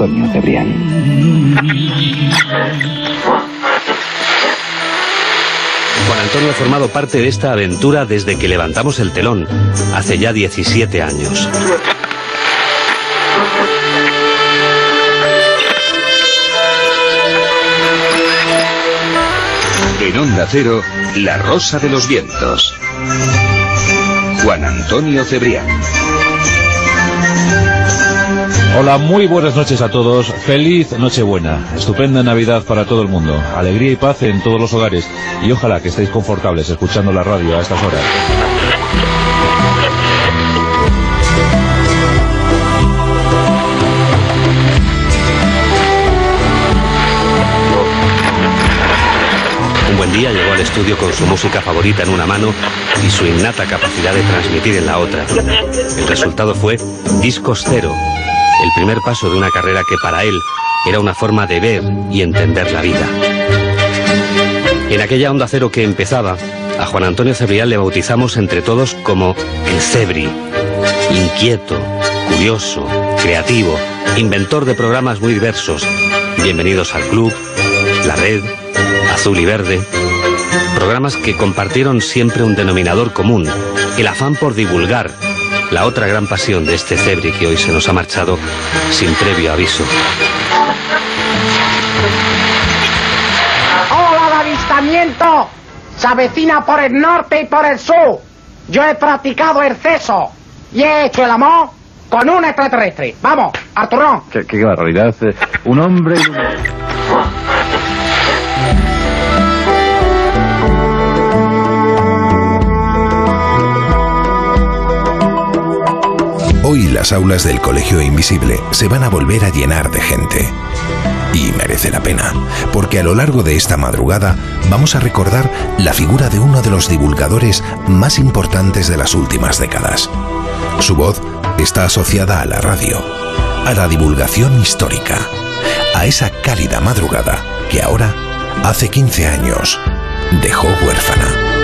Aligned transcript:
Antonio 0.00 0.30
Cebrián. 0.32 0.68
Juan 6.06 6.20
Antonio 6.20 6.50
ha 6.50 6.54
formado 6.54 6.88
parte 6.88 7.18
de 7.18 7.26
esta 7.26 7.50
aventura 7.52 8.04
desde 8.04 8.38
que 8.38 8.46
levantamos 8.46 9.00
el 9.00 9.10
telón, 9.10 9.48
hace 9.96 10.18
ya 10.18 10.32
17 10.32 11.02
años. 11.02 11.48
En 20.00 20.16
Onda 20.16 20.46
Cero, 20.48 20.80
La 21.16 21.38
Rosa 21.38 21.80
de 21.80 21.90
los 21.90 22.06
Vientos. 22.06 22.72
Juan 24.44 24.64
Antonio 24.64 25.24
Cebrián. 25.24 25.66
Hola, 28.76 28.98
muy 28.98 29.26
buenas 29.26 29.56
noches 29.56 29.80
a 29.80 29.90
todos. 29.90 30.26
Feliz 30.26 30.96
Nochebuena. 30.98 31.72
Estupenda 31.74 32.22
Navidad 32.22 32.62
para 32.64 32.84
todo 32.84 33.02
el 33.02 33.08
mundo. 33.08 33.34
Alegría 33.56 33.92
y 33.92 33.96
paz 33.96 34.22
en 34.22 34.42
todos 34.42 34.60
los 34.60 34.72
hogares. 34.72 35.08
Y 35.42 35.50
ojalá 35.50 35.80
que 35.80 35.88
estéis 35.88 36.10
confortables 36.10 36.68
escuchando 36.68 37.12
la 37.12 37.24
radio 37.24 37.56
a 37.56 37.62
estas 37.62 37.82
horas. 37.82 38.02
Un 49.90 49.96
buen 49.96 50.12
día 50.12 50.30
llegó 50.30 50.52
al 50.52 50.60
estudio 50.60 50.96
con 50.98 51.12
su 51.12 51.26
música 51.26 51.60
favorita 51.60 52.02
en 52.04 52.10
una 52.10 52.26
mano 52.26 52.52
y 53.04 53.10
su 53.10 53.26
innata 53.26 53.64
capacidad 53.64 54.14
de 54.14 54.22
transmitir 54.22 54.76
en 54.76 54.86
la 54.86 54.98
otra. 54.98 55.26
El 55.26 56.06
resultado 56.06 56.54
fue 56.54 56.78
Discos 57.20 57.64
Cero, 57.66 57.92
el 58.62 58.72
primer 58.74 58.98
paso 59.00 59.30
de 59.30 59.36
una 59.36 59.50
carrera 59.50 59.82
que 59.88 59.96
para 60.02 60.24
él 60.24 60.38
era 60.86 61.00
una 61.00 61.14
forma 61.14 61.46
de 61.46 61.60
ver 61.60 61.82
y 62.10 62.22
entender 62.22 62.70
la 62.72 62.82
vida. 62.82 63.06
En 64.90 65.00
aquella 65.00 65.30
onda 65.30 65.46
cero 65.48 65.70
que 65.70 65.84
empezaba, 65.84 66.36
a 66.78 66.86
Juan 66.86 67.04
Antonio 67.04 67.34
Cebrián 67.34 67.68
le 67.68 67.76
bautizamos 67.76 68.36
entre 68.36 68.62
todos 68.62 68.94
como 69.02 69.34
el 69.66 69.80
Cebri, 69.80 70.28
inquieto, 71.10 71.78
curioso, 72.28 72.86
creativo, 73.22 73.76
inventor 74.16 74.64
de 74.64 74.74
programas 74.74 75.20
muy 75.20 75.34
diversos. 75.34 75.86
Bienvenidos 76.42 76.94
al 76.94 77.02
club, 77.02 77.32
la 78.06 78.16
red, 78.16 78.42
azul 79.12 79.38
y 79.38 79.44
verde. 79.44 79.80
Programas 80.74 81.16
que 81.16 81.36
compartieron 81.36 82.00
siempre 82.00 82.42
un 82.42 82.54
denominador 82.54 83.12
común, 83.12 83.46
el 83.98 84.06
afán 84.06 84.36
por 84.36 84.54
divulgar, 84.54 85.10
la 85.70 85.84
otra 85.86 86.06
gran 86.06 86.26
pasión 86.26 86.64
de 86.64 86.74
este 86.74 86.96
Cebri 86.96 87.32
que 87.32 87.46
hoy 87.46 87.56
se 87.56 87.72
nos 87.72 87.88
ha 87.88 87.92
marchado 87.92 88.38
sin 88.90 89.12
previo 89.14 89.52
aviso. 89.52 89.84
¡Hola 93.90 94.28
de 94.28 94.48
avistamiento! 94.50 95.48
Se 95.96 96.06
avecina 96.06 96.64
por 96.64 96.80
el 96.80 96.92
norte 96.92 97.42
y 97.42 97.46
por 97.46 97.64
el 97.66 97.78
sur. 97.78 98.20
Yo 98.68 98.82
he 98.84 98.94
practicado 98.94 99.62
el 99.62 99.74
ceso 99.76 100.30
y 100.72 100.82
he 100.82 101.06
hecho 101.06 101.24
el 101.24 101.30
amor 101.30 101.70
con 102.08 102.28
un 102.28 102.44
extraterrestre. 102.44 103.14
Vamos, 103.20 103.52
Arturón. 103.74 104.22
Qué, 104.30 104.44
qué 104.46 104.64
barbaridad. 104.64 105.14
eh. 105.22 105.34
Un 105.64 105.80
hombre 105.80 106.16
y 106.18 106.28
un... 106.30 106.36
Hoy 116.70 116.82
las 116.88 117.12
aulas 117.12 117.44
del 117.44 117.62
Colegio 117.62 118.02
Invisible 118.02 118.60
se 118.72 118.88
van 118.88 119.02
a 119.02 119.08
volver 119.08 119.42
a 119.42 119.48
llenar 119.48 119.90
de 119.90 120.02
gente. 120.02 120.52
Y 121.32 121.50
merece 121.52 121.90
la 121.90 122.02
pena, 122.02 122.34
porque 122.74 122.98
a 123.00 123.02
lo 123.02 123.14
largo 123.14 123.42
de 123.42 123.56
esta 123.56 123.78
madrugada 123.78 124.36
vamos 124.68 124.94
a 124.94 125.00
recordar 125.00 125.50
la 125.78 125.94
figura 125.94 126.28
de 126.28 126.38
uno 126.38 126.60
de 126.60 126.68
los 126.68 126.90
divulgadores 126.90 127.64
más 127.86 128.18
importantes 128.18 128.86
de 128.86 128.98
las 128.98 129.14
últimas 129.14 129.58
décadas. 129.58 130.10
Su 130.80 130.94
voz 130.94 131.22
está 131.56 131.86
asociada 131.86 132.42
a 132.42 132.44
la 132.44 132.60
radio, 132.60 133.02
a 133.64 133.72
la 133.72 133.88
divulgación 133.88 134.60
histórica, 134.60 135.20
a 135.94 136.04
esa 136.04 136.28
cálida 136.42 136.80
madrugada 136.80 137.42
que 137.70 137.80
ahora, 137.80 138.14
hace 138.62 138.90
15 138.90 139.26
años, 139.26 139.80
dejó 140.42 140.68
huérfana. 140.84 141.57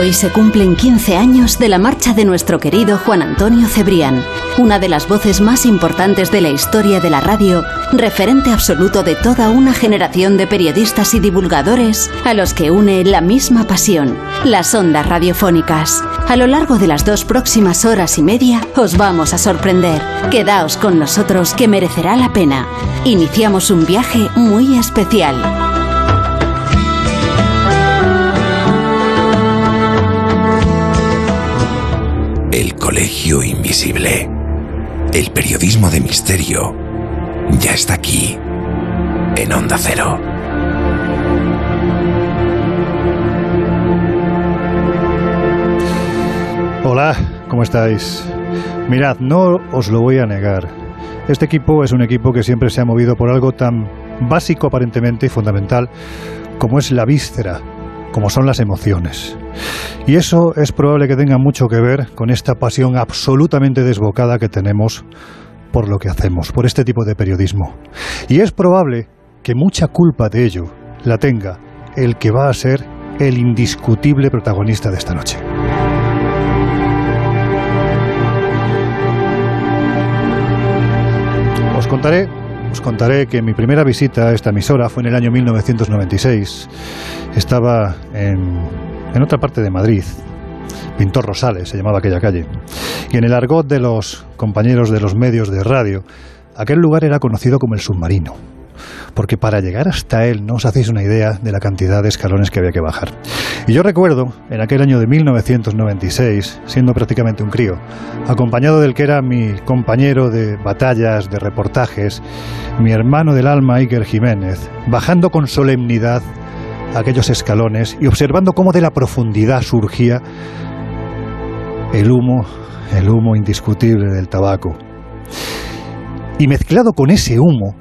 Hoy 0.00 0.14
se 0.14 0.30
cumplen 0.30 0.76
15 0.76 1.18
años 1.18 1.58
de 1.58 1.68
la 1.68 1.78
marcha 1.78 2.14
de 2.14 2.24
nuestro 2.24 2.58
querido 2.58 2.96
Juan 2.96 3.20
Antonio 3.20 3.68
Cebrián, 3.68 4.24
una 4.56 4.78
de 4.78 4.88
las 4.88 5.06
voces 5.06 5.42
más 5.42 5.66
importantes 5.66 6.30
de 6.30 6.40
la 6.40 6.48
historia 6.48 7.00
de 7.00 7.10
la 7.10 7.20
radio, 7.20 7.62
referente 7.92 8.50
absoluto 8.50 9.02
de 9.02 9.14
toda 9.14 9.50
una 9.50 9.74
generación 9.74 10.38
de 10.38 10.46
periodistas 10.46 11.12
y 11.12 11.20
divulgadores 11.20 12.10
a 12.24 12.32
los 12.32 12.54
que 12.54 12.70
une 12.70 13.04
la 13.04 13.20
misma 13.20 13.66
pasión, 13.66 14.16
las 14.42 14.74
ondas 14.74 15.06
radiofónicas. 15.06 16.02
A 16.28 16.36
lo 16.36 16.46
largo 16.46 16.78
de 16.78 16.86
las 16.86 17.04
dos 17.04 17.26
próximas 17.26 17.84
horas 17.84 18.16
y 18.16 18.22
media 18.22 18.66
os 18.76 18.96
vamos 18.96 19.34
a 19.34 19.38
sorprender. 19.38 20.00
Quedaos 20.30 20.78
con 20.78 20.98
nosotros 20.98 21.52
que 21.52 21.68
merecerá 21.68 22.16
la 22.16 22.32
pena. 22.32 22.66
Iniciamos 23.04 23.70
un 23.70 23.84
viaje 23.84 24.30
muy 24.34 24.78
especial. 24.78 25.69
El 33.82 35.30
periodismo 35.32 35.88
de 35.88 36.02
misterio 36.02 36.74
ya 37.60 37.72
está 37.72 37.94
aquí, 37.94 38.36
en 39.36 39.52
Onda 39.54 39.78
Cero. 39.78 40.20
Hola, 46.84 47.16
¿cómo 47.48 47.62
estáis? 47.62 48.22
Mirad, 48.90 49.16
no 49.18 49.58
os 49.72 49.88
lo 49.88 50.02
voy 50.02 50.18
a 50.18 50.26
negar. 50.26 50.68
Este 51.26 51.46
equipo 51.46 51.82
es 51.82 51.92
un 51.92 52.02
equipo 52.02 52.34
que 52.34 52.42
siempre 52.42 52.68
se 52.68 52.82
ha 52.82 52.84
movido 52.84 53.16
por 53.16 53.30
algo 53.30 53.52
tan 53.52 53.88
básico 54.28 54.66
aparentemente 54.66 55.24
y 55.24 55.30
fundamental 55.30 55.88
como 56.58 56.78
es 56.78 56.92
la 56.92 57.06
víscera, 57.06 57.62
como 58.12 58.30
son 58.30 58.46
las 58.46 58.60
emociones. 58.60 59.36
Y 60.06 60.16
eso 60.16 60.54
es 60.56 60.72
probable 60.72 61.08
que 61.08 61.16
tenga 61.16 61.38
mucho 61.38 61.66
que 61.68 61.80
ver 61.80 62.08
con 62.14 62.30
esta 62.30 62.54
pasión 62.54 62.96
absolutamente 62.96 63.82
desbocada 63.82 64.38
que 64.38 64.48
tenemos 64.48 65.04
por 65.72 65.88
lo 65.88 65.98
que 65.98 66.08
hacemos, 66.08 66.52
por 66.52 66.66
este 66.66 66.84
tipo 66.84 67.04
de 67.04 67.14
periodismo. 67.14 67.74
Y 68.28 68.40
es 68.40 68.50
probable 68.52 69.08
que 69.42 69.54
mucha 69.54 69.86
culpa 69.86 70.28
de 70.28 70.44
ello 70.44 70.64
la 71.04 71.18
tenga 71.18 71.58
el 71.96 72.16
que 72.16 72.30
va 72.30 72.48
a 72.48 72.54
ser 72.54 72.84
el 73.18 73.38
indiscutible 73.38 74.30
protagonista 74.30 74.90
de 74.90 74.96
esta 74.96 75.14
noche. 75.14 75.38
Os 81.76 81.86
contaré 81.86 82.39
os 82.70 82.80
contaré 82.80 83.26
que 83.26 83.42
mi 83.42 83.52
primera 83.54 83.84
visita 83.84 84.28
a 84.28 84.32
esta 84.32 84.50
emisora 84.50 84.88
fue 84.88 85.02
en 85.02 85.08
el 85.08 85.14
año 85.16 85.30
1996. 85.30 86.68
Estaba 87.34 87.96
en, 88.14 88.60
en 89.14 89.22
otra 89.22 89.38
parte 89.38 89.60
de 89.60 89.70
Madrid, 89.70 90.04
Pintor 90.98 91.26
Rosales 91.26 91.68
se 91.68 91.76
llamaba 91.76 91.98
aquella 91.98 92.20
calle. 92.20 92.46
Y 93.10 93.16
en 93.16 93.24
el 93.24 93.32
argot 93.32 93.66
de 93.66 93.80
los 93.80 94.26
compañeros 94.36 94.90
de 94.90 95.00
los 95.00 95.14
medios 95.14 95.50
de 95.50 95.64
radio, 95.64 96.04
aquel 96.56 96.78
lugar 96.78 97.04
era 97.04 97.18
conocido 97.18 97.58
como 97.58 97.74
el 97.74 97.80
submarino 97.80 98.59
porque 99.14 99.36
para 99.36 99.60
llegar 99.60 99.88
hasta 99.88 100.26
él 100.26 100.44
no 100.46 100.54
os 100.54 100.66
hacéis 100.66 100.88
una 100.88 101.02
idea 101.02 101.38
de 101.42 101.52
la 101.52 101.60
cantidad 101.60 102.02
de 102.02 102.08
escalones 102.08 102.50
que 102.50 102.58
había 102.58 102.72
que 102.72 102.80
bajar. 102.80 103.10
Y 103.66 103.72
yo 103.72 103.82
recuerdo, 103.82 104.32
en 104.50 104.60
aquel 104.60 104.82
año 104.82 104.98
de 104.98 105.06
1996, 105.06 106.60
siendo 106.66 106.94
prácticamente 106.94 107.42
un 107.42 107.50
crío, 107.50 107.74
acompañado 108.26 108.80
del 108.80 108.94
que 108.94 109.02
era 109.02 109.22
mi 109.22 109.54
compañero 109.64 110.30
de 110.30 110.56
batallas, 110.56 111.30
de 111.30 111.38
reportajes, 111.38 112.22
mi 112.80 112.92
hermano 112.92 113.34
del 113.34 113.46
alma 113.46 113.76
Iker 113.76 114.04
Jiménez, 114.04 114.70
bajando 114.88 115.30
con 115.30 115.46
solemnidad 115.46 116.22
aquellos 116.94 117.30
escalones 117.30 117.96
y 118.00 118.06
observando 118.06 118.52
cómo 118.52 118.72
de 118.72 118.80
la 118.80 118.90
profundidad 118.90 119.62
surgía 119.62 120.20
el 121.92 122.10
humo, 122.10 122.44
el 122.96 123.08
humo 123.08 123.36
indiscutible 123.36 124.12
del 124.12 124.28
tabaco. 124.28 124.76
Y 126.38 126.46
mezclado 126.46 126.92
con 126.92 127.10
ese 127.10 127.38
humo, 127.38 127.74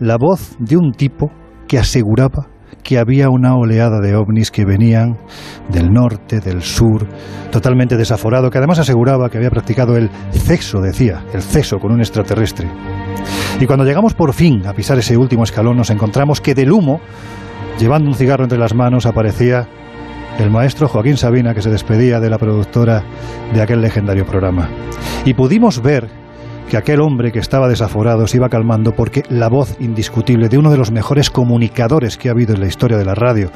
la 0.00 0.16
voz 0.16 0.56
de 0.58 0.76
un 0.76 0.92
tipo 0.92 1.30
que 1.68 1.78
aseguraba 1.78 2.48
que 2.82 2.98
había 2.98 3.30
una 3.30 3.56
oleada 3.56 4.00
de 4.00 4.14
ovnis 4.14 4.50
que 4.50 4.64
venían 4.64 5.16
del 5.70 5.90
norte, 5.90 6.40
del 6.40 6.62
sur, 6.62 7.06
totalmente 7.50 7.96
desaforado, 7.96 8.50
que 8.50 8.58
además 8.58 8.78
aseguraba 8.78 9.30
que 9.30 9.38
había 9.38 9.50
practicado 9.50 9.96
el 9.96 10.10
sexo, 10.32 10.80
decía, 10.80 11.24
el 11.32 11.40
sexo 11.40 11.78
con 11.78 11.92
un 11.92 12.00
extraterrestre. 12.00 12.68
Y 13.58 13.66
cuando 13.66 13.84
llegamos 13.84 14.14
por 14.14 14.34
fin 14.34 14.66
a 14.66 14.74
pisar 14.74 14.98
ese 14.98 15.16
último 15.16 15.44
escalón, 15.44 15.78
nos 15.78 15.90
encontramos 15.90 16.40
que 16.40 16.54
del 16.54 16.72
humo, 16.72 17.00
llevando 17.78 18.08
un 18.08 18.14
cigarro 18.14 18.44
entre 18.44 18.58
las 18.58 18.74
manos, 18.74 19.06
aparecía 19.06 19.66
el 20.38 20.50
maestro 20.50 20.88
Joaquín 20.88 21.16
Sabina, 21.16 21.54
que 21.54 21.62
se 21.62 21.70
despedía 21.70 22.20
de 22.20 22.28
la 22.28 22.38
productora 22.38 23.02
de 23.54 23.62
aquel 23.62 23.80
legendario 23.80 24.26
programa. 24.26 24.68
Y 25.24 25.32
pudimos 25.34 25.80
ver 25.80 26.23
que 26.74 26.78
aquel 26.78 27.02
hombre 27.02 27.30
que 27.30 27.38
estaba 27.38 27.68
desaforado 27.68 28.26
se 28.26 28.38
iba 28.38 28.48
calmando 28.48 28.96
porque 28.96 29.22
la 29.28 29.48
voz 29.48 29.76
indiscutible 29.78 30.48
de 30.48 30.58
uno 30.58 30.72
de 30.72 30.76
los 30.76 30.90
mejores 30.90 31.30
comunicadores 31.30 32.18
que 32.18 32.28
ha 32.28 32.32
habido 32.32 32.52
en 32.52 32.58
la 32.58 32.66
historia 32.66 32.98
de 32.98 33.04
la 33.04 33.14
radio 33.14 33.52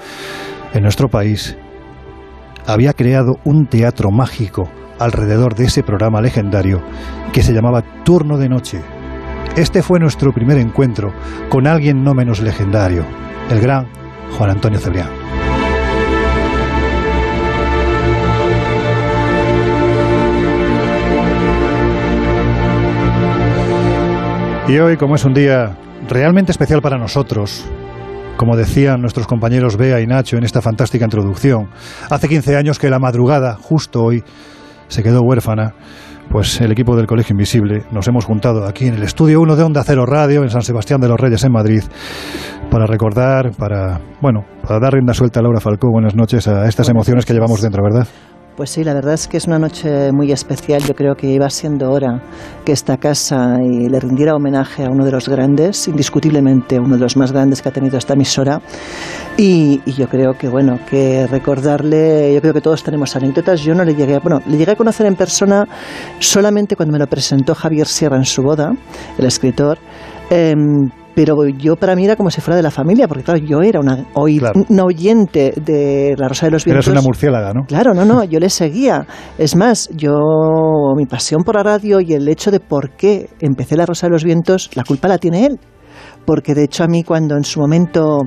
en 0.72 0.84
nuestro 0.84 1.08
país 1.08 1.56
había 2.64 2.92
creado 2.92 3.40
un 3.42 3.66
teatro 3.66 4.12
mágico 4.12 4.70
alrededor 5.00 5.56
de 5.56 5.64
ese 5.64 5.82
programa 5.82 6.20
legendario 6.20 6.80
que 7.32 7.42
se 7.42 7.52
llamaba 7.52 7.82
Turno 8.04 8.38
de 8.38 8.48
Noche. 8.48 8.82
Este 9.56 9.82
fue 9.82 9.98
nuestro 9.98 10.32
primer 10.32 10.58
encuentro 10.58 11.12
con 11.48 11.66
alguien 11.66 12.04
no 12.04 12.14
menos 12.14 12.40
legendario, 12.40 13.04
el 13.50 13.60
gran 13.60 13.88
Juan 14.36 14.50
Antonio 14.50 14.78
Cebrián. 14.78 15.27
Y 24.68 24.78
hoy, 24.80 24.98
como 24.98 25.14
es 25.14 25.24
un 25.24 25.32
día 25.32 25.78
realmente 26.10 26.52
especial 26.52 26.82
para 26.82 26.98
nosotros, 26.98 27.64
como 28.36 28.54
decían 28.54 29.00
nuestros 29.00 29.26
compañeros 29.26 29.78
Bea 29.78 29.98
y 30.02 30.06
Nacho 30.06 30.36
en 30.36 30.44
esta 30.44 30.60
fantástica 30.60 31.06
introducción, 31.06 31.70
hace 32.10 32.28
15 32.28 32.54
años 32.54 32.78
que 32.78 32.90
la 32.90 32.98
madrugada, 32.98 33.54
justo 33.54 34.04
hoy, 34.04 34.22
se 34.88 35.02
quedó 35.02 35.22
huérfana, 35.22 35.72
pues 36.30 36.60
el 36.60 36.70
equipo 36.70 36.96
del 36.96 37.06
Colegio 37.06 37.32
Invisible 37.32 37.84
nos 37.90 38.06
hemos 38.08 38.26
juntado 38.26 38.66
aquí 38.66 38.86
en 38.86 38.94
el 38.94 39.04
estudio 39.04 39.40
1 39.40 39.56
de 39.56 39.62
Onda 39.62 39.82
Cero 39.84 40.04
Radio 40.04 40.42
en 40.42 40.50
San 40.50 40.60
Sebastián 40.60 41.00
de 41.00 41.08
los 41.08 41.18
Reyes 41.18 41.42
en 41.44 41.52
Madrid 41.52 41.82
para 42.70 42.84
recordar, 42.84 43.52
para, 43.52 44.02
bueno, 44.20 44.44
para 44.62 44.80
dar 44.80 44.92
rienda 44.92 45.14
suelta 45.14 45.40
a 45.40 45.42
Laura 45.42 45.60
Falcó. 45.60 45.90
Buenas 45.90 46.14
noches 46.14 46.46
a 46.46 46.68
estas 46.68 46.90
emociones 46.90 47.24
que 47.24 47.32
llevamos 47.32 47.62
dentro, 47.62 47.82
¿verdad? 47.82 48.06
Pues 48.58 48.70
sí, 48.70 48.82
la 48.82 48.92
verdad 48.92 49.14
es 49.14 49.28
que 49.28 49.36
es 49.36 49.46
una 49.46 49.60
noche 49.60 50.10
muy 50.10 50.32
especial. 50.32 50.82
Yo 50.82 50.92
creo 50.92 51.14
que 51.14 51.28
iba 51.28 51.48
siendo 51.48 51.92
hora 51.92 52.20
que 52.64 52.72
esta 52.72 52.96
casa 52.96 53.56
le 53.56 54.00
rindiera 54.00 54.34
homenaje 54.34 54.84
a 54.84 54.90
uno 54.90 55.04
de 55.04 55.12
los 55.12 55.28
grandes, 55.28 55.86
indiscutiblemente 55.86 56.80
uno 56.80 56.96
de 56.96 57.02
los 57.02 57.16
más 57.16 57.30
grandes 57.30 57.62
que 57.62 57.68
ha 57.68 57.72
tenido 57.72 57.96
esta 57.96 58.14
emisora. 58.14 58.60
Y, 59.36 59.80
yo 59.92 60.08
creo 60.08 60.32
que, 60.36 60.48
bueno, 60.48 60.80
que 60.90 61.28
recordarle, 61.28 62.34
yo 62.34 62.40
creo 62.40 62.52
que 62.52 62.60
todos 62.60 62.82
tenemos 62.82 63.14
anécdotas. 63.14 63.60
Yo 63.60 63.76
no 63.76 63.84
le 63.84 63.94
llegué, 63.94 64.16
a, 64.16 64.18
bueno, 64.18 64.42
le 64.44 64.56
llegué 64.56 64.72
a 64.72 64.76
conocer 64.76 65.06
en 65.06 65.14
persona 65.14 65.64
solamente 66.18 66.74
cuando 66.74 66.94
me 66.94 66.98
lo 66.98 67.06
presentó 67.06 67.54
Javier 67.54 67.86
Sierra 67.86 68.16
en 68.16 68.24
su 68.24 68.42
boda, 68.42 68.72
el 69.18 69.24
escritor. 69.24 69.78
Em, 70.30 70.90
pero 71.18 71.48
yo 71.48 71.74
para 71.74 71.96
mí 71.96 72.04
era 72.04 72.14
como 72.14 72.30
si 72.30 72.40
fuera 72.40 72.54
de 72.54 72.62
la 72.62 72.70
familia, 72.70 73.08
porque 73.08 73.24
claro, 73.24 73.40
yo 73.40 73.60
era 73.60 73.80
una, 73.80 74.06
oyente 74.84 75.52
de 75.56 76.14
La 76.16 76.28
Rosa 76.28 76.46
de 76.46 76.52
los 76.52 76.64
Vientos. 76.64 76.86
Eres 76.86 76.92
una 76.96 77.02
murciélaga, 77.04 77.52
¿no? 77.52 77.64
Claro, 77.66 77.92
no, 77.92 78.04
no, 78.04 78.22
yo 78.30 78.38
le 78.38 78.48
seguía. 78.48 79.04
Es 79.36 79.56
más, 79.56 79.90
yo, 79.96 80.12
mi 80.96 81.06
pasión 81.06 81.42
por 81.42 81.56
la 81.56 81.64
radio 81.64 82.00
y 82.00 82.12
el 82.12 82.28
hecho 82.28 82.52
de 82.52 82.60
por 82.60 82.90
qué 82.90 83.30
empecé 83.40 83.76
La 83.76 83.84
Rosa 83.84 84.06
de 84.06 84.12
los 84.12 84.22
Vientos, 84.22 84.70
la 84.76 84.84
culpa 84.84 85.08
la 85.08 85.18
tiene 85.18 85.46
él 85.46 85.58
porque 86.24 86.54
de 86.54 86.64
hecho 86.64 86.84
a 86.84 86.86
mí 86.86 87.02
cuando 87.04 87.36
en 87.36 87.42
su 87.42 87.58
momento 87.58 88.20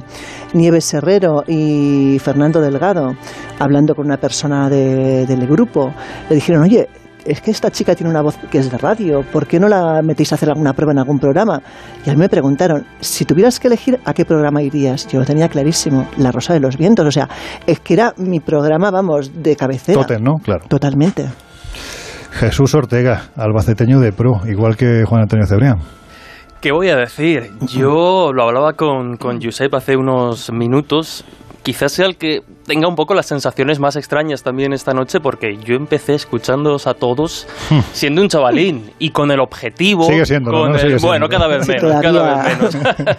Nieves 0.54 0.92
Herrero 0.94 1.44
y 1.48 2.18
Fernando 2.20 2.60
Delgado, 2.60 3.14
hablando 3.60 3.94
con 3.94 4.08
una 4.08 4.18
persona 4.18 4.70
del 4.70 5.48
grupo, 5.48 5.94
le 6.28 6.36
dijeron, 6.36 6.64
oye, 6.64 6.90
es 7.25 7.41
que 7.41 7.51
esta 7.51 7.71
chica 7.71 7.95
tiene 7.95 8.09
una 8.09 8.21
voz 8.21 8.38
que 8.50 8.57
es 8.57 8.71
de 8.71 8.77
radio, 8.77 9.21
¿por 9.31 9.47
qué 9.47 9.59
no 9.59 9.68
la 9.68 10.01
metéis 10.01 10.31
a 10.31 10.35
hacer 10.35 10.50
alguna 10.50 10.73
prueba 10.73 10.91
en 10.91 11.00
algún 11.00 11.19
programa? 11.19 11.62
Y 12.06 12.09
a 12.09 12.13
mí 12.13 12.19
me 12.19 12.29
preguntaron, 12.29 12.85
si 13.00 13.25
tuvieras 13.25 13.59
que 13.59 13.68
elegir, 13.68 14.00
¿a 14.06 14.13
qué 14.13 14.25
programa 14.25 14.62
irías? 14.62 15.07
Yo 15.07 15.19
lo 15.19 15.25
tenía 15.25 15.50
clarísimo, 15.50 16.07
La 16.18 16.31
Rosa 16.31 16.53
de 16.53 16.59
los 16.59 16.77
Vientos, 16.77 17.06
o 17.06 17.12
sea, 17.12 17.29
es 17.65 17.79
que 17.79 17.94
era 17.94 18.13
mi 18.18 18.39
programa, 18.39 18.91
vamos, 18.91 19.31
de 19.41 19.56
cabecera. 19.56 20.01
Totem, 20.01 20.23
¿no? 20.23 20.35
Claro. 20.44 20.65
Totalmente. 20.68 21.29
Jesús 22.31 22.73
Ortega, 22.73 23.23
albaceteño 23.35 24.00
de 24.00 24.13
pro, 24.13 24.41
igual 24.47 24.77
que 24.77 25.03
Juan 25.06 25.21
Antonio 25.21 25.45
Cebrián. 25.45 25.79
¿Qué 26.62 26.71
voy 26.71 26.89
a 26.89 26.95
decir? 26.95 27.50
Yo 27.62 28.31
lo 28.33 28.44
hablaba 28.44 28.73
con, 28.73 29.18
con 29.18 29.41
Josep 29.41 29.73
hace 29.73 29.97
unos 29.97 30.51
minutos 30.51 31.25
quizás 31.63 31.91
sea 31.91 32.06
el 32.06 32.18
que 32.18 32.41
tenga 32.65 32.87
un 32.87 32.95
poco 32.95 33.13
las 33.13 33.27
sensaciones 33.27 33.80
más 33.80 33.95
extrañas 33.95 34.44
también 34.44 34.73
esta 34.73 34.94
noche, 34.94 35.19
porque 35.19 35.57
yo 35.57 35.75
empecé 35.75 36.15
escuchándoos 36.15 36.87
a 36.87 36.94
todos 36.94 37.47
hmm. 37.69 37.80
siendo 37.91 38.21
un 38.21 38.27
chavalín 38.27 38.91
y 38.99 39.11
con 39.11 39.31
el 39.31 39.39
objetivo. 39.39 40.03
Sigue 40.03 40.25
siendo, 40.25 40.51
Bueno, 41.01 41.27
cada 41.30 41.47
vez 41.47 41.68
menos, 41.68 42.01
cada 42.01 42.44
vez 42.44 42.57
menos. 42.57 42.77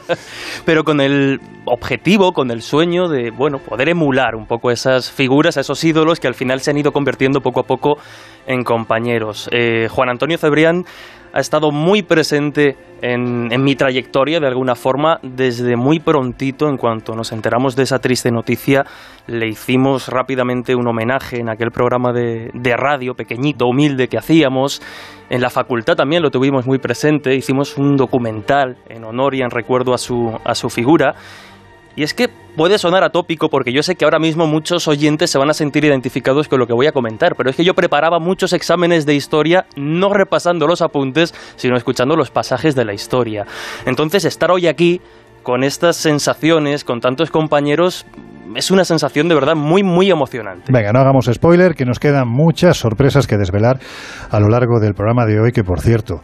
Pero 0.65 0.85
con 0.85 1.01
el 1.01 1.41
objetivo, 1.65 2.33
con 2.33 2.51
el 2.51 2.63
sueño 2.63 3.09
de, 3.09 3.31
bueno, 3.31 3.59
poder 3.59 3.89
emular 3.89 4.35
un 4.35 4.47
poco 4.47 4.71
esas 4.71 5.11
figuras, 5.11 5.57
esos 5.57 5.83
ídolos 5.85 6.21
que 6.21 6.29
al 6.29 6.35
final 6.35 6.61
se 6.61 6.71
han 6.71 6.79
ido 6.79 6.93
convirtiendo 6.93 7.41
poco 7.41 7.61
a 7.61 7.65
poco 7.65 7.99
en 8.47 8.65
compañeros. 8.65 9.49
Eh, 9.53 9.89
Juan 9.89 10.09
Antonio 10.09 10.39
Cebrián 10.39 10.85
ha 11.33 11.41
estado 11.41 11.71
muy 11.71 12.03
presente 12.03 12.77
en, 13.01 13.49
mi 13.63 13.75
trayectoria 13.75 14.39
de 14.39 14.47
alguna 14.47 14.75
forma 14.75 15.19
desde 15.23 15.77
muy 15.77 15.99
prontito 15.99 16.69
en 16.69 16.77
cuanto 16.77 17.15
nos 17.15 17.33
enteramos 17.33 17.75
de 17.75 17.83
esa 17.83 17.99
triste 17.99 18.31
noticia 18.31 18.85
le 19.27 19.49
hicimos 19.49 20.09
rápidamente 20.09 20.75
un 20.75 20.87
homenaje 20.87 21.41
en 21.41 21.49
aquel 21.49 21.71
programa 21.71 22.13
de, 22.13 22.51
de 22.55 22.77
radio 22.77 23.15
pequeñito 23.15 23.67
humilde 23.67 24.09
que 24.09 24.19
hacíamos. 24.19 24.83
En 25.31 25.41
la 25.41 25.49
facultad 25.49 25.95
también 25.95 26.23
lo 26.23 26.31
tuvimos 26.31 26.67
muy 26.67 26.79
presente. 26.79 27.35
Hicimos 27.35 27.79
un 27.79 27.97
documental 27.97 28.77
en 28.89 29.05
honor 29.05 29.35
y 29.35 29.43
en 29.43 29.51
recuerdo 29.51 29.95
a 29.95 29.99
su, 29.99 30.39
a 30.45 30.55
su 30.55 30.69
figura 30.71 31.15
y 31.97 32.03
es 32.03 32.15
que 32.15 32.29
puede 32.57 32.79
sonar 32.79 33.03
atópico 33.03 33.49
porque 33.49 33.73
yo 33.73 33.83
sé 33.83 33.95
que 33.95 34.05
ahora 34.05 34.19
mismo 34.19 34.47
muchos 34.47 34.89
oyentes 34.89 35.31
se 35.31 35.39
van 35.39 35.51
a 35.51 35.55
sentir 35.55 35.85
identificados 35.85 36.49
con 36.49 36.59
lo 36.59 36.67
que 36.67 36.73
voy 36.73 36.87
a 36.87 36.93
comentar, 36.93 37.35
pero 37.37 37.51
es 37.51 37.57
que 37.57 37.65
yo 37.65 37.75
preparaba 37.75 38.19
muchos 38.19 38.53
exámenes 38.53 39.07
de 39.07 39.15
historia 39.15 39.67
no 39.77 40.13
repasando 40.13 40.67
los 40.67 40.83
apuntes, 40.83 41.35
sino 41.57 41.77
escuchando 41.77 42.17
los 42.17 42.31
pasajes 42.31 42.75
de 42.75 42.85
la 42.85 42.93
historia. 42.93 43.47
Entonces 43.87 44.25
estar 44.25 44.51
hoy 44.51 44.67
aquí 44.67 45.01
con 45.43 45.65
estas 45.65 45.97
sensaciones, 45.97 46.85
con 46.85 47.01
tantos 47.01 47.31
compañeros, 47.31 48.07
es 48.55 48.71
una 48.71 48.85
sensación 48.85 49.29
de 49.29 49.35
verdad 49.35 49.55
muy, 49.57 49.83
muy 49.83 50.11
emocionante. 50.11 50.73
Venga, 50.73 50.93
no 50.93 51.01
hagamos 51.01 51.29
spoiler, 51.33 51.75
que 51.75 51.85
nos 51.85 51.99
quedan 51.99 52.29
muchas 52.29 52.77
sorpresas 52.77 53.27
que 53.27 53.37
desvelar 53.37 53.79
a 54.31 54.41
lo 54.41 54.49
largo 54.49 54.79
del 54.79 54.95
programa 54.95 55.27
de 55.27 55.41
hoy, 55.41 55.53
que 55.53 55.65
por 55.65 55.81
cierto, 55.81 56.21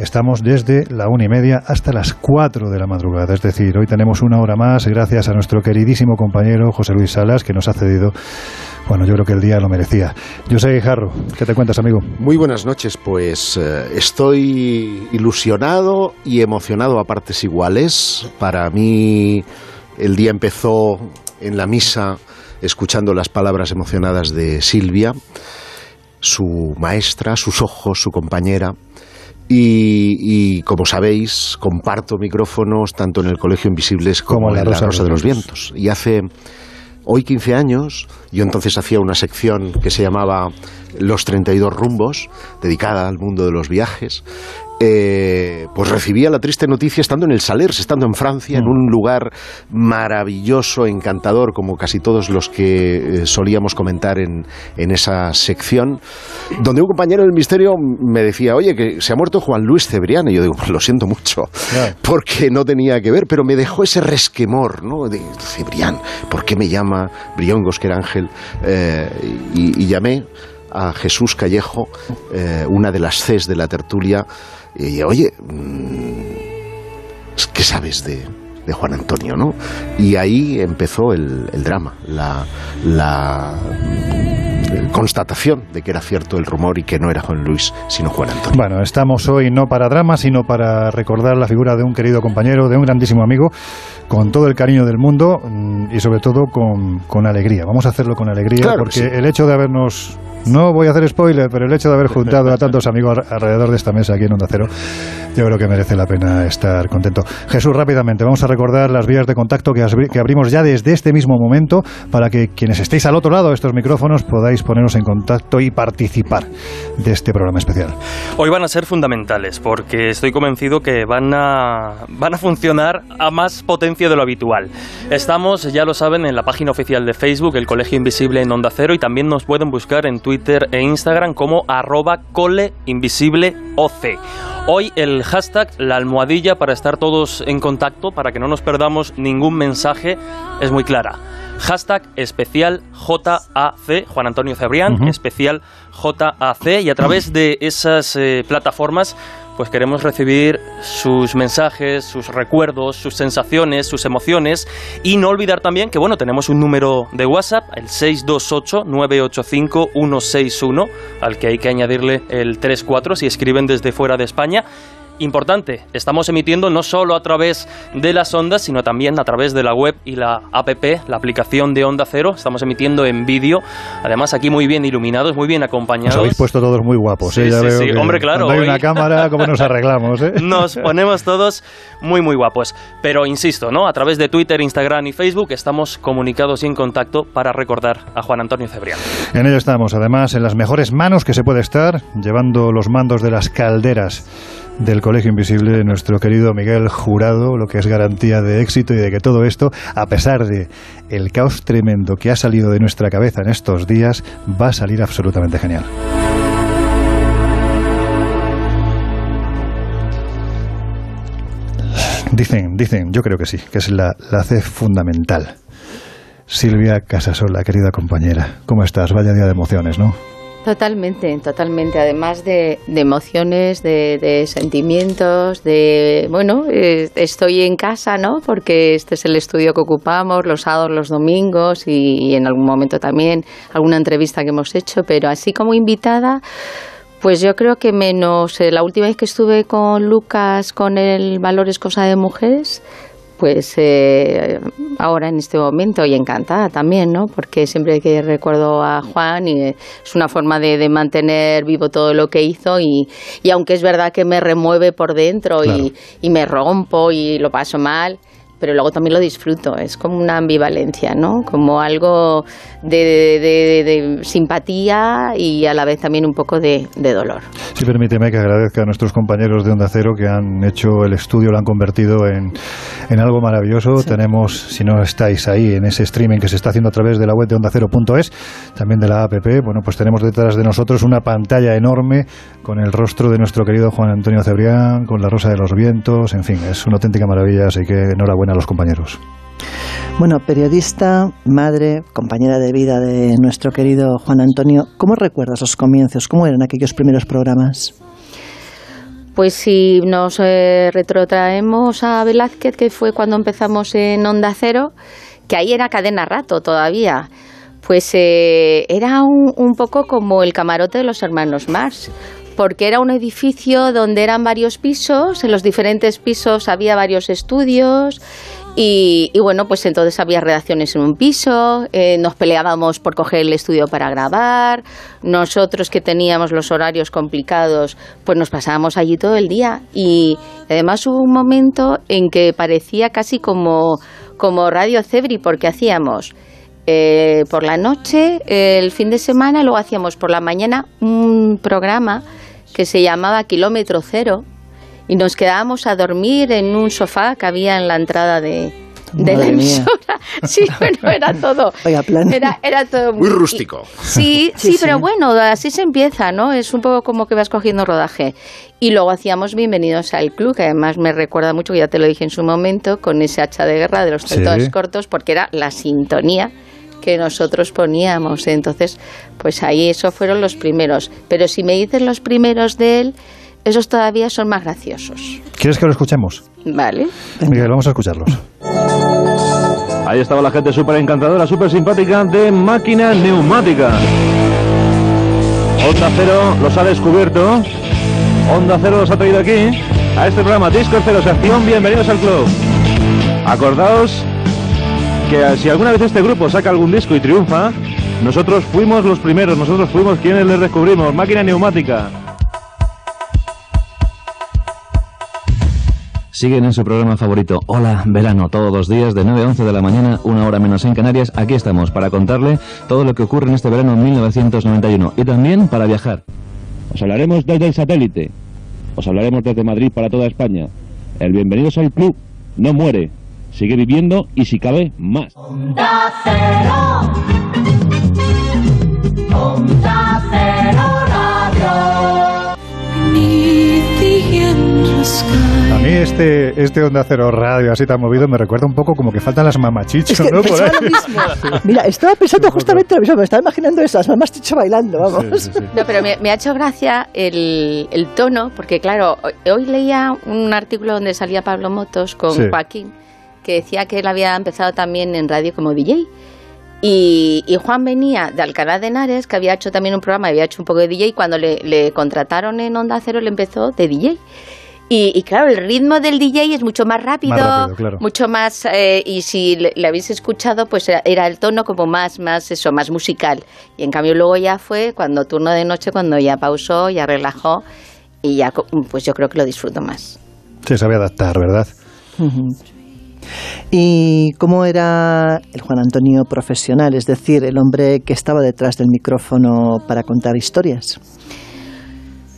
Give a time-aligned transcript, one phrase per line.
[0.00, 3.34] Estamos desde la una y media hasta las cuatro de la madrugada.
[3.34, 7.44] Es decir, hoy tenemos una hora más gracias a nuestro queridísimo compañero José Luis Salas,
[7.44, 8.10] que nos ha cedido.
[8.88, 10.14] Bueno, yo creo que el día lo merecía.
[10.48, 11.98] Yo soy Jarro, ¿qué te cuentas, amigo?
[12.18, 18.26] Muy buenas noches, pues eh, estoy ilusionado y emocionado a partes iguales.
[18.38, 19.44] Para mí,
[19.98, 20.98] el día empezó
[21.42, 22.16] en la misa
[22.62, 25.12] escuchando las palabras emocionadas de Silvia,
[26.20, 28.72] su maestra, sus ojos, su compañera
[29.52, 35.10] Y, como sabéis, comparto micrófonos tanto en el Colegio Invisibles como, en la Rosa, de
[35.10, 35.72] los Vientos.
[35.74, 36.20] Y hace
[37.04, 40.50] hoy 15 años, yo entonces hacía una sección que se llamaba
[41.00, 42.28] Los 32 rumbos,
[42.62, 44.22] dedicada al mundo de los viajes,
[44.82, 48.70] eh, pues recibía la triste noticia estando en el Salers, estando en Francia, en mm.
[48.70, 49.30] un lugar
[49.70, 54.46] maravilloso, encantador, como casi todos los que eh, solíamos comentar en,
[54.78, 56.00] esa sección,
[56.62, 60.28] donde un compañero del misterio me decía, oye, que se ha muerto Juan Luis Cebrián,
[60.28, 61.50] y yo digo, lo siento mucho,
[62.00, 65.10] porque no tenía que ver, pero me dejó ese resquemor, ¿no?
[65.10, 65.98] De Cebrián,
[66.30, 68.30] ¿por qué me llama Briongos, que era Ángel?
[68.64, 69.10] Eh,
[69.54, 70.24] y, llamé
[70.72, 71.88] a Jesús Callejo,
[72.68, 74.24] una de las Cs de la tertulia,
[74.76, 76.20] y oye, mm,
[77.52, 78.24] ¿qué sabes de,
[78.66, 79.54] de Juan Antonio, ¿no?
[79.98, 82.44] Y ahí empezó el, el drama, la,
[82.84, 87.72] la mm, constatación de que era cierto el rumor y que no era Juan Luis,
[87.88, 88.56] sino Juan Antonio.
[88.56, 92.68] Bueno, estamos hoy no para drama, sino para recordar la figura de un querido compañero,
[92.68, 93.50] de un grandísimo amigo,
[94.08, 97.64] con todo el cariño del mundo mm, y sobre todo con, con alegría.
[97.66, 101.48] Vamos a hacerlo con alegría porque el hecho de habernos no voy a hacer spoiler,
[101.50, 104.32] pero el hecho de haber juntado a tantos amigos alrededor de esta mesa aquí en
[104.32, 104.66] Onda Cero,
[105.36, 107.22] yo creo que merece la pena estar contento.
[107.48, 109.82] Jesús, rápidamente, vamos a recordar las vías de contacto que,
[110.18, 113.74] abrimos ya desde este mismo momento para que quienes estéis al otro lado de estos
[113.74, 116.46] micrófonos podáis poneros en contacto y participar
[116.96, 117.94] de este programa especial.
[118.36, 123.30] Hoy van a ser fundamentales porque estoy convencido que van a, van a funcionar a
[123.30, 124.70] más potencia de lo habitual.
[125.10, 128.70] Estamos, ya lo saben, en la página oficial de Facebook, el Colegio Invisible en Onda
[128.70, 133.56] Cero, y también nos pueden buscar en Twitter Twitter e Instagram como arroba coleinvisibleoc.
[134.68, 139.12] Hoy el hashtag, la almohadilla para estar todos en contacto, para que no nos perdamos
[139.16, 140.16] ningún mensaje,
[140.60, 141.18] es muy clara.
[141.58, 149.16] Hashtag especial JAC, Juan Antonio Cebrián, especial JAC, y a través de esas eh, plataformas
[149.60, 154.66] pues queremos recibir sus mensajes, sus recuerdos, sus sensaciones, sus emociones.
[155.02, 160.86] Y no olvidar también que bueno, tenemos un número de WhatsApp, el 628 985 161,
[161.20, 164.64] al que hay que añadirle el 34 si escriben desde fuera de España
[165.20, 169.62] importante, estamos emitiendo no solo a través de las ondas, sino también a través de
[169.62, 170.68] la web y la app,
[171.08, 172.32] la aplicación de Onda Cero.
[172.34, 173.60] Estamos emitiendo en vídeo,
[174.02, 176.16] además aquí muy bien iluminados, muy bien acompañados.
[176.16, 177.50] Os habéis puesto todos muy guapos, ¿eh?
[177.50, 178.50] Sí, sí, hombre, claro.
[178.50, 180.20] hay una cámara, ¿cómo nos arreglamos?
[180.22, 180.32] Eh?
[180.42, 181.62] Nos ponemos todos
[182.00, 182.74] muy, muy guapos.
[183.02, 183.86] Pero insisto, ¿no?
[183.86, 188.22] A través de Twitter, Instagram y Facebook estamos comunicados y en contacto para recordar a
[188.22, 188.98] Juan Antonio Cebrián.
[189.34, 193.22] En ello estamos, además, en las mejores manos que se puede estar, llevando los mandos
[193.22, 194.24] de las calderas
[194.80, 199.10] del Colegio Invisible, nuestro querido Miguel Jurado, lo que es garantía de éxito y de
[199.10, 200.68] que todo esto, a pesar de
[201.10, 204.24] el caos tremendo que ha salido de nuestra cabeza en estos días,
[204.60, 205.84] va a salir absolutamente genial.
[212.32, 215.56] Dicen, dicen, yo creo que sí, que es la, la C fundamental.
[216.46, 219.12] Silvia Casasola, querida compañera, ¿cómo estás?
[219.12, 220.14] Vaya día de emociones, ¿no?
[220.64, 221.98] Totalmente, totalmente.
[221.98, 228.40] Además de, emociones, de, sentimientos, de bueno, eh, estoy en casa, ¿no?
[228.44, 233.00] Porque este es el estudio que ocupamos los sábados, los domingos y, en algún momento
[233.00, 236.42] también alguna entrevista que hemos hecho, pero así como invitada.
[237.22, 241.38] Pues yo creo que menos eh, la última vez que estuve con Lucas con el
[241.38, 242.82] Valores Cosa de Mujeres,
[243.40, 244.60] pues eh,
[244.98, 247.26] ahora en este momento y encantada también, ¿no?
[247.26, 252.28] Porque siempre que recuerdo a Juan y es una forma de, mantener vivo todo lo
[252.28, 253.08] que hizo y,
[253.42, 257.50] y, aunque es verdad que me remueve por dentro y, y me rompo y lo
[257.50, 258.18] paso mal,
[258.60, 259.76] pero luego también lo disfruto.
[259.76, 261.42] Es como una ambivalencia, ¿no?
[261.42, 262.44] Como algo
[262.82, 267.40] de, simpatía y a la vez también un poco de, dolor.
[267.74, 271.50] Sí, permíteme que agradezca a nuestros compañeros de Onda Cero que han hecho el estudio,
[271.50, 272.52] lo han convertido en,
[273.18, 274.02] algo maravilloso.
[274.04, 277.26] Tenemos, si no estáis ahí, en ese streaming que se está haciendo a través de
[277.26, 278.30] la web de onda ondacero.es,
[278.74, 279.32] también de la app,
[279.64, 282.26] bueno, pues tenemos detrás de nosotros una pantalla enorme
[282.62, 286.34] con el rostro de nuestro querido Juan Antonio Cebrián, con la rosa de los vientos,
[286.34, 289.18] en fin, es una auténtica maravilla, así que enhorabuena a los compañeros.
[290.18, 296.28] Bueno, periodista, madre, compañera de vida de nuestro querido Juan Antonio, ¿cómo recuerdas los comienzos?
[296.28, 297.94] ¿Cómo eran aquellos primeros programas?
[299.34, 304.92] Pues si nos eh, retrotraemos a Velázquez, que fue cuando empezamos en Onda Cero,
[305.48, 307.30] que ahí era cadena rato todavía,
[307.86, 312.10] pues eh, era un, un, poco como el camarote de los hermanos Mars,
[312.60, 318.20] porque era un edificio donde eran varios pisos, en los diferentes pisos había varios estudios
[318.76, 323.54] Y, bueno, pues entonces había redacciones en un piso, eh, nos peleábamos por coger el
[323.54, 324.84] estudio para grabar,
[325.22, 329.80] nosotros que teníamos los horarios complicados, pues nos pasábamos allí todo el día.
[329.94, 330.36] Y
[330.68, 334.00] además hubo un momento en que parecía casi como,
[334.36, 336.34] como Radio Cebri, porque hacíamos
[336.86, 342.22] eh, por la noche, el fin de semana, luego hacíamos por la mañana un programa
[342.72, 344.44] que se llamaba Kilómetro Cero
[345.08, 348.72] y nos quedábamos a dormir en un sofá que había en la entrada de,
[349.14, 349.88] la emisora.
[350.44, 351.72] Sí, bueno, era todo.
[351.84, 353.82] Era, era todo muy, rústico.
[354.02, 356.52] Sí, sí, pero bueno, así se empieza, ¿no?
[356.52, 358.34] Es un poco como que vas cogiendo rodaje.
[358.78, 362.06] Y luego hacíamos Bienvenidos al Club, que además me recuerda mucho, que ya te lo
[362.06, 365.48] dije en su momento, con ese hacha de guerra de los tentones cortos, porque era
[365.52, 366.52] la sintonía
[367.00, 368.46] que nosotros poníamos.
[368.46, 368.98] Entonces,
[369.38, 371.10] pues ahí eso fueron los primeros.
[371.28, 373.14] Pero si me dices los primeros de él,
[373.64, 375.40] esos todavía son más graciosos.
[375.56, 376.44] ¿Quieres que lo escuchemos?
[376.64, 377.08] Vale.
[377.48, 378.30] Miguel, vamos a escucharlos.
[380.06, 383.90] Ahí estaba la gente súper encantadora, súper simpática de Máquina Neumática.
[385.88, 387.62] Onda Cero los ha descubierto.
[388.52, 389.70] Onda Cero los ha traído aquí
[390.18, 391.64] a este programa Disco Cero Sección.
[391.64, 392.46] Bienvenidos al club.
[393.46, 394.24] Acordaos
[395.30, 397.70] que si alguna vez este grupo saca algún disco y triunfa,
[398.24, 401.14] nosotros fuimos los primeros, nosotros fuimos quienes les descubrimos.
[401.14, 402.10] Máquina Neumática.
[406.32, 409.72] Siguen en su programa favorito, Hola Verano, todos los días de 9 a 11 de
[409.72, 411.30] la mañana, una hora menos en Canarias.
[411.36, 412.58] Aquí estamos para contarle
[412.88, 416.24] todo lo que ocurre en este verano 1991 y también para viajar.
[416.92, 418.32] Os hablaremos desde el satélite,
[418.96, 420.66] os hablaremos desde Madrid para toda España.
[421.20, 422.16] El Bienvenidos al Club
[422.56, 423.10] no muere,
[423.50, 425.34] sigue viviendo y si cabe, más.
[435.72, 439.10] A mí este, este Onda Cero Radio así tan movido me recuerda un poco como
[439.10, 440.42] que faltan las mamachichos, ¿no?
[441.64, 445.50] Mira, estaba pensando justamente lo mismo, me estaba imaginando esas mamachichos bailando, vamos.
[445.74, 449.18] no, pero me, ha hecho gracia el, el, tono, porque claro,
[449.50, 452.92] hoy, leía un artículo donde salía Pablo Motos con Joaquín,
[453.42, 456.06] que decía que él había empezado también en radio como DJ.
[456.82, 460.62] Y, Juan venía de Alcalá de Henares, que había hecho también un programa, había hecho
[460.62, 463.86] un poco de DJ, y cuando le, le contrataron en Onda Cero le empezó de
[463.86, 464.18] DJ.
[464.92, 467.68] Y, claro, el ritmo del DJ es mucho más rápido,
[468.00, 472.50] mucho más eh, y si le, habéis escuchado, pues era, el tono como más, más
[472.50, 473.44] eso, más musical.
[473.76, 477.62] Y en cambio luego ya fue cuando turno de noche, cuando ya pausó, ya relajó
[478.20, 478.52] y ya,
[478.90, 480.18] pues yo creo que lo disfruto más.
[480.66, 481.68] Se sabe adaptar, ¿verdad?
[483.70, 488.88] ¿Y cómo era el Juan Antonio profesional, es decir, el hombre que estaba detrás del
[488.88, 491.00] micrófono para contar historias?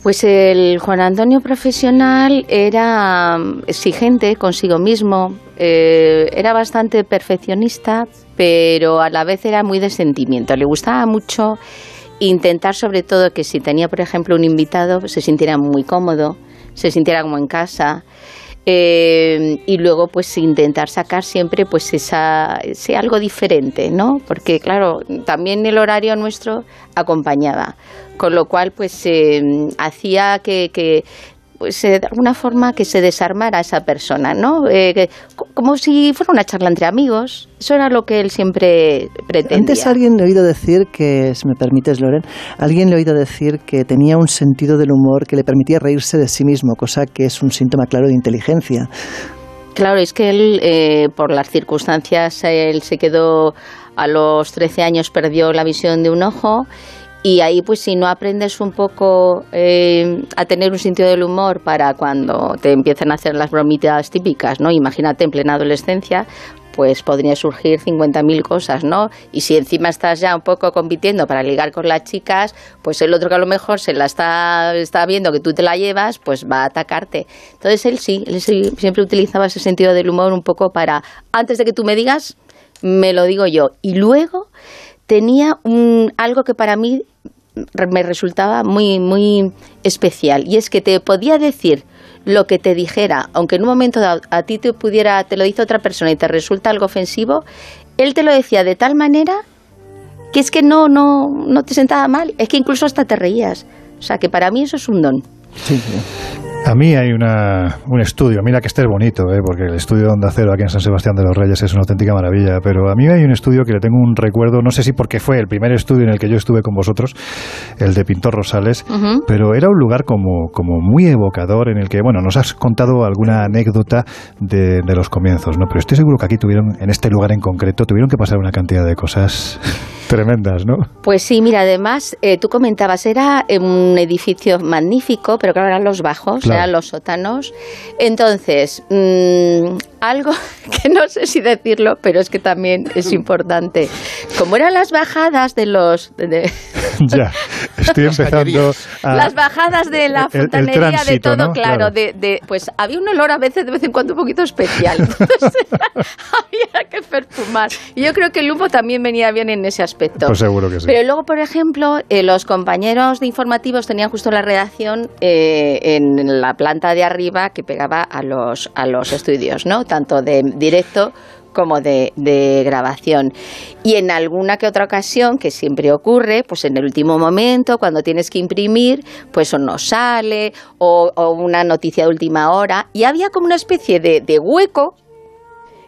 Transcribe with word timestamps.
Pues 0.03 0.25
el 0.25 0.79
Juan 0.79 0.99
Antonio 0.99 1.39
profesional 1.39 2.45
era 2.49 3.37
exigente 3.67 4.35
consigo 4.35 4.77
mismo, 4.77 5.33
eh, 5.55 6.29
era 6.33 6.51
bastante 6.51 7.05
perfeccionista, 7.05 8.03
pero 8.35 8.99
a 8.99 9.09
la 9.09 9.23
vez 9.23 9.45
era 9.45 9.63
muy 9.63 9.79
de 9.79 9.89
sentimiento. 9.89 10.57
Le 10.57 10.65
gustaba 10.65 11.05
mucho 11.05 11.55
intentar 12.19 12.75
sobre 12.75 13.03
todo 13.03 13.31
que 13.31 13.45
si 13.45 13.61
tenía, 13.61 13.87
por 13.87 14.01
ejemplo, 14.01 14.35
un 14.35 14.43
invitado, 14.43 15.07
se 15.07 15.21
sintiera 15.21 15.57
muy 15.57 15.83
cómodo, 15.83 16.35
se 16.73 16.91
sintiera 16.91 17.21
como 17.21 17.37
en 17.37 17.47
casa. 17.47 18.03
Eh, 18.65 19.57
y 19.65 19.77
luego 19.77 20.07
pues 20.07 20.37
intentar 20.37 20.87
sacar 20.87 21.23
siempre 21.25 21.65
pues 21.65 21.93
esa, 21.93 22.59
ese 22.63 22.95
algo 22.95 23.19
diferente, 23.19 23.91
¿no? 23.91 24.19
Porque 24.25 24.61
claro, 24.61 24.99
también 25.25 25.65
el 25.65 25.77
horario 25.77 26.15
nuestro 26.15 26.63
acompañaba, 26.95 27.75
con 28.15 28.33
lo 28.35 28.45
cual 28.45 28.71
pues 28.71 29.05
eh, 29.05 29.41
hacía 29.77 30.39
que, 30.41 30.69
que 30.71 31.03
pues 31.63 31.81
eh, 31.85 32.01
de 32.01 32.07
alguna 32.11 32.33
forma 32.33 32.73
que 32.73 32.83
se 32.83 32.99
desarmara 32.99 33.61
esa 33.61 33.85
persona, 33.85 34.33
¿no? 34.33 34.67
Eh, 34.69 35.07
como 35.53 35.77
si 35.77 36.11
fuera 36.11 36.33
una 36.33 36.43
charla 36.43 36.67
entre 36.67 36.85
amigos. 36.85 37.47
Eso 37.57 37.75
era 37.75 37.87
lo 37.87 38.01
que 38.01 38.19
él 38.19 38.31
siempre 38.31 39.07
pretendía. 39.29 39.59
Antes 39.59 39.87
alguien 39.87 40.17
le 40.17 40.23
he 40.23 40.25
oído 40.25 40.43
decir 40.43 40.87
que, 40.91 41.33
si 41.35 41.47
me 41.47 41.55
permites, 41.55 42.01
Loren, 42.01 42.23
alguien 42.57 42.89
le 42.89 42.95
he 42.95 42.97
oído 42.97 43.13
decir 43.13 43.59
que 43.59 43.85
tenía 43.85 44.17
un 44.17 44.27
sentido 44.27 44.77
del 44.77 44.91
humor 44.91 45.25
que 45.25 45.37
le 45.37 45.45
permitía 45.45 45.79
reírse 45.79 46.17
de 46.17 46.27
sí 46.27 46.43
mismo, 46.43 46.75
cosa 46.75 47.05
que 47.05 47.23
es 47.23 47.41
un 47.41 47.49
síntoma 47.49 47.85
claro 47.85 48.07
de 48.07 48.13
inteligencia. 48.13 48.89
Claro, 49.73 50.01
es 50.01 50.11
que 50.11 50.31
él, 50.31 50.59
eh, 50.61 51.07
por 51.15 51.31
las 51.31 51.49
circunstancias, 51.49 52.43
él 52.43 52.81
se 52.81 52.97
quedó 52.97 53.53
a 53.95 54.07
los 54.09 54.51
13 54.51 54.83
años, 54.83 55.09
perdió 55.11 55.53
la 55.53 55.63
visión 55.63 56.03
de 56.03 56.09
un 56.09 56.23
ojo 56.23 56.65
y 57.23 57.39
ahí, 57.39 57.61
pues, 57.61 57.79
si 57.79 57.95
no 57.95 58.07
aprendes 58.07 58.59
un 58.59 58.71
poco 58.71 59.45
eh, 59.53 60.23
a 60.35 60.43
tener 60.45 60.73
un 60.73 60.77
sentido 60.77 61.09
del 61.09 61.23
humor 61.23 61.61
para 61.63 61.93
cuando 61.93 62.55
te 62.61 62.73
empiecen 62.73 63.11
a 63.11 63.15
hacer 63.15 63.33
las 63.33 63.49
bromitas 63.49 64.09
típicas, 64.09 64.59
¿no? 64.59 64.71
Imagínate 64.71 65.23
en 65.23 65.31
plena 65.31 65.53
adolescencia, 65.53 66.27
pues 66.75 67.01
podría 67.01 67.35
surgir 67.37 67.79
50.000 67.79 68.41
cosas, 68.41 68.83
¿no? 68.83 69.09
Y 69.31 69.41
si 69.41 69.55
encima 69.55 69.87
estás 69.87 70.19
ya 70.19 70.35
un 70.35 70.41
poco 70.41 70.71
compitiendo 70.73 71.25
para 71.25 71.43
ligar 71.43 71.71
con 71.71 71.87
las 71.87 72.03
chicas, 72.03 72.53
pues 72.81 73.01
el 73.01 73.13
otro 73.13 73.29
que 73.29 73.35
a 73.35 73.39
lo 73.39 73.45
mejor 73.45 73.79
se 73.79 73.93
la 73.93 74.05
está, 74.05 74.75
está 74.75 75.05
viendo 75.05 75.31
que 75.31 75.39
tú 75.39 75.53
te 75.53 75.61
la 75.61 75.77
llevas, 75.77 76.19
pues 76.19 76.45
va 76.45 76.63
a 76.63 76.65
atacarte. 76.65 77.25
Entonces 77.53 77.85
él 77.85 77.99
sí, 77.99 78.23
él 78.27 78.41
siempre 78.41 79.01
utilizaba 79.01 79.45
ese 79.45 79.61
sentido 79.61 79.93
del 79.93 80.09
humor 80.09 80.33
un 80.33 80.41
poco 80.41 80.71
para, 80.71 81.03
antes 81.31 81.57
de 81.57 81.63
que 81.63 81.73
tú 81.73 81.85
me 81.85 81.95
digas, 81.95 82.35
me 82.81 83.13
lo 83.13 83.23
digo 83.23 83.47
yo. 83.47 83.69
Y 83.81 83.95
luego 83.95 84.47
tenía 85.05 85.59
un, 85.63 86.11
algo 86.17 86.43
que 86.43 86.53
para 86.53 86.75
mí 86.75 87.03
me 87.89 88.03
resultaba 88.03 88.63
muy, 88.63 88.99
muy 88.99 89.51
especial. 89.83 90.47
Y 90.47 90.57
es 90.57 90.69
que 90.69 90.81
te 90.81 90.99
podía 90.99 91.37
decir 91.37 91.83
lo 92.25 92.47
que 92.47 92.57
te 92.57 92.73
dijera, 92.73 93.29
aunque 93.33 93.55
en 93.55 93.63
un 93.63 93.67
momento 93.67 93.99
dado 93.99 94.21
a 94.29 94.43
ti 94.43 94.57
te 94.57 94.73
pudiera, 94.73 95.23
te 95.25 95.37
lo 95.37 95.43
dice 95.43 95.61
otra 95.61 95.79
persona 95.79 96.11
y 96.11 96.15
te 96.15 96.27
resulta 96.27 96.69
algo 96.69 96.85
ofensivo, 96.85 97.43
él 97.97 98.13
te 98.13 98.23
lo 98.23 98.33
decía 98.33 98.63
de 98.63 98.75
tal 98.75 98.95
manera 98.95 99.35
que 100.31 100.39
es 100.39 100.49
que 100.49 100.63
no, 100.63 100.87
no, 100.87 101.29
no 101.29 101.63
te 101.63 101.73
sentaba 101.73 102.07
mal, 102.07 102.33
es 102.37 102.47
que 102.49 102.57
incluso 102.57 102.85
hasta 102.85 103.05
te 103.05 103.15
reías. 103.15 103.65
O 103.99 104.01
sea 104.01 104.17
que 104.17 104.29
para 104.29 104.51
mí 104.51 104.63
eso 104.63 104.77
es 104.77 104.87
un 104.87 105.01
don. 105.01 105.23
A 106.65 106.75
mí 106.75 106.95
hay 106.95 107.11
una, 107.11 107.77
un 107.87 107.99
estudio, 107.99 108.39
mira 108.41 108.61
que 108.61 108.67
este 108.67 108.81
es 108.81 108.87
bonito, 108.87 109.23
¿eh? 109.33 109.41
porque 109.45 109.63
el 109.63 109.75
estudio 109.75 110.03
de 110.03 110.13
Onda 110.13 110.31
Cero 110.31 110.51
aquí 110.53 110.63
en 110.63 110.69
San 110.69 110.79
Sebastián 110.79 111.13
de 111.13 111.23
los 111.23 111.35
Reyes 111.35 111.61
es 111.61 111.73
una 111.73 111.81
auténtica 111.81 112.13
maravilla, 112.13 112.59
pero 112.63 112.89
a 112.89 112.95
mí 112.95 113.05
hay 113.05 113.23
un 113.23 113.31
estudio 113.31 113.63
que 113.65 113.73
le 113.73 113.79
tengo 113.79 113.97
un 113.97 114.15
recuerdo, 114.15 114.61
no 114.61 114.71
sé 114.71 114.81
si 114.81 114.93
porque 114.93 115.19
fue 115.19 115.37
el 115.39 115.47
primer 115.47 115.73
estudio 115.73 116.03
en 116.03 116.09
el 116.09 116.19
que 116.19 116.29
yo 116.29 116.37
estuve 116.37 116.61
con 116.61 116.73
vosotros, 116.73 117.15
el 117.79 117.93
de 117.93 118.05
Pintor 118.05 118.33
Rosales, 118.33 118.85
pero 119.27 119.55
era 119.55 119.67
un 119.69 119.77
lugar 119.77 120.05
como, 120.05 120.49
como 120.53 120.79
muy 120.79 121.05
evocador 121.07 121.69
en 121.69 121.77
el 121.77 121.89
que, 121.89 122.01
bueno, 122.01 122.21
nos 122.21 122.37
has 122.37 122.53
contado 122.53 123.03
alguna 123.03 123.43
anécdota 123.43 124.05
de, 124.39 124.81
de 124.81 124.95
los 124.95 125.09
comienzos, 125.09 125.57
¿no? 125.57 125.65
Pero 125.67 125.79
estoy 125.79 125.97
seguro 125.97 126.17
que 126.17 126.25
aquí 126.25 126.37
tuvieron, 126.37 126.77
en 126.79 126.89
este 126.89 127.09
lugar 127.09 127.33
en 127.33 127.41
concreto, 127.41 127.85
tuvieron 127.85 128.09
que 128.09 128.17
pasar 128.17 128.37
una 128.37 128.51
cantidad 128.51 128.85
de 128.85 128.95
cosas 128.95 129.59
tremendas, 130.13 130.65
¿no? 130.65 130.77
Pues 131.01 131.23
sí, 131.23 131.41
mira, 131.41 131.61
además, 131.61 132.15
eh, 132.21 132.37
tú 132.37 132.47
comentabas, 132.47 133.05
era 133.07 133.45
un 133.49 133.97
edificio 133.97 134.59
magnífico, 134.59 135.39
pero 135.39 135.53
claro, 135.53 135.69
eran 135.69 135.83
los 135.83 136.01
bajos, 136.01 136.45
eran 136.45 136.71
los 136.71 136.87
sótanos. 136.87 137.51
Entonces, 137.99 138.83
mmm, 138.89 139.77
algo 140.01 140.31
que 140.83 140.89
no 140.89 141.07
sé 141.07 141.25
si 141.25 141.41
decirlo, 141.41 141.97
pero 142.01 142.19
es 142.19 142.29
que 142.29 142.37
también 142.37 142.85
es 142.93 143.11
importante. 143.11 143.89
Como 144.37 144.55
eran 144.55 144.73
las 144.73 144.91
bajadas 144.91 145.55
de 145.55 145.65
los... 145.65 146.13
De, 146.17 146.51
ya, 147.07 147.31
estoy 147.83 148.05
empezando 148.05 148.73
a, 149.03 149.15
Las 149.15 149.33
bajadas 149.33 149.89
de 149.89 150.09
la 150.09 150.29
fontanería, 150.29 151.03
de 151.05 151.19
todo, 151.19 151.51
claro, 151.51 151.91
De, 151.91 152.13
de, 152.13 152.41
pues 152.47 152.69
había 152.77 152.99
un 152.99 153.07
olor 153.07 153.31
a 153.31 153.37
veces, 153.37 153.65
de 153.65 153.71
vez 153.71 153.83
en 153.83 153.91
cuando, 153.91 154.13
un 154.13 154.19
poquito 154.19 154.43
especial. 154.43 154.97
Entonces 155.19 155.67
había 155.71 156.89
que 156.89 157.01
perfumar. 157.01 157.69
Y 157.95 158.03
yo 158.03 158.13
creo 158.13 158.31
que 158.31 158.41
el 158.41 158.51
humo 158.51 158.69
también 158.69 159.03
venía 159.03 159.31
bien 159.31 159.49
en 159.49 159.65
ese 159.65 159.83
aspecto. 159.83 160.27
Pues 160.27 160.39
seguro 160.39 160.69
que 160.69 160.79
sí. 160.79 160.85
Pero 160.85 161.03
luego, 161.03 161.23
por 161.23 161.39
ejemplo, 161.39 161.99
eh, 162.09 162.23
los 162.23 162.45
compañeros 162.45 163.19
de 163.19 163.27
informativos 163.27 163.87
tenían 163.87 164.09
justo 164.09 164.31
la 164.31 164.41
redacción 164.41 165.09
eh, 165.21 165.79
en 165.83 166.41
la 166.41 166.53
planta 166.55 166.93
de 166.93 167.03
arriba 167.03 167.49
que 167.49 167.63
pegaba 167.63 168.01
a 168.01 168.23
los, 168.23 168.71
a 168.75 168.85
los 168.87 169.11
estudios, 169.11 169.65
¿no? 169.65 169.85
tanto 169.85 170.21
de 170.21 170.41
directo 170.55 171.13
como 171.53 171.81
de, 171.81 172.11
grabación. 172.65 173.33
Y 173.83 173.95
en 173.95 174.11
alguna 174.11 174.57
que 174.57 174.67
otra 174.67 174.85
ocasión, 174.85 175.37
que 175.37 175.51
siempre 175.51 175.91
ocurre, 175.91 176.43
pues 176.43 176.65
en 176.65 176.77
el 176.77 176.83
último 176.83 177.17
momento, 177.17 177.77
cuando 177.77 178.01
tienes 178.01 178.29
que 178.29 178.39
imprimir, 178.39 179.03
pues 179.31 179.53
o 179.53 179.57
no 179.57 179.77
sale, 179.77 180.53
o, 180.77 181.11
una 181.37 181.63
noticia 181.63 182.03
de 182.05 182.09
última 182.09 182.51
hora, 182.51 182.89
y 182.93 183.03
había 183.03 183.29
como 183.29 183.45
una 183.45 183.55
especie 183.55 183.99
de, 183.99 184.21
de 184.21 184.39
hueco 184.39 184.95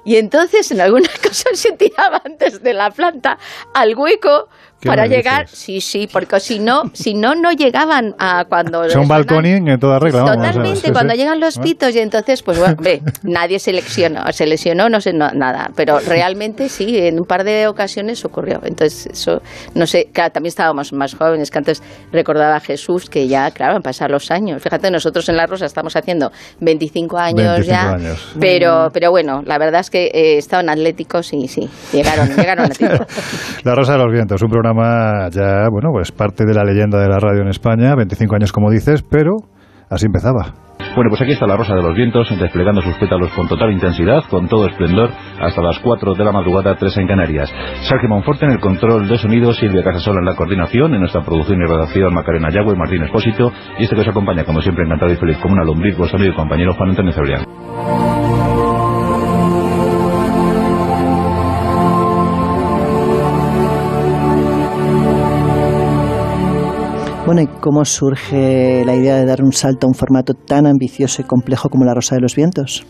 y 0.05 0.17
entonces 0.17 0.71
en 0.71 0.79
alguna 0.79 1.09
cosa 1.23 1.49
se 1.53 1.71
tiraban 1.71 2.37
desde 2.39 2.73
la 2.73 2.91
planta 2.91 3.37
al 3.73 3.97
hueco 3.97 4.47
para 4.85 5.07
llegar, 5.07 5.47
sí, 5.47 5.81
sí, 5.81 6.07
porque 6.11 6.39
si 6.39 6.59
no, 6.59 6.83
si 6.93 7.13
no, 7.13 7.35
no 7.35 7.51
llegaban 7.51 8.15
a 8.19 8.45
cuando... 8.45 8.83
Es 8.85 8.95
un 8.95 9.07
balconing 9.07 9.67
en 9.67 9.79
toda 9.79 9.99
regla. 9.99 10.25
Totalmente, 10.25 10.91
cuando 10.91 11.13
llegan 11.13 11.39
los 11.39 11.57
pitos 11.57 11.95
y 11.95 11.99
entonces, 11.99 12.41
pues 12.41 12.59
bueno, 12.59 12.75
ve, 12.79 13.01
nadie 13.23 13.59
se 13.59 13.71
lesionó, 13.73 14.31
se 14.31 14.45
lesionó, 14.45 14.89
no 14.89 15.01
sé, 15.01 15.13
nada, 15.13 15.71
pero 15.75 15.99
realmente 15.99 16.69
sí, 16.69 16.97
en 16.97 17.19
un 17.19 17.25
par 17.25 17.43
de 17.43 17.67
ocasiones 17.67 18.23
ocurrió. 18.25 18.59
Entonces, 18.63 19.07
eso, 19.07 19.41
no 19.73 19.87
sé, 19.87 20.09
claro, 20.13 20.31
también 20.31 20.49
estábamos 20.49 20.93
más 20.93 21.15
jóvenes, 21.15 21.51
que 21.51 21.57
antes 21.57 21.83
recordaba 22.11 22.55
a 22.55 22.59
Jesús 22.59 23.09
que 23.09 23.27
ya, 23.27 23.51
claro, 23.51 23.75
han 23.75 23.81
pasado 23.81 24.13
los 24.13 24.31
años. 24.31 24.61
Fíjate, 24.61 24.91
nosotros 24.91 25.27
en 25.29 25.37
La 25.37 25.45
Rosa 25.45 25.65
estamos 25.65 25.95
haciendo 25.95 26.31
25 26.59 27.17
años 27.17 27.65
ya, 27.65 27.97
Pero, 28.39 28.89
pero 28.93 29.11
bueno, 29.11 29.41
la 29.45 29.57
verdad 29.57 29.81
es 29.81 29.89
que 29.89 30.05
eh, 30.05 30.37
estaban 30.37 30.69
atléticos 30.69 31.33
y 31.33 31.47
sí, 31.47 31.69
llegaron, 31.91 32.29
llegaron 32.35 32.65
a 32.65 32.69
tiempo. 32.69 33.05
La 33.63 33.75
Rosa 33.75 33.93
de 33.93 33.99
los 33.99 34.11
Vientos, 34.11 34.41
un 34.41 34.49
programa 34.49 34.74
ya, 35.31 35.69
bueno, 35.71 35.89
pues 35.91 36.11
parte 36.11 36.45
de 36.45 36.53
la 36.53 36.63
leyenda 36.63 36.99
de 36.99 37.09
la 37.09 37.19
radio 37.19 37.41
en 37.41 37.49
España, 37.49 37.95
25 37.95 38.35
años 38.35 38.51
como 38.51 38.71
dices, 38.71 39.03
pero 39.03 39.35
así 39.89 40.05
empezaba. 40.05 40.65
Bueno, 40.95 41.09
pues 41.09 41.21
aquí 41.21 41.31
está 41.33 41.45
la 41.45 41.57
Rosa 41.57 41.75
de 41.75 41.81
los 41.81 41.93
Vientos, 41.93 42.29
desplegando 42.39 42.81
sus 42.81 42.95
pétalos 42.95 43.29
con 43.33 43.49
total 43.49 43.71
intensidad, 43.71 44.23
con 44.29 44.47
todo 44.47 44.65
esplendor, 44.65 45.09
hasta 45.41 45.61
las 45.61 45.77
4 45.79 46.13
de 46.13 46.23
la 46.23 46.31
madrugada, 46.31 46.75
3 46.75 46.97
en 46.97 47.07
Canarias. 47.07 47.53
Sergio 47.81 48.07
Monforte 48.07 48.45
en 48.45 48.51
el 48.51 48.59
control 48.61 49.05
de 49.07 49.17
sonido, 49.17 49.51
Silvia 49.51 49.83
Casasola 49.83 50.19
en 50.19 50.25
la 50.25 50.35
coordinación, 50.35 50.93
en 50.93 51.01
nuestra 51.01 51.21
producción 51.21 51.59
y 51.61 51.65
redacción, 51.65 52.13
Macarena 52.13 52.49
Yagüe, 52.49 52.77
Martín 52.77 53.03
Espósito, 53.03 53.51
y 53.77 53.83
este 53.83 53.95
que 53.95 54.01
os 54.01 54.07
acompaña, 54.07 54.45
como 54.45 54.61
siempre, 54.61 54.85
encantado 54.85 55.11
y 55.11 55.17
feliz 55.17 55.37
como 55.39 55.55
una 55.55 55.65
lombriz, 55.65 55.97
vuestro 55.97 56.17
amigo 56.17 56.33
y 56.33 56.35
compañero 56.37 56.73
Juan 56.73 56.91
Antonio 56.91 57.11
Cebrián. 57.11 58.64
Bueno, 67.25 67.41
¿y 67.41 67.47
cómo 67.47 67.83
surge 67.85 68.85
la 68.85 68.95
idea 68.95 69.15
de 69.15 69.25
dar 69.25 69.41
un 69.41 69.51
salto 69.51 69.87
a 69.87 69.89
un 69.89 69.95
formato 69.95 70.35
tan 70.35 70.67
ambicioso 70.67 71.23
y 71.23 71.25
complejo 71.25 71.69
como 71.69 71.83
La 71.83 71.95
Rosa 71.95 72.13
de 72.13 72.21
los 72.21 72.35
Vientos? 72.35 72.85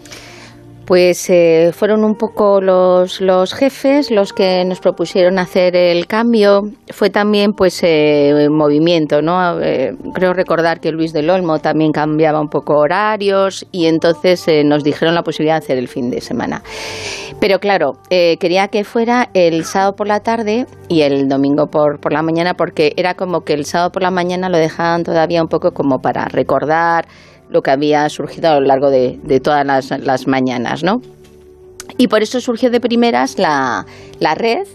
Pues 0.85 1.31
eh, 1.31 1.71
fueron 1.73 2.03
un 2.03 2.13
poco 2.13 2.61
los, 2.61 3.19
los 3.19 3.55
jefes 3.55 4.11
los 4.11 4.33
que 4.33 4.63
nos 4.65 4.79
propusieron 4.79 5.39
hacer 5.39 5.75
el 5.75 6.05
cambio. 6.05 6.61
Fue 6.91 7.09
también 7.09 7.53
pues 7.53 7.79
eh, 7.81 8.47
movimiento, 8.51 9.23
¿no? 9.23 9.59
Eh, 9.61 9.95
creo 10.13 10.33
recordar 10.33 10.79
que 10.79 10.91
Luis 10.91 11.11
del 11.11 11.31
Olmo 11.31 11.57
también 11.57 11.91
cambiaba 11.91 12.39
un 12.39 12.49
poco 12.49 12.77
horarios 12.77 13.65
y 13.71 13.87
entonces 13.87 14.45
nos 14.63 14.83
dijeron 14.83 15.15
la 15.15 15.23
posibilidad 15.23 15.55
de 15.55 15.65
hacer 15.65 15.77
el 15.79 15.87
fin 15.87 16.11
de 16.11 16.21
semana. 16.21 16.61
Pero 17.39 17.59
claro, 17.59 17.93
quería 18.09 18.67
que 18.67 18.83
fuera 18.83 19.29
el 19.33 19.65
sábado 19.65 19.93
por 19.95 20.07
la 20.07 20.19
tarde 20.19 20.67
y 20.87 21.01
el 21.01 21.27
domingo 21.27 21.65
por, 21.67 21.99
por 21.99 22.13
la 22.13 22.21
mañana 22.21 22.53
porque 22.53 22.93
era 22.95 23.15
como 23.15 23.41
que 23.41 23.53
el 23.53 23.65
sábado 23.65 23.91
por 23.91 24.03
la 24.03 24.11
mañana 24.11 24.49
lo 24.49 24.57
dejaban 24.57 25.03
todavía 25.03 25.41
un 25.41 25.49
poco 25.49 25.71
como 25.71 25.99
para 25.99 26.25
recordar 26.25 27.05
lo 27.49 27.61
que 27.61 27.71
había 27.71 28.07
surgido 28.09 28.49
a 28.49 28.59
lo 28.59 28.65
largo 28.65 28.89
de, 28.89 29.39
todas 29.43 29.65
las, 29.65 30.27
mañanas, 30.27 30.83
¿no? 30.83 31.01
Y 31.97 32.07
por 32.07 32.21
eso 32.21 32.39
surgió 32.39 32.69
de 32.69 32.79
primeras 32.79 33.37
la, 33.37 33.85
red 34.35 34.67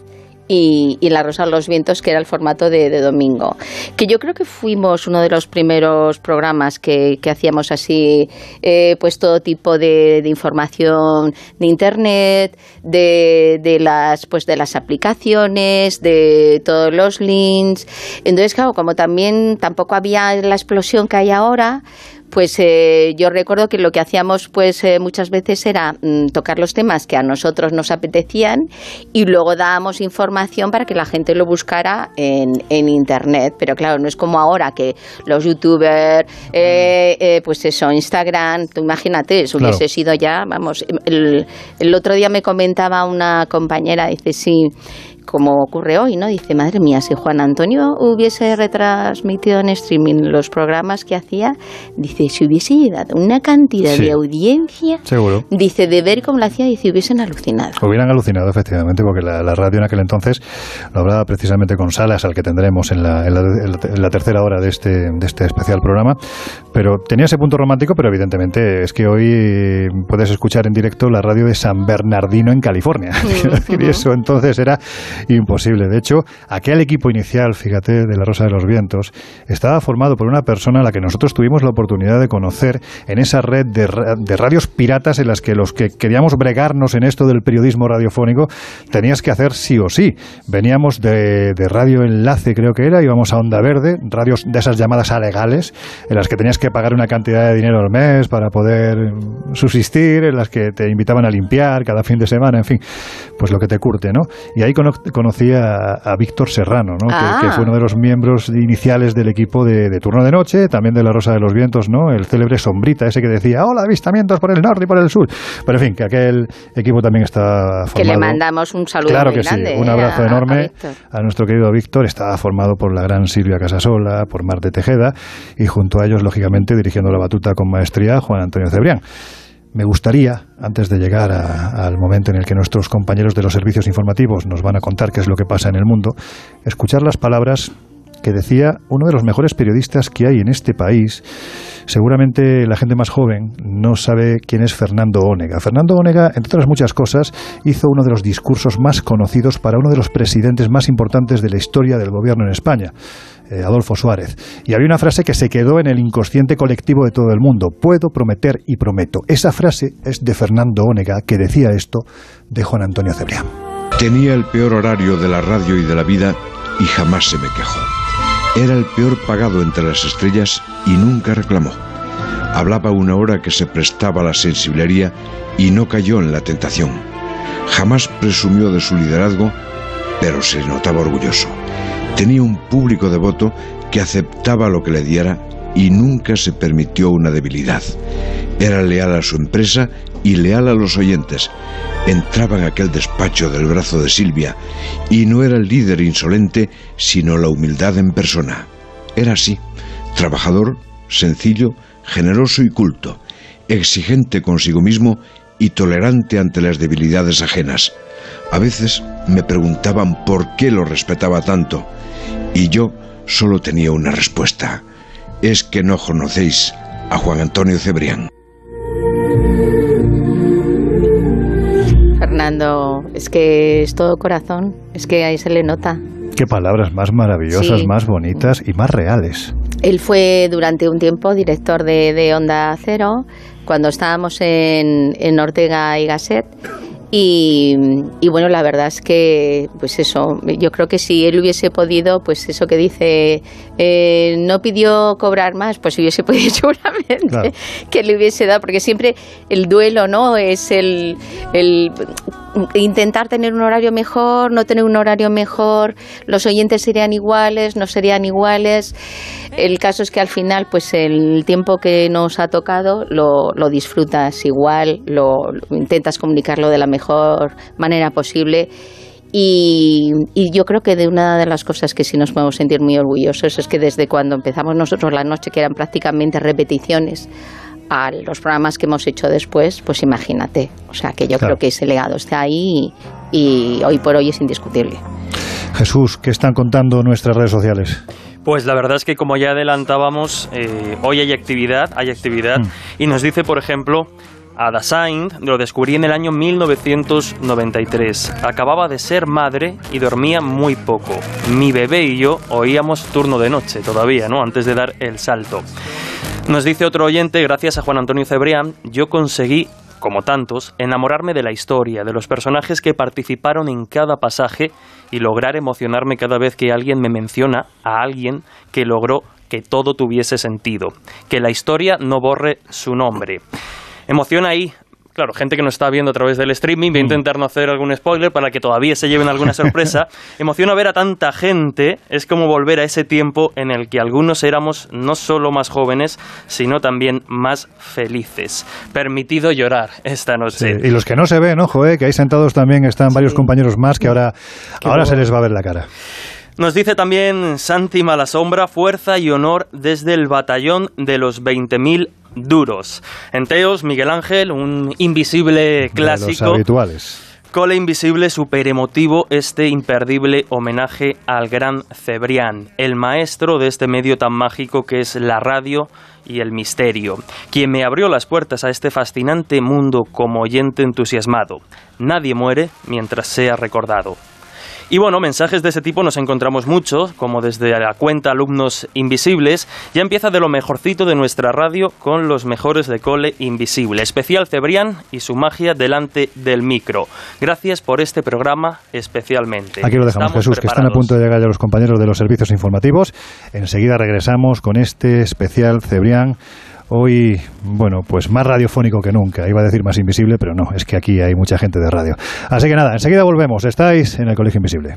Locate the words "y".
0.48-0.98, 29.12-29.24, 73.78-73.86, 104.54-104.62, 114.84-114.86, 125.56-125.66, 154.64-154.74, 158.66-158.76, 165.76-165.82, 166.78-166.84, 170.86-170.90, 175.56-175.70, 185.74-185.90, 190.22-190.36, 195.08-195.26, 202.62-202.70, 205.58-205.70, 212.54-212.68, 228.66-228.72, 235.98-236.06, 237.12-237.74, 238.20-238.28, 269.32-270.10, 270.34-270.50, 283.32-283.78, 283.78-283.82, 292.98-293.06, 299.92-299.98, 302.02-302.18, 315.10-315.20, 340.88-340.90, 349.16-349.30, 366.26-366.40, 374.92-374.98, 385.12-385.20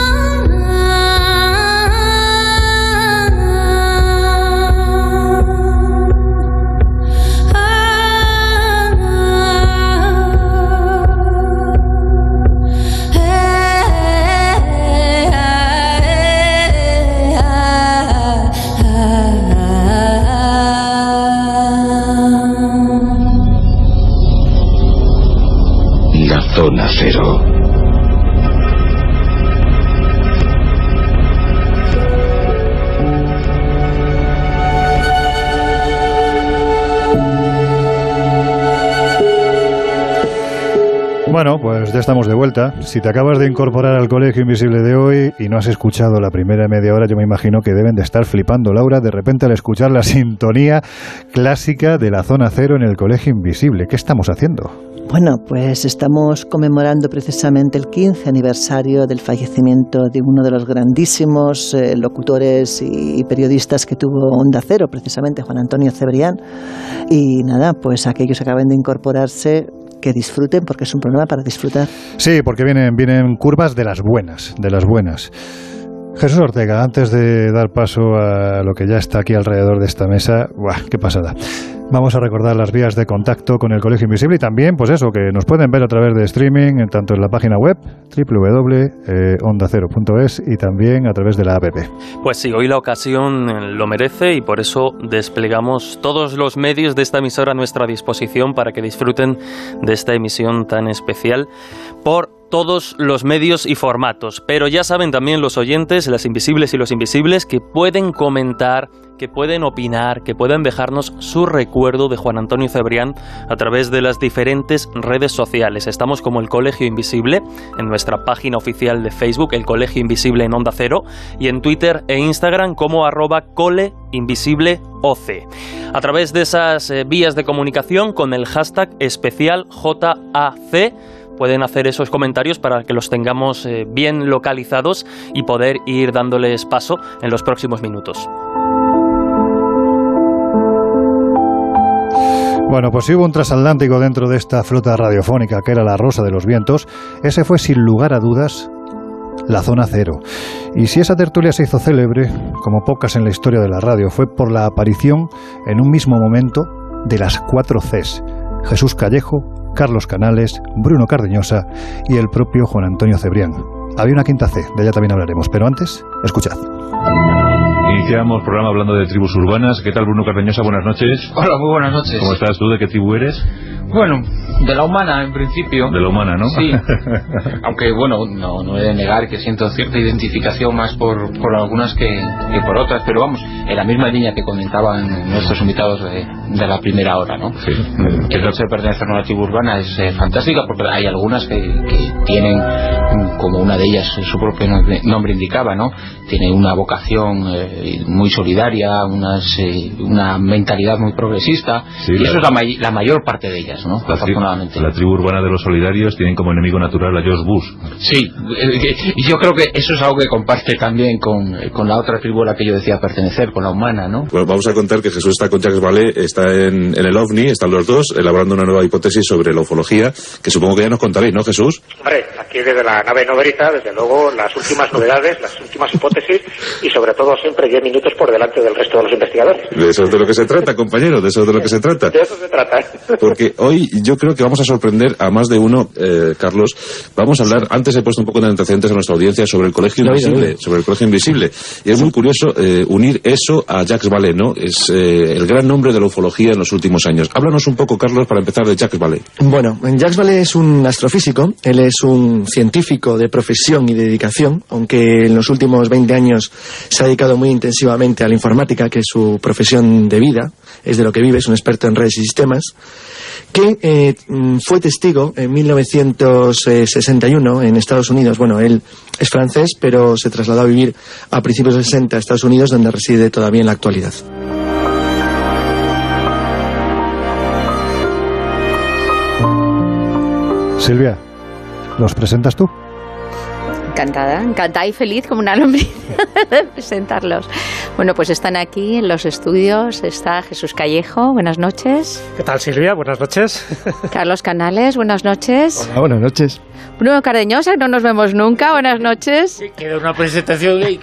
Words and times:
Estamos 42.01 42.27
de 42.27 42.33
vuelta. 42.33 42.73
Si 42.81 42.99
te 42.99 43.09
acabas 43.09 43.37
de 43.37 43.47
incorporar 43.47 43.95
al 43.95 44.07
Colegio 44.07 44.41
Invisible 44.41 44.81
de 44.81 44.95
hoy 44.95 45.33
y 45.37 45.49
no 45.49 45.57
has 45.57 45.67
escuchado 45.67 46.19
la 46.19 46.31
primera 46.31 46.67
media 46.67 46.95
hora, 46.95 47.05
yo 47.07 47.15
me 47.15 47.23
imagino 47.23 47.59
que 47.61 47.73
deben 47.73 47.93
de 47.93 48.01
estar 48.01 48.25
flipando, 48.25 48.73
Laura, 48.73 48.99
de 48.99 49.11
repente 49.11 49.45
al 49.45 49.51
escuchar 49.51 49.91
la 49.91 50.01
sintonía 50.03 50.81
clásica 51.31 51.99
de 51.99 52.09
la 52.09 52.23
zona 52.23 52.49
cero 52.49 52.75
en 52.75 52.81
el 52.81 52.97
Colegio 52.97 53.31
Invisible. 53.31 53.85
¿Qué 53.87 53.95
estamos 53.95 54.27
haciendo? 54.31 54.71
Bueno, 55.11 55.37
pues 55.45 55.85
estamos 55.85 56.45
conmemorando 56.45 57.07
precisamente 57.07 57.77
el 57.77 57.87
15 57.87 58.29
aniversario 58.29 59.05
del 59.05 59.19
fallecimiento 59.19 59.99
de 60.11 60.21
uno 60.25 60.41
de 60.41 60.51
los 60.51 60.65
grandísimos 60.65 61.73
eh, 61.73 61.95
locutores 61.97 62.81
y 62.81 63.23
periodistas 63.25 63.85
que 63.85 63.95
tuvo 63.95 64.39
Onda 64.39 64.61
Cero, 64.65 64.87
precisamente 64.89 65.41
Juan 65.43 65.57
Antonio 65.57 65.91
Cebrián. 65.91 66.35
Y 67.09 67.43
nada, 67.43 67.73
pues 67.73 68.07
aquellos 68.07 68.37
que 68.37 68.43
acaben 68.43 68.69
de 68.69 68.75
incorporarse, 68.75 69.67
que 70.01 70.11
disfruten, 70.11 70.65
porque 70.65 70.83
es 70.83 70.93
un 70.93 70.99
programa 70.99 71.25
para 71.25 71.43
disfrutar. 71.43 71.87
Sí, 72.17 72.41
porque 72.43 72.63
vienen, 72.63 72.95
vienen 72.95 73.35
curvas 73.37 73.75
de 73.75 73.85
las 73.85 74.01
buenas, 74.01 74.53
de 74.57 74.69
las 74.69 74.83
buenas. 74.83 75.31
Jesús 76.15 76.39
Ortega, 76.39 76.83
antes 76.83 77.11
de 77.11 77.51
dar 77.51 77.69
paso 77.69 78.15
a 78.15 78.63
lo 78.63 78.73
que 78.73 78.87
ya 78.87 78.97
está 78.97 79.19
aquí 79.19 79.33
alrededor 79.33 79.79
de 79.79 79.85
esta 79.85 80.07
mesa, 80.07 80.47
¡buah, 80.55 80.85
qué 80.89 80.97
pasada! 80.97 81.33
Vamos 81.91 82.15
a 82.15 82.21
recordar 82.21 82.55
las 82.55 82.71
vías 82.71 82.95
de 82.95 83.05
contacto 83.05 83.57
con 83.57 83.73
el 83.73 83.81
Colegio 83.81 84.05
Invisible 84.05 84.37
y 84.37 84.39
también, 84.39 84.77
pues 84.77 84.91
eso, 84.91 85.11
que 85.11 85.29
nos 85.33 85.43
pueden 85.43 85.69
ver 85.71 85.83
a 85.83 85.87
través 85.87 86.15
de 86.15 86.23
streaming, 86.23 86.87
tanto 86.89 87.13
en 87.13 87.19
la 87.19 87.27
página 87.27 87.57
web 87.57 87.75
www.ondacero.es 88.15 90.41
y 90.47 90.55
también 90.55 91.05
a 91.05 91.11
través 91.11 91.35
de 91.35 91.43
la 91.43 91.55
app. 91.55 91.65
Pues 92.23 92.37
sí, 92.37 92.53
hoy 92.53 92.69
la 92.69 92.77
ocasión 92.77 93.49
eh, 93.49 93.73
lo 93.73 93.87
merece 93.87 94.35
y 94.35 94.41
por 94.41 94.61
eso 94.61 94.91
desplegamos 95.09 95.99
todos 96.01 96.37
los 96.37 96.55
medios 96.55 96.95
de 96.95 97.01
esta 97.01 97.17
emisora 97.17 97.51
a 97.51 97.55
nuestra 97.55 97.85
disposición 97.87 98.53
para 98.53 98.71
que 98.71 98.81
disfruten 98.81 99.37
de 99.81 99.91
esta 99.91 100.13
emisión 100.13 100.67
tan 100.67 100.87
especial 100.87 101.49
por 102.05 102.40
todos 102.51 102.95
los 102.99 103.23
medios 103.23 103.65
y 103.65 103.73
formatos. 103.73 104.43
Pero 104.45 104.67
ya 104.67 104.83
saben 104.83 105.09
también 105.09 105.41
los 105.41 105.57
oyentes, 105.57 106.05
las 106.05 106.25
invisibles 106.25 106.71
y 106.75 106.77
los 106.77 106.91
invisibles, 106.91 107.47
que 107.47 107.59
pueden 107.59 108.11
comentar, 108.11 108.89
que 109.17 109.27
pueden 109.27 109.63
opinar, 109.63 110.21
que 110.21 110.35
pueden 110.35 110.61
dejarnos 110.61 111.13
su 111.19 111.47
recuerdo 111.47 112.09
de 112.09 112.17
Juan 112.17 112.37
Antonio 112.37 112.69
Cebrián 112.69 113.15
a 113.49 113.55
través 113.55 113.89
de 113.89 114.01
las 114.01 114.19
diferentes 114.19 114.87
redes 114.93 115.31
sociales. 115.31 115.87
Estamos 115.87 116.21
como 116.21 116.39
el 116.39 116.49
Colegio 116.49 116.85
Invisible 116.85 117.41
en 117.79 117.87
nuestra 117.87 118.25
página 118.25 118.57
oficial 118.57 119.01
de 119.01 119.09
Facebook, 119.09 119.53
el 119.53 119.65
Colegio 119.65 120.01
Invisible 120.01 120.43
en 120.43 120.53
Onda 120.53 120.71
Cero, 120.71 121.03
y 121.39 121.47
en 121.47 121.61
Twitter 121.61 122.03
e 122.07 122.19
Instagram 122.19 122.75
como 122.75 123.05
arroba 123.05 123.45
coleinvisibleoc. 123.53 124.91
A 125.93 126.01
través 126.01 126.31
de 126.31 126.41
esas 126.41 126.89
eh, 126.89 127.03
vías 127.05 127.35
de 127.35 127.43
comunicación 127.43 128.13
con 128.13 128.33
el 128.33 128.45
hashtag 128.45 128.89
especial 128.99 129.65
JAC 129.69 130.93
pueden 131.41 131.63
hacer 131.63 131.87
esos 131.87 132.11
comentarios 132.11 132.59
para 132.59 132.83
que 132.83 132.93
los 132.93 133.09
tengamos 133.09 133.65
eh, 133.65 133.87
bien 133.91 134.29
localizados 134.29 135.07
y 135.33 135.41
poder 135.41 135.77
ir 135.87 136.11
dándoles 136.11 136.67
paso 136.67 136.97
en 137.19 137.31
los 137.31 137.41
próximos 137.41 137.81
minutos. 137.81 138.29
Bueno, 142.69 142.91
pues 142.91 143.05
si 143.05 143.15
hubo 143.15 143.25
un 143.25 143.31
transatlántico 143.31 143.99
dentro 143.99 144.29
de 144.29 144.37
esta 144.37 144.63
flota 144.63 144.95
radiofónica 144.95 145.61
que 145.65 145.71
era 145.71 145.83
la 145.83 145.97
Rosa 145.97 146.21
de 146.21 146.29
los 146.29 146.45
Vientos, 146.45 146.87
ese 147.23 147.43
fue 147.43 147.57
sin 147.57 147.79
lugar 147.79 148.13
a 148.13 148.19
dudas 148.19 148.69
la 149.47 149.63
zona 149.63 149.87
cero. 149.87 150.19
Y 150.75 150.85
si 150.85 150.99
esa 150.99 151.15
tertulia 151.15 151.51
se 151.53 151.63
hizo 151.63 151.79
célebre, 151.79 152.29
como 152.63 152.83
pocas 152.85 153.15
en 153.15 153.23
la 153.23 153.31
historia 153.31 153.61
de 153.61 153.67
la 153.67 153.79
radio, 153.79 154.11
fue 154.11 154.27
por 154.27 154.51
la 154.51 154.67
aparición 154.67 155.27
en 155.65 155.81
un 155.81 155.89
mismo 155.89 156.17
momento 156.17 156.65
de 157.05 157.17
las 157.17 157.39
cuatro 157.39 157.79
Cs. 157.79 158.21
Jesús 158.65 158.93
Callejo, 158.93 159.60
Carlos 159.75 160.07
Canales, 160.07 160.61
Bruno 160.75 161.05
Cardeñosa 161.05 161.65
y 162.07 162.17
el 162.17 162.29
propio 162.29 162.65
Juan 162.65 162.85
Antonio 162.85 163.17
Cebrián. 163.17 163.53
Había 163.97 164.13
una 164.13 164.23
quinta 164.23 164.47
C, 164.47 164.61
de 164.75 164.83
ella 164.83 164.91
también 164.91 165.11
hablaremos, 165.11 165.49
pero 165.49 165.67
antes, 165.67 166.05
escuchad. 166.23 166.57
Iniciamos 167.93 168.43
programa 168.43 168.69
hablando 168.69 168.93
de 168.93 169.05
tribus 169.05 169.35
urbanas. 169.35 169.81
¿Qué 169.83 169.91
tal, 169.91 170.05
Bruno 170.05 170.23
Cardeñosa? 170.23 170.61
Buenas 170.63 170.85
noches. 170.85 171.31
Hola, 171.35 171.57
muy 171.57 171.69
buenas 171.71 171.91
noches. 171.93 172.19
¿Cómo 172.19 172.33
estás 172.33 172.57
tú? 172.57 172.69
¿De 172.69 172.79
qué 172.79 172.87
tribu 172.87 173.15
eres? 173.15 173.43
Bueno, 173.93 174.21
de 174.65 174.75
la 174.75 174.83
humana 174.83 175.23
en 175.23 175.33
principio. 175.33 175.89
De 175.91 175.99
la 175.99 176.07
humana, 176.09 176.35
¿no? 176.37 176.49
Sí. 176.49 176.71
Aunque 177.63 177.91
bueno, 177.91 178.25
no, 178.25 178.63
no 178.63 178.77
he 178.77 178.83
de 178.83 178.93
negar 178.93 179.27
que 179.27 179.37
siento 179.39 179.69
cierta 179.69 179.97
identificación 179.97 180.75
más 180.75 180.95
por, 180.95 181.37
por 181.39 181.55
algunas 181.55 181.93
que, 181.95 182.05
que 182.07 182.61
por 182.61 182.77
otras, 182.77 183.03
pero 183.05 183.21
vamos, 183.21 183.41
en 183.43 183.75
la 183.75 183.83
misma 183.83 184.07
línea 184.09 184.33
que 184.33 184.43
comentaban 184.43 185.29
nuestros 185.29 185.59
invitados 185.61 186.03
de, 186.03 186.25
de 186.49 186.67
la 186.67 186.79
primera 186.79 187.17
hora, 187.17 187.37
¿no? 187.37 187.51
Sí. 187.53 187.71
Que 188.29 188.35
el 188.37 188.47
hecho 188.47 188.63
de 188.63 188.69
pertenecer 188.69 189.07
a 189.07 189.13
una 189.13 189.23
tribu 189.23 189.43
urbana 189.43 189.79
es 189.79 189.97
eh, 189.99 190.11
fantástica 190.11 190.63
porque 190.67 190.83
hay 190.89 191.05
algunas 191.05 191.45
que, 191.47 191.55
que 191.57 192.11
tienen, 192.25 192.61
como 193.39 193.59
una 193.59 193.77
de 193.77 193.85
ellas 193.85 194.05
su 194.07 194.37
propio 194.37 194.67
nombre, 194.67 195.01
nombre 195.03 195.33
indicaba, 195.33 195.75
¿no? 195.75 195.91
Tiene 196.29 196.51
una 196.51 196.73
vocación 196.73 197.43
eh, 197.53 198.01
muy 198.07 198.29
solidaria, 198.29 199.03
unas, 199.05 199.57
eh, 199.59 199.91
una 199.99 200.37
mentalidad 200.37 200.97
muy 200.97 201.13
progresista, 201.13 201.83
Sí, 202.05 202.13
y 202.17 202.23
eso 202.23 202.37
es 202.37 202.43
la, 202.43 202.51
may- 202.51 202.77
la 202.77 202.91
mayor 202.91 203.23
parte 203.25 203.49
de 203.49 203.59
ellas, 203.59 203.80
¿no? 203.85 204.01
La, 204.07 204.15
tri- 204.15 204.81
la 204.81 204.91
tribu 204.91 205.11
urbana 205.13 205.41
de 205.41 205.49
los 205.49 205.61
solidarios 205.61 206.15
tienen 206.15 206.35
como 206.35 206.51
enemigo 206.51 206.79
natural 206.79 207.15
a 207.17 207.21
George 207.21 207.43
Bush. 207.45 207.65
Sí, 207.99 208.25
eh, 208.57 208.95
y 209.15 209.23
yo 209.23 209.37
creo 209.37 209.53
que 209.53 209.69
eso 209.73 209.93
es 209.93 210.01
algo 210.01 210.17
que 210.17 210.27
comparte 210.27 210.73
también 210.75 211.19
con, 211.19 211.55
eh, 211.55 211.69
con 211.71 211.87
la 211.87 211.97
otra 211.97 212.19
tribu 212.19 212.43
a 212.43 212.45
la 212.47 212.55
que 212.55 212.65
yo 212.65 212.73
decía 212.73 212.99
pertenecer, 212.99 213.51
con 213.51 213.63
la 213.63 213.71
humana, 213.71 214.07
¿no? 214.07 214.25
Bueno, 214.31 214.45
vamos 214.45 214.67
a 214.67 214.73
contar 214.73 215.01
que 215.01 215.09
Jesús 215.09 215.31
está 215.31 215.49
con 215.49 215.59
Jacques 215.61 215.79
Vallée, 215.81 216.13
está 216.15 216.43
en, 216.53 216.97
en 216.97 217.05
el 217.05 217.15
OVNI, 217.15 217.47
están 217.47 217.71
los 217.71 217.85
dos 217.87 218.07
elaborando 218.17 218.55
una 218.55 218.63
nueva 218.63 218.83
hipótesis 218.83 219.25
sobre 219.25 219.53
la 219.53 219.61
ufología, 219.61 220.11
que 220.43 220.51
supongo 220.51 220.75
que 220.75 220.83
ya 220.83 220.89
nos 220.89 220.99
contaréis, 220.99 221.33
¿no, 221.33 221.43
Jesús? 221.43 221.81
Hombre, 221.99 222.25
aquí 222.39 222.59
desde 222.59 222.83
la 222.83 223.03
nave 223.03 223.25
nodriza, 223.25 223.71
desde 223.71 223.93
luego, 223.93 224.31
las 224.35 224.55
últimas 224.55 224.91
novedades, 224.93 225.39
las 225.41 225.59
últimas 225.59 225.93
hipótesis 225.93 226.41
y 226.81 226.89
sobre 226.89 227.13
todo 227.13 227.35
siempre 227.41 227.67
10 227.69 227.83
minutos 227.83 228.13
por 228.17 228.31
delante 228.31 228.61
del 228.61 228.75
resto 228.75 228.97
de 228.97 229.03
los 229.03 229.13
investigadores. 229.13 229.69
De 229.71 229.89
eso 229.89 230.03
es 230.03 230.11
de 230.11 230.19
lo 230.19 230.25
que 230.25 230.33
se 230.33 230.45
trata, 230.45 230.75
compañero, 230.75 231.21
de 231.21 231.29
eso 231.29 231.41
es 231.41 231.47
de 231.47 231.53
lo 231.53 231.61
que 231.61 231.69
se 231.69 231.79
trata. 231.79 232.09
De 232.09 232.19
eso 232.21 232.35
se 232.35 232.49
trata. 232.49 232.79
¿eh? 232.79 232.85
Porque 233.19 233.53
hoy 233.57 233.70
yo 233.79 234.17
creo 234.17 234.35
que 234.35 234.43
vamos 234.43 234.59
a 234.59 234.63
sorprender 234.63 235.15
a 235.19 235.29
más 235.29 235.47
de 235.47 235.57
uno, 235.57 235.89
eh, 235.95 236.35
Carlos. 236.37 236.75
Vamos 237.15 237.39
a 237.39 237.43
hablar, 237.43 237.67
antes 237.69 237.95
he 237.95 238.01
puesto 238.01 238.21
un 238.21 238.25
poco 238.25 238.41
de 238.41 238.47
antecedentes 238.47 238.91
a 238.91 238.93
nuestra 238.93 239.15
audiencia 239.15 239.45
sobre 239.47 239.67
el 239.67 239.73
colegio 239.73 240.05
invisible, 240.05 240.57
sobre 240.59 240.79
el 240.79 240.85
colegio 240.85 241.07
invisible. 241.07 241.51
Y 241.85 241.91
es 241.91 242.01
muy 242.01 242.11
curioso 242.11 242.53
eh, 242.57 242.85
unir 242.87 243.21
eso 243.23 243.63
a 243.67 243.83
Jacques 243.83 244.09
Vallée, 244.09 244.33
¿no? 244.33 244.53
Es 244.55 244.89
eh, 244.89 245.33
el 245.35 245.47
gran 245.47 245.67
nombre 245.67 245.93
de 245.93 245.99
la 245.99 246.05
ufología 246.05 246.51
en 246.51 246.59
los 246.59 246.71
últimos 246.71 247.05
años. 247.05 247.29
Háblanos 247.33 247.67
un 247.67 247.75
poco, 247.75 247.97
Carlos, 247.97 248.27
para 248.27 248.39
empezar 248.39 248.65
de 248.65 248.75
Jacques 248.75 248.99
Vallée. 248.99 249.21
Bueno, 249.39 249.79
Jacques 249.81 250.17
Vallée 250.17 250.41
es 250.41 250.55
un 250.55 250.85
astrofísico, 250.85 251.53
él 251.63 251.79
es 251.79 252.01
un 252.03 252.45
científico 252.47 253.17
de 253.17 253.29
profesión 253.29 253.87
y 253.89 253.93
de 253.93 254.05
dedicación, 254.05 254.63
aunque 254.69 255.25
en 255.25 255.35
los 255.35 255.49
últimos 255.49 255.89
20 255.89 256.13
años 256.13 256.51
se 256.89 257.03
ha 257.03 257.05
dedicado 257.05 257.37
muy 257.37 257.49
intensivamente 257.49 258.23
a 258.23 258.27
la 258.27 258.33
informática, 258.33 258.89
que 258.89 258.99
es 258.99 259.05
su 259.07 259.39
profesión 259.41 260.09
de 260.09 260.19
vida, 260.19 260.51
es 260.83 260.97
de 260.97 261.03
lo 261.03 261.11
que 261.11 261.21
vive, 261.21 261.37
es 261.39 261.47
un 261.47 261.53
experto 261.53 261.87
en 261.87 261.95
redes 261.95 262.17
y 262.17 262.21
sistemas, 262.21 262.75
que 263.51 263.60
eh, 263.81 264.15
mm, 264.27 264.57
fue 264.65 264.79
testigo 264.79 265.33
en 265.35 265.51
1961 265.51 267.61
en 267.61 267.75
Estados 267.75 268.09
Unidos. 268.09 268.37
Bueno, 268.37 268.59
él 268.59 268.81
es 269.19 269.29
francés, 269.29 269.71
pero 269.79 270.17
se 270.17 270.29
trasladó 270.29 270.61
a 270.61 270.65
vivir 270.65 270.95
a 271.29 271.41
principios 271.41 271.75
de 271.75 271.83
60 271.83 272.15
a 272.15 272.19
Estados 272.19 272.43
Unidos, 272.43 272.69
donde 272.69 272.91
reside 272.91 273.29
todavía 273.29 273.61
en 273.61 273.67
la 273.67 273.73
actualidad. 273.73 274.13
Silvia, 280.79 281.17
¿los 281.99 282.13
presentas 282.15 282.55
tú? 282.55 282.67
Encantada, 283.91 284.41
encantada 284.41 284.87
y 284.87 284.93
feliz 284.93 285.27
como 285.27 285.41
una 285.41 285.53
lombriz 285.53 285.89
de 286.49 286.63
presentarlos. 286.63 287.45
Bueno, 287.97 288.13
pues 288.13 288.29
están 288.29 288.55
aquí 288.55 288.95
en 288.95 289.09
los 289.09 289.25
estudios, 289.25 290.01
está 290.05 290.41
Jesús 290.43 290.73
Callejo, 290.73 291.33
buenas 291.33 291.59
noches. 291.59 292.25
¿Qué 292.37 292.43
tal 292.43 292.61
Silvia? 292.61 292.93
Buenas 292.93 293.19
noches. 293.19 293.67
Carlos 294.13 294.41
Canales, 294.41 294.95
buenas 294.95 295.25
noches. 295.25 295.89
Hola, 295.91 295.99
buenas 295.99 296.21
noches. 296.21 296.61
Bruno 296.99 297.21
Cardeñosa, 297.21 297.75
no 297.75 297.89
nos 297.89 298.01
vemos 298.01 298.33
nunca, 298.33 298.71
buenas 298.71 299.01
noches. 299.01 299.61
Queda 299.75 299.97
una 299.97 300.13
presentación 300.13 300.83
y 300.89 300.97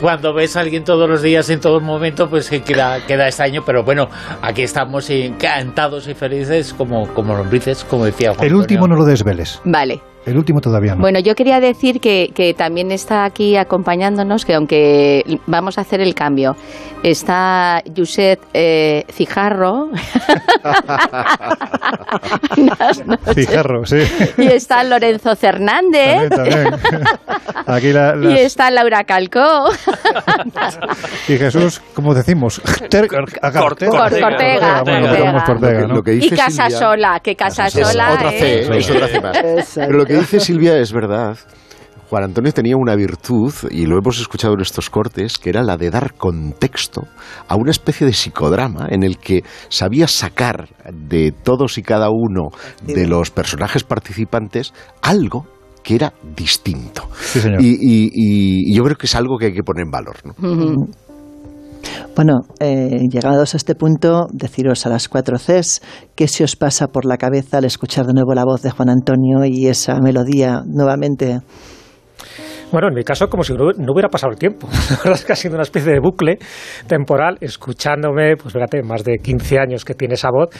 cuando 0.00 0.34
ves 0.34 0.56
a 0.56 0.60
alguien 0.60 0.82
todos 0.82 1.08
los 1.08 1.22
días, 1.22 1.48
en 1.50 1.60
todo 1.60 1.80
momento, 1.80 2.28
pues 2.28 2.50
queda, 2.50 3.06
queda 3.06 3.28
extraño, 3.28 3.62
pero 3.64 3.84
bueno, 3.84 4.08
aquí 4.42 4.62
estamos 4.62 5.08
encantados 5.10 6.08
y 6.08 6.14
felices 6.14 6.74
como, 6.74 7.06
como 7.14 7.36
lombrices, 7.36 7.84
como 7.84 8.04
decía 8.04 8.34
Juan 8.34 8.48
El 8.48 8.54
último 8.56 8.88
no 8.88 8.96
lo 8.96 9.04
desveles. 9.04 9.60
Vale. 9.64 10.00
El 10.26 10.36
último 10.36 10.60
todavía 10.60 10.96
no. 10.96 11.00
Bueno, 11.00 11.20
yo 11.20 11.36
quería 11.36 11.60
decir 11.60 12.00
que, 12.00 12.32
que, 12.34 12.52
también 12.52 12.90
está 12.90 13.24
aquí 13.24 13.56
acompañándonos, 13.56 14.44
que 14.44 14.54
aunque 14.54 15.22
vamos 15.46 15.78
a 15.78 15.82
hacer 15.82 16.00
el 16.00 16.16
cambio, 16.16 16.56
está 17.04 17.80
Yuset 17.84 18.40
eh, 18.52 19.04
Cijarro. 19.12 19.90
Cijarro, 23.34 23.84
sí. 23.84 23.98
Y 24.38 24.46
está 24.46 24.82
Lorenzo 24.82 25.36
Fernández. 25.36 26.28
También, 26.28 26.70
también. 26.70 27.04
Aquí 27.66 27.92
la, 27.92 28.16
las... 28.16 28.32
Y 28.32 28.38
está 28.38 28.68
Laura 28.72 29.04
Calcó. 29.04 29.68
y 31.28 31.36
Jesús, 31.36 31.80
¿cómo 31.94 32.14
decimos? 32.14 32.60
Cortega. 32.60 33.06
Cortega. 33.52 34.08
Cortega. 35.46 35.86
Lo 35.86 36.02
que 36.02 36.14
y 36.14 36.20
dice 36.20 36.36
Casasola, 36.36 37.20
que 37.20 37.36
Casasola 37.36 38.08
es 38.08 38.16
otra 38.16 38.30
C, 38.30 38.78
es 38.78 38.90
otra 38.90 39.06
C 39.06 39.20
más. 39.20 39.36
Pero 39.76 39.92
lo 39.92 40.04
que 40.04 40.15
dice 40.18 40.40
Silvia 40.40 40.78
es 40.78 40.92
verdad. 40.92 41.38
Juan 42.08 42.22
Antonio 42.22 42.52
tenía 42.52 42.76
una 42.76 42.94
virtud, 42.94 43.52
y 43.70 43.86
lo 43.86 43.98
hemos 43.98 44.20
escuchado 44.20 44.54
en 44.54 44.60
estos 44.60 44.90
cortes, 44.90 45.38
que 45.38 45.50
era 45.50 45.64
la 45.64 45.76
de 45.76 45.90
dar 45.90 46.14
contexto 46.14 47.02
a 47.48 47.56
una 47.56 47.72
especie 47.72 48.06
de 48.06 48.12
psicodrama 48.12 48.86
en 48.90 49.02
el 49.02 49.18
que 49.18 49.42
sabía 49.68 50.06
sacar 50.06 50.68
de 50.92 51.32
todos 51.32 51.78
y 51.78 51.82
cada 51.82 52.10
uno 52.10 52.50
de 52.82 53.08
los 53.08 53.30
personajes 53.30 53.82
participantes 53.82 54.72
algo 55.02 55.46
que 55.82 55.96
era 55.96 56.12
distinto. 56.36 57.08
Sí, 57.20 57.40
señor. 57.40 57.60
Y, 57.62 57.70
y, 57.70 58.10
y, 58.12 58.76
yo 58.76 58.84
creo 58.84 58.96
que 58.96 59.06
es 59.06 59.14
algo 59.14 59.36
que 59.38 59.46
hay 59.46 59.52
que 59.52 59.62
poner 59.62 59.84
en 59.84 59.90
valor. 59.90 60.16
¿no? 60.24 60.32
Uh 60.38 60.54
-huh. 60.54 60.88
Bueno, 62.14 62.40
eh, 62.60 62.98
llegados 63.10 63.54
a 63.54 63.56
este 63.56 63.74
punto, 63.74 64.26
deciros 64.32 64.86
a 64.86 64.88
las 64.88 65.08
cuatro 65.08 65.38
Cs 65.38 65.82
qué 66.14 66.28
se 66.28 66.44
os 66.44 66.56
pasa 66.56 66.88
por 66.88 67.04
la 67.04 67.16
cabeza 67.16 67.58
al 67.58 67.64
escuchar 67.64 68.06
de 68.06 68.14
nuevo 68.14 68.34
la 68.34 68.44
voz 68.44 68.62
de 68.62 68.70
Juan 68.70 68.88
Antonio 68.88 69.44
y 69.44 69.66
esa 69.66 70.00
melodía 70.00 70.62
nuevamente. 70.66 71.40
Bueno, 72.72 72.88
en 72.88 72.94
mi 72.94 73.04
caso, 73.04 73.28
como 73.28 73.44
si 73.44 73.52
no 73.54 73.92
hubiera 73.92 74.08
pasado 74.08 74.32
el 74.32 74.38
tiempo. 74.38 74.66
La 74.90 74.96
verdad 74.96 75.14
es 75.14 75.24
que 75.24 75.32
ha 75.32 75.36
sido 75.36 75.54
una 75.54 75.62
especie 75.62 75.92
de 75.92 76.00
bucle 76.00 76.38
temporal, 76.88 77.38
escuchándome, 77.40 78.36
pues 78.36 78.52
fíjate, 78.52 78.82
más 78.82 79.04
de 79.04 79.18
15 79.18 79.58
años 79.58 79.84
que 79.84 79.94
tiene 79.94 80.14
esa 80.14 80.30
voz. 80.30 80.50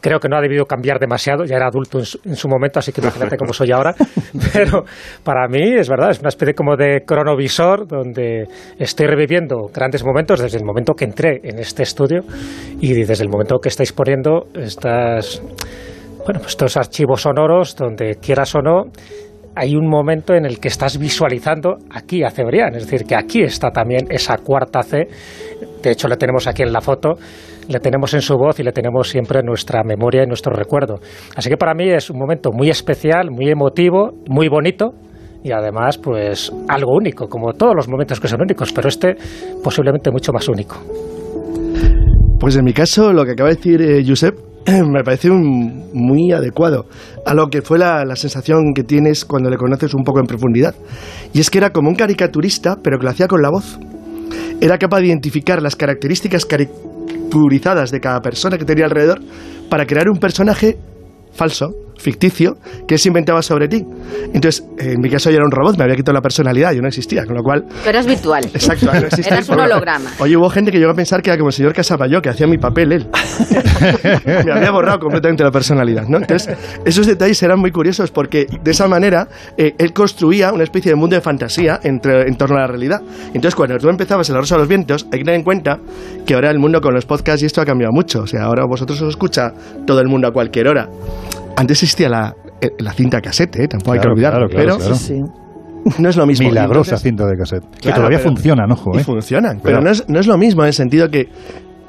Creo 0.00 0.18
que 0.18 0.28
no 0.28 0.38
ha 0.38 0.40
debido 0.40 0.64
cambiar 0.64 0.98
demasiado, 0.98 1.44
ya 1.44 1.56
era 1.56 1.66
adulto 1.66 1.98
en 1.98 2.06
su, 2.06 2.18
en 2.24 2.34
su 2.34 2.48
momento, 2.48 2.78
así 2.78 2.92
que 2.92 3.02
imagínate 3.02 3.36
cómo 3.36 3.52
soy 3.52 3.72
ahora. 3.72 3.94
Pero 4.52 4.84
para 5.22 5.46
mí, 5.48 5.74
es 5.74 5.88
verdad, 5.88 6.10
es 6.10 6.20
una 6.20 6.30
especie 6.30 6.54
como 6.54 6.76
de 6.76 7.02
cronovisor 7.06 7.86
donde 7.86 8.46
estoy 8.78 9.06
reviviendo 9.06 9.68
grandes 9.72 10.02
momentos 10.02 10.40
desde 10.40 10.58
el 10.58 10.64
momento 10.64 10.94
que 10.94 11.04
entré 11.04 11.40
en 11.44 11.58
este 11.58 11.82
estudio 11.82 12.22
y 12.80 12.94
desde 12.94 13.22
el 13.22 13.28
momento 13.28 13.58
que 13.58 13.68
estáis 13.68 13.92
poniendo 13.92 14.46
estas, 14.54 15.42
bueno, 16.24 16.40
pues 16.40 16.48
estos 16.48 16.78
archivos 16.78 17.20
sonoros 17.20 17.76
donde 17.76 18.14
quieras 18.14 18.54
o 18.54 18.62
no 18.62 18.84
hay 19.54 19.74
un 19.74 19.88
momento 19.88 20.34
en 20.34 20.44
el 20.44 20.58
que 20.58 20.68
estás 20.68 20.98
visualizando 20.98 21.76
aquí 21.90 22.22
a 22.22 22.30
Cebrián, 22.30 22.74
es 22.74 22.84
decir, 22.84 23.06
que 23.06 23.16
aquí 23.16 23.42
está 23.42 23.70
también 23.70 24.06
esa 24.10 24.36
cuarta 24.38 24.82
C, 24.82 25.08
de 25.82 25.90
hecho 25.90 26.08
la 26.08 26.16
tenemos 26.16 26.46
aquí 26.46 26.62
en 26.62 26.72
la 26.72 26.80
foto, 26.80 27.14
le 27.68 27.80
tenemos 27.80 28.14
en 28.14 28.20
su 28.20 28.36
voz 28.36 28.58
y 28.60 28.62
le 28.62 28.72
tenemos 28.72 29.08
siempre 29.08 29.40
en 29.40 29.46
nuestra 29.46 29.82
memoria 29.82 30.22
y 30.24 30.26
nuestro 30.26 30.52
recuerdo. 30.52 31.00
Así 31.36 31.48
que 31.48 31.56
para 31.56 31.74
mí 31.74 31.88
es 31.88 32.10
un 32.10 32.18
momento 32.18 32.50
muy 32.52 32.70
especial, 32.70 33.30
muy 33.30 33.48
emotivo, 33.48 34.10
muy 34.28 34.48
bonito, 34.48 34.94
y 35.42 35.52
además 35.52 35.98
pues 35.98 36.52
algo 36.68 36.94
único, 36.94 37.28
como 37.28 37.52
todos 37.52 37.74
los 37.74 37.88
momentos 37.88 38.20
que 38.20 38.28
son 38.28 38.42
únicos, 38.42 38.72
pero 38.72 38.88
este 38.88 39.16
posiblemente 39.62 40.10
mucho 40.10 40.32
más 40.32 40.48
único. 40.48 40.76
Pues 42.38 42.56
en 42.56 42.64
mi 42.64 42.72
caso, 42.72 43.12
lo 43.12 43.24
que 43.24 43.32
acaba 43.32 43.50
de 43.50 43.56
decir 43.56 43.82
eh, 43.82 44.02
Josep 44.06 44.49
me 44.66 45.02
parece 45.04 45.30
muy 45.30 46.32
adecuado 46.32 46.86
a 47.24 47.34
lo 47.34 47.48
que 47.48 47.62
fue 47.62 47.78
la, 47.78 48.04
la, 48.04 48.16
sensación 48.16 48.72
que 48.74 48.84
tienes 48.84 49.24
cuando 49.24 49.50
le 49.50 49.56
conoces 49.56 49.94
un 49.94 50.04
poco 50.04 50.20
en 50.20 50.26
profundidad. 50.26 50.74
Y 51.32 51.40
es 51.40 51.50
que 51.50 51.58
era 51.58 51.70
como 51.70 51.88
un 51.88 51.94
caricaturista, 51.94 52.76
pero 52.82 52.98
que 52.98 53.04
lo 53.04 53.10
hacía 53.10 53.26
con 53.26 53.42
la 53.42 53.50
voz. 53.50 53.78
Era 54.60 54.78
capaz 54.78 55.00
de 55.00 55.06
identificar 55.06 55.62
las 55.62 55.76
características 55.76 56.44
caricaturizadas 56.44 57.90
de 57.90 58.00
cada 58.00 58.20
persona 58.20 58.58
que 58.58 58.64
tenía 58.64 58.84
alrededor 58.84 59.20
para 59.70 59.86
crear 59.86 60.08
un 60.08 60.18
personaje 60.18 60.76
falso, 61.32 61.70
ficticio, 62.00 62.56
que 62.86 62.98
se 62.98 63.08
inventaba 63.08 63.42
sobre 63.42 63.68
ti. 63.68 63.84
Entonces, 64.32 64.64
en 64.78 65.00
mi 65.00 65.10
caso 65.10 65.30
yo 65.30 65.36
era 65.36 65.44
un 65.44 65.52
robot, 65.52 65.76
me 65.76 65.84
había 65.84 65.96
quitado 65.96 66.14
la 66.14 66.22
personalidad, 66.22 66.72
yo 66.72 66.80
no 66.80 66.88
existía, 66.88 67.24
con 67.24 67.36
lo 67.36 67.42
cual... 67.42 67.64
Pero 67.84 67.90
eras 67.90 68.06
virtual. 68.06 68.44
Exacto, 68.46 68.86
no 68.86 68.98
existía. 68.98 69.32
Eras 69.34 69.48
un 69.48 69.60
holograma. 69.60 70.10
Oye, 70.18 70.36
hubo 70.36 70.48
gente 70.50 70.72
que 70.72 70.78
llegó 70.78 70.92
a 70.92 70.94
pensar 70.94 71.22
que 71.22 71.30
era 71.30 71.38
como 71.38 71.50
el 71.50 71.54
señor 71.54 71.72
Casabayo, 71.72 72.20
que 72.20 72.28
hacía 72.28 72.46
mi 72.46 72.58
papel 72.58 72.92
él. 72.92 73.06
me 74.44 74.52
había 74.52 74.70
borrado 74.70 74.98
completamente 74.98 75.44
la 75.44 75.50
personalidad, 75.50 76.06
¿no? 76.08 76.18
Entonces, 76.18 76.56
esos 76.84 77.06
detalles 77.06 77.42
eran 77.42 77.58
muy 77.58 77.70
curiosos 77.70 78.10
porque 78.10 78.46
de 78.62 78.70
esa 78.70 78.88
manera 78.88 79.28
eh, 79.56 79.74
él 79.78 79.92
construía 79.92 80.52
una 80.52 80.64
especie 80.64 80.92
de 80.92 80.96
mundo 80.96 81.16
de 81.16 81.22
fantasía 81.22 81.80
entre, 81.82 82.22
en 82.22 82.36
torno 82.36 82.56
a 82.56 82.60
la 82.60 82.66
realidad. 82.66 83.00
Entonces, 83.28 83.54
cuando 83.54 83.76
tú 83.78 83.88
empezabas 83.88 84.28
en 84.28 84.34
La 84.34 84.40
Rosa 84.40 84.56
de 84.56 84.60
los 84.60 84.68
Vientos, 84.68 85.06
hay 85.12 85.18
que 85.18 85.24
tener 85.24 85.36
en 85.36 85.44
cuenta 85.44 85.78
que 86.26 86.34
ahora 86.34 86.50
el 86.50 86.58
mundo 86.58 86.80
con 86.80 86.94
los 86.94 87.06
podcasts 87.06 87.42
y 87.42 87.46
esto 87.46 87.60
ha 87.60 87.66
cambiado 87.66 87.92
mucho. 87.92 88.20
O 88.20 88.26
sea, 88.26 88.44
ahora 88.44 88.64
vosotros 88.66 89.00
os 89.02 89.10
escucha 89.10 89.52
todo 89.86 90.00
el 90.00 90.08
mundo 90.08 90.28
a 90.28 90.32
cualquier 90.32 90.68
hora. 90.68 90.88
Antes 91.60 91.82
existía 91.82 92.08
la, 92.08 92.34
la 92.78 92.92
cinta 92.94 93.20
cassette, 93.20 93.56
¿eh? 93.56 93.68
tampoco 93.68 93.92
claro, 93.92 94.00
hay 94.00 94.00
que 94.00 94.08
olvidarlo, 94.08 94.48
claro, 94.48 94.78
claro, 94.78 94.78
pero 94.82 94.94
sí, 94.94 95.20
no 95.98 96.08
es 96.08 96.16
lo 96.16 96.24
mismo. 96.24 96.48
Milagrosa 96.48 96.92
Entonces, 96.92 97.02
cinta 97.02 97.26
de 97.26 97.36
cassette. 97.36 97.64
Que 97.82 97.92
todavía 97.92 98.16
pero, 98.16 98.30
funcionan, 98.30 98.72
ojo. 98.72 98.96
¿eh? 98.96 99.02
Y 99.02 99.04
funcionan, 99.04 99.60
pero 99.62 99.82
no 99.82 99.90
es, 99.90 100.08
no 100.08 100.18
es 100.18 100.26
lo 100.26 100.38
mismo 100.38 100.62
en 100.62 100.68
el 100.68 100.72
sentido 100.72 101.10
que 101.10 101.28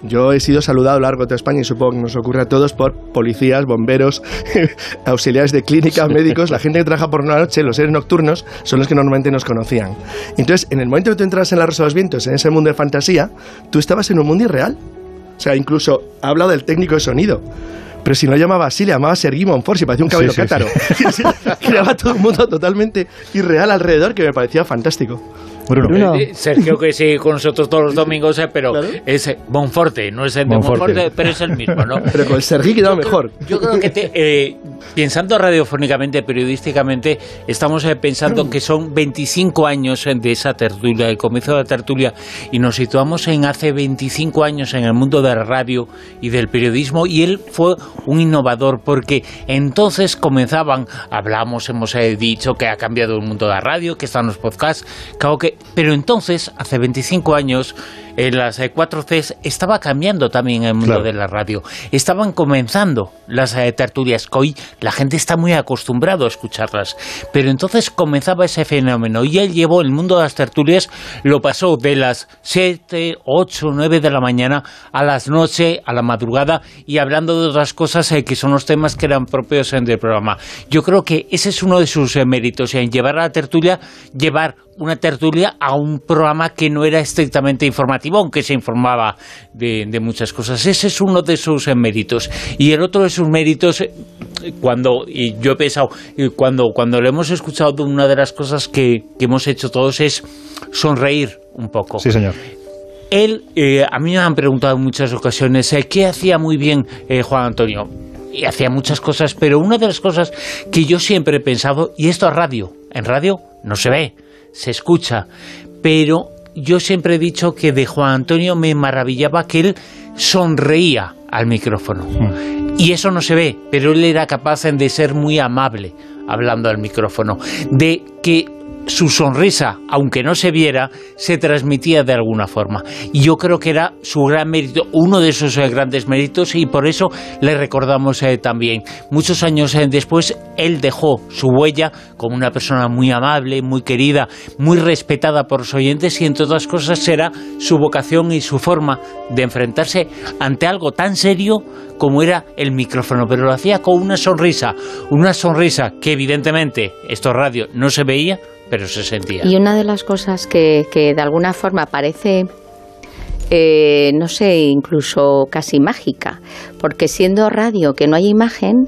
yo 0.04 0.34
he 0.34 0.42
sido 0.42 0.62
saludado 0.62 0.98
a 0.98 1.00
lo 1.00 1.04
largo 1.04 1.22
de 1.22 1.28
toda 1.28 1.38
España 1.38 1.62
y 1.62 1.64
supongo 1.64 1.92
que 1.92 2.02
nos 2.02 2.18
ocurre 2.18 2.42
a 2.42 2.50
todos 2.50 2.74
por 2.74 2.94
policías, 3.14 3.64
bomberos, 3.64 4.22
auxiliares 5.06 5.54
de 5.54 5.62
clínica, 5.62 6.06
médicos, 6.06 6.52
la 6.52 6.60
gente 6.60 6.80
que 6.80 6.84
trabaja 6.84 7.08
por 7.08 7.26
la 7.26 7.40
noche, 7.40 7.64
los 7.64 7.78
seres 7.78 7.94
nocturnos, 7.94 8.46
son 8.64 8.80
los 8.80 8.90
que 8.90 8.96
normalmente 8.96 9.32
nos 9.32 9.46
conocían. 9.46 9.96
Entonces, 10.38 10.68
en 10.70 10.82
el 10.82 10.90
momento 10.90 11.12
que 11.12 11.16
tú 11.16 11.24
entras 11.24 11.54
en 11.54 11.60
la 11.60 11.66
Rosa 11.66 11.84
de 11.84 11.88
los 11.88 11.94
Vientos, 11.94 12.28
en 12.28 12.34
ese 12.34 12.50
mundo 12.50 12.70
de 12.70 12.74
fantasía, 12.74 13.30
tú 13.70 13.80
estabas 13.80 14.12
en 14.12 14.20
un 14.20 14.28
mundo 14.28 14.44
irreal. 14.44 14.76
O 15.38 15.40
sea, 15.40 15.56
incluso 15.56 16.02
ha 16.22 16.28
hablado 16.28 16.52
del 16.52 16.66
técnico 16.66 16.96
de 16.96 17.00
sonido 17.00 17.42
pero 18.04 18.16
si 18.16 18.28
no 18.28 18.36
llamaba 18.36 18.66
así, 18.66 18.86
le 18.86 18.92
llamaba 18.92 19.16
Sergi 19.16 19.46
Monforsi, 19.46 19.86
parecía 19.86 20.06
un 20.06 20.10
caballo 20.10 20.32
sí, 20.32 20.38
cátaro. 20.38 20.68
Creaba 21.60 21.96
todo 21.96 22.14
el 22.14 22.20
mundo 22.20 22.48
totalmente 22.48 23.08
irreal 23.34 23.72
alrededor, 23.72 24.14
que 24.14 24.24
me 24.24 24.34
parecía 24.34 24.66
fantástico. 24.66 25.22
Bruno. 25.68 25.88
Bruno. 25.88 26.16
Eh, 26.16 26.32
Sergio, 26.34 26.78
que 26.78 26.92
sigue 26.92 27.18
con 27.18 27.34
nosotros 27.34 27.70
todos 27.70 27.84
los 27.86 27.96
domingos, 27.96 28.38
eh, 28.40 28.48
pero 28.52 28.72
¿Claro? 28.72 28.88
es 29.06 29.36
Monforte, 29.50 30.12
no 30.12 30.26
es 30.26 30.36
el 30.36 30.48
de 30.48 30.56
Monforte. 30.56 30.80
Monforte. 30.80 31.12
pero 31.16 31.30
es 31.30 31.42
el 31.42 31.56
mismo, 31.56 31.86
¿no? 31.86 32.02
Pero 32.12 32.26
con 32.26 32.36
el 32.36 32.42
Sergi 32.42 32.74
quedaba 32.74 32.96
mejor. 32.96 33.32
Yo 33.48 33.60
creo 33.60 33.80
que 33.80 33.90
te, 33.90 34.12
eh, 34.14 34.58
Pensando 34.96 35.38
radiofónicamente, 35.38 36.22
periodísticamente, 36.22 37.18
estamos 37.48 37.86
eh, 37.86 37.96
pensando 37.96 38.50
que 38.50 38.60
son 38.60 38.94
25 38.94 39.66
años 39.66 40.06
eh, 40.06 40.14
de 40.16 40.32
esa 40.32 40.54
tertulia, 40.54 41.08
el 41.08 41.18
comienzo 41.18 41.54
de 41.54 41.60
la 41.60 41.64
tertulia, 41.64 42.14
y 42.52 42.60
nos 42.60 42.76
situamos 42.76 43.28
en 43.30 43.46
hace 43.46 43.72
25 43.72 44.44
años 44.44 44.74
en 44.74 44.84
el 44.84 44.94
mundo 44.94 45.22
de 45.22 45.34
la 45.34 45.46
radio 45.46 45.88
y 46.20 46.30
del 46.30 46.50
periodismo, 46.50 47.08
y 47.08 47.24
él 47.24 47.40
fue 47.40 47.76
un 48.06 48.20
innovador, 48.20 48.82
porque 48.84 49.24
entonces 49.48 50.18
comenzaban, 50.18 50.88
hablamos, 51.10 51.70
hemos 51.70 51.96
eh, 51.96 52.18
dicho 52.18 52.56
que 52.56 52.68
ha 52.68 52.76
cambiado 52.76 53.16
el 53.16 53.26
mundo 53.26 53.46
de 53.46 53.54
la 53.54 53.62
radio, 53.62 53.96
que 53.96 54.06
están 54.06 54.26
los 54.26 54.38
podcasts, 54.38 54.86
claro 55.18 55.38
que, 55.38 55.51
pero 55.74 55.94
entonces, 55.94 56.52
hace 56.58 56.78
25 56.78 57.36
años, 57.36 57.76
en 58.28 58.38
las 58.38 58.60
4Cs 58.60 59.38
estaba 59.44 59.80
cambiando 59.80 60.30
también 60.30 60.64
el 60.64 60.76
mundo 60.76 61.02
de 61.02 61.12
la 61.12 61.26
radio. 61.26 61.64
Estaban 61.92 62.34
comenzando 62.34 63.12
las 63.28 63.56
tertulias, 63.76 64.28
que 64.28 64.38
hoy 64.38 64.56
la 64.80 64.92
gente 64.92 65.16
está 65.16 65.38
muy 65.38 65.54
acostumbrado 65.54 66.26
a 66.26 66.28
escucharlas. 66.28 66.96
Pero 67.34 67.50
entonces 67.50 67.90
comenzaba 67.90 68.46
ese 68.46 68.64
fenómeno 68.64 69.24
y 69.24 69.40
él 69.40 69.54
llevó 69.54 69.82
el 69.82 69.90
mundo 69.90 70.18
de 70.18 70.24
las 70.24 70.36
tertulias, 70.36 70.88
lo 71.24 71.42
pasó 71.42 71.78
de 71.78 71.96
las 71.96 72.28
7, 72.44 73.16
8, 73.26 73.68
9 73.74 74.00
de 74.00 74.12
la 74.12 74.20
mañana 74.20 74.64
a 74.92 75.04
las 75.04 75.28
noche, 75.28 75.82
a 75.84 75.92
la 75.92 76.04
madrugada 76.04 76.62
y 76.86 77.00
hablando 77.00 77.42
de 77.42 77.48
otras 77.48 77.74
cosas 77.74 78.12
eh, 78.12 78.24
que 78.24 78.36
son 78.36 78.52
los 78.52 78.66
temas 78.66 78.96
que 78.96 79.08
eran 79.08 79.26
propios 79.26 79.72
del 79.72 79.98
programa. 79.98 80.38
Yo 80.70 80.84
creo 80.84 81.02
que 81.04 81.28
ese 81.32 81.50
es 81.50 81.64
uno 81.64 81.80
de 81.80 81.88
sus 81.88 82.16
eh, 82.16 82.26
méritos, 82.26 82.76
en 82.76 82.92
llevar 82.92 83.18
a 83.18 83.24
la 83.24 83.32
tertulia, 83.32 83.80
llevar 84.16 84.58
una 84.78 84.96
tertulia 84.96 85.56
a 85.60 85.76
un 85.76 86.00
programa 86.00 86.50
que 86.50 86.70
no 86.70 86.86
era 86.86 87.00
estrictamente 87.00 87.66
informativo, 87.66 88.11
aunque 88.20 88.44
se 88.44 88.54
informaba 88.54 89.16
de, 89.54 90.00
muchas 90.02 90.34
cosas. 90.34 90.66
Ese 90.66 90.88
es 90.88 91.02
uno 91.02 91.22
de 91.22 91.38
sus 91.38 91.68
eh, 91.68 91.76
méritos. 91.76 92.30
Y 92.58 92.72
el 92.72 92.82
otro 92.82 93.04
de 93.04 93.10
sus 93.10 93.28
méritos, 93.30 93.82
eh, 93.82 93.92
cuando, 94.60 95.06
y 95.08 95.36
yo 95.40 95.54
he 95.54 95.56
pensado, 95.56 95.90
cuando, 96.36 96.72
cuando 96.74 97.00
lo 97.02 97.10
hemos 97.10 97.30
escuchado, 97.30 97.84
una 97.84 98.08
de 98.08 98.16
las 98.16 98.34
cosas 98.34 98.68
que, 98.68 99.04
hemos 99.20 99.48
hecho 99.48 99.70
todos 99.70 100.00
es 100.00 100.24
sonreír 100.72 101.40
un 101.54 101.70
poco. 101.70 102.00
Sí, 102.00 102.12
señor. 102.12 102.34
Él, 103.10 103.44
eh, 103.56 103.86
a 103.90 104.00
mí 104.00 104.12
me 104.12 104.18
han 104.18 104.36
preguntado 104.36 104.78
en 104.78 104.84
muchas 104.84 105.14
ocasiones, 105.14 105.76
¿qué 105.90 106.06
hacía 106.06 106.38
muy 106.38 106.58
bien 106.58 106.88
Juan 107.24 107.46
Antonio? 107.46 107.90
Y 108.32 108.46
hacía 108.46 108.70
muchas 108.70 109.02
cosas, 109.02 109.34
pero 109.34 109.60
una 109.60 109.78
de 109.78 109.88
las 109.88 110.00
cosas 110.00 110.32
que 110.72 110.86
yo 110.86 110.98
siempre 111.00 111.38
he 111.38 111.40
pensado, 111.42 111.92
y 111.98 112.08
esto 112.08 112.30
es 112.30 112.34
radio, 112.34 112.72
en 112.92 113.04
radio 113.04 113.40
no 113.64 113.76
se 113.76 113.90
ve, 113.90 114.14
se 114.54 114.72
escucha, 114.72 115.28
pero 115.82 116.30
yo 116.56 116.80
siempre 116.80 117.16
he 117.16 117.20
dicho 117.20 117.56
que 117.56 117.72
de 117.72 117.86
Juan 117.86 118.14
Antonio 118.14 118.56
me 118.56 118.76
maravillaba 118.76 119.48
que 119.48 119.60
él 119.60 119.76
sonreía 120.16 121.16
al 121.30 121.48
micrófono. 121.48 122.04
Hmm. 122.04 122.76
Y 122.78 122.92
eso 122.94 123.12
no 123.12 123.22
se 123.22 123.36
ve, 123.36 123.58
pero 123.70 123.92
él 123.92 124.04
era 124.04 124.28
capaz 124.28 124.64
de 124.64 124.90
ser 124.90 125.14
muy 125.14 125.40
amable 125.40 125.94
hablando 126.28 126.70
al 126.70 126.78
micrófono, 126.78 127.38
de 127.70 128.04
que 128.24 128.46
su 128.88 129.10
sonrisa, 129.10 129.80
aunque 129.90 130.24
no 130.24 130.36
se 130.36 130.52
viera, 130.52 130.90
se 131.16 131.38
transmitía 131.38 132.04
de 132.04 132.14
alguna 132.14 132.48
forma. 132.48 132.84
Y 133.14 133.22
yo 133.22 133.38
creo 133.38 133.60
que 133.60 133.70
era 133.70 133.94
su 134.02 134.24
gran 134.24 134.50
mérito, 134.50 134.88
uno 134.92 135.20
de 135.20 135.30
esos 135.30 135.58
eh, 135.58 135.70
grandes 135.70 136.08
méritos, 136.08 136.56
y 136.56 136.66
por 136.66 136.88
eso 136.88 137.10
le 137.42 137.56
recordamos 137.58 138.22
eh, 138.24 138.38
también. 138.38 138.84
Muchos 139.10 139.44
años 139.44 139.76
eh, 139.76 139.88
después, 139.90 140.38
él 140.58 140.82
dejó 140.82 141.22
su 141.30 141.48
huella 141.48 141.92
como 142.18 142.36
una 142.36 142.52
persona 142.52 142.88
muy 142.88 143.12
amable, 143.12 143.62
muy 143.62 143.82
querida, 143.82 144.28
muy 144.58 144.78
respetada 144.78 145.46
por 145.46 145.62
los 145.62 145.74
oyentes, 145.74 146.20
y 146.22 146.26
entre 146.26 146.46
otras 146.46 146.68
cosas 146.68 147.00
será 147.00 147.32
su 147.60 147.78
vocación 147.78 148.32
y 148.32 148.42
su 148.42 148.60
forma 148.60 149.00
de 149.30 149.44
enfrentarse 149.44 150.08
ante 150.40 150.68
algo 150.68 150.92
tan 150.92 151.16
serio 151.16 151.64
como 151.98 152.24
era 152.24 152.46
el 152.58 152.72
micrófono, 152.72 153.28
pero 153.28 153.44
lo 153.44 153.54
hacía 153.54 153.80
con 153.80 154.02
una 154.02 154.18
sonrisa, 154.18 154.74
una 155.12 155.36
sonrisa 155.36 155.94
que 156.02 156.14
evidentemente, 156.14 156.94
esto 157.08 157.32
radio, 157.32 157.68
no 157.76 157.92
se 157.92 158.04
veía, 158.04 158.40
pero 158.72 158.88
se 158.88 159.04
sentía. 159.04 159.46
Y 159.46 159.58
una 159.58 159.76
de 159.76 159.84
las 159.84 160.06
cosas 160.06 160.48
que, 160.48 160.88
que 160.94 161.14
de 161.14 161.22
alguna 161.22 161.52
forma 161.52 161.88
parece, 161.88 162.46
eh, 163.50 164.12
no 164.16 164.30
sé, 164.30 164.60
incluso 164.60 165.48
casi 165.50 165.82
mágica, 165.82 166.40
porque 166.80 167.10
siendo 167.10 167.50
radio 167.50 167.96
que 167.96 168.08
no 168.08 168.16
hay 168.16 168.30
imagen, 168.30 168.88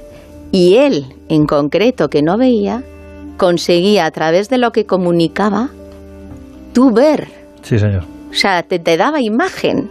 y 0.53 0.77
él 0.77 1.03
en 1.27 1.45
concreto 1.45 2.07
que 2.07 2.21
no 2.21 2.37
veía, 2.37 2.81
conseguía 3.35 4.05
a 4.05 4.11
través 4.11 4.47
de 4.47 4.57
lo 4.57 4.71
que 4.71 4.85
comunicaba, 4.85 5.69
tú 6.73 6.93
ver. 6.93 7.27
Sí, 7.61 7.77
señor. 7.77 8.05
O 8.31 8.33
sea, 8.33 8.63
te, 8.63 8.79
te 8.79 8.95
daba 8.95 9.21
imagen 9.21 9.89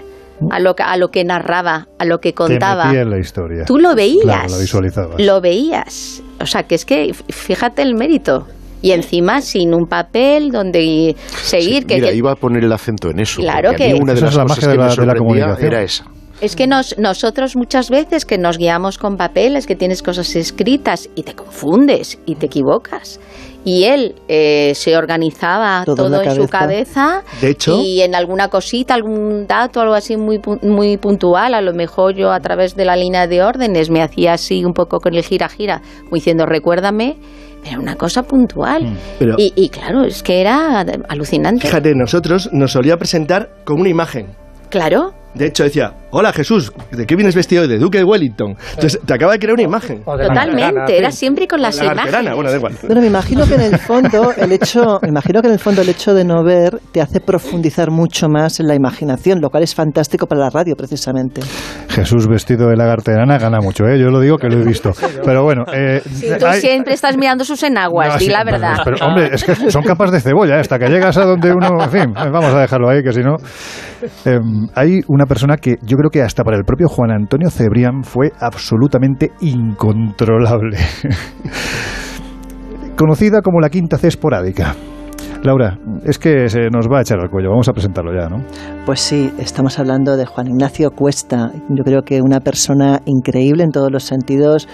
a 0.51 0.59
lo, 0.59 0.75
a 0.79 0.97
lo 0.97 1.09
que 1.09 1.23
narraba, 1.23 1.89
a 1.99 2.07
lo 2.07 2.19
que 2.19 2.33
contaba. 2.33 2.91
Te 2.91 3.01
en 3.01 3.11
la 3.11 3.19
historia. 3.19 3.67
Tú 3.67 3.77
lo 3.77 3.95
veías. 3.95 4.51
lo 4.51 4.59
visualizabas. 4.59 5.21
Lo 5.21 5.43
veías. 5.43 6.23
O 6.41 6.47
sea, 6.47 6.63
que 6.63 6.77
es 6.77 6.87
que 6.87 7.13
fíjate 7.29 7.83
el 7.83 7.95
mérito 7.95 8.47
y 8.83 8.91
encima 8.91 9.41
sin 9.41 9.73
un 9.73 9.87
papel 9.87 10.51
donde 10.51 11.17
seguir. 11.29 11.87
que, 11.87 11.95
mira, 11.95 12.13
iba 12.13 12.33
a 12.33 12.37
poner 12.37 12.65
el 12.65 12.73
acento 12.73 13.11
en 13.11 13.21
eso. 13.21 13.41
Claro 13.41 13.73
que 13.75 13.95
una 13.95 14.13
de 14.13 14.21
las 14.21 14.37
cosas 14.37 14.59
que 14.59 14.67
de 14.67 15.07
la, 15.07 15.15
comunicación 15.15 15.67
era 15.67 15.83
esa. 15.83 16.05
Es 16.41 16.57
que 16.57 16.67
nos, 16.67 16.99
nosotros 16.99 17.55
muchas 17.55 17.89
veces 17.89 18.25
que 18.25 18.37
nos 18.37 18.59
guiamos 18.59 18.99
con 18.99 19.17
papeles, 19.17 19.65
que 19.65 19.77
tienes 19.77 20.03
cosas 20.03 20.35
escritas 20.35 21.09
y 21.15 21.23
te 21.23 21.35
confundes 21.35 22.19
y 22.27 22.35
te 22.35 22.47
equivocas. 22.47 23.21
Y 23.65 23.85
él 23.85 24.17
eh, 24.27 24.73
se 24.75 24.97
organizaba 24.97 25.85
todo, 25.85 26.21
en, 26.21 26.35
su 26.35 26.49
cabeza 26.49 27.23
de 27.41 27.51
hecho, 27.51 27.81
y 27.81 28.01
en 28.01 28.17
alguna 28.17 28.49
cosita, 28.49 28.95
algún 28.95 29.47
dato, 29.47 29.81
algo 29.81 29.95
así 29.95 30.17
muy, 30.17 30.41
muy 30.63 30.97
puntual. 30.97 31.55
A 31.55 31.61
lo 31.61 31.73
mejor 31.73 32.17
yo 32.17 32.33
a 32.33 32.41
través 32.41 32.75
de 32.75 32.87
la 32.87 32.97
línea 32.97 33.29
de 33.29 33.45
órdenes 33.45 33.89
me 33.89 34.03
hacía 34.03 34.33
así 34.33 34.65
un 34.65 34.73
poco 34.73 34.99
con 34.99 35.15
el 35.15 35.23
gira-gira, 35.23 35.81
diciendo 36.11 36.45
recuérdame 36.45 37.19
era 37.65 37.79
una 37.79 37.95
cosa 37.97 38.23
puntual. 38.23 38.85
Mm. 38.85 39.35
y, 39.39 39.69
claro, 39.69 40.05
es 40.05 40.23
que 40.23 40.41
era 40.41 40.81
alucinante. 41.09 41.67
Fíjate, 41.67 41.95
nosotros 41.95 42.51
nos 42.53 42.73
solía 42.73 42.97
presentar 42.97 43.51
con 43.65 43.81
una 43.81 43.89
imagen. 43.89 44.27
Claro. 44.71 45.13
De 45.35 45.47
hecho, 45.47 45.65
decía, 45.65 45.95
hola 46.11 46.33
Jesús, 46.33 46.73
¿de 46.91 47.07
qué 47.07 47.17
vienes 47.17 47.35
vestido? 47.35 47.67
De 47.67 47.79
Duque 47.79 47.99
de 47.99 48.05
Wellington. 48.05 48.55
Entonces, 48.75 49.01
te 49.05 49.15
acaba 49.15 49.33
de 49.33 49.39
crear 49.39 49.55
una 49.55 49.63
imagen. 49.63 50.03
Totalmente, 50.05 50.99
era 50.99 51.11
siempre 51.11 51.49
con 51.49 51.63
las 51.63 51.81
imágenes. 51.81 52.35
Bueno, 52.35 52.51
da 52.51 52.57
igual. 52.57 52.75
Bueno, 52.83 53.01
me 53.01 53.07
imagino 53.07 53.47
que 53.47 53.55
en 53.55 53.63
el 53.63 53.79
fondo 53.79 54.33
el 54.37 54.53
hecho, 54.53 54.99
me 55.03 55.09
imagino 55.09 55.41
que 55.41 55.49
en 55.49 55.55
el 55.55 55.59
fondo 55.59 55.81
el 55.81 55.89
hecho 55.89 56.13
de 56.13 56.25
no 56.25 56.45
ver 56.45 56.79
te 56.93 57.01
hace 57.01 57.21
profundizar 57.21 57.91
mucho 57.91 58.29
más 58.29 58.61
en 58.61 58.67
la 58.67 58.75
imaginación, 58.75 59.41
lo 59.41 59.49
cual 59.49 59.63
es 59.63 59.75
fantástico 59.75 60.27
para 60.27 60.43
la 60.43 60.51
radio, 60.51 60.77
precisamente. 60.77 61.41
Jesús 61.89 62.27
vestido 62.29 62.69
de 62.69 62.77
lagarterana 62.77 63.39
gana 63.39 63.61
mucho, 63.61 63.87
¿eh? 63.87 63.99
Yo 63.99 64.09
lo 64.09 64.21
digo 64.21 64.37
que 64.37 64.49
lo 64.49 64.61
he 64.61 64.65
visto. 64.65 64.93
Pero 65.25 65.45
bueno... 65.45 65.65
Eh, 65.73 66.03
tú 66.39 66.47
siempre 66.61 66.93
estás 66.93 67.17
mirando 67.17 67.45
sus 67.45 67.63
enaguas, 67.63 68.19
di 68.19 68.29
la 68.29 68.45
verdad. 68.45 68.79
Pero, 68.85 68.97
hombre, 69.07 69.31
es 69.33 69.45
que 69.45 69.71
son 69.71 69.83
capas 69.83 70.11
de 70.11 70.21
cebolla, 70.21 70.57
¿eh? 70.57 70.61
hasta 70.61 70.79
que 70.79 70.89
llegas 70.89 71.17
a 71.17 71.25
donde 71.25 71.53
uno... 71.53 71.83
En 71.83 71.91
fin, 71.91 72.13
vamos 72.13 72.53
a 72.55 72.61
dejarlo 72.61 72.91
ahí, 72.91 73.03
que 73.03 73.13
si 73.13 73.21
no... 73.21 73.37
Em, 74.25 74.67
hay 74.75 75.01
una 75.07 75.22
persona 75.27 75.57
que 75.57 75.77
yo 75.83 75.97
creo 75.97 76.11
que 76.11 76.23
hasta 76.23 76.45
para 76.45 76.57
el 76.57 76.65
propio 76.65 76.89
Juan 76.89 77.11
Antonio 77.11 77.51
Cebrián 77.51 78.03
fue 78.03 78.33
absolutamente 78.41 79.33
incontrolable. 79.41 80.79
Conocida 82.97 83.43
como 83.43 83.61
la 83.61 83.71
quinta 83.71 83.99
C 83.99 84.09
esporádica. 84.09 84.75
Laura, 85.43 85.77
es 86.05 86.21
que 86.21 86.49
se 86.49 86.71
nos 86.71 86.87
va 86.87 86.99
a 86.99 87.03
echar 87.03 87.19
al 87.19 87.29
cuello, 87.29 87.51
vamos 87.51 87.69
a 87.69 87.73
presentarlo 87.73 88.13
ya, 88.15 88.29
¿no? 88.29 88.45
Pues 88.87 89.01
sí, 89.01 89.33
estamos 89.39 89.77
hablando 89.81 90.17
de 90.17 90.25
Juan 90.25 90.47
Ignacio 90.47 90.93
Cuesta, 90.93 91.51
yo 91.69 91.83
creo 91.83 92.03
que 92.03 92.23
una 92.23 92.39
persona 92.39 93.01
increíble 93.07 93.65
en 93.65 93.73
todos 93.73 93.91
los 93.91 94.05
sentidos, 94.05 94.69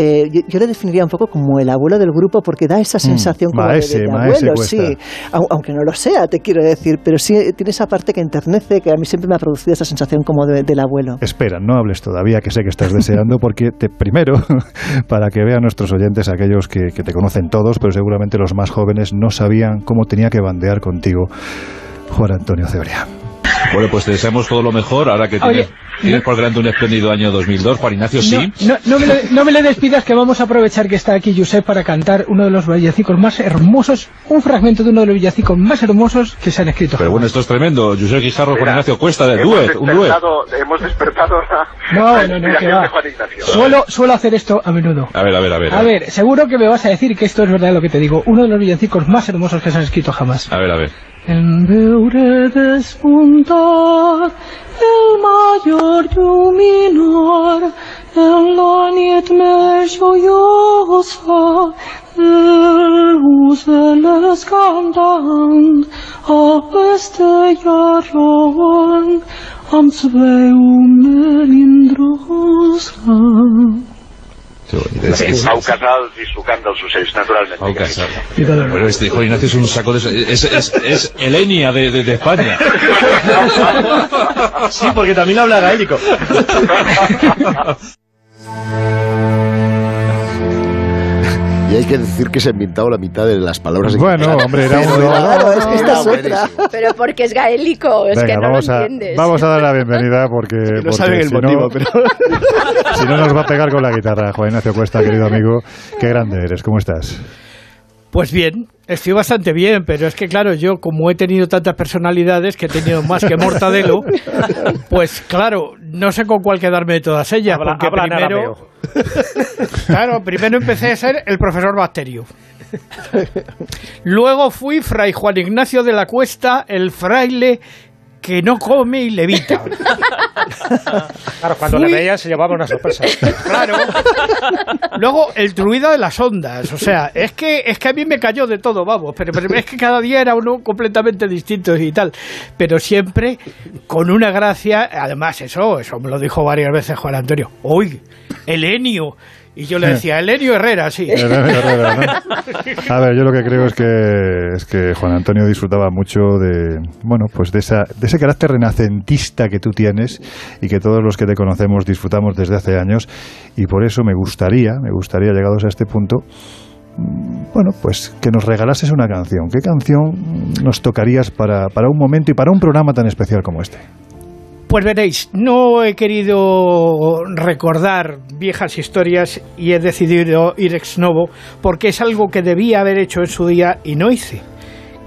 eh, 0.00 0.30
yo, 0.46 0.60
le 0.60 0.68
definiría 0.68 1.02
un 1.02 1.10
poco 1.10 1.26
como 1.26 1.58
el 1.58 1.68
abuelo 1.68 1.98
del 1.98 2.12
grupo 2.12 2.40
porque 2.40 2.68
da 2.68 2.78
esa 2.78 2.98
mm, 2.98 3.00
sensación 3.00 3.50
como 3.50 3.66
de, 3.66 4.06
abuelo, 4.08 4.56
sí, 4.56 4.96
aunque 5.32 5.72
no 5.72 5.82
lo 5.82 5.92
sea, 5.92 6.28
te 6.28 6.38
quiero 6.38 6.62
decir, 6.62 7.00
pero 7.02 7.18
sí 7.18 7.34
tiene 7.56 7.70
esa 7.70 7.88
parte 7.88 8.12
que 8.12 8.20
enternece, 8.20 8.80
que 8.80 8.90
a 8.90 8.94
mí 8.94 9.04
siempre 9.04 9.28
me 9.28 9.34
ha 9.34 9.38
producido 9.38 9.72
esa 9.72 9.84
sensación 9.84 10.22
como 10.22 10.46
del 10.46 10.78
abuelo. 10.78 11.16
Espera, 11.20 11.58
no 11.58 11.74
hables 11.74 12.00
todavía, 12.00 12.40
que 12.40 12.52
sé 12.52 12.62
que 12.62 12.68
estás 12.68 12.92
deseando, 12.92 13.38
porque 13.40 13.72
te, 13.72 13.88
primero, 13.88 14.34
para 15.08 15.30
que 15.30 15.42
vean 15.42 15.62
nuestros 15.62 15.92
oyentes, 15.92 16.28
aquellos 16.28 16.68
que, 16.68 16.92
que 16.94 17.02
te 17.02 17.12
conocen 17.12 17.48
todos, 17.48 17.80
pero 17.80 17.90
seguramente 17.90 18.38
los 18.38 18.54
más 18.54 18.70
jóvenes 18.70 19.12
no 19.12 19.30
sabían 19.30 19.80
cómo 19.80 20.04
tenía 20.04 20.30
que 20.30 20.40
bandear 20.40 20.80
contigo 20.80 21.26
Juan 22.12 22.32
Antonio 22.32 22.68
Cebrián. 22.68 23.27
Bueno, 23.72 23.88
pues 23.90 24.04
te 24.04 24.12
deseamos 24.12 24.48
todo 24.48 24.62
lo 24.62 24.72
mejor 24.72 25.08
ahora 25.08 25.28
que 25.28 25.38
tienes, 25.40 26.22
por 26.22 26.36
delante 26.36 26.58
un 26.60 26.66
espléndido 26.66 27.10
año 27.10 27.30
2002. 27.30 27.78
Juan 27.78 27.94
Ignacio, 27.94 28.22
sí. 28.22 28.52
No, 28.86 28.98
me 28.98 29.06
le, 29.06 29.22
no, 29.30 29.44
me 29.44 29.52
le, 29.52 29.62
despidas 29.62 30.04
que 30.04 30.14
vamos 30.14 30.40
a 30.40 30.44
aprovechar 30.44 30.88
que 30.88 30.94
está 30.94 31.14
aquí 31.14 31.34
Josep 31.36 31.64
para 31.64 31.84
cantar 31.84 32.24
uno 32.28 32.44
de 32.44 32.50
los 32.50 32.66
villancicos 32.66 33.18
más 33.18 33.40
hermosos, 33.40 34.08
un 34.28 34.42
fragmento 34.42 34.82
de 34.82 34.90
uno 34.90 35.02
de 35.02 35.06
los 35.08 35.14
villancicos 35.14 35.58
más 35.58 35.82
hermosos 35.82 36.36
que 36.36 36.50
se 36.50 36.62
han 36.62 36.68
escrito. 36.68 36.96
Pero 36.98 37.10
bueno, 37.10 37.26
esto 37.26 37.40
es 37.40 37.46
tremendo. 37.46 37.96
Josep 37.98 38.20
Guijarro, 38.20 38.56
Juan 38.56 38.68
Ignacio 38.68 38.98
Cuesta, 38.98 39.26
de 39.26 39.42
duet, 39.42 39.76
un 39.76 39.94
duet. 39.94 40.12
Hemos 40.60 40.80
despertado 40.80 41.36
No, 41.92 42.26
no, 42.26 42.38
no, 42.38 42.48
que 42.58 42.68
va. 42.68 42.90
Suelo, 43.40 43.84
suelo 43.88 44.12
hacer 44.12 44.34
esto 44.34 44.60
a 44.64 44.72
menudo. 44.72 45.08
A 45.12 45.22
ver, 45.22 45.34
a 45.34 45.40
ver, 45.40 45.52
a 45.52 45.58
ver. 45.58 45.74
A 45.74 45.82
ver, 45.82 46.10
seguro 46.10 46.46
que 46.46 46.58
me 46.58 46.68
vas 46.68 46.84
a 46.86 46.90
decir 46.90 47.16
que 47.16 47.24
esto 47.24 47.42
es 47.42 47.50
verdad 47.50 47.72
lo 47.72 47.80
que 47.80 47.88
te 47.88 47.98
digo. 47.98 48.22
Uno 48.26 48.42
de 48.42 48.48
los 48.48 48.58
villancicos 48.58 49.08
más 49.08 49.28
hermosos 49.28 49.62
que 49.62 49.70
se 49.70 49.78
han 49.78 49.84
escrito 49.84 50.12
jamás. 50.12 50.50
A 50.52 50.58
ver, 50.58 50.70
a 50.70 50.76
ver. 50.76 50.90
En 51.28 51.66
veure 51.68 52.48
despuntar 52.54 54.30
el 54.90 55.08
mayor 55.24 56.06
lluminor 56.14 57.66
en 58.22 58.46
la 58.56 58.88
nit 58.96 59.28
més 59.40 59.98
joiosa, 59.98 61.42
les 64.06 64.46
cantant, 64.52 65.84
a 66.38 66.40
peste 66.72 67.30
iarron, 67.60 69.20
am 69.80 69.92
sveu 70.00 70.64
melindrosa. 74.76 75.16
Sí, 75.16 75.46
Pau 75.46 75.60
Casals 75.62 76.18
i 76.20 76.26
sucant 76.32 76.62
dels 76.64 76.82
ocells, 76.84 77.14
naturalment. 77.16 77.60
Pau 77.60 77.74
Casals. 77.74 78.12
Pero 78.36 78.88
este 78.88 79.06
hijo 79.06 79.22
Ignacio 79.22 79.46
es 79.48 79.54
un 79.54 79.66
saco 79.66 79.92
de... 79.92 80.32
Es, 80.32 80.44
es, 80.44 80.72
es 80.84 81.12
Elenia 81.18 81.72
de, 81.72 81.90
de, 81.90 82.04
de 82.04 82.14
España. 82.14 82.58
Sí, 84.70 84.86
porque 84.94 85.14
también 85.14 85.38
habla 85.38 85.60
gaélico. 85.60 85.98
Y 91.70 91.76
hay 91.76 91.84
que 91.84 91.98
decir 91.98 92.28
que 92.30 92.40
se 92.40 92.48
ha 92.48 92.52
inventado 92.52 92.88
la 92.88 92.96
mitad 92.96 93.26
de 93.26 93.36
las 93.38 93.60
palabras. 93.60 93.92
en 93.94 94.00
Bueno, 94.00 94.36
hombre, 94.42 94.64
era 94.64 94.80
Pero 94.80 94.96
uno- 94.96 95.08
Claro, 95.10 95.52
es 95.52 95.66
que 95.66 95.74
esta 95.74 95.92
es 96.00 96.06
otra. 96.06 96.68
Pero 96.70 96.94
porque 96.94 97.24
es 97.24 97.34
gaélico, 97.34 98.06
es 98.06 98.16
Venga, 98.16 98.26
que 98.26 98.34
no 98.36 98.40
vamos, 98.40 98.68
lo 98.68 98.74
a, 98.74 98.80
entiendes. 98.86 99.16
vamos 99.16 99.42
a 99.42 99.48
dar 99.48 99.62
la 99.62 99.72
bienvenida 99.74 100.28
porque, 100.30 100.56
no 100.56 100.74
porque 100.82 100.92
saben 100.92 101.20
el 101.20 101.28
si, 101.28 101.34
motivo, 101.34 101.60
no, 101.62 101.68
pero... 101.68 101.84
si 102.94 103.04
no 103.04 103.16
nos 103.18 103.36
va 103.36 103.42
a 103.42 103.46
pegar 103.46 103.70
con 103.70 103.82
la 103.82 103.90
guitarra. 103.90 104.32
Juan 104.32 104.48
Ignacio 104.48 104.72
Cuesta, 104.72 105.00
querido 105.02 105.26
amigo, 105.26 105.60
qué 106.00 106.08
grande 106.08 106.38
eres, 106.42 106.62
¿cómo 106.62 106.78
estás? 106.78 107.20
Pues 108.18 108.32
bien, 108.32 108.66
estoy 108.88 109.12
bastante 109.12 109.52
bien, 109.52 109.84
pero 109.86 110.08
es 110.08 110.16
que 110.16 110.26
claro, 110.26 110.52
yo 110.52 110.78
como 110.80 111.08
he 111.08 111.14
tenido 111.14 111.46
tantas 111.46 111.76
personalidades, 111.76 112.56
que 112.56 112.66
he 112.66 112.68
tenido 112.68 113.00
más 113.04 113.24
que 113.24 113.36
Mortadelo, 113.36 114.00
pues 114.90 115.20
claro, 115.28 115.74
no 115.80 116.10
sé 116.10 116.24
con 116.24 116.38
cuál 116.42 116.58
quedarme 116.58 116.94
de 116.94 117.00
todas 117.00 117.32
ellas, 117.32 117.56
Habla- 117.56 117.78
porque 117.78 117.86
habla 117.86 118.16
primero... 118.16 118.54
claro, 119.86 120.20
primero 120.24 120.58
empecé 120.58 120.90
a 120.90 120.96
ser 120.96 121.22
el 121.26 121.38
profesor 121.38 121.76
Bacterio. 121.76 122.24
Luego 124.02 124.50
fui 124.50 124.80
Fray 124.80 125.12
Juan 125.12 125.38
Ignacio 125.38 125.84
de 125.84 125.92
la 125.92 126.06
Cuesta, 126.06 126.64
el 126.66 126.90
fraile 126.90 127.60
que 128.20 128.42
no 128.42 128.58
come 128.58 129.02
y 129.02 129.10
levita. 129.10 129.62
Claro, 131.40 131.56
cuando 131.58 131.78
Fui- 131.78 131.86
le 131.90 131.96
veían 131.96 132.18
se 132.18 132.28
llevaba 132.28 132.54
una 132.54 132.66
sorpresa. 132.66 133.04
Claro. 133.44 133.74
Luego 134.98 135.28
el 135.34 135.54
druida 135.54 135.90
de 135.92 135.98
las 135.98 136.18
ondas, 136.20 136.72
o 136.72 136.78
sea, 136.78 137.10
es 137.14 137.32
que 137.32 137.62
es 137.66 137.78
que 137.78 137.88
a 137.88 137.92
mí 137.92 138.04
me 138.04 138.18
cayó 138.18 138.46
de 138.46 138.58
todo, 138.58 138.84
vamos, 138.84 139.14
pero, 139.16 139.32
pero 139.32 139.52
es 139.54 139.64
que 139.64 139.76
cada 139.76 140.00
día 140.00 140.20
era 140.20 140.34
uno 140.34 140.62
completamente 140.62 141.26
distinto 141.28 141.76
y 141.76 141.92
tal, 141.92 142.12
pero 142.56 142.78
siempre 142.78 143.38
con 143.86 144.10
una 144.10 144.30
gracia, 144.30 144.88
además 144.92 145.40
eso, 145.40 145.78
eso 145.80 145.98
me 146.00 146.08
lo 146.10 146.18
dijo 146.18 146.44
varias 146.44 146.72
veces 146.72 146.98
Juan 146.98 147.14
Antonio. 147.14 147.50
Uy, 147.62 148.00
Elenio. 148.46 149.16
Y 149.58 149.64
yo 149.64 149.80
le 149.80 149.88
decía, 149.88 150.20
Elenio 150.20 150.54
Herrera, 150.54 150.88
sí. 150.88 151.10
Herrera, 151.10 151.50
Herrera, 151.50 151.96
¿no? 151.96 152.02
A 152.94 153.00
ver, 153.00 153.16
yo 153.16 153.24
lo 153.24 153.32
que 153.32 153.42
creo 153.42 153.66
es 153.66 153.74
que, 153.74 154.54
es 154.54 154.64
que 154.64 154.94
Juan 154.94 155.10
Antonio 155.10 155.44
disfrutaba 155.48 155.90
mucho 155.90 156.20
de, 156.38 156.78
bueno, 157.02 157.24
pues 157.34 157.50
de, 157.50 157.58
esa, 157.58 157.82
de 157.98 158.06
ese 158.06 158.20
carácter 158.20 158.52
renacentista 158.52 159.48
que 159.48 159.58
tú 159.58 159.70
tienes 159.70 160.20
y 160.62 160.68
que 160.68 160.78
todos 160.78 161.00
los 161.02 161.16
que 161.16 161.26
te 161.26 161.34
conocemos 161.34 161.84
disfrutamos 161.84 162.36
desde 162.36 162.54
hace 162.54 162.78
años 162.78 163.08
y 163.56 163.66
por 163.66 163.84
eso 163.84 164.04
me 164.04 164.14
gustaría, 164.14 164.74
me 164.80 164.92
gustaría 164.92 165.32
llegados 165.32 165.64
a 165.64 165.68
este 165.68 165.86
punto, 165.86 166.18
mm, 166.96 167.52
bueno, 167.52 167.70
pues 167.82 168.16
que 168.20 168.30
nos 168.30 168.44
regalases 168.44 168.92
una 168.92 169.08
canción. 169.08 169.48
¿Qué 169.52 169.58
canción 169.58 170.52
nos 170.62 170.82
tocarías 170.82 171.32
para, 171.32 171.68
para 171.68 171.88
un 171.88 171.98
momento 171.98 172.30
y 172.30 172.34
para 172.34 172.52
un 172.52 172.60
programa 172.60 172.92
tan 172.92 173.08
especial 173.08 173.42
como 173.42 173.60
este? 173.60 173.78
Pues 174.68 174.84
veréis, 174.84 175.30
no 175.32 175.82
he 175.82 175.94
querido 175.94 177.24
recordar 177.34 178.18
viejas 178.38 178.76
historias 178.76 179.40
y 179.56 179.72
he 179.72 179.78
decidido 179.78 180.52
ir 180.58 180.74
ex 180.74 180.98
novo 180.98 181.30
porque 181.62 181.88
es 181.88 182.02
algo 182.02 182.28
que 182.28 182.42
debía 182.42 182.80
haber 182.80 182.98
hecho 182.98 183.20
en 183.20 183.28
su 183.28 183.46
día 183.46 183.78
y 183.82 183.96
no 183.96 184.10
hice, 184.10 184.42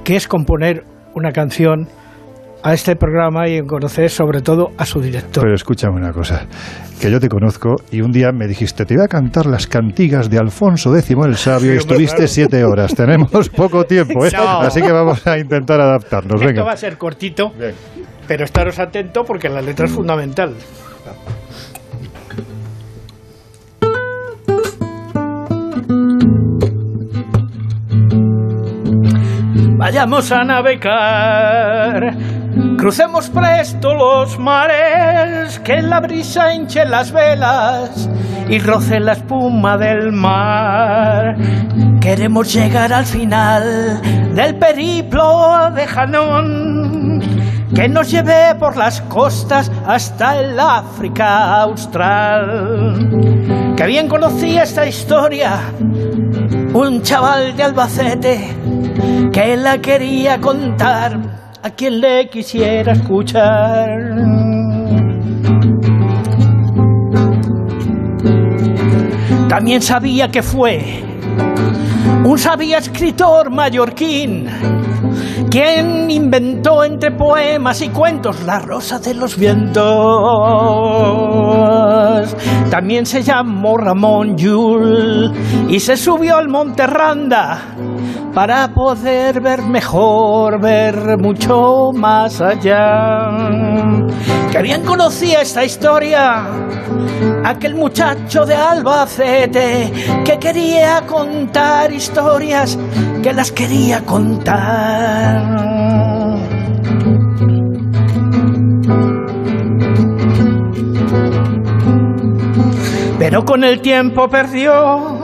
que 0.03 0.15
es 0.15 0.27
componer 0.27 0.83
una 1.13 1.31
canción 1.31 1.87
a 2.63 2.73
este 2.73 2.95
programa 2.95 3.47
y 3.47 3.57
en 3.57 3.65
conocer 3.67 4.09
sobre 4.09 4.41
todo 4.41 4.69
a 4.77 4.85
su 4.85 4.99
director. 4.99 5.43
Pero 5.43 5.53
escúchame 5.55 5.95
una 5.97 6.11
cosa, 6.11 6.47
que 6.99 7.11
yo 7.11 7.19
te 7.19 7.27
conozco 7.29 7.75
y 7.91 8.01
un 8.01 8.11
día 8.11 8.31
me 8.31 8.47
dijiste, 8.47 8.85
te 8.85 8.95
iba 8.95 9.05
a 9.05 9.07
cantar 9.07 9.45
las 9.45 9.67
cantigas 9.67 10.29
de 10.29 10.39
Alfonso 10.39 10.95
X 10.95 11.15
el 11.25 11.35
Sabio 11.35 11.71
y 11.71 11.73
Sí, 11.73 11.77
estuviste 11.79 12.15
claro. 12.17 12.27
siete 12.27 12.63
horas. 12.63 12.93
Tenemos 12.95 13.49
poco 13.49 13.83
tiempo, 13.83 14.25
¿eh? 14.25 14.31
No. 14.35 14.61
así 14.61 14.81
que 14.81 14.91
vamos 14.91 15.25
a 15.27 15.37
intentar 15.37 15.79
adaptarnos. 15.81 16.35
Esto 16.41 16.47
Venga. 16.47 16.63
va 16.63 16.73
a 16.73 16.77
ser 16.77 16.97
cortito, 16.97 17.51
pero 18.27 18.45
estaros 18.45 18.79
atentos 18.79 19.25
porque 19.25 19.49
la 19.49 19.61
letra 19.61 19.85
es 19.85 19.91
fundamental. 19.91 20.55
Vayamos 29.77 30.31
a 30.31 30.43
navegar, 30.43 32.15
crucemos 32.77 33.29
presto 33.29 33.95
los 33.95 34.37
mares, 34.39 35.59
que 35.59 35.81
la 35.81 35.99
brisa 35.99 36.53
hinche 36.53 36.85
las 36.85 37.11
velas 37.11 38.09
y 38.47 38.59
roce 38.59 38.99
la 38.99 39.13
espuma 39.13 39.77
del 39.77 40.11
mar. 40.11 41.35
Queremos 41.99 42.53
llegar 42.53 42.93
al 42.93 43.05
final 43.05 44.01
del 44.35 44.55
periplo 44.59 45.71
de 45.73 45.87
Janón, 45.87 47.19
que 47.73 47.87
nos 47.87 48.11
lleve 48.11 48.55
por 48.59 48.75
las 48.75 49.01
costas 49.01 49.71
hasta 49.85 50.39
el 50.39 50.59
África 50.59 51.61
austral. 51.61 53.09
Que 53.77 53.85
bien 53.85 54.07
conocía 54.07 54.63
esta 54.63 54.85
historia 54.85 55.59
un 56.73 57.01
chaval 57.01 57.55
de 57.55 57.63
Albacete 57.63 58.55
que 59.31 59.57
la 59.57 59.77
quería 59.79 60.39
contar 60.39 61.17
a 61.63 61.69
quien 61.69 62.01
le 62.01 62.29
quisiera 62.29 62.93
escuchar. 62.93 63.89
También 69.47 69.81
sabía 69.81 70.29
que 70.29 70.41
fue 70.41 71.03
un 72.23 72.37
sabio 72.37 72.77
escritor 72.77 73.51
mallorquín 73.51 74.47
quien 75.51 76.09
inventó 76.09 76.83
entre 76.85 77.11
poemas 77.11 77.81
y 77.81 77.89
cuentos 77.89 78.41
la 78.43 78.59
rosa 78.59 78.99
de 78.99 79.13
los 79.13 79.35
vientos. 79.37 79.83
También 82.69 83.05
se 83.05 83.21
llamó 83.21 83.77
Ramón 83.77 84.35
Llull 84.35 85.31
y 85.69 85.79
se 85.79 85.97
subió 85.97 86.37
al 86.37 86.47
Monte 86.47 86.87
Randa 86.87 87.59
para 88.33 88.67
poder 88.69 89.41
ver 89.41 89.61
mejor, 89.61 90.61
ver 90.61 91.17
mucho 91.17 91.91
más 91.93 92.41
allá. 92.41 93.29
Que 94.51 94.61
bien 94.61 94.83
conocía 94.83 95.41
esta 95.41 95.63
historia 95.63 96.45
aquel 97.43 97.75
muchacho 97.75 98.45
de 98.45 98.55
Albacete 98.55 99.91
que 100.25 100.39
quería 100.39 101.01
contar 101.07 101.91
historias, 101.91 102.77
que 103.21 103.33
las 103.33 103.51
quería 103.51 104.01
contar. 104.05 105.70
Pero 113.21 113.45
con 113.45 113.63
el 113.63 113.81
tiempo 113.81 114.27
perdió 114.27 115.19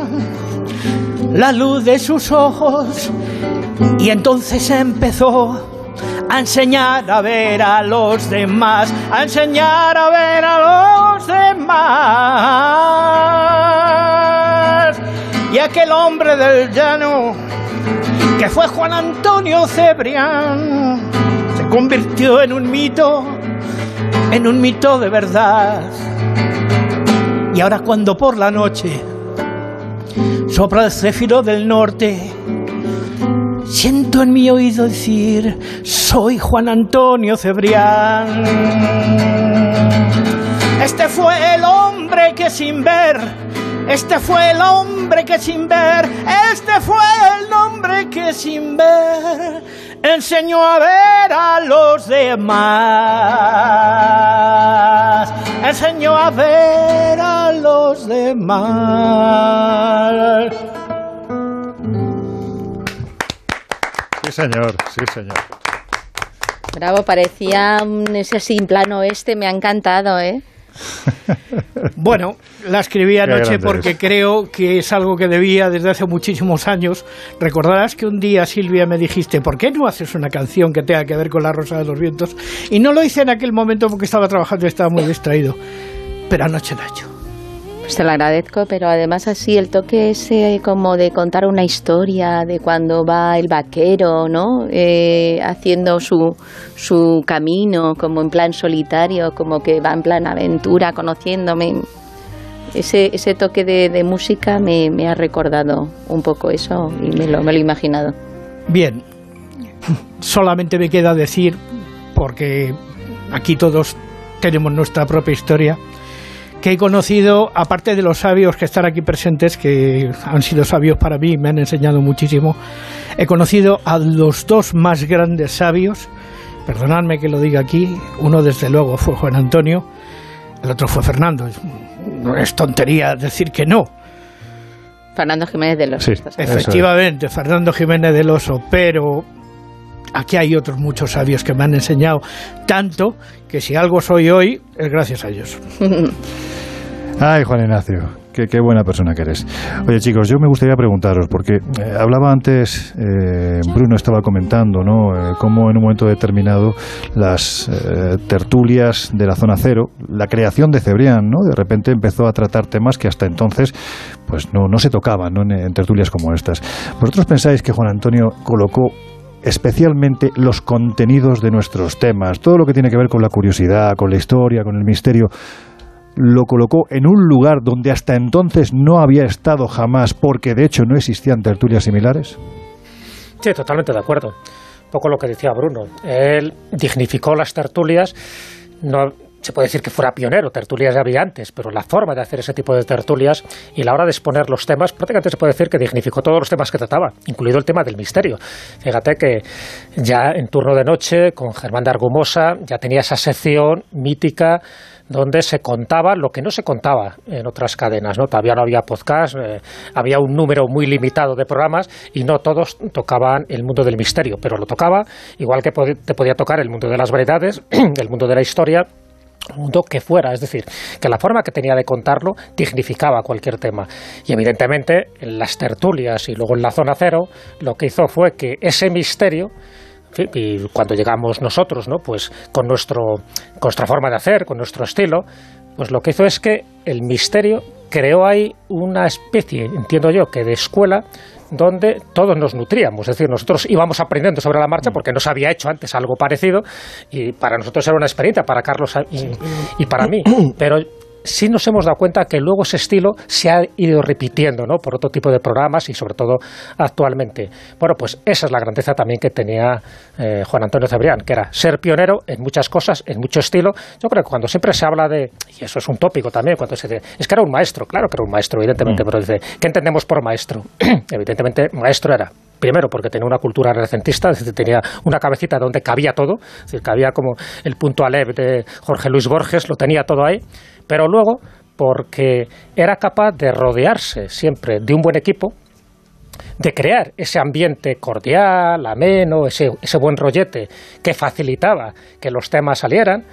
la 1.34 1.52
luz 1.52 1.84
de 1.84 1.98
sus 1.98 2.32
ojos 2.32 3.10
y 3.98 4.12
entonces 4.12 4.70
empezó 4.70 5.68
a 6.30 6.40
enseñar 6.40 7.10
a 7.10 7.22
ver 7.22 7.60
a 7.60 7.82
los 7.82 8.30
demás, 8.30 8.94
a 9.12 9.24
enseñar 9.24 9.98
a 9.98 10.12
ver 10.12 10.46
a 10.46 11.16
los 11.16 11.26
demás. 11.26 11.82
Y 15.52 15.58
aquel 15.58 15.92
hombre 15.92 16.38
del 16.38 16.72
llano, 16.72 17.34
que 18.38 18.48
fue 18.48 18.68
Juan 18.68 18.94
Antonio 18.94 19.66
Cebrián, 19.66 21.02
se 21.58 21.66
convirtió 21.68 22.44
en 22.44 22.54
un 22.54 22.70
mito, 22.70 23.26
en 24.32 24.46
un 24.46 24.62
mito 24.62 25.00
de 25.00 25.10
verdad. 25.10 25.82
Y 27.58 27.62
ahora 27.62 27.80
cuando 27.80 28.16
por 28.16 28.38
la 28.38 28.52
noche 28.52 29.02
sopla 30.48 30.86
el 30.86 30.92
céfiro 30.92 31.42
del 31.42 31.68
norte, 31.68 32.32
Siento 33.66 34.22
en 34.22 34.32
mi 34.32 34.48
oído 34.52 34.84
decir, 34.86 35.82
soy 35.84 36.38
Juan 36.38 36.70
Antonio 36.70 37.36
Cebrián. 37.36 38.44
Este 40.84 41.10
fue 41.10 41.56
el 41.56 41.64
hombre 41.64 42.34
que 42.36 42.52
sin 42.52 42.84
ver, 42.84 43.20
este 43.90 44.20
fue 44.20 44.52
el 44.52 44.62
hombre 44.62 45.26
que 45.26 45.40
sin 45.40 45.68
ver, 45.68 46.08
este 46.54 46.80
fue 46.80 47.04
el 47.40 47.52
hombre 47.52 48.08
que 48.10 48.34
sin 48.34 48.78
ver 48.78 49.64
enseñó 50.14 50.64
a 50.64 50.80
ver 50.80 51.32
a 51.34 51.60
los 51.60 52.08
demás. 52.08 52.58
Enseñó 55.64 56.16
a 56.16 56.30
ver 56.32 57.20
a 57.20 57.52
los 57.52 58.08
demás. 58.08 58.58
Sí, 64.24 64.32
señor, 64.32 64.76
sí, 64.90 65.02
señor. 65.14 65.38
Bravo, 66.74 67.04
parecía 67.04 67.80
un, 67.82 68.16
ese 68.16 68.38
así 68.38 68.56
en 68.60 68.68
plano 68.68 69.00
oeste, 69.00 69.36
me 69.36 69.48
ha 69.48 69.50
encantado, 69.50 70.20
¿eh? 70.20 70.42
Bueno, 71.96 72.38
la 72.68 72.80
escribí 72.80 73.18
anoche 73.18 73.60
porque 73.60 73.98
creo 73.98 74.50
que 74.52 74.80
es 74.80 74.92
algo 74.94 75.16
que 75.16 75.28
debía 75.28 75.70
desde 75.70 75.90
hace 75.90 76.06
muchísimos 76.06 76.68
años. 76.68 77.06
Recordarás 77.40 77.96
que 77.96 78.06
un 78.06 78.20
día, 78.20 78.46
Silvia, 78.46 78.86
me 78.86 78.98
dijiste, 78.98 79.42
¿por 79.42 79.58
qué 79.58 79.72
no 79.72 79.88
haces 79.88 80.16
una 80.16 80.30
canción 80.30 80.74
que 80.74 80.84
tenga 80.84 81.06
que 81.06 81.16
ver 81.16 81.30
con 81.30 81.44
la 81.44 81.52
Rosa 81.52 81.78
de 81.78 81.86
los 81.86 82.00
Vientos? 82.00 82.36
Y 82.70 82.80
no 82.80 82.94
lo 82.94 83.04
hice 83.04 83.22
en 83.22 83.30
aquel 83.30 83.54
momento 83.54 83.88
porque 83.88 84.06
estaba 84.06 84.28
trabajando 84.28 84.66
y 84.66 84.70
estaba 84.70 84.90
muy 84.90 85.04
distraído. 85.04 85.56
Pero 86.30 86.46
anoche 86.46 86.76
lo 86.76 86.82
he 86.82 86.88
hecho. 86.88 87.17
Pues 87.88 87.96
te 87.96 88.04
lo 88.04 88.10
agradezco, 88.10 88.66
pero 88.66 88.90
además 88.90 89.30
así 89.30 89.56
el 89.56 89.70
toque 89.70 90.10
ese 90.10 90.60
como 90.62 90.98
de 90.98 91.12
contar 91.12 91.46
una 91.46 91.64
historia 91.64 92.44
de 92.46 92.60
cuando 92.60 93.06
va 93.06 93.40
el 93.40 93.48
vaquero, 93.48 94.28
¿no? 94.28 94.68
Eh, 94.70 95.40
haciendo 95.42 96.02
su, 96.02 96.36
su 96.76 97.24
camino 97.26 97.96
como 97.96 98.20
en 98.20 98.30
plan 98.30 98.52
solitario, 98.52 99.32
como 99.34 99.62
que 99.62 99.80
va 99.80 99.94
en 99.94 100.02
plan 100.02 100.28
aventura, 100.28 100.92
conociéndome. 100.92 101.76
Ese, 102.74 103.10
ese 103.14 103.36
toque 103.36 103.64
de, 103.64 103.88
de 103.88 104.04
música 104.04 104.60
me, 104.60 104.90
me 104.90 105.08
ha 105.08 105.16
recordado 105.16 105.88
un 106.10 106.22
poco 106.22 106.52
eso 106.52 106.92
y 107.02 107.18
me 107.18 107.26
lo, 107.26 107.42
me 107.42 107.54
lo 107.54 107.58
he 107.58 107.62
imaginado. 107.62 108.12
Bien, 108.68 109.02
solamente 110.20 110.78
me 110.78 110.90
queda 110.90 111.16
decir, 111.16 111.56
porque 112.14 112.76
aquí 113.32 113.56
todos 113.56 113.96
tenemos 114.42 114.74
nuestra 114.74 115.06
propia 115.06 115.32
historia, 115.32 115.78
que 116.62 116.72
he 116.72 116.78
conocido, 116.78 117.52
aparte 117.54 117.96
de 117.96 118.02
los 118.02 118.20
sabios 118.20 118.56
que 118.56 118.66
están 118.66 118.86
aquí 118.86 119.02
presentes, 119.02 119.58
que 119.58 120.12
han 120.26 120.42
sido 120.42 120.64
sabios 120.64 120.98
para 120.98 121.18
mí 121.18 121.34
y 121.34 121.38
me 121.38 121.50
han 121.50 121.60
enseñado 121.60 122.02
muchísimo, 122.02 122.56
he 123.18 123.26
conocido 123.26 123.80
a 123.86 123.98
los 124.00 124.46
dos 124.48 124.74
más 124.74 125.04
grandes 125.04 125.52
sabios, 125.52 126.10
perdonadme 126.66 127.20
que 127.20 127.30
lo 127.30 127.40
diga 127.40 127.60
aquí, 127.60 127.96
uno 128.20 128.42
desde 128.42 128.70
luego 128.70 128.98
fue 128.98 129.16
Juan 129.16 129.36
Antonio, 129.36 129.88
el 130.64 130.72
otro 130.72 130.88
fue 130.88 131.04
Fernando. 131.04 131.48
Es, 131.48 131.60
es 132.38 132.56
tontería 132.56 133.16
decir 133.16 133.52
que 133.52 133.66
no, 133.66 133.86
Fernando 135.18 135.48
Jiménez 135.48 135.80
de 135.80 135.88
los 135.88 136.08
Efectivamente, 136.08 137.28
Fernando 137.28 137.74
Jiménez 137.74 138.14
del 138.14 138.30
Oso, 138.30 138.62
pero 138.70 139.26
aquí 140.14 140.38
hay 140.38 140.56
otros 140.56 140.78
muchos 140.78 141.12
sabios 141.12 141.44
que 141.44 141.54
me 141.54 141.64
han 141.64 141.74
enseñado 141.74 142.22
tanto 142.66 143.16
que 143.48 143.62
si 143.62 143.76
algo 143.76 144.02
soy 144.02 144.30
hoy 144.30 144.62
es 144.78 144.90
gracias 144.90 145.26
a 145.26 145.30
ellos. 145.30 145.60
Ay, 147.20 147.44
Juan 147.46 147.62
Ignacio, 147.62 148.12
qué, 148.32 148.46
qué 148.46 148.60
buena 148.62 148.84
persona 148.84 149.16
que 149.16 149.24
eres. 149.24 149.44
Oye, 149.88 150.00
chicos, 150.00 150.30
yo 150.30 150.38
me 150.40 150.48
gustaría 150.48 150.76
preguntaros, 150.76 151.26
porque 151.28 151.56
eh, 151.56 151.96
hablaba 152.00 152.32
antes, 152.32 152.94
eh, 152.96 153.60
Bruno 153.74 153.96
estaba 153.96 154.22
comentando, 154.22 154.84
¿no? 154.84 155.16
Eh, 155.16 155.34
cómo 155.40 155.72
en 155.72 155.78
un 155.78 155.82
momento 155.82 156.06
determinado 156.06 156.76
las 157.16 157.72
tertulias 158.28 159.10
de 159.16 159.26
la 159.26 159.36
zona 159.36 159.58
cero, 159.58 159.86
la 160.08 160.28
creación 160.28 160.70
de 160.70 160.80
Cebrián, 160.80 161.28
¿no? 161.28 161.40
De 161.44 161.56
repente 161.56 161.90
empezó 161.90 162.28
a 162.28 162.34
tratar 162.34 162.68
temas 162.68 163.00
que 163.00 163.08
hasta 163.08 163.26
entonces, 163.26 163.74
pues 164.28 164.54
no, 164.54 164.68
no 164.68 164.78
se 164.78 164.92
tocaban, 164.92 165.34
¿no? 165.34 165.42
En 165.42 165.74
tertulias 165.74 166.12
como 166.12 166.36
estas. 166.36 166.62
¿Vosotros 167.02 167.26
pensáis 167.26 167.64
que 167.64 167.72
Juan 167.72 167.90
Antonio 167.90 168.28
colocó 168.44 168.92
especialmente 169.48 170.32
los 170.36 170.62
contenidos 170.62 171.42
de 171.42 171.52
nuestros 171.52 171.98
temas, 171.98 172.40
todo 172.40 172.58
lo 172.58 172.66
que 172.66 172.74
tiene 172.74 172.90
que 172.90 172.98
ver 172.98 173.08
con 173.08 173.22
la 173.22 173.30
curiosidad, 173.30 173.96
con 173.96 174.10
la 174.10 174.18
historia, 174.18 174.64
con 174.64 174.76
el 174.76 174.84
misterio, 174.84 175.28
lo 176.16 176.46
colocó 176.46 176.86
en 176.90 177.08
un 177.08 177.28
lugar 177.28 177.60
donde 177.62 177.92
hasta 177.92 178.16
entonces 178.16 178.72
no 178.74 179.00
había 179.00 179.24
estado 179.24 179.68
jamás, 179.68 180.14
porque 180.14 180.56
de 180.56 180.66
hecho 180.66 180.84
no 180.84 180.96
existían 180.96 181.42
tertulias 181.42 181.84
similares? 181.84 182.38
Sí, 183.40 183.54
totalmente 183.54 183.94
de 183.94 184.00
acuerdo. 184.00 184.30
Un 184.30 184.92
poco 184.92 185.10
lo 185.10 185.18
que 185.18 185.28
decía 185.28 185.52
Bruno. 185.54 185.84
Él 186.04 186.54
dignificó 186.72 187.36
las 187.36 187.54
tertulias. 187.54 188.16
Se 189.48 189.54
puede 189.54 189.68
decir 189.68 189.82
que 189.82 189.90
fuera 189.90 190.12
pionero, 190.12 190.50
tertulias 190.52 190.94
ya 190.94 191.00
había 191.00 191.22
antes, 191.22 191.54
pero 191.54 191.72
la 191.72 191.82
forma 191.82 192.14
de 192.14 192.22
hacer 192.22 192.40
ese 192.40 192.54
tipo 192.54 192.76
de 192.76 192.84
tertulias 192.84 193.44
y 193.76 193.84
la 193.84 193.94
hora 193.94 194.04
de 194.04 194.12
exponer 194.12 194.50
los 194.50 194.66
temas, 194.66 194.92
prácticamente 194.92 195.30
se 195.30 195.38
puede 195.38 195.54
decir 195.54 195.70
que 195.70 195.78
dignificó 195.78 196.22
todos 196.22 196.40
los 196.40 196.50
temas 196.50 196.70
que 196.70 196.78
trataba, 196.78 197.14
incluido 197.28 197.58
el 197.58 197.64
tema 197.64 197.82
del 197.84 197.96
misterio. 197.96 198.38
Fíjate 198.40 199.16
que 199.16 199.42
ya 199.96 200.32
en 200.36 200.48
turno 200.50 200.76
de 200.76 200.84
noche, 200.84 201.32
con 201.32 201.54
Germán 201.54 201.86
de 201.86 201.92
Argumosa, 201.92 202.56
ya 202.66 202.78
tenía 202.78 203.00
esa 203.00 203.16
sección 203.16 203.86
mítica 203.94 204.62
donde 205.10 205.42
se 205.42 205.60
contaba 205.60 206.16
lo 206.16 206.30
que 206.30 206.42
no 206.42 206.52
se 206.52 206.64
contaba 206.64 207.16
en 207.28 207.48
otras 207.48 207.76
cadenas, 207.76 208.18
¿no? 208.18 208.26
Todavía 208.28 208.54
no 208.56 208.64
había 208.64 208.82
podcast, 208.82 209.36
eh, 209.38 209.62
había 209.94 210.20
un 210.20 210.36
número 210.36 210.66
muy 210.68 210.86
limitado 210.86 211.36
de 211.36 211.46
programas 211.46 211.90
y 212.14 212.24
no 212.24 212.40
todos 212.40 212.78
tocaban 212.92 213.46
el 213.48 213.64
mundo 213.64 213.84
del 213.84 213.96
misterio, 213.96 214.36
pero 214.42 214.58
lo 214.58 214.66
tocaba, 214.66 215.04
igual 215.38 215.62
que 215.62 215.72
te 215.72 216.14
podía 216.14 216.34
tocar 216.34 216.60
el 216.60 216.70
mundo 216.70 216.90
de 216.90 216.98
las 216.98 217.12
variedades, 217.12 217.62
el 217.72 218.10
mundo 218.10 218.28
de 218.28 218.36
la 218.36 218.42
historia, 218.42 218.86
mundo 219.56 219.82
que 219.84 220.02
fuera, 220.02 220.34
es 220.34 220.42
decir, 220.42 220.66
que 221.00 221.10
la 221.10 221.18
forma 221.18 221.44
que 221.44 221.52
tenía 221.52 221.76
de 221.76 221.84
contarlo 221.84 222.34
dignificaba 222.56 223.22
cualquier 223.22 223.58
tema. 223.58 223.88
Y 224.26 224.34
evidentemente 224.34 225.08
en 225.20 225.38
las 225.40 225.58
tertulias 225.58 226.30
y 226.30 226.36
luego 226.36 226.56
en 226.56 226.62
la 226.62 226.72
zona 226.72 226.94
cero, 226.96 227.28
lo 227.62 227.76
que 227.76 227.88
hizo 227.88 228.08
fue 228.08 228.32
que 228.32 228.56
ese 228.62 228.90
misterio 228.90 229.52
y 230.34 230.68
cuando 230.70 230.96
llegamos 230.96 231.42
nosotros, 231.42 231.88
¿no? 231.88 231.98
Pues 232.04 232.32
con 232.52 232.66
nuestro, 232.66 233.16
con 233.60 233.68
nuestra 233.68 233.86
forma 233.86 234.10
de 234.10 234.16
hacer, 234.16 234.46
con 234.46 234.58
nuestro 234.58 234.84
estilo, 234.84 235.26
pues 235.76 235.92
lo 235.92 236.00
que 236.00 236.10
hizo 236.12 236.26
es 236.26 236.40
que 236.40 236.64
el 236.86 237.02
misterio 237.04 237.62
creó 237.90 238.26
ahí 238.26 238.54
una 238.70 239.06
especie, 239.06 239.66
entiendo 239.66 240.10
yo, 240.10 240.26
que 240.26 240.44
de 240.44 240.54
escuela 240.54 241.04
donde 241.52 242.02
todos 242.14 242.38
nos 242.38 242.54
nutríamos, 242.56 243.08
es 243.08 243.18
decir, 243.18 243.30
nosotros 243.30 243.66
íbamos 243.70 244.00
aprendiendo 244.00 244.42
sobre 244.42 244.60
la 244.60 244.68
marcha 244.68 244.92
porque 244.92 245.12
no 245.12 245.20
se 245.20 245.30
había 245.30 245.52
hecho 245.52 245.70
antes 245.70 245.94
algo 245.96 246.16
parecido 246.16 246.62
y 247.12 247.32
para 247.32 247.58
nosotros 247.58 247.88
era 247.88 247.96
una 247.96 248.06
experiencia, 248.06 248.44
para 248.44 248.62
Carlos 248.62 248.96
y, 249.12 249.84
y 249.84 249.86
para 249.86 250.08
mí, 250.08 250.24
pero 250.58 250.78
sí 251.28 251.50
nos 251.50 251.68
hemos 251.68 251.86
dado 251.86 251.98
cuenta 251.98 252.26
que 252.26 252.40
luego 252.40 252.64
ese 252.64 252.78
estilo 252.78 253.12
se 253.28 253.50
ha 253.50 253.62
ido 253.76 254.02
repitiendo 254.02 254.66
¿no? 254.66 254.78
por 254.78 254.96
otro 254.96 255.10
tipo 255.10 255.32
de 255.32 255.40
programas 255.40 255.90
y 255.90 255.94
sobre 255.94 256.14
todo 256.14 256.38
actualmente. 256.78 257.50
Bueno, 257.80 257.96
pues 257.98 258.20
esa 258.26 258.46
es 258.48 258.52
la 258.52 258.60
grandeza 258.60 258.94
también 258.94 259.20
que 259.20 259.30
tenía 259.30 259.82
eh, 260.18 260.44
Juan 260.46 260.64
Antonio 260.64 260.88
Cebrián, 260.88 261.20
que 261.20 261.34
era 261.34 261.52
ser 261.52 261.80
pionero 261.80 262.20
en 262.26 262.42
muchas 262.42 262.70
cosas, 262.70 263.04
en 263.06 263.20
mucho 263.20 263.40
estilo. 263.40 263.72
Yo 264.02 264.10
creo 264.10 264.24
que 264.24 264.30
cuando 264.30 264.48
siempre 264.48 264.74
se 264.74 264.86
habla 264.86 265.08
de, 265.08 265.32
y 265.60 265.64
eso 265.64 265.80
es 265.80 265.88
un 265.88 265.98
tópico 265.98 266.32
también, 266.32 266.58
cuando 266.58 266.76
se 266.76 266.88
dice, 266.88 267.02
es 267.20 267.28
que 267.28 267.36
era 267.36 267.44
un 267.44 267.52
maestro, 267.52 267.86
claro 267.86 268.08
que 268.08 268.16
era 268.16 268.24
un 268.24 268.32
maestro, 268.32 268.60
evidentemente, 268.62 269.04
pero 269.04 269.20
dice, 269.20 269.40
¿qué 269.60 269.68
entendemos 269.68 270.06
por 270.06 270.24
maestro? 270.24 270.64
evidentemente, 271.12 271.70
maestro 271.74 272.14
era 272.14 272.32
Primero, 272.60 272.90
porque 272.90 273.10
tenía 273.10 273.26
una 273.26 273.38
cultura 273.38 273.72
recentista, 273.74 274.32
es 274.32 274.40
decir, 274.40 274.54
tenía 274.54 274.82
una 275.04 275.20
cabecita 275.20 275.60
donde 275.60 275.82
cabía 275.82 276.14
todo, 276.14 276.38
es 276.40 276.64
decir, 276.64 276.82
cabía 276.82 277.12
como 277.12 277.36
el 277.64 277.76
punto 277.76 278.04
Alep 278.04 278.36
de 278.36 278.66
Jorge 278.82 279.10
Luis 279.10 279.28
Borges, 279.28 279.70
lo 279.70 279.76
tenía 279.76 280.04
todo 280.04 280.26
ahí, 280.26 280.40
pero 280.88 281.08
luego 281.08 281.40
porque 281.76 282.48
era 282.76 282.96
capaz 282.96 283.32
de 283.38 283.52
rodearse 283.52 284.30
siempre 284.30 284.80
de 284.82 284.94
un 284.94 285.02
buen 285.02 285.16
equipo, 285.16 285.54
de 286.58 286.74
crear 286.74 287.14
ese 287.18 287.40
ambiente 287.40 287.98
cordial, 288.00 288.86
ameno, 288.86 289.46
ese, 289.46 289.70
ese 289.82 289.98
buen 289.98 290.18
rollete 290.18 290.68
que 291.04 291.14
facilitaba 291.14 291.94
que 292.20 292.32
los 292.32 292.50
temas 292.50 292.80
salieran 292.80 293.26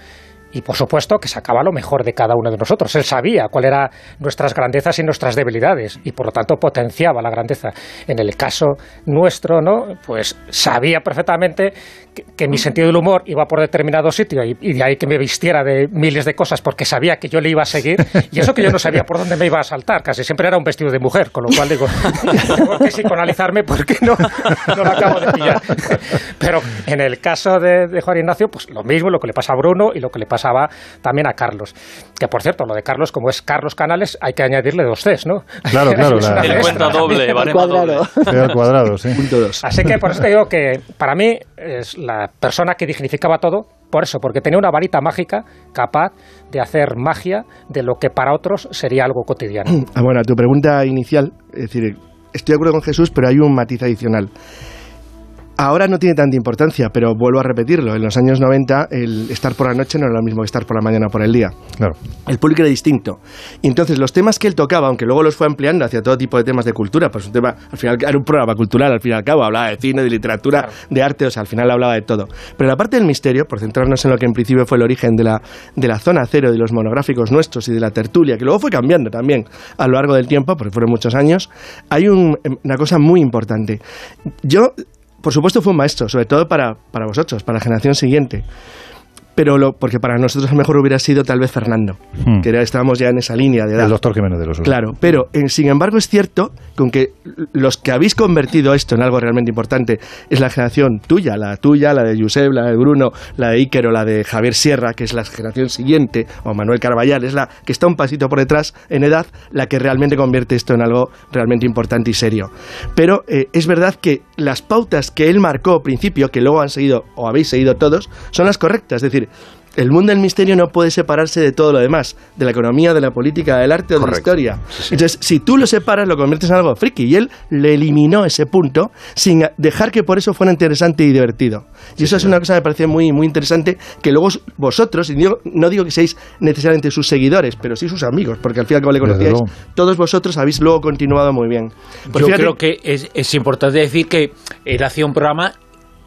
y 0.55 0.63
por 0.63 0.77
supuesto 0.77 1.19
que 1.19 1.27
sacaba 1.27 1.63
lo 1.63 1.73
mejor 1.73 2.05
de 2.05 2.13
cada 2.13 2.35
uno 2.37 2.51
de 2.51 2.57
nosotros. 2.57 2.95
Él 2.95 3.03
sabía 3.03 3.49
cuáles 3.51 3.73
eran 3.73 3.91
nuestras 4.21 4.55
grandezas 4.55 4.99
y 5.01 5.03
nuestras 5.03 5.35
debilidades 5.35 5.99
y 6.05 6.13
por 6.13 6.27
lo 6.27 6.33
tanto 6.33 6.57
potenciaba 6.57 7.21
la 7.21 7.31
grandeza. 7.31 7.71
En 8.07 8.21
el 8.21 8.37
caso 8.37 8.77
nuestro, 9.05 9.61
¿no? 9.61 9.97
Pues 10.07 10.39
sabía 10.51 11.01
perfectamente 11.01 11.73
que, 12.15 12.49
mi 12.49 12.59
sentido 12.59 12.87
del 12.87 12.97
humor 12.97 13.23
iba 13.27 13.45
por 13.47 13.61
determinado 13.61 14.11
sitio 14.11 14.43
y, 14.45 14.55
de 14.55 14.83
ahí 14.83 14.97
que 14.97 15.07
me 15.07 15.19
vistiera 15.19 15.63
de 15.65 15.89
miles 15.89 16.25
de 16.25 16.35
cosas 16.35 16.63
porque 16.63 16.85
sabía 16.85 17.17
que 17.17 17.29
yo 17.29 17.41
le 17.41 17.51
iba 17.51 17.63
a 17.63 17.67
seguir 17.67 17.97
y 18.31 18.41
eso 18.41 18.55
que 18.55 18.63
yo 18.63 18.71
no 18.71 18.79
sabía 18.79 19.05
por 19.05 19.19
dónde 19.19 19.37
me 19.37 19.47
iba 19.47 19.59
a 19.59 19.63
saltar. 19.63 20.03
Casi 20.03 20.25
siempre 20.25 20.47
era 20.49 20.57
un 20.57 20.65
vestido 20.65 20.91
de 20.91 20.99
mujer, 20.99 21.31
con 21.31 21.45
lo 21.45 21.51
cual 21.55 21.69
digo, 21.69 21.87
tengo 22.57 22.79
que 22.79 22.89
psicoanalizarme 22.89 23.65
porque 23.65 23.97
no, 24.01 24.17
no 24.69 24.85
lo 24.85 24.91
acabo 24.91 25.21
de 25.21 25.33
pillar. 25.33 25.61
Pero 26.39 26.61
en 26.87 27.01
el 27.01 27.21
caso 27.21 27.59
de, 27.59 27.89
de 27.89 28.01
Juan 28.01 28.19
Ignacio, 28.19 28.49
pues 28.49 28.71
lo 28.71 28.83
mismo, 28.83 29.11
lo 29.11 29.19
que 29.19 29.27
le 29.27 29.33
pasa 29.33 29.53
a 29.53 29.57
Bruno 29.57 29.91
y 29.95 30.01
lo 30.01 30.11
que 30.11 30.19
le 30.19 30.27
pasaba 30.27 30.69
también 31.03 31.27
a 31.27 31.33
Carlos. 31.33 31.75
Que 32.19 32.29
por 32.29 32.43
cierto, 32.43 32.65
lo 32.65 32.75
de 32.75 32.83
Carlos, 32.83 33.11
como 33.11 33.29
es 33.29 33.43
Carlos 33.43 33.75
Canales, 33.75 34.17
hay 34.21 34.33
que 34.35 34.43
añadirle 34.45 34.85
dos 34.85 35.03
Cs, 35.03 35.27
¿no? 35.27 35.41
Claro, 35.71 35.93
claro. 35.95 36.19
La- 36.21 36.41
El 36.43 36.61
cuenta 36.61 36.89
doble. 36.91 37.27
P 38.31 38.31
al 38.39 38.53
cuadrado, 38.53 38.97
sí. 38.97 39.09
Así 39.63 39.83
que 39.83 39.99
por 39.99 40.11
eso 40.13 40.23
te 40.23 40.29
digo 40.29 40.47
que 40.47 40.81
para 40.97 41.15
mí 41.15 41.39
es 41.57 41.99
la 41.99 42.31
persona 42.39 42.75
que 42.75 42.87
dignificaba 42.87 43.39
todo, 43.39 43.63
por 43.91 44.05
eso, 44.05 44.19
porque 44.21 44.41
tenía 44.41 44.59
una 44.59 44.71
varita 44.71 45.01
mágica 45.01 45.45
capaz 45.73 46.13
de 46.51 46.61
hacer 46.61 46.97
magia 46.97 47.45
de 47.69 47.83
lo 47.83 47.95
que 47.97 48.11
para 48.11 48.33
otros 48.35 48.69
sería 48.71 49.05
algo 49.05 49.23
cotidiano. 49.25 49.71
Ah, 49.95 50.03
bueno, 50.03 50.21
a 50.21 50.23
tu 50.25 50.35
pregunta 50.35 50.85
inicial, 50.87 51.33
es 51.53 51.63
decir, 51.63 51.97
estoy 52.33 52.53
de 52.53 52.57
acuerdo 52.57 52.73
con 52.73 52.83
Jesús, 52.83 53.11
pero 53.11 53.29
hay 53.29 53.39
un 53.39 53.55
matiz 53.55 53.83
adicional. 53.83 54.29
Ahora 55.57 55.87
no 55.87 55.99
tiene 56.01 56.17
tanta 56.17 56.37
importancia, 56.37 56.89
pero 56.93 57.15
vuelvo 57.15 57.39
a 57.39 57.45
repetirlo. 57.45 57.95
En 57.95 58.03
los 58.03 58.17
años 58.17 58.41
90, 58.41 58.89
el 58.91 59.31
estar 59.31 59.55
por 59.55 59.69
la 59.69 59.75
noche 59.75 59.99
no 60.01 60.07
era 60.07 60.15
lo 60.15 60.23
mismo 60.23 60.43
que 60.43 60.47
estar 60.47 60.67
por 60.67 60.77
la 60.77 60.83
mañana 60.83 61.07
o 61.07 61.11
por 61.11 61.23
el 61.23 61.33
día. 61.33 61.51
Claro. 61.77 61.93
El 62.27 62.39
público 62.39 62.63
era 62.63 62.69
distinto. 62.69 63.21
Y 63.63 63.69
entonces 63.69 63.99
los 64.01 64.13
temas 64.13 64.41
que 64.41 64.49
él 64.49 64.57
tocaba, 64.57 64.89
aunque 64.89 65.05
luego 65.07 65.23
los 65.23 65.37
fue 65.37 65.47
ampliando 65.47 65.85
hacia 65.85 66.03
todo 66.03 66.19
tipo 66.19 66.37
de 66.39 66.45
temas 66.45 66.65
de 66.65 66.73
cultura, 66.73 67.09
pues 67.09 67.27
un 67.27 67.33
tema, 67.33 67.55
al 67.71 67.79
final 67.79 67.97
era 68.01 68.19
un 68.19 68.25
programa 68.25 68.55
cultural, 68.57 68.93
al 68.93 69.01
fin 69.01 69.13
y 69.13 69.15
al 69.15 69.23
cabo, 69.23 69.45
hablaba 69.45 69.69
de 69.71 69.77
cine, 69.77 70.03
de 70.03 70.11
literatura, 70.11 70.69
de 70.91 71.03
arte, 71.03 71.25
o 71.27 71.31
sea, 71.31 71.43
al 71.43 71.47
final 71.47 71.71
hablaba 71.71 71.95
de 71.95 72.03
todo. 72.03 72.27
Pero 72.57 72.69
la 72.69 72.77
parte 72.77 72.97
del 72.97 73.07
misterio, 73.07 73.45
por 73.45 73.61
centrarnos 73.61 74.05
en 74.05 74.11
lo 74.11 74.19
que 74.19 74.27
en 74.27 74.33
principio 74.33 74.67
fue 74.67 74.77
el 74.79 74.83
origen 74.83 75.15
de 75.15 75.23
la, 75.23 75.41
de 75.77 75.87
la 75.87 76.01
zona 76.01 76.27
cero, 76.27 76.51
de 76.51 76.59
los 76.59 76.73
monográficos 76.73 77.31
nuestros 77.31 77.69
y 77.69 77.73
de 77.73 77.79
la 77.81 77.91
tertulia, 77.93 78.37
que 78.37 78.45
luego 78.45 78.59
fue 78.59 78.71
cambiando 78.71 79.09
también 79.09 79.45
a 79.79 79.87
lo 79.87 79.93
largo 79.95 80.15
del 80.15 80.27
tiempo, 80.27 80.57
porque 80.57 80.73
fueron 80.73 80.91
muchos 80.91 81.15
años, 81.15 81.49
hay 81.91 82.09
un- 82.09 82.37
una 82.65 82.77
cosa 82.77 82.99
muy 82.99 83.21
importante. 83.21 83.81
Yo 84.43 84.73
por 85.25 85.33
supuesto 85.33 85.61
fue 85.61 85.73
un 85.73 85.79
maestro, 85.79 86.09
sobre 86.09 86.27
todo 86.27 86.47
para, 86.47 86.75
para 86.93 87.07
vosotros, 87.07 87.43
para 87.43 87.59
la 87.59 87.63
generación 87.65 87.95
siguiente. 87.97 88.45
Pero 89.37 89.59
lo, 89.59 89.73
porque 89.73 89.99
para 89.99 90.17
nosotros 90.17 90.49
a 90.49 90.55
lo 90.55 90.59
mejor 90.59 90.77
hubiera 90.77 90.97
sido 91.01 91.25
tal 91.25 91.41
vez 91.41 91.51
Fernando, 91.51 91.97
Hmm. 92.25 92.41
que 92.41 92.51
era- 92.51 92.63
estábamos 92.63 93.01
ya 93.01 93.09
en 93.09 93.19
esa 93.19 93.35
línea 93.35 93.65
de 93.67 93.75
edad. 93.75 93.83
El 93.87 93.91
doctor 93.91 94.15
Jiménez 94.15 94.39
de 94.39 94.47
los 94.47 94.59
Usos. 94.61 94.65
Claro, 94.65 94.93
pero 95.01 95.27
eh, 95.33 95.49
sin 95.49 95.67
embargo 95.67 95.99
es 95.99 96.07
cierto 96.07 96.53
que 96.77 96.83
aunque 96.85 97.09
los 97.53 97.77
que 97.77 97.91
habéis 97.91 98.15
convertido 98.15 98.75
esto 98.75 98.95
en 98.95 99.03
algo 99.03 99.19
realmente 99.19 99.51
importante 99.51 99.99
es 100.31 100.39
la 100.39 100.51
generación 100.51 101.01
tuya, 101.05 101.37
la 101.37 101.57
tuya, 101.57 101.93
la 101.95 102.05
de 102.05 102.17
Josep, 102.17 102.53
la 102.53 102.67
de 102.67 102.77
Bruno, 102.77 103.11
la 103.37 103.49
de 103.49 103.57
Iker 103.57 103.89
o 103.89 103.91
la 103.91 104.05
de 104.05 104.23
Javier 104.23 104.55
Sierra, 104.55 104.93
que 104.95 105.03
es 105.03 105.13
la 105.13 105.25
generación 105.25 105.69
siguiente, 105.69 106.29
o 106.45 106.55
Manuel 106.55 106.79
Carballal, 106.79 107.25
es 107.25 107.35
la 107.35 107.49
que 107.65 107.73
está 107.73 107.89
un 107.89 107.97
pasito 107.97 108.29
por 108.29 108.39
detrás 108.39 108.73
en 108.89 109.03
edad, 109.03 109.27
la 109.51 109.67
que 109.67 109.81
realmente 109.81 110.15
convierte 110.17 110.55
esto 110.55 110.75
en 110.75 110.81
algo 110.83 111.11
realmente 111.33 111.67
importante 111.67 112.09
y 112.09 112.15
serio. 112.15 112.51
Pero 112.95 113.25
eh, 113.27 113.47
es 113.53 113.67
verdad 113.67 113.97
que 114.01 114.23
las 114.37 114.63
pautas 114.63 115.11
que 115.11 115.31
él 115.31 115.41
marcó 115.41 115.75
al 115.75 115.83
principio, 115.83 116.31
que 116.31 116.41
luego 116.41 116.61
han 116.61 116.71
seguido 116.71 117.05
o 117.15 117.29
habéis 117.29 117.49
seguido 117.49 117.77
todos, 117.77 118.11
son 118.31 118.47
las 118.47 118.59
correctas. 118.59 119.03
Es 119.03 119.13
decir, 119.13 119.29
el 119.77 119.91
mundo 119.91 120.11
del 120.13 120.21
misterio 120.21 120.57
no 120.57 120.67
puede 120.69 120.91
separarse 120.91 121.41
de 121.41 121.53
todo 121.53 121.73
lo 121.73 121.79
demás, 121.79 122.17
de 122.37 122.45
la 122.45 122.51
economía, 122.53 122.95
de 122.95 123.01
la 123.01 123.11
política, 123.11 123.59
del 123.59 123.73
arte 123.73 123.95
o 123.95 123.99
de 124.01 124.07
la 124.07 124.13
historia. 124.17 124.59
Entonces, 124.91 125.19
si 125.21 125.41
tú 125.41 125.57
lo 125.57 125.67
separas, 125.67 126.07
lo 126.09 126.17
conviertes 126.17 126.51
en 126.51 126.57
algo 126.57 126.75
friki. 126.77 127.05
Y 127.05 127.17
él 127.17 127.31
le 127.51 127.75
eliminó 127.75 128.25
ese 128.25 128.47
punto 128.47 128.91
sin 129.15 129.45
dejar 129.59 129.91
que 129.91 130.03
por 130.03 130.19
eso 130.19 130.33
fuera 130.35 130.53
interesante 130.53 131.05
y 131.05 131.13
divertido. 131.13 131.67
Y 131.97 132.05
eso 132.05 132.17
es 132.17 132.25
una 132.25 132.39
cosa 132.39 132.55
que 132.55 132.59
me 132.61 132.63
parece 132.63 132.87
muy, 132.87 133.13
muy 133.13 133.27
interesante, 133.27 133.79
que 134.03 134.13
luego 134.13 134.29
vosotros, 134.57 135.11
y 135.11 135.15
digo- 135.15 135.39
no 135.45 135.69
digo 135.71 135.85
que 135.85 135.91
seáis 135.91 136.17
necesariamente 136.41 136.91
sus 136.91 137.09
seguidores, 137.09 137.57
pero 137.57 137.77
sí 137.77 137.89
sus 137.89 138.03
amigos, 138.03 138.39
porque 138.41 138.61
al 138.61 138.67
fin 138.67 138.75
y 138.75 138.77
al 138.77 138.81
cabo 138.83 138.93
le 138.93 139.01
conocíais, 139.01 139.39
todos 139.75 139.97
vosotros 139.97 140.37
habéis 140.39 140.61
luego 140.61 140.81
continuado 140.81 141.33
muy 141.33 141.49
bien. 141.49 141.69
Pues 142.13 142.21
Yo 142.23 142.27
fíjate- 142.27 142.43
creo 142.43 142.55
que 142.55 142.79
es, 142.85 143.11
es 143.15 143.35
importante 143.35 143.79
decir 143.79 144.09
que 144.09 144.33
él 144.65 144.83
hacía 144.83 145.05
un 145.07 145.13
programa 145.13 145.53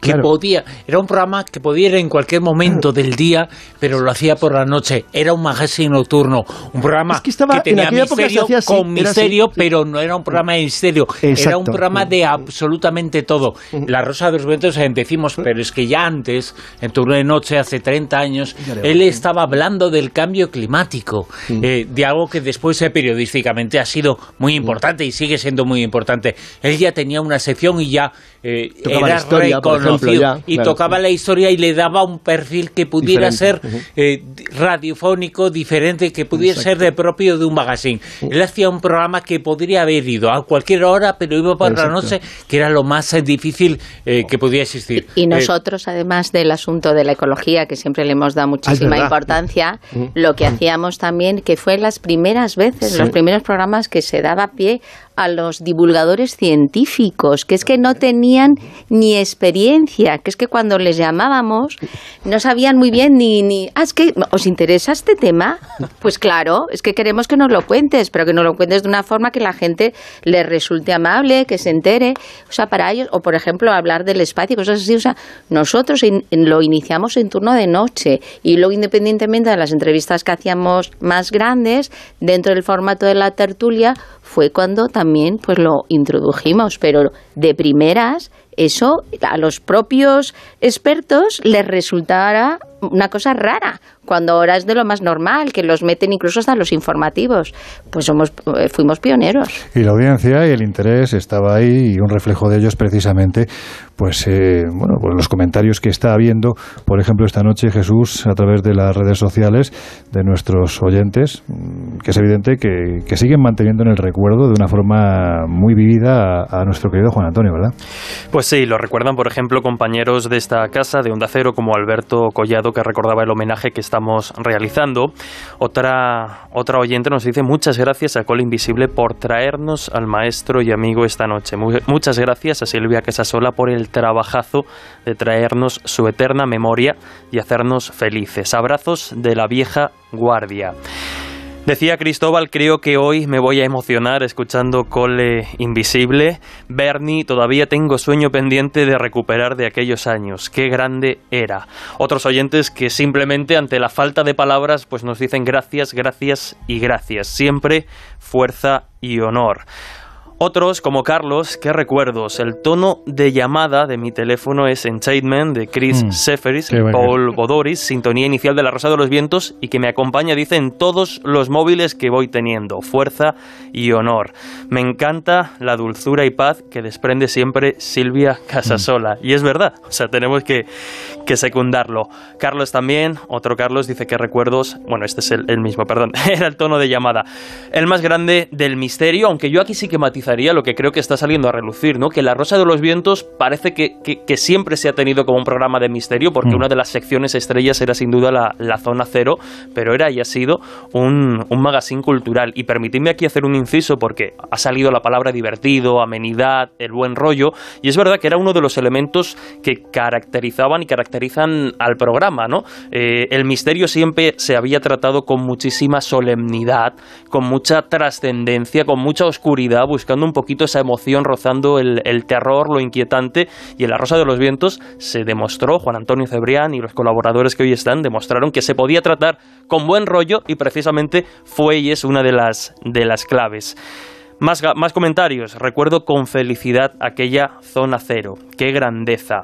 que 0.00 0.10
Claro. 0.12 0.22
podía, 0.22 0.64
era 0.86 0.98
un 0.98 1.06
programa 1.06 1.44
que 1.44 1.60
podía 1.60 1.88
ir 1.88 1.94
en 1.96 2.08
cualquier 2.08 2.40
momento 2.40 2.92
del 2.92 3.14
día, 3.16 3.48
pero 3.80 3.98
lo 4.00 4.10
hacía 4.10 4.36
por 4.36 4.54
la 4.54 4.64
noche. 4.64 5.04
Era 5.12 5.32
un 5.32 5.42
magazine 5.42 5.88
nocturno, 5.90 6.42
un 6.72 6.80
programa 6.80 7.16
Es 7.16 7.20
que 7.22 7.30
estaba- 7.30 7.60
tenía 7.62 7.90
misterio 7.90 8.44
así, 8.44 8.66
con 8.66 8.96
era 8.96 9.10
así, 9.10 9.20
misterio, 9.20 9.50
pero 9.54 9.84
no 9.84 10.00
era 10.00 10.14
un 10.16 10.22
programa 10.22 10.52
de 10.54 10.62
misterio, 10.64 11.06
era 11.22 11.56
un 11.58 11.64
programa 11.64 12.04
de 12.04 12.24
absolutamente 12.24 13.22
todo. 13.22 13.54
La 13.86 14.02
Rosa 14.02 14.26
de 14.30 14.38
los 14.38 14.46
Vientos 14.46 14.76
eh, 14.76 14.88
decimos, 14.94 15.34
pero 15.36 15.60
es 15.60 15.72
que 15.72 15.86
ya 15.86 16.06
antes, 16.06 16.54
en 16.80 16.90
turno 16.92 17.14
de 17.14 17.24
noche, 17.24 17.58
hace 17.58 17.80
30 17.80 18.18
años, 18.18 18.56
él 18.82 19.02
estaba 19.02 19.42
hablando 19.42 19.90
del 19.90 20.12
cambio 20.12 20.50
climático, 20.50 21.26
eh, 21.50 21.86
de 21.88 22.04
algo 22.04 22.26
que 22.28 22.40
después 22.40 22.80
eh, 22.82 22.90
periodísticamente 22.90 23.78
ha 23.78 23.84
sido 23.84 24.16
muy 24.38 24.54
importante 24.54 25.04
y 25.04 25.12
sigue 25.12 25.38
siendo 25.38 25.64
muy 25.64 25.82
importante. 25.82 26.34
Él 26.62 26.76
ya 26.78 26.92
tenía 26.92 27.20
una 27.20 27.38
sección 27.38 27.80
y 27.80 27.90
ya 27.90 28.12
eh, 28.50 28.70
Tocaba 28.82 29.00
la 29.00 29.06
era 29.08 29.16
historia, 29.18 29.48
ejemplo, 29.48 29.78
reconocido 29.78 30.20
ya, 30.22 30.38
y 30.46 30.54
claro. 30.54 30.70
tocaba 30.70 30.98
la 30.98 31.08
historia 31.10 31.50
y 31.50 31.56
le 31.56 31.74
daba 31.74 32.02
un 32.04 32.18
perfil 32.18 32.70
que 32.70 32.86
pudiera 32.86 33.30
Diferente, 33.30 33.68
ser 33.68 33.82
eh, 33.96 34.22
di- 34.34 34.44
radiofónico, 34.56 35.50
diferente, 35.50 36.12
que 36.12 36.24
pudiera 36.24 36.60
ser 36.60 36.78
de 36.78 36.92
propio 36.92 37.36
de 37.38 37.44
un 37.44 37.54
magazine. 37.54 38.00
Él 38.22 38.40
hacía 38.42 38.68
un 38.68 38.80
programa 38.80 39.20
que 39.22 39.40
podría 39.40 39.82
haber 39.82 40.08
ido 40.08 40.30
a 40.30 40.44
cualquier 40.44 40.84
hora, 40.84 41.16
pero 41.18 41.36
iba 41.36 41.56
por 41.56 41.76
la 41.76 41.88
noche, 41.88 42.20
que 42.48 42.56
era 42.56 42.70
lo 42.70 42.84
más 42.84 43.12
eh, 43.12 43.22
difícil 43.22 43.78
eh, 44.06 44.24
que 44.28 44.38
podía 44.38 44.62
existir. 44.62 45.06
Y 45.14 45.26
nosotros, 45.26 45.88
además 45.88 46.32
del 46.32 46.50
asunto 46.50 46.94
de 46.94 47.04
la 47.04 47.12
ecología, 47.12 47.66
que 47.66 47.76
siempre 47.76 48.04
le 48.04 48.12
hemos 48.12 48.34
dado 48.34 48.48
muchísima 48.48 48.90
verdad. 48.90 49.04
importancia, 49.04 49.80
Mm. 49.92 50.04
lo 50.14 50.34
que 50.34 50.46
hacíamos 50.46 50.98
también, 50.98 51.40
que 51.40 51.56
fue 51.56 51.78
las 51.78 51.98
primeras 51.98 52.56
veces, 52.56 52.92
Sí. 52.92 52.98
los 52.98 53.10
primeros 53.10 53.42
programas 53.42 53.88
que 53.88 54.02
se 54.02 54.22
daba 54.22 54.48
pie 54.48 54.80
a 55.18 55.26
los 55.26 55.64
divulgadores 55.64 56.36
científicos, 56.36 57.44
que 57.44 57.56
es 57.56 57.64
que 57.64 57.76
no 57.76 57.94
tenían 57.94 58.54
ni 58.88 59.16
experiencia, 59.16 60.18
que 60.18 60.30
es 60.30 60.36
que 60.36 60.46
cuando 60.46 60.78
les 60.78 60.96
llamábamos 60.96 61.76
no 62.24 62.38
sabían 62.38 62.76
muy 62.76 62.92
bien 62.92 63.14
ni, 63.14 63.42
ni 63.42 63.68
ah, 63.74 63.82
es 63.82 63.92
que 63.92 64.14
os 64.30 64.46
interesa 64.46 64.92
este 64.92 65.16
tema, 65.16 65.58
pues 65.98 66.20
claro, 66.20 66.66
es 66.70 66.82
que 66.82 66.94
queremos 66.94 67.26
que 67.26 67.36
nos 67.36 67.50
lo 67.50 67.66
cuentes, 67.66 68.10
pero 68.10 68.26
que 68.26 68.32
nos 68.32 68.44
lo 68.44 68.54
cuentes 68.54 68.84
de 68.84 68.88
una 68.88 69.02
forma 69.02 69.32
que 69.32 69.40
la 69.40 69.52
gente 69.52 69.92
le 70.22 70.44
resulte 70.44 70.92
amable, 70.92 71.46
que 71.46 71.58
se 71.58 71.70
entere, 71.70 72.14
o 72.48 72.52
sea, 72.52 72.66
para 72.66 72.92
ellos, 72.92 73.08
o 73.10 73.20
por 73.20 73.34
ejemplo 73.34 73.72
hablar 73.72 74.04
del 74.04 74.20
espacio, 74.20 74.54
cosas 74.54 74.82
así, 74.82 74.94
o 74.94 75.00
sea, 75.00 75.16
nosotros 75.50 76.00
lo 76.30 76.62
iniciamos 76.62 77.16
en 77.16 77.28
turno 77.28 77.54
de 77.54 77.66
noche 77.66 78.20
y 78.44 78.56
luego 78.56 78.70
independientemente 78.70 79.50
de 79.50 79.56
las 79.56 79.72
entrevistas 79.72 80.22
que 80.22 80.30
hacíamos 80.30 80.92
más 81.00 81.32
grandes, 81.32 81.90
dentro 82.20 82.54
del 82.54 82.62
formato 82.62 83.04
de 83.04 83.14
la 83.14 83.32
tertulia, 83.32 83.94
fue 84.28 84.50
cuando 84.50 84.88
también 84.88 85.38
pues 85.38 85.58
lo 85.58 85.84
introdujimos, 85.88 86.78
pero 86.78 87.12
de 87.34 87.54
primeras 87.54 88.30
eso 88.58 89.04
a 89.22 89.38
los 89.38 89.58
propios 89.58 90.34
expertos 90.60 91.40
les 91.44 91.66
resultara 91.66 92.58
una 92.82 93.08
cosa 93.08 93.32
rara, 93.32 93.80
cuando 94.08 94.32
ahora 94.32 94.56
es 94.56 94.66
de 94.66 94.74
lo 94.74 94.84
más 94.86 95.02
normal, 95.02 95.52
que 95.52 95.62
los 95.62 95.82
meten 95.82 96.14
incluso 96.14 96.40
hasta 96.40 96.56
los 96.56 96.72
informativos. 96.72 97.52
Pues 97.90 98.06
somos, 98.06 98.32
eh, 98.56 98.68
fuimos 98.70 99.00
pioneros. 99.00 99.48
Y 99.74 99.80
la 99.80 99.92
audiencia 99.92 100.46
y 100.46 100.50
el 100.50 100.62
interés 100.62 101.12
estaba 101.12 101.54
ahí 101.54 101.92
y 101.94 102.00
un 102.00 102.08
reflejo 102.08 102.48
de 102.48 102.56
ellos 102.56 102.74
precisamente, 102.74 103.46
pues 103.96 104.26
eh, 104.26 104.64
bueno, 104.72 104.94
pues 105.00 105.14
los 105.14 105.28
comentarios 105.28 105.80
que 105.80 105.90
está 105.90 106.14
habiendo, 106.14 106.54
por 106.86 107.00
ejemplo, 107.00 107.26
esta 107.26 107.42
noche 107.42 107.70
Jesús 107.70 108.26
a 108.26 108.32
través 108.32 108.62
de 108.62 108.74
las 108.74 108.96
redes 108.96 109.18
sociales 109.18 109.72
de 110.10 110.24
nuestros 110.24 110.82
oyentes, 110.82 111.42
mm, 111.46 111.98
que 111.98 112.10
es 112.10 112.16
evidente 112.16 112.56
que, 112.56 113.04
que 113.06 113.16
siguen 113.16 113.42
manteniendo 113.42 113.82
en 113.82 113.90
el 113.90 113.96
recuerdo 113.96 114.46
de 114.46 114.54
una 114.56 114.68
forma 114.68 115.46
muy 115.46 115.74
vivida 115.74 116.44
a, 116.44 116.62
a 116.62 116.64
nuestro 116.64 116.90
querido 116.90 117.10
Juan 117.10 117.26
Antonio, 117.26 117.52
¿verdad? 117.52 117.74
Pues 118.30 118.46
sí, 118.46 118.64
lo 118.64 118.78
recuerdan, 118.78 119.16
por 119.16 119.26
ejemplo, 119.26 119.60
compañeros 119.60 120.30
de 120.30 120.38
esta 120.38 120.66
casa 120.68 121.02
de 121.02 121.10
Onda 121.10 121.26
Cero 121.28 121.52
como 121.52 121.74
Alberto 121.74 122.28
Collado, 122.32 122.72
que 122.72 122.82
recordaba 122.82 123.22
el 123.22 123.30
homenaje 123.30 123.70
que 123.70 123.80
estamos 123.98 124.32
realizando. 124.38 125.12
Otra, 125.58 126.48
otra 126.52 126.78
oyente 126.78 127.10
nos 127.10 127.24
dice 127.24 127.42
muchas 127.42 127.76
gracias 127.78 128.16
a 128.16 128.22
Cola 128.24 128.42
Invisible 128.42 128.86
por 128.86 129.14
traernos 129.14 129.88
al 129.92 130.06
maestro 130.06 130.62
y 130.62 130.70
amigo 130.70 131.04
esta 131.04 131.26
noche. 131.26 131.56
Mu- 131.56 131.78
Muchas 131.88 132.16
gracias 132.18 132.62
a 132.62 132.66
Silvia 132.66 133.02
Casasola 133.02 133.50
por 133.50 133.70
el 133.70 133.88
trabajazo 133.88 134.64
de 135.04 135.14
traernos 135.16 135.80
su 135.84 136.06
eterna 136.06 136.46
memoria 136.46 136.94
y 137.32 137.38
hacernos 137.40 137.90
felices. 137.90 138.54
Abrazos 138.54 139.12
de 139.16 139.34
la 139.34 139.48
vieja 139.48 139.90
guardia. 140.12 140.74
Decía 141.68 141.98
Cristóbal, 141.98 142.48
creo 142.48 142.78
que 142.78 142.96
hoy 142.96 143.26
me 143.26 143.38
voy 143.38 143.60
a 143.60 143.66
emocionar 143.66 144.22
escuchando 144.22 144.84
Cole 144.84 145.46
Invisible. 145.58 146.40
Bernie, 146.66 147.26
todavía 147.26 147.66
tengo 147.66 147.98
sueño 147.98 148.30
pendiente 148.30 148.86
de 148.86 148.96
recuperar 148.96 149.54
de 149.54 149.66
aquellos 149.66 150.06
años. 150.06 150.48
Qué 150.48 150.70
grande 150.70 151.18
era. 151.30 151.68
Otros 151.98 152.24
oyentes 152.24 152.70
que 152.70 152.88
simplemente 152.88 153.58
ante 153.58 153.80
la 153.80 153.90
falta 153.90 154.24
de 154.24 154.32
palabras 154.32 154.86
pues 154.86 155.04
nos 155.04 155.18
dicen 155.18 155.44
gracias, 155.44 155.92
gracias 155.92 156.56
y 156.68 156.78
gracias. 156.78 157.26
Siempre 157.26 157.84
fuerza 158.18 158.84
y 159.02 159.20
honor. 159.20 159.66
Otros, 160.40 160.80
como 160.80 161.02
Carlos, 161.02 161.56
qué 161.56 161.72
recuerdos. 161.72 162.38
El 162.38 162.62
tono 162.62 163.00
de 163.06 163.32
llamada 163.32 163.86
de 163.88 163.98
mi 163.98 164.12
teléfono 164.12 164.68
es 164.68 164.86
Enchantment 164.86 165.56
de 165.56 165.66
Chris 165.66 166.04
Mm, 166.04 166.12
Seferis. 166.12 166.70
Paul 166.92 167.34
Bodoris, 167.34 167.80
sintonía 167.80 168.24
inicial 168.26 168.54
de 168.54 168.62
La 168.62 168.70
Rosa 168.70 168.88
de 168.88 168.96
los 168.96 169.08
Vientos 169.08 169.56
y 169.60 169.66
que 169.66 169.80
me 169.80 169.88
acompaña, 169.88 170.36
dice, 170.36 170.54
en 170.54 170.70
todos 170.70 171.20
los 171.24 171.50
móviles 171.50 171.96
que 171.96 172.08
voy 172.08 172.28
teniendo. 172.28 172.82
Fuerza 172.82 173.34
y 173.72 173.90
honor. 173.90 174.30
Me 174.68 174.80
encanta 174.80 175.54
la 175.58 175.76
dulzura 175.76 176.24
y 176.24 176.30
paz 176.30 176.62
que 176.70 176.82
desprende 176.82 177.26
siempre 177.26 177.74
Silvia 177.78 178.38
Casasola. 178.46 179.18
Y 179.20 179.32
es 179.32 179.42
verdad, 179.42 179.74
o 179.88 179.90
sea, 179.90 180.06
tenemos 180.06 180.44
que, 180.44 180.66
que 181.28 181.36
secundarlo. 181.36 182.08
Carlos 182.38 182.72
también, 182.72 183.16
otro 183.28 183.54
Carlos, 183.54 183.86
dice 183.86 184.06
que 184.06 184.16
recuerdos, 184.16 184.78
bueno, 184.88 185.04
este 185.04 185.20
es 185.20 185.30
el, 185.30 185.60
mismo, 185.60 185.84
perdón, 185.84 186.12
era 186.30 186.46
el 186.46 186.56
tono 186.56 186.78
de 186.78 186.88
llamada. 186.88 187.24
El 187.70 187.86
más 187.86 188.00
grande 188.00 188.48
del 188.50 188.76
misterio, 188.76 189.28
aunque 189.28 189.50
yo 189.50 189.60
aquí 189.60 189.74
sí 189.74 189.88
que 189.88 189.98
matizaría 189.98 190.54
lo 190.54 190.62
que 190.62 190.74
creo 190.74 190.90
que 190.90 191.00
está 191.00 191.18
saliendo 191.18 191.48
a 191.50 191.52
relucir, 191.52 191.98
¿no? 191.98 192.08
Que 192.08 192.22
La 192.22 192.32
Rosa 192.32 192.56
de 192.56 192.64
los 192.64 192.80
Vientos 192.80 193.24
parece 193.24 193.74
que, 193.74 193.98
siempre 194.38 194.76
se 194.76 194.88
ha 194.88 194.94
tenido 194.94 195.26
como 195.26 195.36
un 195.36 195.44
programa 195.44 195.78
de 195.78 195.90
misterio, 195.90 196.32
porque 196.32 196.52
mm. 196.52 196.56
una 196.56 196.68
de 196.68 196.76
las 196.76 196.88
secciones 196.88 197.34
estrellas 197.34 197.80
era 197.82 197.92
sin 197.92 198.10
duda 198.10 198.32
la, 198.32 198.78
Zona 198.78 199.04
Cero, 199.04 199.36
pero 199.74 199.94
era 199.94 200.10
y 200.10 200.20
ha 200.20 200.24
sido 200.24 200.60
un, 200.94 201.44
un 201.50 201.60
magazine 201.60 202.00
cultural. 202.00 202.52
Y 202.54 202.62
permitidme 202.62 203.10
aquí 203.10 203.26
hacer 203.26 203.44
un 203.44 203.54
inciso, 203.54 203.98
porque 203.98 204.32
ha 204.50 204.56
salido 204.56 204.90
la 204.90 205.00
palabra 205.00 205.30
divertido, 205.32 206.00
amenidad, 206.00 206.70
el 206.78 206.92
buen 206.92 207.16
rollo, 207.16 207.50
y 207.82 207.90
es 207.90 207.98
verdad 207.98 208.18
que 208.18 208.28
era 208.28 208.38
uno 208.38 208.54
de 208.54 208.62
los 208.62 208.78
elementos 208.78 209.36
que 209.62 209.82
caracterizaban 209.92 210.82
y 210.82 210.86
caracterizan 211.18 211.72
al 211.78 211.96
programa, 211.96 212.46
¿no? 212.48 212.62
Eh, 212.90 213.26
el 213.30 213.44
misterio 213.44 213.88
siempre 213.88 214.34
se 214.36 214.56
había 214.56 214.80
tratado 214.80 215.22
con 215.22 215.42
muchísima 215.42 216.00
solemnidad, 216.00 216.94
con 217.28 217.44
mucha 217.44 217.82
trascendencia, 217.82 218.84
con 218.84 219.00
mucha 219.00 219.26
oscuridad, 219.26 219.86
buscando 219.86 220.24
un 220.24 220.32
poquito 220.32 220.64
esa 220.64 220.80
emoción, 220.80 221.24
rozando 221.24 221.78
el, 221.78 222.24
terror, 222.26 222.68
lo 222.72 222.80
inquietante, 222.80 223.48
y 223.76 223.84
en 223.84 223.90
La 223.90 223.96
Rosa 223.96 224.16
de 224.16 224.24
los 224.24 224.38
Vientos 224.38 224.80
se 224.98 225.24
demostró, 225.24 225.78
Juan 225.78 225.96
Antonio 225.96 226.26
Cebrián 226.26 226.74
y 226.74 226.80
los 226.80 226.94
colaboradores 226.94 227.56
que 227.56 227.64
hoy 227.64 227.72
están 227.72 228.02
demostraron 228.02 228.50
que 228.50 228.62
se 228.62 228.74
podía 228.74 229.02
tratar 229.02 229.38
con 229.66 229.86
buen 229.86 230.06
rollo 230.06 230.42
y 230.46 230.56
precisamente 230.56 231.24
fue 231.44 231.78
y 231.78 231.90
es 231.90 232.04
una 232.04 232.22
de 232.22 232.32
las, 232.32 232.74
de 232.84 233.04
las 233.04 233.24
claves. 233.24 233.76
Más, 234.40 234.62
más, 234.76 234.92
comentarios. 234.92 235.56
Recuerdo 235.56 236.04
con 236.04 236.28
felicidad 236.28 236.92
aquella 237.00 237.56
zona 237.60 237.98
cero. 237.98 238.34
¡Qué 238.56 238.70
grandeza! 238.70 239.40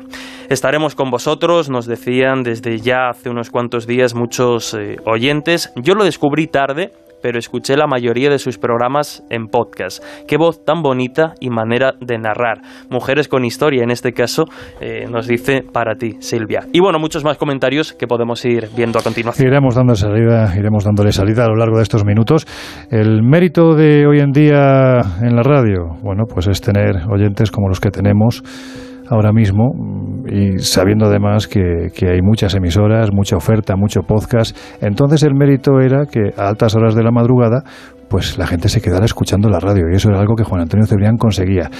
Estaremos 0.50 0.94
con 0.94 1.10
vosotros, 1.10 1.70
nos 1.70 1.86
decían 1.86 2.42
desde 2.42 2.78
ya 2.78 3.08
hace 3.08 3.30
unos 3.30 3.50
cuantos 3.50 3.86
días 3.86 4.14
muchos 4.14 4.74
eh, 4.74 4.96
oyentes. 5.06 5.72
Yo 5.76 5.94
lo 5.94 6.04
descubrí 6.04 6.46
tarde, 6.48 6.90
pero 7.22 7.38
escuché 7.38 7.78
la 7.78 7.86
mayoría 7.86 8.28
de 8.28 8.38
sus 8.38 8.58
programas 8.58 9.24
en 9.30 9.46
podcast. 9.46 10.04
Qué 10.28 10.36
voz 10.36 10.62
tan 10.62 10.82
bonita 10.82 11.32
y 11.40 11.48
manera 11.48 11.94
de 11.98 12.18
narrar. 12.18 12.60
Mujeres 12.90 13.28
con 13.28 13.46
historia, 13.46 13.82
en 13.82 13.90
este 13.90 14.12
caso, 14.12 14.44
eh, 14.82 15.06
nos 15.10 15.26
dice 15.26 15.64
para 15.72 15.94
ti, 15.94 16.16
Silvia. 16.20 16.66
Y 16.74 16.80
bueno, 16.80 16.98
muchos 16.98 17.24
más 17.24 17.38
comentarios 17.38 17.94
que 17.94 18.06
podemos 18.06 18.44
ir 18.44 18.68
viendo 18.76 18.98
a 18.98 19.02
continuación. 19.02 19.48
Iremos 19.48 19.74
dando 19.74 19.94
salida, 19.94 20.54
iremos 20.58 20.84
dándole 20.84 21.12
salida 21.12 21.46
a 21.46 21.48
lo 21.48 21.56
largo 21.56 21.78
de 21.78 21.84
estos 21.84 22.04
minutos. 22.04 22.46
El 22.90 23.22
mérito 23.22 23.74
de 23.74 24.06
hoy 24.06 24.20
en 24.20 24.32
día 24.32 25.00
en 25.22 25.34
la 25.34 25.42
radio, 25.42 25.96
bueno, 26.02 26.24
pues 26.28 26.46
es 26.48 26.60
tener 26.60 27.08
oyentes 27.10 27.50
como 27.50 27.68
los 27.68 27.80
que 27.80 27.90
tenemos 27.90 28.42
ahora 29.08 29.32
mismo 29.32 29.72
y 30.26 30.58
sabiendo 30.58 31.06
además 31.06 31.46
que, 31.46 31.88
que, 31.94 32.08
hay 32.08 32.22
muchas 32.22 32.54
emisoras, 32.54 33.10
mucha 33.12 33.36
oferta, 33.36 33.76
mucho 33.76 34.00
podcast. 34.02 34.56
Entonces 34.80 35.22
el 35.22 35.34
mérito 35.34 35.80
era 35.80 36.06
que 36.06 36.30
a 36.36 36.48
altas 36.48 36.74
horas 36.74 36.94
de 36.94 37.02
la 37.02 37.10
madrugada 37.10 37.62
pues 38.08 38.38
la 38.38 38.46
gente 38.46 38.68
se 38.68 38.80
quedara 38.80 39.04
escuchando 39.04 39.48
la 39.48 39.58
radio 39.58 39.86
y 39.90 39.96
eso 39.96 40.08
era 40.08 40.20
algo 40.20 40.36
que 40.36 40.44
Juan 40.44 40.60
Antonio 40.60 40.86
Cebrián 40.86 41.16
conseguía. 41.16 41.70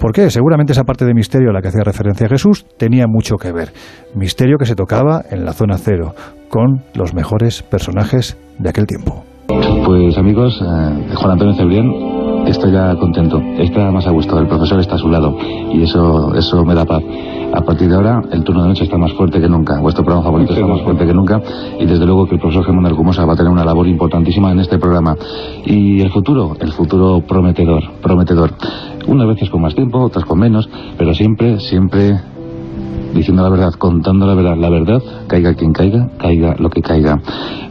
¿Por 0.00 0.12
qué? 0.12 0.30
Seguramente 0.30 0.72
esa 0.72 0.84
parte 0.84 1.04
de 1.04 1.12
misterio 1.12 1.50
a 1.50 1.52
la 1.52 1.60
que 1.60 1.68
hacía 1.68 1.82
referencia 1.84 2.28
Jesús 2.28 2.64
tenía 2.78 3.04
mucho 3.06 3.36
que 3.36 3.52
ver. 3.52 3.68
Misterio 4.14 4.56
que 4.58 4.64
se 4.64 4.74
tocaba 4.74 5.22
en 5.30 5.44
la 5.44 5.52
zona 5.52 5.76
cero 5.76 6.14
con 6.48 6.82
los 6.94 7.14
mejores 7.14 7.62
personajes 7.62 8.38
de 8.58 8.70
aquel 8.70 8.86
tiempo. 8.86 9.24
Pues 9.84 10.16
amigos, 10.16 10.58
eh, 10.62 11.14
Juan 11.14 11.32
Antonio 11.32 11.54
Cebrián 11.54 12.11
estoy 12.46 12.72
ya 12.72 12.94
contento, 12.96 13.40
está 13.58 13.90
más 13.90 14.06
a 14.06 14.10
gusto, 14.10 14.38
el 14.38 14.46
profesor 14.46 14.80
está 14.80 14.96
a 14.96 14.98
su 14.98 15.08
lado 15.08 15.36
y 15.72 15.82
eso, 15.82 16.34
eso 16.34 16.64
me 16.64 16.74
da 16.74 16.84
paz. 16.84 17.02
A 17.54 17.60
partir 17.60 17.88
de 17.88 17.96
ahora, 17.96 18.22
el 18.32 18.42
turno 18.44 18.62
de 18.62 18.68
noche 18.68 18.84
está 18.84 18.96
más 18.96 19.12
fuerte 19.12 19.40
que 19.40 19.48
nunca, 19.48 19.78
vuestro 19.80 20.04
programa 20.04 20.24
favorito 20.24 20.54
está 20.54 20.66
más 20.66 20.80
fuerte 20.82 21.06
que 21.06 21.12
nunca 21.12 21.40
y 21.78 21.84
desde 21.84 22.06
luego 22.06 22.26
que 22.26 22.36
el 22.36 22.40
profesor 22.40 22.64
Germán 22.64 22.86
Argumosa 22.86 23.24
va 23.26 23.34
a 23.34 23.36
tener 23.36 23.52
una 23.52 23.64
labor 23.64 23.86
importantísima 23.86 24.50
en 24.52 24.60
este 24.60 24.78
programa. 24.78 25.16
Y 25.64 26.00
el 26.00 26.10
futuro, 26.10 26.56
el 26.60 26.72
futuro 26.72 27.20
prometedor, 27.20 27.82
prometedor. 28.00 28.52
Unas 29.06 29.26
veces 29.26 29.50
con 29.50 29.60
más 29.60 29.74
tiempo, 29.74 29.98
otras 29.98 30.24
con 30.24 30.38
menos, 30.38 30.68
pero 30.96 31.12
siempre, 31.14 31.60
siempre 31.60 32.20
diciendo 33.14 33.42
la 33.42 33.48
verdad, 33.48 33.72
contando 33.74 34.26
la 34.26 34.34
verdad, 34.34 34.56
la 34.56 34.70
verdad, 34.70 35.02
caiga 35.26 35.54
quien 35.54 35.72
caiga, 35.72 36.08
caiga 36.18 36.56
lo 36.58 36.70
que 36.70 36.82
caiga. 36.82 37.20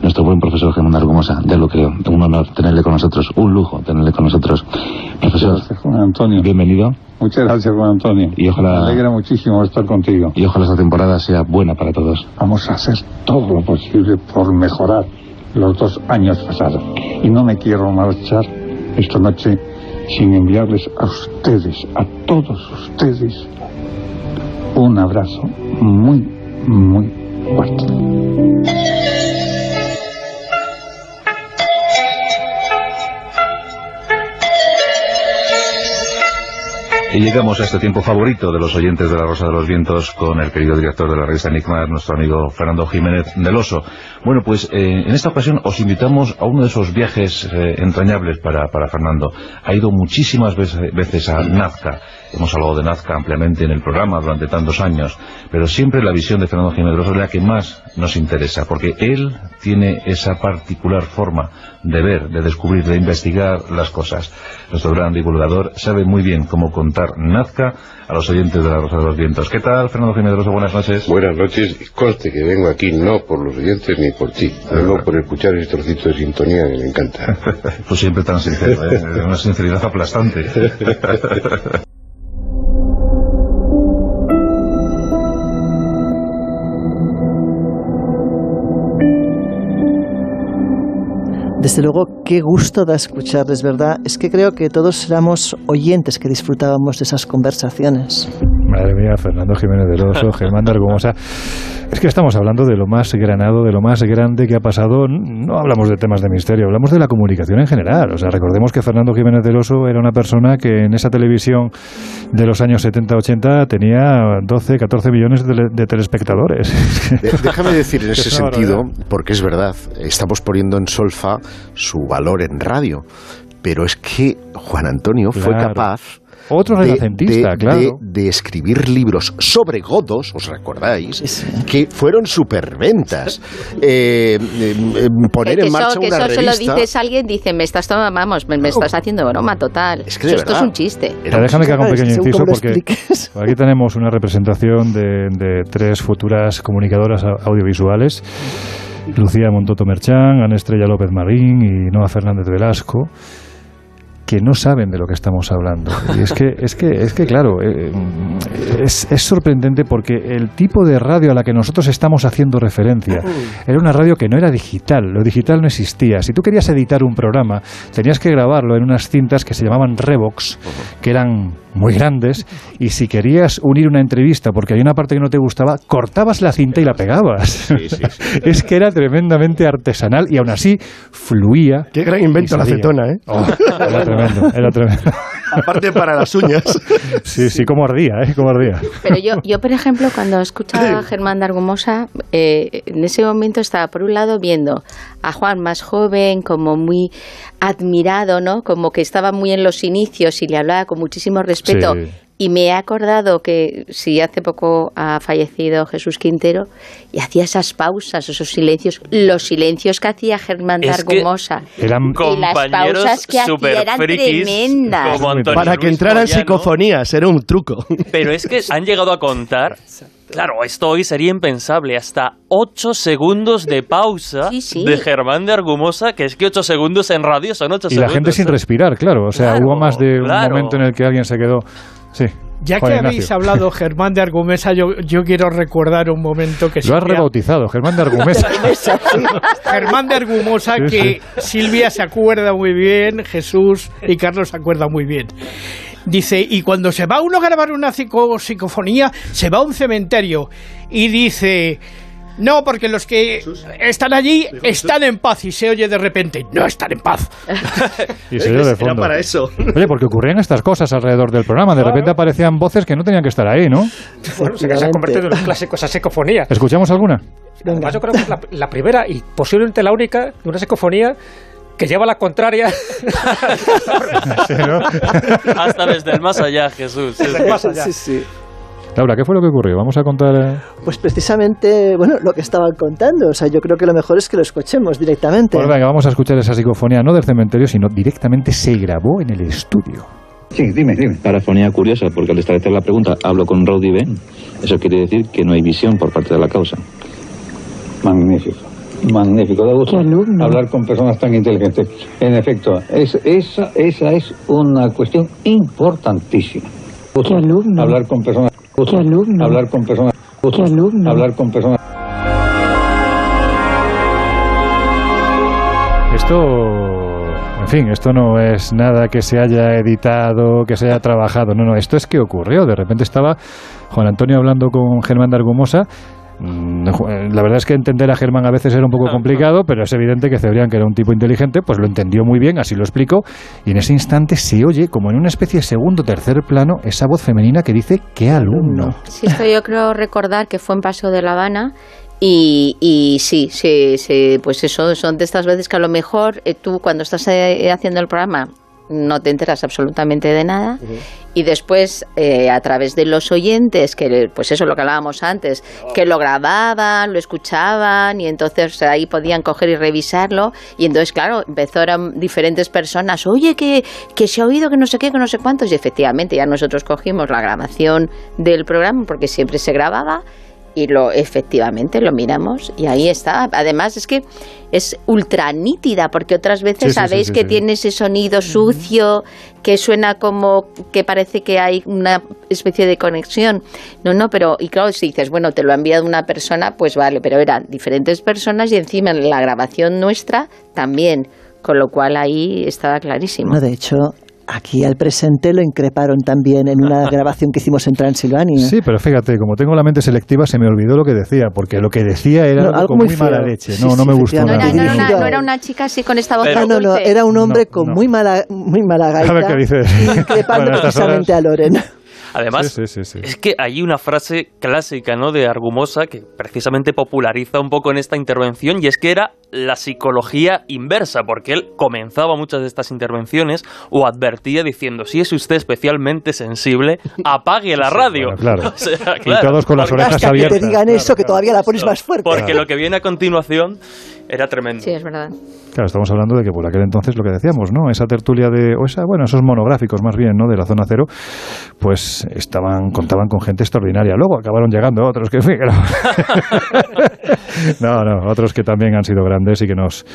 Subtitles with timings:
[0.02, 3.80] Nuestro buen profesor Germán Argumosa, ya lo creo, un honor tenerle con nosotros, un lujo
[3.86, 4.66] tenerle con nosotros.
[5.20, 6.42] Profesor, gracias, Juan Antonio.
[6.42, 6.94] Bienvenido.
[7.20, 8.32] Muchas gracias, Juan Antonio.
[8.36, 8.82] Y ojalá...
[8.82, 10.32] Me alegra muchísimo estar contigo.
[10.36, 12.26] Y ojalá esta temporada sea buena para todos.
[12.40, 15.06] Vamos a hacer todo lo posible por mejorar
[15.54, 16.82] los dos años pasados.
[17.24, 18.46] Y no me quiero marchar
[18.98, 19.60] esta noche
[20.18, 23.48] sin enviarles a ustedes, a todos ustedes,
[24.82, 25.44] un abrazo
[25.80, 26.28] muy,
[26.68, 27.14] muy
[27.56, 28.32] fuerte.
[37.14, 40.12] Y llegamos a este tiempo favorito de los oyentes de La Rosa de los Vientos
[40.12, 43.84] con el querido director de la revista Enigma, nuestro amigo Fernando Jiménez del Oso.
[44.24, 48.40] Bueno, pues eh, en esta ocasión os invitamos a uno de esos viajes eh, entrañables
[48.40, 49.34] para, para, Fernando.
[49.62, 52.00] Ha ido muchísimas veces, a Nazca.
[52.34, 55.18] Hemos hablado de Nazca ampliamente en el programa durante tantos años,
[55.52, 59.36] pero siempre la visión de Fernando Jiménez es la que más nos interesa, porque él
[59.62, 61.50] tiene esa particular forma
[61.84, 64.32] de ver, de descubrir, de investigar las cosas.
[64.70, 67.74] Nuestro gran divulgador sabe muy bien cómo contar Nazca
[68.08, 69.50] a los oyentes de la Rosa de los Vientos.
[69.50, 71.08] ¿Qué tal, Fernando Jiménez Buenas noches.
[71.08, 71.92] Buenas noches.
[71.92, 75.70] Conste que vengo aquí no por los oyentes ni por ti, vengo por escuchar ese
[75.70, 77.38] trocito de sintonía que me encanta.
[77.88, 79.26] pues siempre tan sincero, ¿eh?
[79.26, 80.46] una sinceridad aplastante.
[91.62, 93.98] Desde luego, qué gusto da escucharles, ¿verdad?
[94.04, 98.28] Es que creo que todos éramos oyentes que disfrutábamos de esas conversaciones.
[98.72, 101.12] Madre mía, Fernando Jiménez del Oso, Germán de Argumosa.
[101.92, 105.08] Es que estamos hablando de lo más granado, de lo más grande que ha pasado.
[105.10, 108.14] No hablamos de temas de misterio, hablamos de la comunicación en general.
[108.14, 111.70] O sea, recordemos que Fernando Jiménez del Oso era una persona que en esa televisión
[112.32, 116.72] de los años 70-80 tenía 12, 14 millones de, telespectadores.
[117.44, 121.40] Déjame decir en ese sentido, porque es verdad, estamos poniendo en solfa
[121.74, 123.02] su valor en radio.
[123.62, 126.21] Pero es que Juan Antonio fue capaz
[126.52, 127.98] otro renacentista, claro.
[128.00, 131.46] De, escribir libros sobre godos, ¿os recordáis?
[131.66, 133.42] Que fueron superventas.
[133.84, 137.64] Eh, eh, poner en marcha que una eso se lo dices a alguien, dice, me
[137.64, 140.04] estás, vamos, me, estás haciendo broma total.
[140.06, 141.16] Es que esto es un chiste.
[141.24, 142.70] déjame que haga un pequeño inciso porque
[143.36, 148.24] aquí tenemos una representación de, de tres futuras comunicadoras audiovisuales.
[149.16, 153.10] Lucía Montoto Merchán, Ana Estrella López Marín y Noa Fernández Velasco
[154.32, 155.92] que no saben de lo que estamos hablando.
[156.18, 157.92] Y es que, es que, es que claro, eh,
[158.82, 163.22] es, es sorprendente porque el tipo de radio a la que nosotros estamos haciendo referencia
[163.68, 166.22] era una radio que no era digital, lo digital no existía.
[166.22, 167.62] Si tú querías editar un programa,
[167.94, 170.58] tenías que grabarlo en unas cintas que se llamaban Revox,
[171.02, 172.46] que eran muy grandes,
[172.80, 176.42] y si querías unir una entrevista porque hay una parte que no te gustaba, cortabas
[176.42, 177.72] la cinta y la pegabas.
[178.44, 180.78] es que era tremendamente artesanal y aún así
[181.12, 181.88] fluía.
[181.92, 183.18] Qué gran invento la acetona, ¿eh?
[183.28, 183.46] Oh,
[183.80, 185.12] era tremendo, era tremendo.
[185.52, 186.64] Aparte para las uñas.
[187.24, 188.34] Sí, sí, como ardía, ¿eh?
[188.36, 188.80] Como ardía.
[189.04, 193.60] Pero yo, yo, por ejemplo, cuando escuchaba a Germán de Argumosa, eh, en ese momento
[193.60, 194.84] estaba, por un lado, viendo
[195.22, 197.12] a Juan más joven, como muy
[197.60, 198.62] admirado, ¿no?
[198.64, 201.96] Como que estaba muy en los inicios y le hablaba con muchísimo respeto.
[201.96, 202.12] Sí.
[202.44, 206.64] Y me he acordado que, si hace poco ha fallecido Jesús Quintero,
[207.12, 211.62] y hacía esas pausas, esos silencios, los silencios que hacía Germán Argumosa.
[211.78, 215.22] Eran y las compañeros pausas que hacía super eran frikis, tremendas.
[215.54, 217.86] Para que entraran psicofonías, era un truco.
[218.12, 219.78] Pero es que han llegado a contar.
[220.32, 221.96] Claro, esto hoy sería impensable.
[221.96, 224.84] Hasta 8 segundos de pausa Sí, sí.
[224.84, 228.08] de Germán de Argumosa, que es que 8 segundos en radio son 8 Y la
[228.08, 228.14] segundos.
[228.16, 229.28] gente sin respirar, claro.
[229.28, 230.56] O sea, Claro, hubo más de un claro.
[230.56, 231.60] momento en el que alguien se quedó.
[232.12, 232.26] Sí.
[232.64, 233.08] Ya Juan que Ignacio.
[233.18, 237.16] habéis hablado, Germán de Argumesa, yo, yo quiero recordar un momento que Lo has Silvia-
[237.16, 238.50] rebautizado, Germán de Argumesa.
[239.64, 244.90] Germán de Argumosa, Sí, que Silvia se acuerda muy bien, Jesús y Carlos se acuerdan
[244.92, 245.28] muy bien.
[246.06, 249.74] Dice, y cuando se va uno a grabar una psico- psicofonía, se va a un
[249.74, 250.50] cementerio
[250.90, 251.80] y dice,
[252.38, 253.44] no, porque los que
[253.80, 257.30] están allí están en paz y se oye de repente, no están en paz.
[258.32, 258.94] Y se oyó de fondo.
[258.94, 259.50] Era para eso.
[259.76, 261.76] Oye, porque ocurrían estas cosas alrededor del programa.
[261.76, 263.86] De repente aparecían voces que no tenían que estar ahí, ¿no?
[264.38, 266.44] Bueno, se, se ha convertido en un clásico esa psicofonía.
[266.50, 267.18] ¿Escuchamos alguna?
[267.66, 271.16] Además, yo creo que es la, la primera y posiblemente la única de una psicofonía
[271.78, 272.68] que lleva la contraria.
[275.58, 277.16] Hasta desde el más allá, Jesús.
[277.18, 277.44] Sí, sí.
[277.50, 277.84] Más allá.
[277.86, 278.24] Sí, sí.
[278.98, 279.78] Laura, ¿qué fue lo que ocurrió?
[279.78, 280.36] Vamos a contar...
[280.36, 283.30] eh, Pues precisamente, bueno, lo que estaban contando.
[283.30, 285.58] O sea, yo creo que lo mejor es que lo escuchemos directamente.
[285.58, 289.32] Pues venga, vamos a escuchar esa psicofonía, no del cementerio, sino directamente se grabó en
[289.32, 290.06] el estudio.
[290.50, 291.16] Sí, dime, dime.
[291.24, 294.00] Parafonía curiosa, porque al establecer la pregunta hablo con Rowdy B,
[294.62, 296.76] eso quiere decir que no hay visión por parte de la causa.
[298.04, 298.58] Magnífico.
[299.14, 299.66] Magnífico.
[299.66, 301.88] Da gusto hablar con personas tan inteligentes.
[302.20, 306.68] En efecto, es, esa, esa es una cuestión importantísima.
[307.78, 308.52] Hablar con personas.
[309.42, 310.14] Hablar con personas.
[311.12, 311.80] Hablar con personas.
[316.16, 316.36] Esto,
[317.62, 321.54] en fin, esto no es nada que se haya editado, que se haya trabajado.
[321.56, 322.66] No, no, esto es que ocurrió.
[322.66, 323.38] De repente estaba
[323.90, 325.84] Juan Antonio hablando con Germán de Argumosa.
[326.42, 326.86] Mm,
[327.34, 329.94] La verdad es que entender a Germán a veces era un poco complicado, pero es
[329.94, 332.82] evidente que Cebrián, que era un tipo inteligente, pues lo entendió muy bien, así lo
[332.82, 333.22] explicó,
[333.66, 336.78] y en ese instante se oye, como en una especie de segundo o tercer plano,
[336.84, 338.96] esa voz femenina que dice, ¿qué alumno?
[339.04, 341.74] Sí, esto yo creo recordar que fue en Paso de La Habana
[342.20, 346.42] y, y sí, sí, sí, pues eso, son de estas veces que a lo mejor
[346.46, 348.48] eh, tú cuando estás eh, haciendo el programa
[348.92, 350.80] no te enteras absolutamente de nada.
[351.34, 355.64] Y después eh, a través de los oyentes que pues eso lo que hablábamos antes
[355.94, 360.52] que lo grababan lo escuchaban y entonces ahí podían coger y revisarlo.
[360.78, 363.84] Y entonces claro empezaron diferentes personas oye que,
[364.14, 366.46] que se ha oído que no sé qué que no sé cuántos y efectivamente ya
[366.46, 370.24] nosotros cogimos la grabación del programa porque siempre se grababa
[370.76, 373.50] y lo efectivamente lo miramos y ahí está.
[373.52, 374.22] Además es que
[374.72, 377.48] es ultra nítida porque otras veces Sí, sí, sí, sabéis sí, que sí.
[377.48, 379.24] tiene ese sonido sucio
[379.64, 383.64] que suena como que parece que hay una especie de conexión.
[384.04, 386.96] No, no, pero y claro, si dices, bueno, te lo ha enviado una persona, pues
[386.96, 391.28] vale, pero eran diferentes personas y encima en la grabación nuestra también,
[391.62, 393.54] con lo cual ahí estaba clarísimo.
[393.54, 393.98] No, de hecho,
[394.54, 398.66] aquí al presente lo increparon también en una grabación que hicimos en Transilvania.
[398.68, 401.80] Sí, pero fíjate, como tengo la mente selectiva, se me olvidó lo que decía, porque
[401.80, 403.74] lo que decía era No, algo, muy muy mala leche.
[403.74, 404.70] Sí, No, no sí, me gustó No nada.
[404.70, 406.80] era, no, era una, no era una chica así con esta voz Ah, tan no,
[406.80, 409.88] no, era un hombre con muy mala, muy mala gaita, A ver qué dices.
[410.18, 411.74] increpando Bueno, precisamente a Loren.
[412.34, 413.20] Además, Sí, sí, sí, sí.
[413.24, 415.32] es que hay una frase clásica ¿no?
[415.32, 419.76] de Argumosa que precisamente populariza un poco en esta intervención y es que era la
[419.76, 425.58] psicología inversa, porque él comenzaba muchas de estas intervenciones o advertía diciendo, si es usted
[425.58, 428.28] especialmente sensible, apague la radio.
[428.28, 428.62] bueno, claro.
[428.74, 430.60] O sea, Y claro, todos con las orejas Hasta que abiertas.
[430.60, 432.24] te digan eso, que todavía la pones más fuerte.
[432.24, 433.78] Porque lo que viene a continuación
[434.30, 434.82] era tremendo.
[434.82, 435.30] Sí, es verdad.
[435.74, 437.90] Claro, estamos hablando de que por aquel entonces lo que decíamos, ¿no?
[437.90, 440.48] Esa tertulia de, o esa, bueno, esos monográficos más bien, ¿no?
[440.48, 441.06] De la zona cero,
[441.80, 444.16] pues estaban, contaban con gente extraordinaria.
[444.16, 445.40] Luego acabaron llegando otros que,
[447.82, 448.04] no.
[448.04, 450.06] no, otros que también han sido grandes y que nos,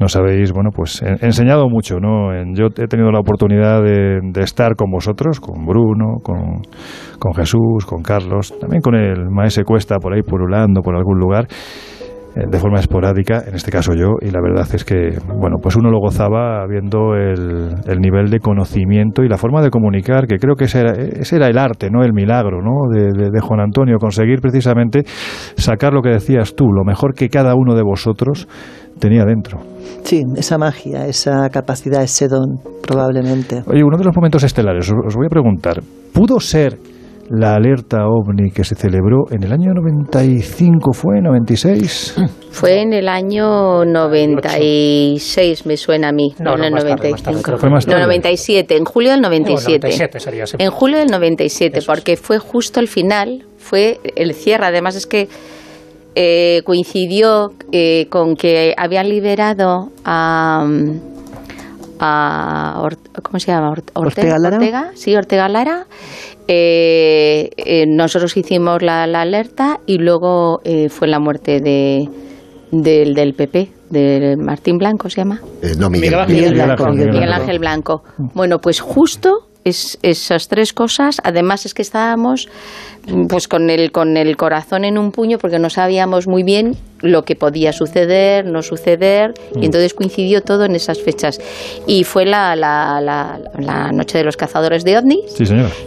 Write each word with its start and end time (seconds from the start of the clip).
nos 0.00 0.16
habéis, 0.16 0.52
bueno, 0.52 0.70
pues 0.74 1.02
enseñado 1.02 1.68
mucho, 1.68 1.98
¿no? 2.00 2.32
yo 2.54 2.66
he 2.66 2.86
tenido 2.86 3.10
la 3.10 3.20
oportunidad 3.20 3.82
de, 3.82 4.20
estar 4.42 4.76
con 4.76 4.90
vosotros, 4.90 5.40
con 5.40 5.66
Bruno, 5.66 6.20
con, 6.22 6.62
con 7.18 7.34
Jesús, 7.34 7.84
con 7.86 8.02
Carlos, 8.02 8.54
también 8.60 8.80
con 8.80 8.94
el 8.94 9.28
maese 9.30 9.64
Cuesta 9.64 9.96
por 9.96 10.14
ahí 10.14 10.22
purulando 10.22 10.80
por 10.82 10.96
algún 10.96 11.18
lugar 11.18 11.48
de 12.46 12.58
forma 12.58 12.78
esporádica, 12.78 13.42
en 13.46 13.54
este 13.54 13.70
caso 13.70 13.92
yo, 13.94 14.16
y 14.20 14.30
la 14.30 14.40
verdad 14.40 14.66
es 14.72 14.84
que, 14.84 15.18
bueno, 15.26 15.56
pues 15.60 15.76
uno 15.76 15.90
lo 15.90 15.98
gozaba 15.98 16.64
viendo 16.66 17.14
el, 17.14 17.74
el 17.86 17.98
nivel 18.00 18.30
de 18.30 18.38
conocimiento 18.38 19.22
y 19.22 19.28
la 19.28 19.38
forma 19.38 19.62
de 19.62 19.70
comunicar, 19.70 20.26
que 20.26 20.36
creo 20.36 20.54
que 20.54 20.64
ese 20.64 20.80
era, 20.80 20.92
ese 20.92 21.36
era 21.36 21.46
el 21.48 21.58
arte, 21.58 21.90
¿no? 21.90 22.02
El 22.02 22.12
milagro, 22.12 22.62
¿no? 22.62 22.88
De, 22.90 23.30
de, 23.30 23.40
Juan 23.40 23.60
Antonio, 23.60 23.96
conseguir 23.98 24.40
precisamente 24.40 25.02
sacar 25.04 25.92
lo 25.92 26.02
que 26.02 26.10
decías 26.10 26.54
tú, 26.54 26.66
lo 26.72 26.84
mejor 26.84 27.14
que 27.14 27.28
cada 27.28 27.54
uno 27.54 27.74
de 27.74 27.82
vosotros 27.82 28.46
tenía 28.98 29.24
dentro. 29.24 29.60
Sí, 30.02 30.22
esa 30.36 30.58
magia, 30.58 31.06
esa 31.06 31.48
capacidad, 31.50 32.02
ese 32.02 32.28
don, 32.28 32.58
probablemente. 32.86 33.62
Oye, 33.66 33.82
uno 33.82 33.96
de 33.96 34.04
los 34.04 34.14
momentos 34.14 34.44
estelares, 34.44 34.90
os 34.90 35.14
voy 35.14 35.26
a 35.26 35.30
preguntar, 35.30 35.80
¿pudo 36.12 36.40
ser 36.40 36.78
la 37.30 37.54
alerta 37.54 38.06
ovni 38.06 38.50
que 38.50 38.64
se 38.64 38.74
celebró 38.74 39.24
en 39.30 39.42
el 39.42 39.52
año 39.52 39.72
95, 39.74 40.92
¿fue? 40.92 41.20
¿96? 41.20 42.28
Fue 42.50 42.80
en 42.80 42.92
el 42.92 43.08
año 43.08 43.84
96, 43.84 45.66
me 45.66 45.76
suena 45.76 46.08
a 46.08 46.12
mí. 46.12 46.34
No, 46.40 46.56
no, 46.56 46.64
en 46.64 46.76
el 46.76 46.84
95. 46.84 47.58
Fue 47.58 47.70
más 47.70 47.86
tarde. 47.86 48.00
No, 48.00 48.06
97, 48.06 48.76
en 48.76 48.84
julio 48.84 49.12
del 49.12 49.20
97. 49.20 49.86
97 49.86 50.20
sería, 50.20 50.46
sí. 50.46 50.56
En 50.58 50.70
julio 50.70 50.98
del 50.98 51.08
97, 51.08 51.80
porque 51.86 52.16
fue 52.16 52.38
justo 52.38 52.80
al 52.80 52.88
final, 52.88 53.44
fue 53.58 54.00
el 54.16 54.34
cierre. 54.34 54.66
Además 54.66 54.96
es 54.96 55.06
que 55.06 55.28
eh, 56.16 56.62
coincidió 56.64 57.52
eh, 57.70 58.06
con 58.08 58.34
que 58.34 58.74
habían 58.76 59.08
liberado 59.08 59.90
a... 60.04 60.66
a 62.00 62.88
¿Cómo 63.22 63.38
se 63.38 63.52
llama? 63.52 63.70
Ortega, 63.70 64.00
Ortega 64.00 64.38
Lara. 64.38 64.56
Ortega, 64.56 64.90
sí, 64.94 65.14
Ortega 65.14 65.48
Lara 65.48 65.86
eh, 66.50 67.50
eh, 67.58 67.84
nosotros 67.86 68.34
hicimos 68.38 68.80
la, 68.82 69.02
alerta 69.02 69.80
y 69.86 69.98
luego 69.98 70.60
eh, 70.64 70.88
fue 70.88 71.06
la 71.06 71.20
muerte 71.20 71.60
de, 71.60 72.08
del, 72.72 73.12
del 73.12 73.34
PP, 73.34 73.68
de 73.90 74.36
Martín 74.38 74.78
Blanco, 74.78 75.10
¿se 75.10 75.20
llama? 75.20 75.42
Eh, 75.62 75.72
no, 75.78 75.90
Miguel, 75.90 76.14
Miguel, 76.26 76.54
Blanco, 76.54 76.88
Miguel 76.88 77.32
Ángel 77.34 77.58
Blanco. 77.58 78.02
Bueno, 78.34 78.60
pues 78.60 78.80
justo 78.80 79.47
es, 79.68 79.98
esas 80.02 80.48
tres 80.48 80.72
cosas. 80.72 81.20
Además 81.24 81.66
es 81.66 81.74
que 81.74 81.82
estábamos 81.82 82.48
pues 83.28 83.48
con 83.48 83.70
el, 83.70 83.90
con 83.90 84.16
el 84.16 84.36
corazón 84.36 84.84
en 84.84 84.98
un 84.98 85.12
puño 85.12 85.38
porque 85.38 85.58
no 85.58 85.70
sabíamos 85.70 86.26
muy 86.26 86.42
bien 86.42 86.76
lo 87.00 87.22
que 87.22 87.36
podía 87.36 87.72
suceder, 87.72 88.44
no 88.44 88.60
suceder, 88.62 89.32
y 89.54 89.60
mm. 89.60 89.64
entonces 89.64 89.94
coincidió 89.94 90.42
todo 90.42 90.64
en 90.64 90.74
esas 90.74 91.00
fechas. 91.00 91.38
Y 91.86 92.04
fue 92.04 92.24
la, 92.24 92.56
la, 92.56 93.00
la, 93.00 93.92
noche 93.92 94.18
de 94.18 94.24
los 94.24 94.36
cazadores 94.36 94.84
de 94.84 94.98
ovnis, 94.98 95.32
sí, 95.36 95.44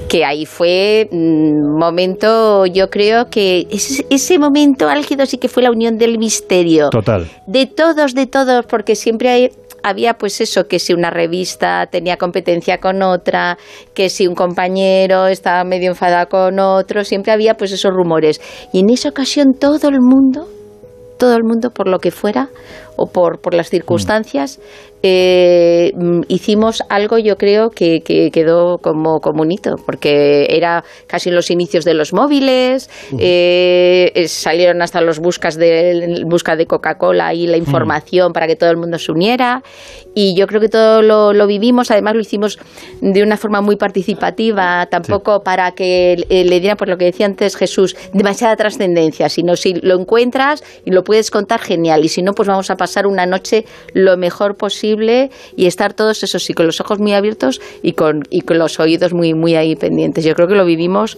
que 0.07 0.23
ahí 0.23 0.45
fue 0.45 1.09
un 1.11 1.75
mm, 1.75 1.79
momento, 1.79 2.65
yo 2.65 2.89
creo 2.89 3.29
que 3.29 3.67
ese, 3.69 4.05
ese 4.09 4.39
momento 4.39 4.87
álgido 4.87 5.25
sí 5.25 5.37
que 5.37 5.49
fue 5.49 5.63
la 5.63 5.71
unión 5.71 5.97
del 5.97 6.17
misterio. 6.17 6.89
Total. 6.89 7.27
De 7.45 7.65
todos, 7.65 8.13
de 8.13 8.25
todos, 8.25 8.65
porque 8.65 8.95
siempre 8.95 9.29
hay, 9.29 9.51
había 9.83 10.15
pues 10.15 10.41
eso, 10.41 10.67
que 10.67 10.79
si 10.79 10.93
una 10.93 11.09
revista 11.09 11.87
tenía 11.87 12.17
competencia 12.17 12.79
con 12.79 13.01
otra, 13.01 13.57
que 13.93 14.09
si 14.09 14.27
un 14.27 14.35
compañero 14.35 15.27
estaba 15.27 15.63
medio 15.63 15.89
enfadado 15.89 16.27
con 16.29 16.59
otro, 16.59 17.03
siempre 17.03 17.31
había 17.31 17.55
pues 17.55 17.71
esos 17.71 17.91
rumores. 17.91 18.41
Y 18.73 18.79
en 18.79 18.89
esa 18.89 19.09
ocasión 19.09 19.53
todo 19.59 19.89
el 19.89 19.99
mundo, 20.01 20.47
todo 21.17 21.35
el 21.35 21.43
mundo 21.43 21.71
por 21.71 21.87
lo 21.87 21.99
que 21.99 22.11
fuera 22.11 22.49
o 23.01 23.07
por, 23.07 23.39
por 23.41 23.53
las 23.53 23.69
circunstancias, 23.69 24.59
eh, 25.03 25.93
hicimos 26.27 26.83
algo 26.89 27.17
yo 27.17 27.35
creo 27.35 27.69
que, 27.71 28.01
quedó 28.31 28.77
como, 28.77 29.19
como 29.19 29.41
un 29.41 29.51
hito, 29.51 29.75
porque 29.83 30.45
era 30.49 30.83
casi 31.07 31.29
en 31.29 31.35
los 31.35 31.49
inicios 31.49 31.85
de 31.85 31.95
los 31.95 32.13
móviles, 32.13 32.89
eh, 33.17 34.11
salieron 34.27 34.83
hasta 34.83 35.01
los 35.01 35.19
buscas 35.19 35.57
de, 35.57 36.23
busca 36.27 36.55
de 36.55 36.67
Coca-Cola 36.67 37.33
y 37.33 37.47
la 37.47 37.57
información 37.57 38.31
para 38.31 38.45
que 38.45 38.55
todo 38.55 38.69
el 38.69 38.77
mundo 38.77 38.99
se 38.99 39.11
uniera, 39.11 39.63
y 40.13 40.35
yo 40.37 40.45
creo 40.45 40.61
que 40.61 40.69
todo 40.69 41.01
lo, 41.01 41.47
vivimos, 41.47 41.89
además 41.89 42.13
lo 42.13 42.21
hicimos 42.21 42.59
de 43.01 43.23
una 43.23 43.37
forma 43.37 43.61
muy 43.61 43.77
participativa, 43.77 44.85
tampoco 44.91 45.41
para 45.41 45.71
que 45.71 46.25
le 46.29 46.59
diera, 46.59 46.75
por 46.75 46.89
lo 46.89 46.97
que 46.97 47.05
decía 47.05 47.25
antes 47.25 47.55
Jesús, 47.55 47.95
demasiada 48.13 48.55
trascendencia, 48.55 49.29
sino 49.29 49.55
si 49.55 49.73
lo 49.73 49.99
encuentras 49.99 50.63
y 50.85 50.91
lo 50.91 51.03
puedes 51.03 51.31
contar, 51.31 51.59
genial, 51.59 52.05
y 52.05 52.09
si 52.09 52.21
no, 52.21 52.33
pues 52.33 52.47
vamos 52.47 52.69
a 52.69 52.75
pasar 52.75 52.90
una 53.07 53.25
noche 53.25 53.65
lo 53.93 54.17
mejor 54.17 54.55
posible 54.55 55.29
y 55.55 55.65
estar 55.65 55.93
todos 55.93 56.23
esos 56.23 56.43
sí 56.43 56.53
con 56.53 56.65
los 56.65 56.79
ojos 56.81 56.99
muy 56.99 57.13
abiertos 57.13 57.61
y 57.81 57.93
con, 57.93 58.23
y 58.29 58.41
con 58.41 58.57
los 58.57 58.79
oídos 58.79 59.13
muy, 59.13 59.33
muy 59.33 59.55
ahí 59.55 59.75
pendientes. 59.75 60.23
Yo 60.25 60.33
creo 60.33 60.47
que 60.47 60.55
lo 60.55 60.65
vivimos 60.65 61.17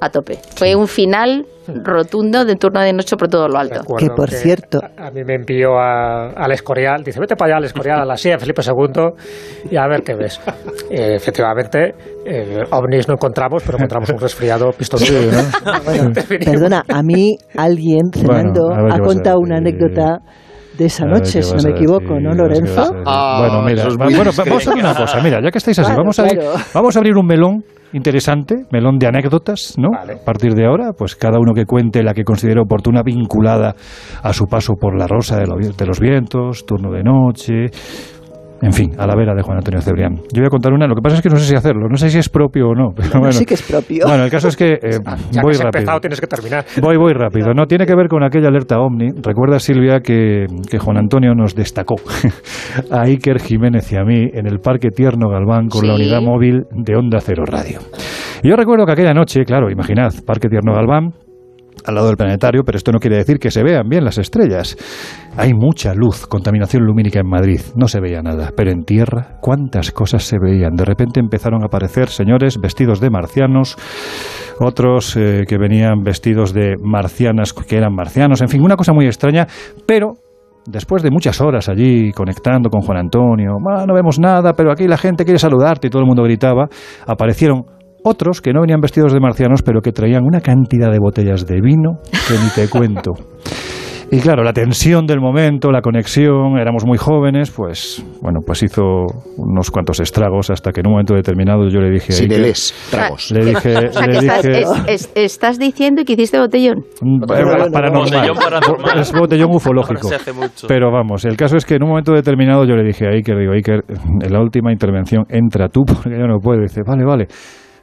a 0.00 0.10
tope. 0.10 0.38
Fue 0.56 0.74
un 0.74 0.88
final 0.88 1.46
rotundo 1.68 2.44
de 2.44 2.56
turno 2.56 2.80
de 2.80 2.92
noche 2.92 3.16
por 3.16 3.28
todo 3.28 3.48
lo 3.48 3.58
alto. 3.58 3.80
que 3.98 4.08
por 4.10 4.30
cierto. 4.30 4.80
A, 4.96 5.10
mí 5.10 5.24
me 5.24 5.34
envió 5.34 5.78
a, 5.78 6.30
al 6.30 6.52
Escorial, 6.52 7.02
dice, 7.02 7.18
vete 7.18 7.34
para 7.34 7.52
allá 7.52 7.58
al 7.58 7.64
Escorial, 7.64 8.00
a 8.00 8.04
la 8.04 8.16
silla 8.16 8.38
Felipe 8.38 8.62
II 8.62 9.70
y 9.70 9.76
a 9.76 9.86
ver 9.86 10.02
qué 10.02 10.14
ves. 10.14 10.40
Eh, 10.88 11.16
efectivamente, 11.16 11.94
eh, 12.24 12.62
ovnis 12.70 13.08
no 13.08 13.14
encontramos, 13.14 13.60
pero 13.64 13.76
encontramos 13.76 14.08
un 14.10 14.18
resfriado 14.18 14.70
pistoso. 14.70 15.04
perdona, 16.44 16.84
a 16.88 17.02
mí 17.02 17.36
alguien 17.56 18.12
cenando 18.12 18.72
ha 18.72 18.98
contado 19.00 19.38
una 19.40 19.56
anécdota 19.56 20.20
de 20.76 20.84
esa 20.86 21.06
noche, 21.06 21.42
si 21.42 21.54
no 21.54 21.62
me 21.62 21.70
equivoco, 21.70 22.20
¿no, 22.20 22.34
Lorenzo? 22.34 22.94
Ah, 23.06 23.38
bueno, 23.40 23.62
mira, 23.62 23.84
bueno, 23.96 24.30
vamos 24.36 24.38
a 24.38 24.70
hacer 24.70 24.74
una 24.74 24.94
cosa, 24.94 25.20
mira, 25.22 25.40
ya 25.42 25.50
que 25.50 25.58
estáis 25.58 25.78
así, 25.78 25.92
vamos, 25.96 26.18
a 26.18 26.22
abrir, 26.22 26.40
vamos 26.74 26.96
a 26.96 26.98
abrir 26.98 27.16
un 27.16 27.26
melón 27.26 27.64
interesante, 27.92 28.66
melón 28.70 28.98
de 28.98 29.06
anécdotas, 29.06 29.74
¿no? 29.78 29.88
A 29.96 30.24
partir 30.24 30.54
de 30.54 30.66
ahora, 30.66 30.92
pues 30.92 31.16
cada 31.16 31.38
uno 31.38 31.54
que 31.54 31.64
cuente 31.64 32.02
la 32.02 32.12
que 32.12 32.24
considere 32.24 32.60
oportuna 32.60 33.02
vinculada 33.02 33.74
a 34.22 34.32
su 34.32 34.46
paso 34.46 34.74
por 34.78 34.98
la 34.98 35.06
Rosa 35.06 35.38
de 35.38 35.86
los 35.86 36.00
Vientos, 36.00 36.66
turno 36.66 36.90
de 36.90 37.02
noche, 37.02 37.66
en 38.62 38.72
fin, 38.72 38.92
a 38.98 39.06
la 39.06 39.14
vera 39.14 39.34
de 39.34 39.42
Juan 39.42 39.58
Antonio 39.58 39.80
Cebrián. 39.80 40.16
Yo 40.32 40.40
voy 40.40 40.46
a 40.46 40.50
contar 40.50 40.72
una, 40.72 40.86
lo 40.86 40.94
que 40.94 41.02
pasa 41.02 41.16
es 41.16 41.22
que 41.22 41.28
no 41.28 41.36
sé 41.36 41.44
si 41.44 41.54
hacerlo, 41.54 41.88
no 41.88 41.96
sé 41.96 42.10
si 42.10 42.18
es 42.18 42.28
propio 42.28 42.68
o 42.68 42.74
no. 42.74 42.90
Pero 42.96 43.10
bueno, 43.18 43.32
sí 43.32 43.44
que 43.44 43.54
es 43.54 43.62
propio. 43.62 44.06
Bueno, 44.06 44.24
el 44.24 44.30
caso 44.30 44.48
es 44.48 44.56
que 44.56 44.72
eh, 44.74 44.98
ya 45.30 45.42
voy 45.42 45.52
que 45.52 45.58
has 45.58 45.64
rápido. 45.64 45.80
empezado 45.80 46.00
tienes 46.00 46.20
que 46.20 46.26
terminar. 46.26 46.64
Voy, 46.80 46.96
voy 46.96 47.12
rápido. 47.12 47.52
No 47.54 47.66
tiene 47.66 47.86
que 47.86 47.94
ver 47.94 48.08
con 48.08 48.22
aquella 48.24 48.48
alerta 48.48 48.78
OVNI. 48.78 49.22
Recuerda, 49.22 49.58
Silvia, 49.58 50.00
que, 50.00 50.46
que 50.70 50.78
Juan 50.78 50.96
Antonio 50.96 51.34
nos 51.34 51.54
destacó 51.54 51.96
a 52.90 53.02
Iker 53.02 53.40
Jiménez 53.40 53.92
y 53.92 53.96
a 53.96 54.04
mí 54.04 54.28
en 54.32 54.46
el 54.46 54.58
Parque 54.60 54.88
Tierno 54.90 55.28
Galván 55.28 55.68
con 55.68 55.86
la 55.86 55.94
unidad 55.94 56.22
móvil 56.22 56.64
de 56.70 56.96
Onda 56.96 57.20
Cero 57.20 57.44
Radio. 57.46 57.80
Y 58.42 58.48
yo 58.48 58.56
recuerdo 58.56 58.86
que 58.86 58.92
aquella 58.92 59.14
noche, 59.14 59.44
claro, 59.44 59.70
imaginad, 59.70 60.12
Parque 60.26 60.48
Tierno 60.48 60.74
Galván, 60.74 61.12
al 61.86 61.94
lado 61.94 62.08
del 62.08 62.16
planetario, 62.16 62.62
pero 62.64 62.76
esto 62.76 62.92
no 62.92 62.98
quiere 62.98 63.16
decir 63.16 63.38
que 63.38 63.50
se 63.50 63.62
vean 63.62 63.88
bien 63.88 64.04
las 64.04 64.18
estrellas. 64.18 64.76
Hay 65.36 65.52
mucha 65.54 65.94
luz, 65.94 66.26
contaminación 66.26 66.84
lumínica 66.84 67.20
en 67.20 67.28
Madrid, 67.28 67.60
no 67.76 67.88
se 67.88 68.00
veía 68.00 68.22
nada, 68.22 68.52
pero 68.56 68.70
en 68.70 68.82
tierra, 68.84 69.38
¿cuántas 69.40 69.92
cosas 69.92 70.24
se 70.24 70.36
veían? 70.40 70.74
De 70.74 70.84
repente 70.84 71.20
empezaron 71.20 71.62
a 71.62 71.66
aparecer 71.66 72.08
señores 72.08 72.58
vestidos 72.60 73.00
de 73.00 73.10
marcianos, 73.10 73.76
otros 74.58 75.16
eh, 75.16 75.44
que 75.46 75.58
venían 75.58 76.02
vestidos 76.02 76.52
de 76.52 76.74
marcianas 76.82 77.52
que 77.52 77.76
eran 77.76 77.94
marcianos, 77.94 78.42
en 78.42 78.48
fin, 78.48 78.62
una 78.62 78.76
cosa 78.76 78.92
muy 78.92 79.06
extraña, 79.06 79.46
pero 79.86 80.14
después 80.66 81.02
de 81.02 81.10
muchas 81.10 81.40
horas 81.40 81.68
allí 81.68 82.12
conectando 82.12 82.70
con 82.70 82.80
Juan 82.80 82.98
Antonio, 82.98 83.56
no 83.86 83.94
vemos 83.94 84.18
nada, 84.18 84.52
pero 84.54 84.72
aquí 84.72 84.88
la 84.88 84.98
gente 84.98 85.24
quiere 85.24 85.38
saludarte 85.38 85.86
y 85.86 85.90
todo 85.90 86.00
el 86.00 86.06
mundo 86.06 86.22
gritaba, 86.22 86.68
aparecieron 87.06 87.64
otros 88.06 88.40
que 88.40 88.52
no 88.52 88.60
venían 88.60 88.80
vestidos 88.80 89.12
de 89.12 89.20
marcianos, 89.20 89.62
pero 89.62 89.80
que 89.80 89.92
traían 89.92 90.24
una 90.24 90.40
cantidad 90.40 90.90
de 90.90 90.98
botellas 90.98 91.46
de 91.46 91.60
vino 91.60 91.98
que 92.28 92.34
ni 92.34 92.48
te 92.54 92.68
cuento. 92.70 93.12
Y 94.08 94.20
claro, 94.20 94.44
la 94.44 94.52
tensión 94.52 95.04
del 95.04 95.20
momento, 95.20 95.72
la 95.72 95.80
conexión, 95.80 96.58
éramos 96.60 96.86
muy 96.86 96.96
jóvenes, 96.96 97.50
pues 97.50 98.04
bueno, 98.22 98.38
pues 98.46 98.62
hizo 98.62 98.82
unos 99.36 99.70
cuantos 99.72 99.98
estragos 99.98 100.48
hasta 100.50 100.70
que 100.70 100.80
en 100.80 100.86
un 100.86 100.92
momento 100.92 101.14
determinado 101.14 101.68
yo 101.68 101.80
le 101.80 101.90
dije... 101.90 102.12
Cineles, 102.12 102.72
tragos. 102.88 103.32
Le 103.32 103.44
dije... 103.46 103.74
le 104.06 104.20
dije 104.20 104.64
estás, 105.16 105.58
diciendo 105.58 106.02
que 106.06 106.12
hiciste 106.12 106.38
botellón. 106.38 106.84
Mm, 107.02 107.24
paranormal. 107.72 109.00
Es 109.00 109.12
botellón 109.12 109.52
ufológico. 109.52 110.08
Pero 110.68 110.92
vamos, 110.92 111.24
el 111.24 111.36
caso 111.36 111.56
es 111.56 111.64
que 111.64 111.74
en 111.74 111.82
un 111.82 111.88
momento 111.88 112.12
determinado 112.12 112.64
yo 112.64 112.76
le 112.76 112.84
dije 112.84 113.06
a 113.06 113.10
Iker, 113.10 113.36
digo, 113.36 113.54
Iker, 113.54 113.84
en 114.22 114.32
la 114.32 114.40
última 114.40 114.70
intervención 114.70 115.24
entra 115.28 115.68
tú 115.68 115.84
porque 115.84 116.10
yo 116.10 116.28
no 116.28 116.38
puedo. 116.38 116.60
dice, 116.60 116.82
vale, 116.86 117.04
vale. 117.04 117.26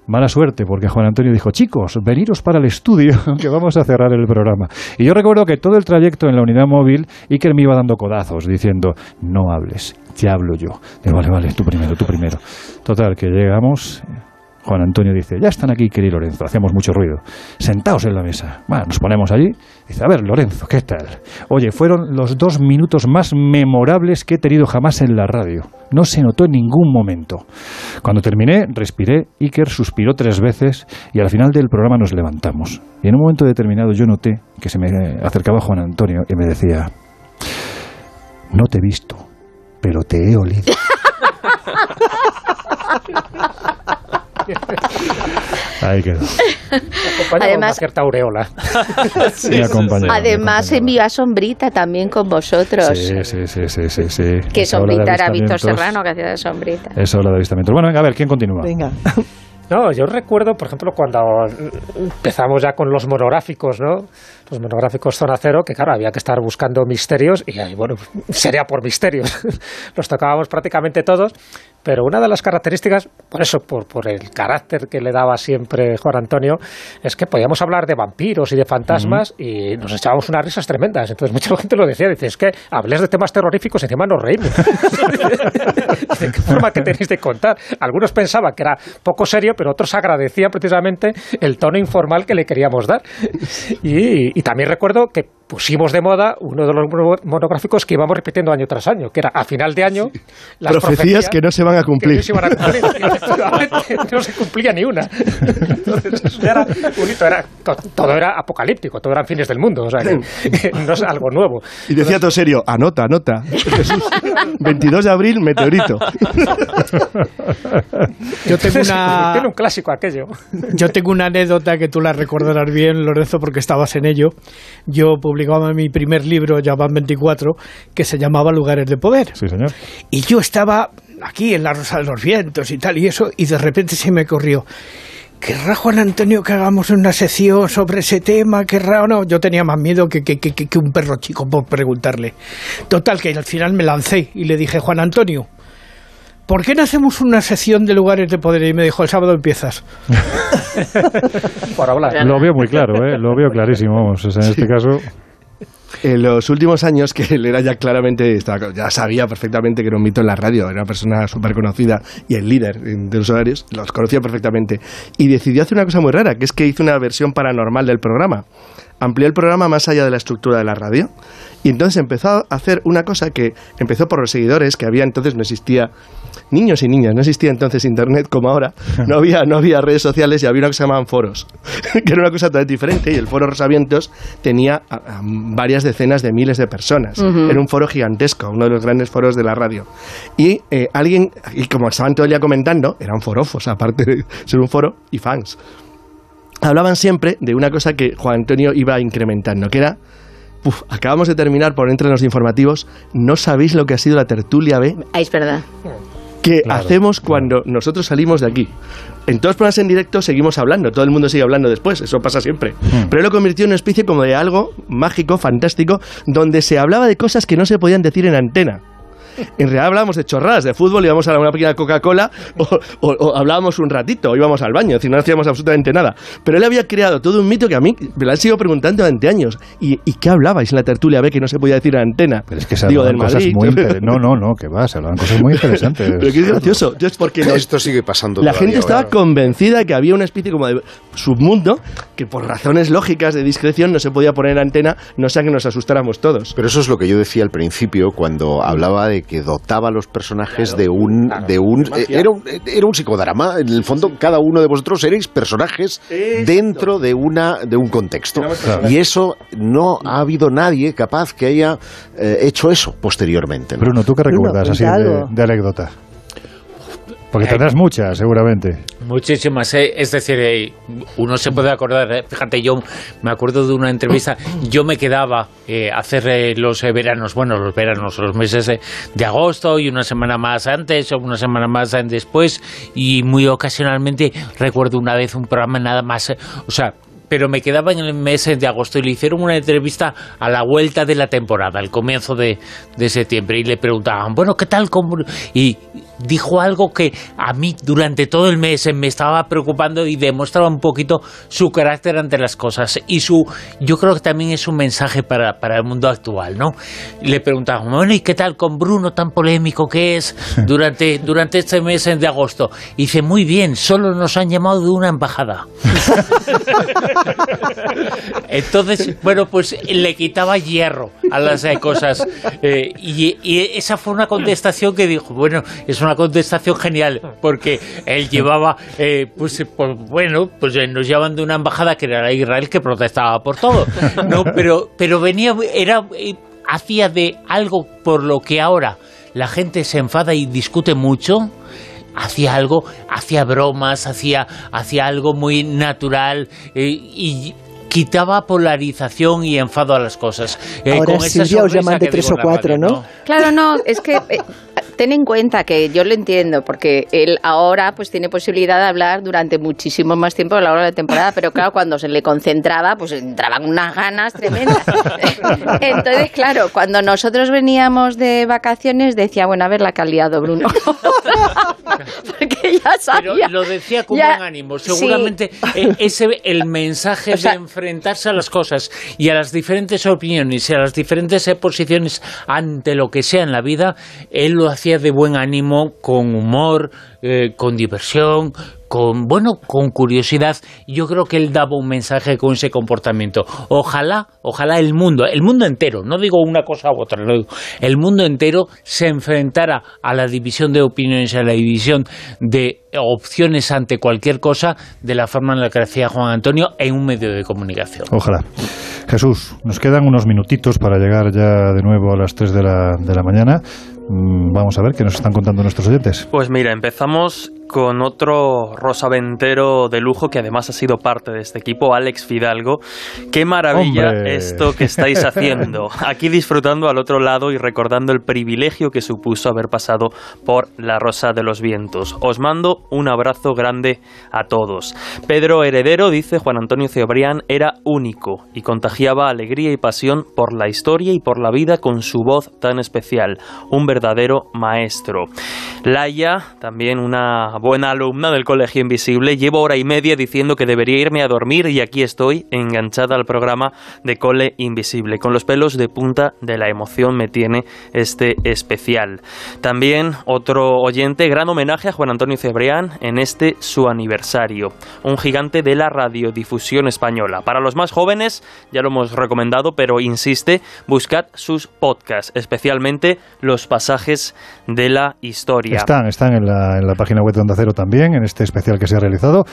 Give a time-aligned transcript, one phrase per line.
[0.07, 4.11] Mala suerte, porque Juan Antonio dijo, chicos, veniros para el estudio, que vamos a cerrar
[4.13, 4.67] el programa.
[4.97, 7.95] Y yo recuerdo que todo el trayecto en la unidad móvil, Iker me iba dando
[7.95, 10.79] codazos, diciendo, no hables, ya hablo yo.
[11.03, 12.37] Digo, vale, vale, tú primero, tú primero.
[12.83, 14.03] Total, que llegamos,
[14.63, 17.17] Juan Antonio dice, ya están aquí, querido Lorenzo, hacemos mucho ruido.
[17.59, 18.63] Sentaos en la mesa.
[18.67, 19.49] Bueno, nos ponemos allí.
[19.87, 21.05] Dice, a ver, Lorenzo, ¿qué tal?
[21.49, 25.63] Oye, fueron los dos minutos más memorables que he tenido jamás en la radio.
[25.91, 27.45] No se notó en ningún momento.
[28.01, 32.81] Cuando terminé, respiré, Iker suspiró tres veces y al final del programa nos levantamos.
[33.01, 34.87] Y en un momento determinado yo noté que se me
[35.21, 36.89] acercaba Juan Antonio y me decía,
[38.53, 39.17] no te he visto,
[39.81, 40.73] pero te he olido.
[45.81, 46.19] Ahí quedó.
[47.31, 48.47] Además, una cierta aureola.
[49.33, 49.61] Sí,
[50.09, 52.85] Además envió a Sombrita también con vosotros.
[52.97, 54.39] Sí, sí, sí, sí, sí, sí.
[54.53, 56.91] Que Sombrita era Víctor Serrano que hacía de Sombrita.
[56.95, 57.73] Esa ola de avistamientos.
[57.73, 58.61] Bueno, venga, a ver, ¿quién continúa?
[58.63, 58.91] Venga.
[59.69, 61.19] No, yo recuerdo, por ejemplo, cuando
[61.95, 64.05] empezamos ya con los monográficos, ¿no?
[64.51, 67.95] Los monográficos Zona Cero, que claro, había que estar buscando misterios y ahí, bueno,
[68.29, 69.41] sería por misterios.
[69.95, 71.31] Los tocábamos prácticamente todos,
[71.83, 75.97] pero una de las características, por eso, por, por el carácter que le daba siempre
[75.97, 76.55] Juan Antonio,
[77.03, 81.09] es que podíamos hablar de vampiros y de fantasmas y nos echábamos unas risas tremendas.
[81.09, 84.21] Entonces mucha gente lo decía, dice, es que hables de temas terroríficos y encima nos
[84.21, 84.55] reímos.
[86.19, 87.57] ¿De qué forma que tenéis de contar?
[87.79, 92.45] Algunos pensaban que era poco serio, pero otros agradecían precisamente el tono informal que le
[92.45, 93.01] queríamos dar.
[93.83, 95.23] Y, y también recuerdo que
[95.53, 99.19] pusimos de moda uno de los mono- monográficos que íbamos repitiendo año tras año, que
[99.19, 100.05] era a final de año
[100.59, 102.15] las Profecías que no se van a que cumplir.
[102.17, 102.81] no se iban a cumplir.
[104.11, 105.01] No se cumplía ni una.
[105.69, 109.59] Entonces eso ya era un hito, era, to- todo era apocalíptico, todo eran fines del
[109.59, 111.61] mundo, o sea que no es algo nuevo.
[111.87, 113.43] Y decía todo serio, anota, anota.
[113.43, 114.03] Jesús,
[114.59, 115.97] 22 de abril, meteorito.
[118.47, 120.25] Yo tengo una- Tiene un clásico aquello.
[120.75, 124.29] Yo tengo una anécdota que tú la recordarás bien, Lorenzo, porque estabas en ello.
[124.85, 125.15] Yo
[125.45, 127.53] publicaba mi primer libro, ya van 24,
[127.93, 129.31] que se llamaba Lugares de Poder.
[129.33, 129.71] Sí, señor.
[130.09, 130.89] Y yo estaba
[131.21, 134.11] aquí en la Rosa de los Vientos y tal, y eso, y de repente se
[134.11, 134.65] me corrió.
[135.39, 138.63] ¿Querrá Juan Antonio que hagamos una sección sobre ese tema?
[138.63, 139.25] ¿Querrá o no?
[139.25, 142.33] Yo tenía más miedo que, que, que, que un perro chico por preguntarle.
[142.87, 145.47] Total, que al final me lancé y le dije, Juan Antonio,
[146.47, 148.63] ¿por qué no hacemos una sección de lugares de poder?
[148.63, 149.83] Y me dijo, el sábado empiezas.
[151.75, 152.25] Por hablar.
[152.25, 153.17] Lo veo muy claro, ¿eh?
[153.17, 154.23] Lo veo clarísimo, vamos.
[154.23, 154.99] O sea, en este caso...
[156.01, 159.97] En los últimos años, que él era ya claramente, estaba- ya sabía perfectamente que era
[159.97, 163.29] un mito en la radio, era una persona súper conocida y el líder de los
[163.29, 164.79] horarios, los conocía perfectamente.
[165.17, 167.99] Y decidió hacer una cosa muy rara, que es que hizo una versión paranormal del
[167.99, 168.45] programa.
[168.99, 171.09] Amplió el programa más allá de la estructura de la radio.
[171.63, 175.35] Y entonces empezó a hacer una cosa que empezó por los seguidores, que había entonces,
[175.35, 175.91] no existía
[176.51, 178.73] niños y niñas, no existía entonces internet como ahora,
[179.07, 181.47] no había, no había redes sociales y había una cosa que se llamaban foros,
[181.93, 184.11] que era una cosa totalmente diferente y el foro Rosavientos
[184.41, 187.17] tenía a- a varias decenas de miles de personas.
[187.19, 187.49] Ujú.
[187.49, 189.85] Era un foro gigantesco, uno de los grandes foros de la radio.
[190.37, 194.59] Y eh, alguien, y como estaban todo el día comentando, eran forofos, aparte de ser
[194.59, 195.57] un foro, y fans.
[196.61, 199.97] Hablaban siempre de una cosa que Juan Antonio iba incrementando, que era
[200.65, 202.87] Uf, acabamos de terminar por entre los informativos.
[203.13, 205.61] No sabéis lo que ha sido la tertulia B Ah, es verdad.
[206.41, 208.67] que Claro, hacemos cuando nosotros salimos de aquí.
[209.27, 212.19] En todos los programas en directo seguimos hablando, todo el mundo sigue hablando después, eso
[212.19, 212.73] pasa siempre.
[213.09, 217.07] Pero él lo convirtió en una especie como de algo mágico, fantástico, donde se hablaba
[217.07, 218.81] de cosas que no se podían decir en antena.
[219.57, 222.63] En realidad hablábamos de chorradas, de fútbol, íbamos a una pequeña Coca-Cola o,
[223.01, 226.15] o- o hablábamos un ratito, o íbamos al baño, es decir, no hacíamos absolutamente nada.
[226.43, 229.03] Pero él había creado todo un mito que a mí me lo han sido preguntando
[229.03, 229.57] durante años.
[229.79, 232.43] ¿Y, y qué hablabais en la tertulia B que no se podía decir en antena?
[232.51, 233.53] Es que se Digo, del cosas Madrid.
[233.55, 233.69] muy
[234.01, 236.11] No, no, no, que va, se hablaban cosas muy interesantes.
[236.19, 239.85] Pero que es gracioso, es porque Esto sigue pasando la todavía gente estaba convencida de
[239.85, 240.81] que había una especie como de
[241.15, 241.79] submundo
[242.15, 245.49] que por razones lógicas de discreción no se podía poner en antena, no sea que
[245.49, 246.53] nos asustáramos todos.
[246.55, 249.91] Pero eso es lo que yo decía al principio cuando hablaba de que dotaba a
[249.91, 254.11] los personajes de un de un eh, era un era un psicodrama, en el fondo
[254.19, 256.01] cada uno de vosotros erais personajes
[256.45, 258.41] dentro de una de un contexto.
[258.63, 258.89] Claro.
[258.89, 261.77] Y eso no ha habido nadie capaz que haya
[262.17, 263.75] eh, hecho eso posteriormente.
[263.75, 263.81] ¿no?
[263.81, 265.89] Bruno, ¿tú qué recuerdas así de, de anécdota?
[267.33, 268.83] Porque tendrás muchas, seguramente.
[269.07, 270.71] Muchísimas, eh, es decir, eh,
[271.17, 272.75] uno se puede acordar, eh, fíjate, yo
[273.23, 274.37] me acuerdo de una entrevista,
[274.69, 278.69] yo me quedaba eh, a hacer eh, los eh, veranos, bueno, los veranos, los meses
[278.69, 278.79] eh,
[279.15, 282.61] de agosto y una semana más antes o una semana más eh, después
[282.93, 286.37] y muy ocasionalmente recuerdo una vez un programa nada más, eh,
[286.67, 286.93] o sea,
[287.33, 290.61] pero me quedaba en el mes de agosto y le hicieron una entrevista a la
[290.61, 292.59] vuelta de la temporada, al comienzo de,
[292.95, 294.91] de septiembre, y le preguntaban, bueno, ¿qué tal?
[294.91, 295.25] Con Bruno?
[295.55, 295.75] Y
[296.19, 300.79] dijo algo que a mí durante todo el mes me estaba preocupando y demostraba un
[300.79, 302.99] poquito su carácter ante las cosas.
[303.07, 303.43] Y su,
[303.79, 306.71] yo creo que también es un mensaje para, para el mundo actual, ¿no?
[307.21, 310.35] Le preguntaban, bueno, ¿y qué tal con Bruno tan polémico que es
[310.67, 312.69] durante, durante este mes de agosto?
[312.95, 315.67] Y dice, muy bien, solo nos han llamado de una embajada.
[318.49, 322.25] Entonces, bueno, pues le quitaba hierro a las eh, cosas.
[322.61, 327.79] Eh, y, y esa fue una contestación que dijo, bueno, es una contestación genial, porque
[328.05, 332.31] él llevaba, eh, pues, pues, bueno, pues eh, nos llaman de una embajada que era
[332.31, 333.85] Israel que protestaba por todo,
[334.27, 334.43] ¿no?
[334.55, 336.35] Pero, pero venía, era, eh,
[336.67, 338.97] hacía de algo por lo que ahora
[339.33, 341.49] la gente se enfada y discute mucho,
[342.15, 347.53] hacía algo, hacía bromas, hacía, hacía algo muy natural eh, y
[347.89, 350.57] quitaba polarización y enfado a las cosas.
[350.83, 353.03] Eh, Ahora con esa Silvia os llaman de tres o cuatro, "Vale, ¿no?
[353.23, 354.39] Claro, no, es que eh,
[354.97, 359.23] ten en cuenta que yo lo entiendo, porque él ahora pues tiene posibilidad de hablar
[359.23, 362.21] durante muchísimo más tiempo a la hora de la temporada, pero claro, cuando se le
[362.21, 364.83] concentraba, pues entraban unas ganas tremendas.
[365.81, 370.41] Entonces, claro, cuando nosotros veníamos de vacaciones, decía, bueno, a ver la que ha liado
[370.41, 370.67] Bruno.
[372.39, 373.33] porque ya sabía.
[373.47, 374.79] Pero lo decía con Ya- buen ánimo.
[374.79, 374.91] sí.
[374.91, 379.51] Seguramente eh, ese el mensaje O sea- de enfrentarse a las cosas y a las
[379.51, 383.95] diferentes opiniones y a las diferentes posiciones ante lo que sea en la vida,
[384.31, 386.89] él lo hacía de buen ánimo, con humor,
[387.21, 388.53] eh, con diversión,
[388.87, 390.55] con bueno, con curiosidad.
[390.87, 393.43] Yo creo que él daba un mensaje con ese comportamiento.
[393.69, 397.47] Ojalá, ojalá el mundo, el mundo entero, no digo una cosa u otra, no digo,
[397.81, 402.05] el mundo entero se enfrentara a la división de opiniones, a la división
[402.39, 406.93] de opciones ante cualquier cosa de la forma en la que hacía Juan Antonio en
[406.93, 408.05] un medio de comunicación.
[408.11, 408.43] Ojalá.
[409.07, 412.95] Jesús, nos quedan unos minutitos para llegar ya de nuevo a las 3 de la,
[412.99, 413.61] de la mañana.
[414.09, 416.27] Mm, Vamos a ver qué nos están contando nuestros oyentes.
[416.29, 421.57] Pues mira, empezamos con otro rosaventero de lujo que además ha sido parte de este
[421.57, 422.77] equipo, Alex Fidalgo.
[423.31, 424.35] Qué maravilla ¡Hombre!
[424.35, 425.87] esto que estáis haciendo.
[426.05, 430.09] Aquí disfrutando al otro lado y recordando el privilegio que supuso haber pasado
[430.45, 432.15] por la Rosa de los Vientos.
[432.21, 434.01] Os mando un abrazo grande
[434.31, 434.93] a todos.
[435.27, 440.67] Pedro Heredero dice Juan Antonio Cebrián era único y contagiaba alegría y pasión por la
[440.69, 443.39] historia y por la vida con su voz tan especial.
[443.71, 444.02] Un verdadero
[444.53, 445.25] maestro.
[445.83, 450.99] Laia, también una buena alumna del Colegio Invisible, llevo hora y media diciendo que debería
[450.99, 453.73] irme a dormir y aquí estoy enganchada al programa
[454.03, 455.19] de Cole Invisible.
[455.19, 459.21] Con los pelos de punta de la emoción me tiene este especial.
[459.61, 464.69] También otro oyente, gran homenaje a Juan Antonio Cebrián en este su aniversario.
[465.03, 467.41] Un gigante de la radiodifusión española.
[467.41, 473.67] Para los más jóvenes, ya lo hemos recomendado, pero insiste, buscad sus podcasts, especialmente los
[473.83, 474.33] pasajes
[474.65, 475.75] de la historia.
[475.75, 478.79] Están, están en la, en la página web de Onda Cero también, en este especial
[478.79, 479.43] que se ha realizado.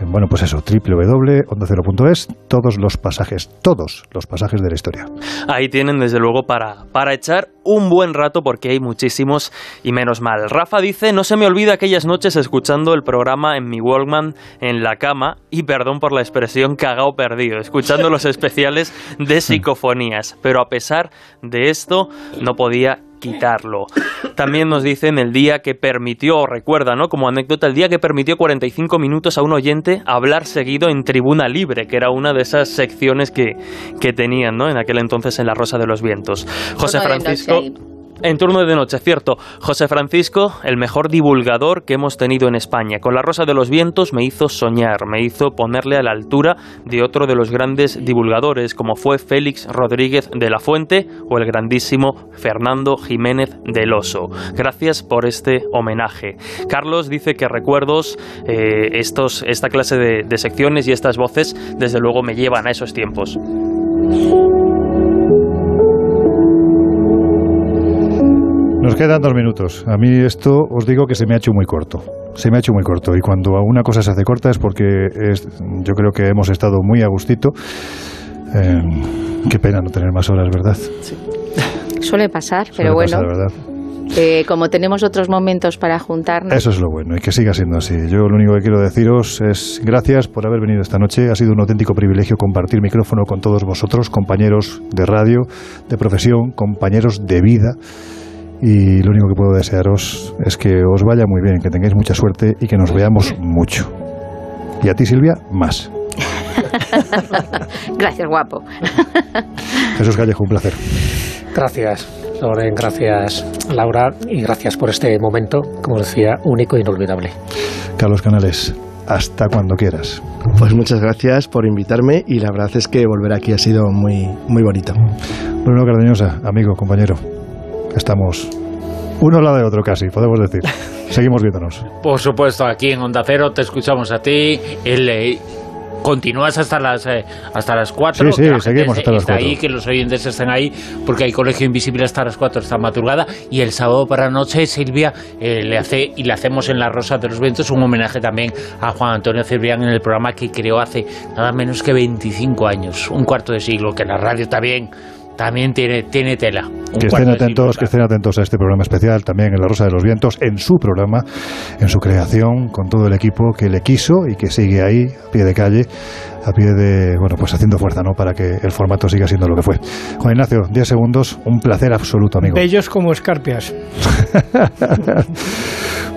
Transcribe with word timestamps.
Eh, 0.00 0.04
Bueno, 0.06 0.28
pues 0.28 0.42
eso, 0.42 0.58
www.ondacero.es, 0.58 2.28
todos 2.46 2.78
los 2.78 2.96
pasajes, 2.96 3.48
todos 3.60 4.04
los 4.12 4.26
pasajes 4.26 4.62
de 4.62 4.68
la 4.68 4.74
historia. 4.74 5.06
Ahí 5.48 5.68
tienen 5.68 5.98
desde 5.98 6.20
luego 6.20 6.44
para, 6.44 6.84
para 6.92 7.12
echar 7.12 7.48
un 7.64 7.90
buen 7.90 8.14
rato 8.14 8.42
porque 8.42 8.70
hay 8.70 8.78
muchísimos 8.78 9.52
y 9.82 9.90
menos 9.90 10.20
mal. 10.20 10.48
Rafa 10.48 10.80
dice, 10.80 11.12
no 11.12 11.24
se 11.24 11.36
me 11.36 11.46
olvida 11.46 11.72
aquellas 11.72 12.06
noches 12.06 12.36
escuchando 12.36 12.94
el 12.94 13.02
programa 13.02 13.56
en 13.56 13.68
mi 13.68 13.80
Walkman 13.80 14.34
en 14.60 14.82
la 14.84 14.96
cama 14.96 15.38
y 15.50 15.64
perdón 15.64 15.98
por 15.98 16.12
la 16.12 16.20
expresión 16.20 16.76
cagao 16.76 17.14
perdido, 17.16 17.58
escuchando 17.58 18.10
los 18.10 18.24
especiales 18.32 18.94
de 19.18 19.40
psicofonías. 19.40 20.38
Pero 20.40 20.60
a 20.60 20.68
pesar 20.68 21.10
de 21.42 21.70
esto 21.70 22.08
no 22.40 22.54
podía 22.54 22.98
quitarlo. 23.22 23.86
También 24.34 24.68
nos 24.68 24.82
dicen 24.82 25.18
el 25.18 25.32
día 25.32 25.60
que 25.60 25.74
permitió, 25.74 26.44
recuerda, 26.46 26.96
¿no? 26.96 27.08
Como 27.08 27.28
anécdota, 27.28 27.66
el 27.66 27.74
día 27.74 27.88
que 27.88 27.98
permitió 27.98 28.36
45 28.36 28.98
minutos 28.98 29.38
a 29.38 29.42
un 29.42 29.52
oyente 29.52 30.02
hablar 30.04 30.44
seguido 30.44 30.90
en 30.90 31.04
tribuna 31.04 31.48
libre, 31.48 31.86
que 31.86 31.96
era 31.96 32.10
una 32.10 32.32
de 32.32 32.42
esas 32.42 32.68
secciones 32.68 33.30
que, 33.30 33.52
que 34.00 34.12
tenían, 34.12 34.56
¿no? 34.56 34.68
En 34.68 34.76
aquel 34.76 34.98
entonces 34.98 35.38
en 35.38 35.46
La 35.46 35.54
Rosa 35.54 35.78
de 35.78 35.86
los 35.86 36.02
Vientos. 36.02 36.46
José 36.76 36.98
de 36.98 37.04
Francisco. 37.04 37.91
En 38.24 38.38
turno 38.38 38.64
de 38.64 38.76
noche, 38.76 38.98
cierto. 38.98 39.36
José 39.60 39.88
Francisco, 39.88 40.52
el 40.62 40.76
mejor 40.76 41.08
divulgador 41.08 41.84
que 41.84 41.94
hemos 41.94 42.16
tenido 42.16 42.46
en 42.46 42.54
España. 42.54 43.00
Con 43.00 43.14
La 43.14 43.22
Rosa 43.22 43.44
de 43.44 43.52
los 43.52 43.68
Vientos 43.68 44.12
me 44.12 44.24
hizo 44.24 44.48
soñar, 44.48 45.06
me 45.08 45.22
hizo 45.22 45.50
ponerle 45.50 45.96
a 45.96 46.04
la 46.04 46.12
altura 46.12 46.54
de 46.84 47.02
otro 47.02 47.26
de 47.26 47.34
los 47.34 47.50
grandes 47.50 47.98
divulgadores, 48.04 48.76
como 48.76 48.94
fue 48.94 49.18
Félix 49.18 49.66
Rodríguez 49.66 50.30
de 50.32 50.50
la 50.50 50.60
Fuente 50.60 51.08
o 51.28 51.38
el 51.38 51.46
grandísimo 51.46 52.30
Fernando 52.32 52.96
Jiménez 52.96 53.56
del 53.64 53.92
Oso. 53.92 54.28
Gracias 54.54 55.02
por 55.02 55.26
este 55.26 55.64
homenaje. 55.72 56.36
Carlos 56.68 57.08
dice 57.08 57.34
que 57.34 57.48
recuerdos, 57.48 58.16
eh, 58.46 58.90
estos, 58.92 59.44
esta 59.48 59.68
clase 59.68 59.98
de 59.98 60.38
secciones 60.38 60.86
y 60.86 60.92
estas 60.92 61.16
voces, 61.16 61.56
desde 61.76 61.98
luego 61.98 62.22
me 62.22 62.36
llevan 62.36 62.68
a 62.68 62.70
esos 62.70 62.94
tiempos. 62.94 63.36
Nos 68.82 68.96
quedan 68.96 69.22
dos 69.22 69.32
minutos. 69.34 69.84
A 69.86 69.96
mí 69.96 70.10
esto 70.10 70.58
os 70.68 70.84
digo 70.86 71.06
que 71.06 71.14
se 71.14 71.24
me 71.26 71.34
ha 71.34 71.36
hecho 71.36 71.52
muy 71.54 71.64
corto. 71.66 72.02
Se 72.34 72.50
me 72.50 72.56
ha 72.56 72.60
hecho 72.60 72.72
muy 72.72 72.82
corto. 72.82 73.14
Y 73.16 73.20
cuando 73.20 73.52
una 73.62 73.82
cosa 73.82 74.02
se 74.02 74.10
hace 74.10 74.24
corta 74.24 74.50
es 74.50 74.58
porque 74.58 75.06
es- 75.30 75.46
yo 75.84 75.94
creo 75.94 76.10
que 76.10 76.26
hemos 76.26 76.48
estado 76.50 76.78
muy 76.82 77.02
a 77.02 77.06
gustito. 77.06 77.50
Eh, 78.54 78.82
qué 79.48 79.58
pena 79.58 79.80
no 79.80 79.90
tener 79.90 80.10
más 80.12 80.28
horas, 80.30 80.48
¿verdad? 80.52 80.76
Suele 82.00 82.28
pasar, 82.28 82.66
Suele 82.66 82.78
pero 82.90 82.94
bueno, 82.94 83.12
pasar, 83.12 83.26
¿verdad? 83.26 83.52
eh, 84.16 84.44
como 84.48 84.68
tenemos 84.68 85.02
otros 85.04 85.28
momentos 85.30 85.78
para 85.78 85.98
juntarnos, 86.00 86.52
Eso 86.52 86.70
es 86.70 86.80
lo 86.80 86.90
bueno 86.90 87.16
y 87.16 87.20
que 87.20 87.30
siga 87.30 87.54
siendo 87.54 87.78
así. 87.78 87.94
Yo 88.08 88.26
lo 88.28 88.34
único 88.34 88.54
que 88.54 88.60
quiero 88.62 88.80
deciros 88.80 89.40
es 89.40 89.80
gracias 89.84 90.26
por 90.26 90.44
haber 90.46 90.60
venido 90.60 90.80
esta 90.82 90.98
noche. 90.98 91.30
Ha 91.30 91.36
sido 91.36 91.52
un 91.52 91.60
auténtico 91.60 91.94
privilegio 91.94 92.36
compartir 92.36 92.82
micrófono 92.82 93.22
con 93.26 93.40
todos 93.40 93.62
vosotros, 93.64 94.10
compañeros 94.10 94.82
de 94.92 95.06
radio, 95.06 95.42
de 95.88 95.96
profesión, 95.96 96.50
compañeros 96.50 97.24
de 97.26 97.40
vida. 97.40 97.74
Y 98.64 99.02
lo 99.02 99.10
único 99.10 99.26
que 99.26 99.34
puedo 99.34 99.52
desearos 99.54 100.36
es 100.46 100.56
que 100.56 100.84
os 100.84 101.02
vaya 101.02 101.24
muy 101.26 101.42
bien, 101.42 101.58
que 101.60 101.68
tengáis 101.68 101.96
mucha 101.96 102.14
suerte 102.14 102.54
y 102.60 102.68
que 102.68 102.76
nos 102.76 102.94
veamos 102.94 103.36
mucho. 103.40 103.92
Y 104.84 104.88
a 104.88 104.94
ti, 104.94 105.04
Silvia, 105.04 105.34
más. 105.50 105.90
gracias, 107.98 108.28
guapo. 108.28 108.62
Jesús 109.98 110.16
Callejo, 110.16 110.44
un 110.44 110.48
placer. 110.48 110.74
Gracias, 111.54 112.08
Loren, 112.40 112.74
gracias, 112.74 113.44
Laura, 113.74 114.10
y 114.28 114.42
gracias 114.42 114.76
por 114.76 114.90
este 114.90 115.18
momento, 115.18 115.60
como 115.82 115.98
decía, 115.98 116.36
único 116.44 116.76
e 116.76 116.80
inolvidable. 116.80 117.30
Carlos 117.96 118.22
Canales, 118.22 118.74
hasta 119.08 119.48
cuando 119.48 119.74
quieras. 119.74 120.22
Pues 120.58 120.72
muchas 120.72 121.00
gracias 121.00 121.48
por 121.48 121.66
invitarme 121.66 122.24
y 122.26 122.38
la 122.38 122.50
verdad 122.52 122.70
es 122.74 122.86
que 122.86 123.06
volver 123.06 123.32
aquí 123.32 123.52
ha 123.52 123.58
sido 123.58 123.90
muy, 123.90 124.28
muy 124.48 124.62
bonito. 124.62 124.94
Bruno 125.64 125.84
Cardeñosa, 125.84 126.40
amigo, 126.44 126.74
compañero, 126.74 127.16
estamos 127.96 128.48
uno 129.20 129.38
al 129.38 129.44
lado 129.44 129.58
de 129.58 129.64
otro 129.64 129.82
casi, 129.82 130.08
podemos 130.08 130.40
decir. 130.40 130.62
Seguimos 131.10 131.42
viéndonos. 131.42 131.84
Por 132.02 132.18
supuesto, 132.18 132.66
aquí 132.66 132.90
en 132.90 133.00
Onda 133.00 133.22
Cero 133.24 133.52
te 133.52 133.62
escuchamos 133.62 134.10
a 134.10 134.18
ti. 134.18 134.58
El, 134.84 135.08
eh, 135.08 135.38
continúas 136.02 136.58
hasta 136.58 136.80
las 136.80 137.06
eh, 137.06 137.24
hasta 137.54 137.76
las 137.76 137.92
4. 137.92 138.32
Sí, 138.32 138.42
sí, 138.42 138.60
seguimos 138.60 138.98
hasta 138.98 139.12
las 139.12 139.24
4. 139.24 139.34
ahí, 139.44 139.56
que 139.56 139.68
los 139.68 139.86
oyentes 139.86 140.26
estén 140.26 140.50
ahí, 140.50 140.72
porque 141.06 141.24
hay 141.24 141.32
Colegio 141.32 141.66
Invisible 141.66 142.04
hasta 142.04 142.24
las 142.24 142.36
4 142.36 142.60
esta 142.60 142.78
madrugada. 142.78 143.26
Y 143.50 143.60
el 143.60 143.70
sábado 143.70 144.06
para 144.06 144.24
la 144.24 144.30
noche, 144.30 144.66
Silvia 144.66 145.12
eh, 145.40 145.62
le 145.62 145.78
hace, 145.78 146.10
y 146.16 146.24
le 146.24 146.32
hacemos 146.32 146.68
en 146.68 146.78
La 146.78 146.88
Rosa 146.88 147.18
de 147.18 147.28
los 147.28 147.40
Vientos, 147.40 147.70
un 147.70 147.82
homenaje 147.82 148.20
también 148.20 148.52
a 148.80 148.90
Juan 148.90 149.14
Antonio 149.14 149.44
Cebrián 149.44 149.82
en 149.82 149.90
el 149.90 150.00
programa 150.00 150.32
que 150.32 150.50
creó 150.50 150.80
hace 150.80 151.06
nada 151.36 151.52
menos 151.52 151.82
que 151.82 151.92
25 151.92 152.66
años, 152.66 153.10
un 153.10 153.24
cuarto 153.24 153.52
de 153.52 153.60
siglo, 153.60 153.94
que 153.94 154.04
la 154.04 154.16
radio 154.16 154.48
también 154.48 154.90
también 155.42 155.72
tiene, 155.72 156.04
tiene 156.04 156.36
tela. 156.36 156.70
Que 157.00 157.08
estén 157.08 157.28
atentos, 157.28 157.76
que 157.76 157.86
estén 157.86 158.00
atentos 158.00 158.38
a 158.38 158.42
este 158.42 158.56
programa 158.56 158.84
especial, 158.84 159.24
también 159.24 159.52
en 159.52 159.60
La 159.60 159.66
Rosa 159.66 159.86
de 159.86 159.90
los 159.90 160.04
Vientos, 160.04 160.38
en 160.40 160.56
su 160.56 160.76
programa, 160.76 161.24
en 161.80 161.88
su 161.88 161.98
creación, 161.98 162.68
con 162.68 162.88
todo 162.88 163.08
el 163.08 163.12
equipo 163.12 163.52
que 163.52 163.68
le 163.68 163.80
quiso 163.80 164.28
y 164.28 164.36
que 164.36 164.46
sigue 164.46 164.82
ahí, 164.82 165.06
a 165.06 165.32
pie 165.32 165.42
de 165.42 165.52
calle, 165.52 165.86
a 166.44 166.52
pie 166.52 166.66
de, 166.66 167.16
bueno, 167.18 167.34
pues 167.36 167.52
haciendo 167.54 167.76
fuerza, 167.76 168.02
¿no? 168.04 168.12
Para 168.12 168.34
que 168.34 168.58
el 168.62 168.70
formato 168.70 169.08
siga 169.08 169.26
siendo 169.26 169.48
lo 169.48 169.56
que 169.56 169.62
fue. 169.62 169.80
Juan 170.18 170.34
Ignacio, 170.34 170.60
10 170.70 170.86
segundos, 170.86 171.40
un 171.44 171.58
placer 171.58 171.92
absoluto, 171.92 172.38
amigo. 172.38 172.54
Bellos 172.54 172.88
como 172.88 173.10
escarpias. 173.10 173.74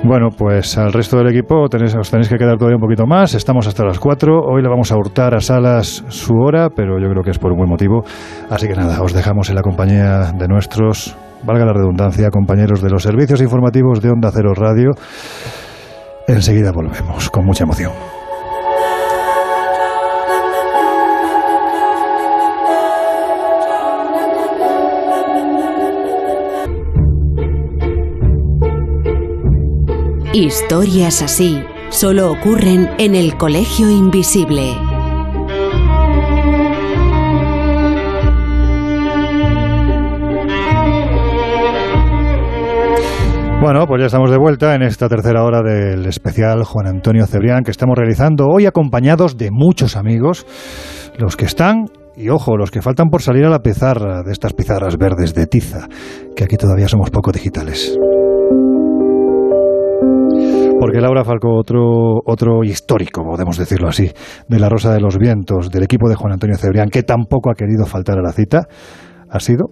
bueno, 0.08 0.30
pues 0.36 0.78
al 0.78 0.94
resto 0.94 1.18
del 1.18 1.30
equipo 1.30 1.68
tenéis, 1.70 1.96
os 1.96 2.10
tenéis 2.10 2.30
que 2.30 2.38
quedar 2.38 2.58
todavía 2.58 2.76
un 2.76 2.82
poquito 2.82 3.06
más. 3.06 3.34
Estamos 3.34 3.68
hasta 3.68 3.86
las 3.86 4.00
4. 4.00 4.40
Hoy 4.40 4.62
le 4.62 4.70
vamos 4.70 4.92
a 4.92 4.96
hurtar 4.96 5.36
a 5.36 5.40
Salas 5.40 6.04
su 6.10 6.34
hora, 6.36 6.70
pero 6.70 7.00
yo 7.00 7.10
creo 7.10 7.24
que 7.24 7.32
es 7.32 7.40
por 7.40 7.52
un 7.52 7.58
buen 7.58 7.70
motivo. 7.70 8.04
Así 8.50 8.68
que 8.68 8.76
nada, 8.76 9.02
os 9.02 9.14
dejamos 9.14 9.50
en 9.50 9.56
la 9.56 9.62
compañía 9.62 10.32
de 10.34 10.48
nuestros, 10.48 11.16
valga 11.44 11.66
la 11.66 11.74
redundancia, 11.74 12.30
compañeros 12.30 12.82
de 12.82 12.90
los 12.90 13.04
servicios 13.04 13.42
informativos 13.42 14.02
de 14.02 14.10
Onda 14.10 14.32
Cero 14.34 14.54
Radio. 14.56 14.92
Enseguida 16.28 16.72
volvemos, 16.72 17.30
con 17.30 17.46
mucha 17.46 17.64
emoción. 17.64 17.92
Historias 30.36 31.22
así 31.22 31.64
solo 31.92 32.30
ocurren 32.30 32.90
en 32.98 33.16
el 33.16 33.38
Colegio 33.38 33.90
Invisible. 33.90 34.74
Bueno, 43.62 43.88
pues 43.88 44.02
ya 44.02 44.08
estamos 44.08 44.30
de 44.30 44.38
vuelta 44.38 44.76
en 44.76 44.82
esta 44.82 45.08
tercera 45.08 45.42
hora 45.46 45.62
del 45.62 46.06
especial 46.06 46.66
Juan 46.66 46.88
Antonio 46.88 47.26
Cebrián 47.28 47.64
que 47.64 47.72
estamos 47.72 47.96
realizando 47.98 48.48
hoy 48.48 48.66
acompañados 48.66 49.38
de 49.38 49.52
muchos 49.52 49.96
amigos, 49.96 50.46
los 51.18 51.38
que 51.38 51.46
están 51.46 51.86
y 52.18 52.28
ojo, 52.28 52.58
los 52.58 52.72
que 52.72 52.82
faltan 52.82 53.08
por 53.08 53.22
salir 53.22 53.46
a 53.46 53.50
la 53.50 53.60
pizarra 53.60 54.22
de 54.22 54.34
estas 54.34 54.52
pizarras 54.52 54.98
verdes 54.98 55.34
de 55.34 55.48
tiza, 55.48 55.88
que 56.36 56.44
aquí 56.44 56.58
todavía 56.58 56.90
somos 56.90 57.10
poco 57.10 57.32
digitales. 57.32 57.98
Porque 60.86 61.02
Laura 61.02 61.24
Falco, 61.24 61.48
otro, 61.58 62.22
otro 62.28 62.64
histórico, 62.64 63.24
podemos 63.24 63.58
decirlo 63.58 63.88
así, 63.88 64.12
de 64.48 64.60
la 64.60 64.70
Rosa 64.70 64.94
de 64.94 65.00
los 65.00 65.18
Vientos, 65.18 65.72
del 65.72 65.82
equipo 65.82 66.08
de 66.08 66.14
Juan 66.14 66.34
Antonio 66.34 66.56
Cebrián, 66.58 66.90
que 66.90 67.02
tampoco 67.02 67.50
ha 67.50 67.56
querido 67.56 67.88
faltar 67.88 68.20
a 68.20 68.22
la 68.22 68.32
cita, 68.32 68.68
ha 69.28 69.40
sido 69.40 69.66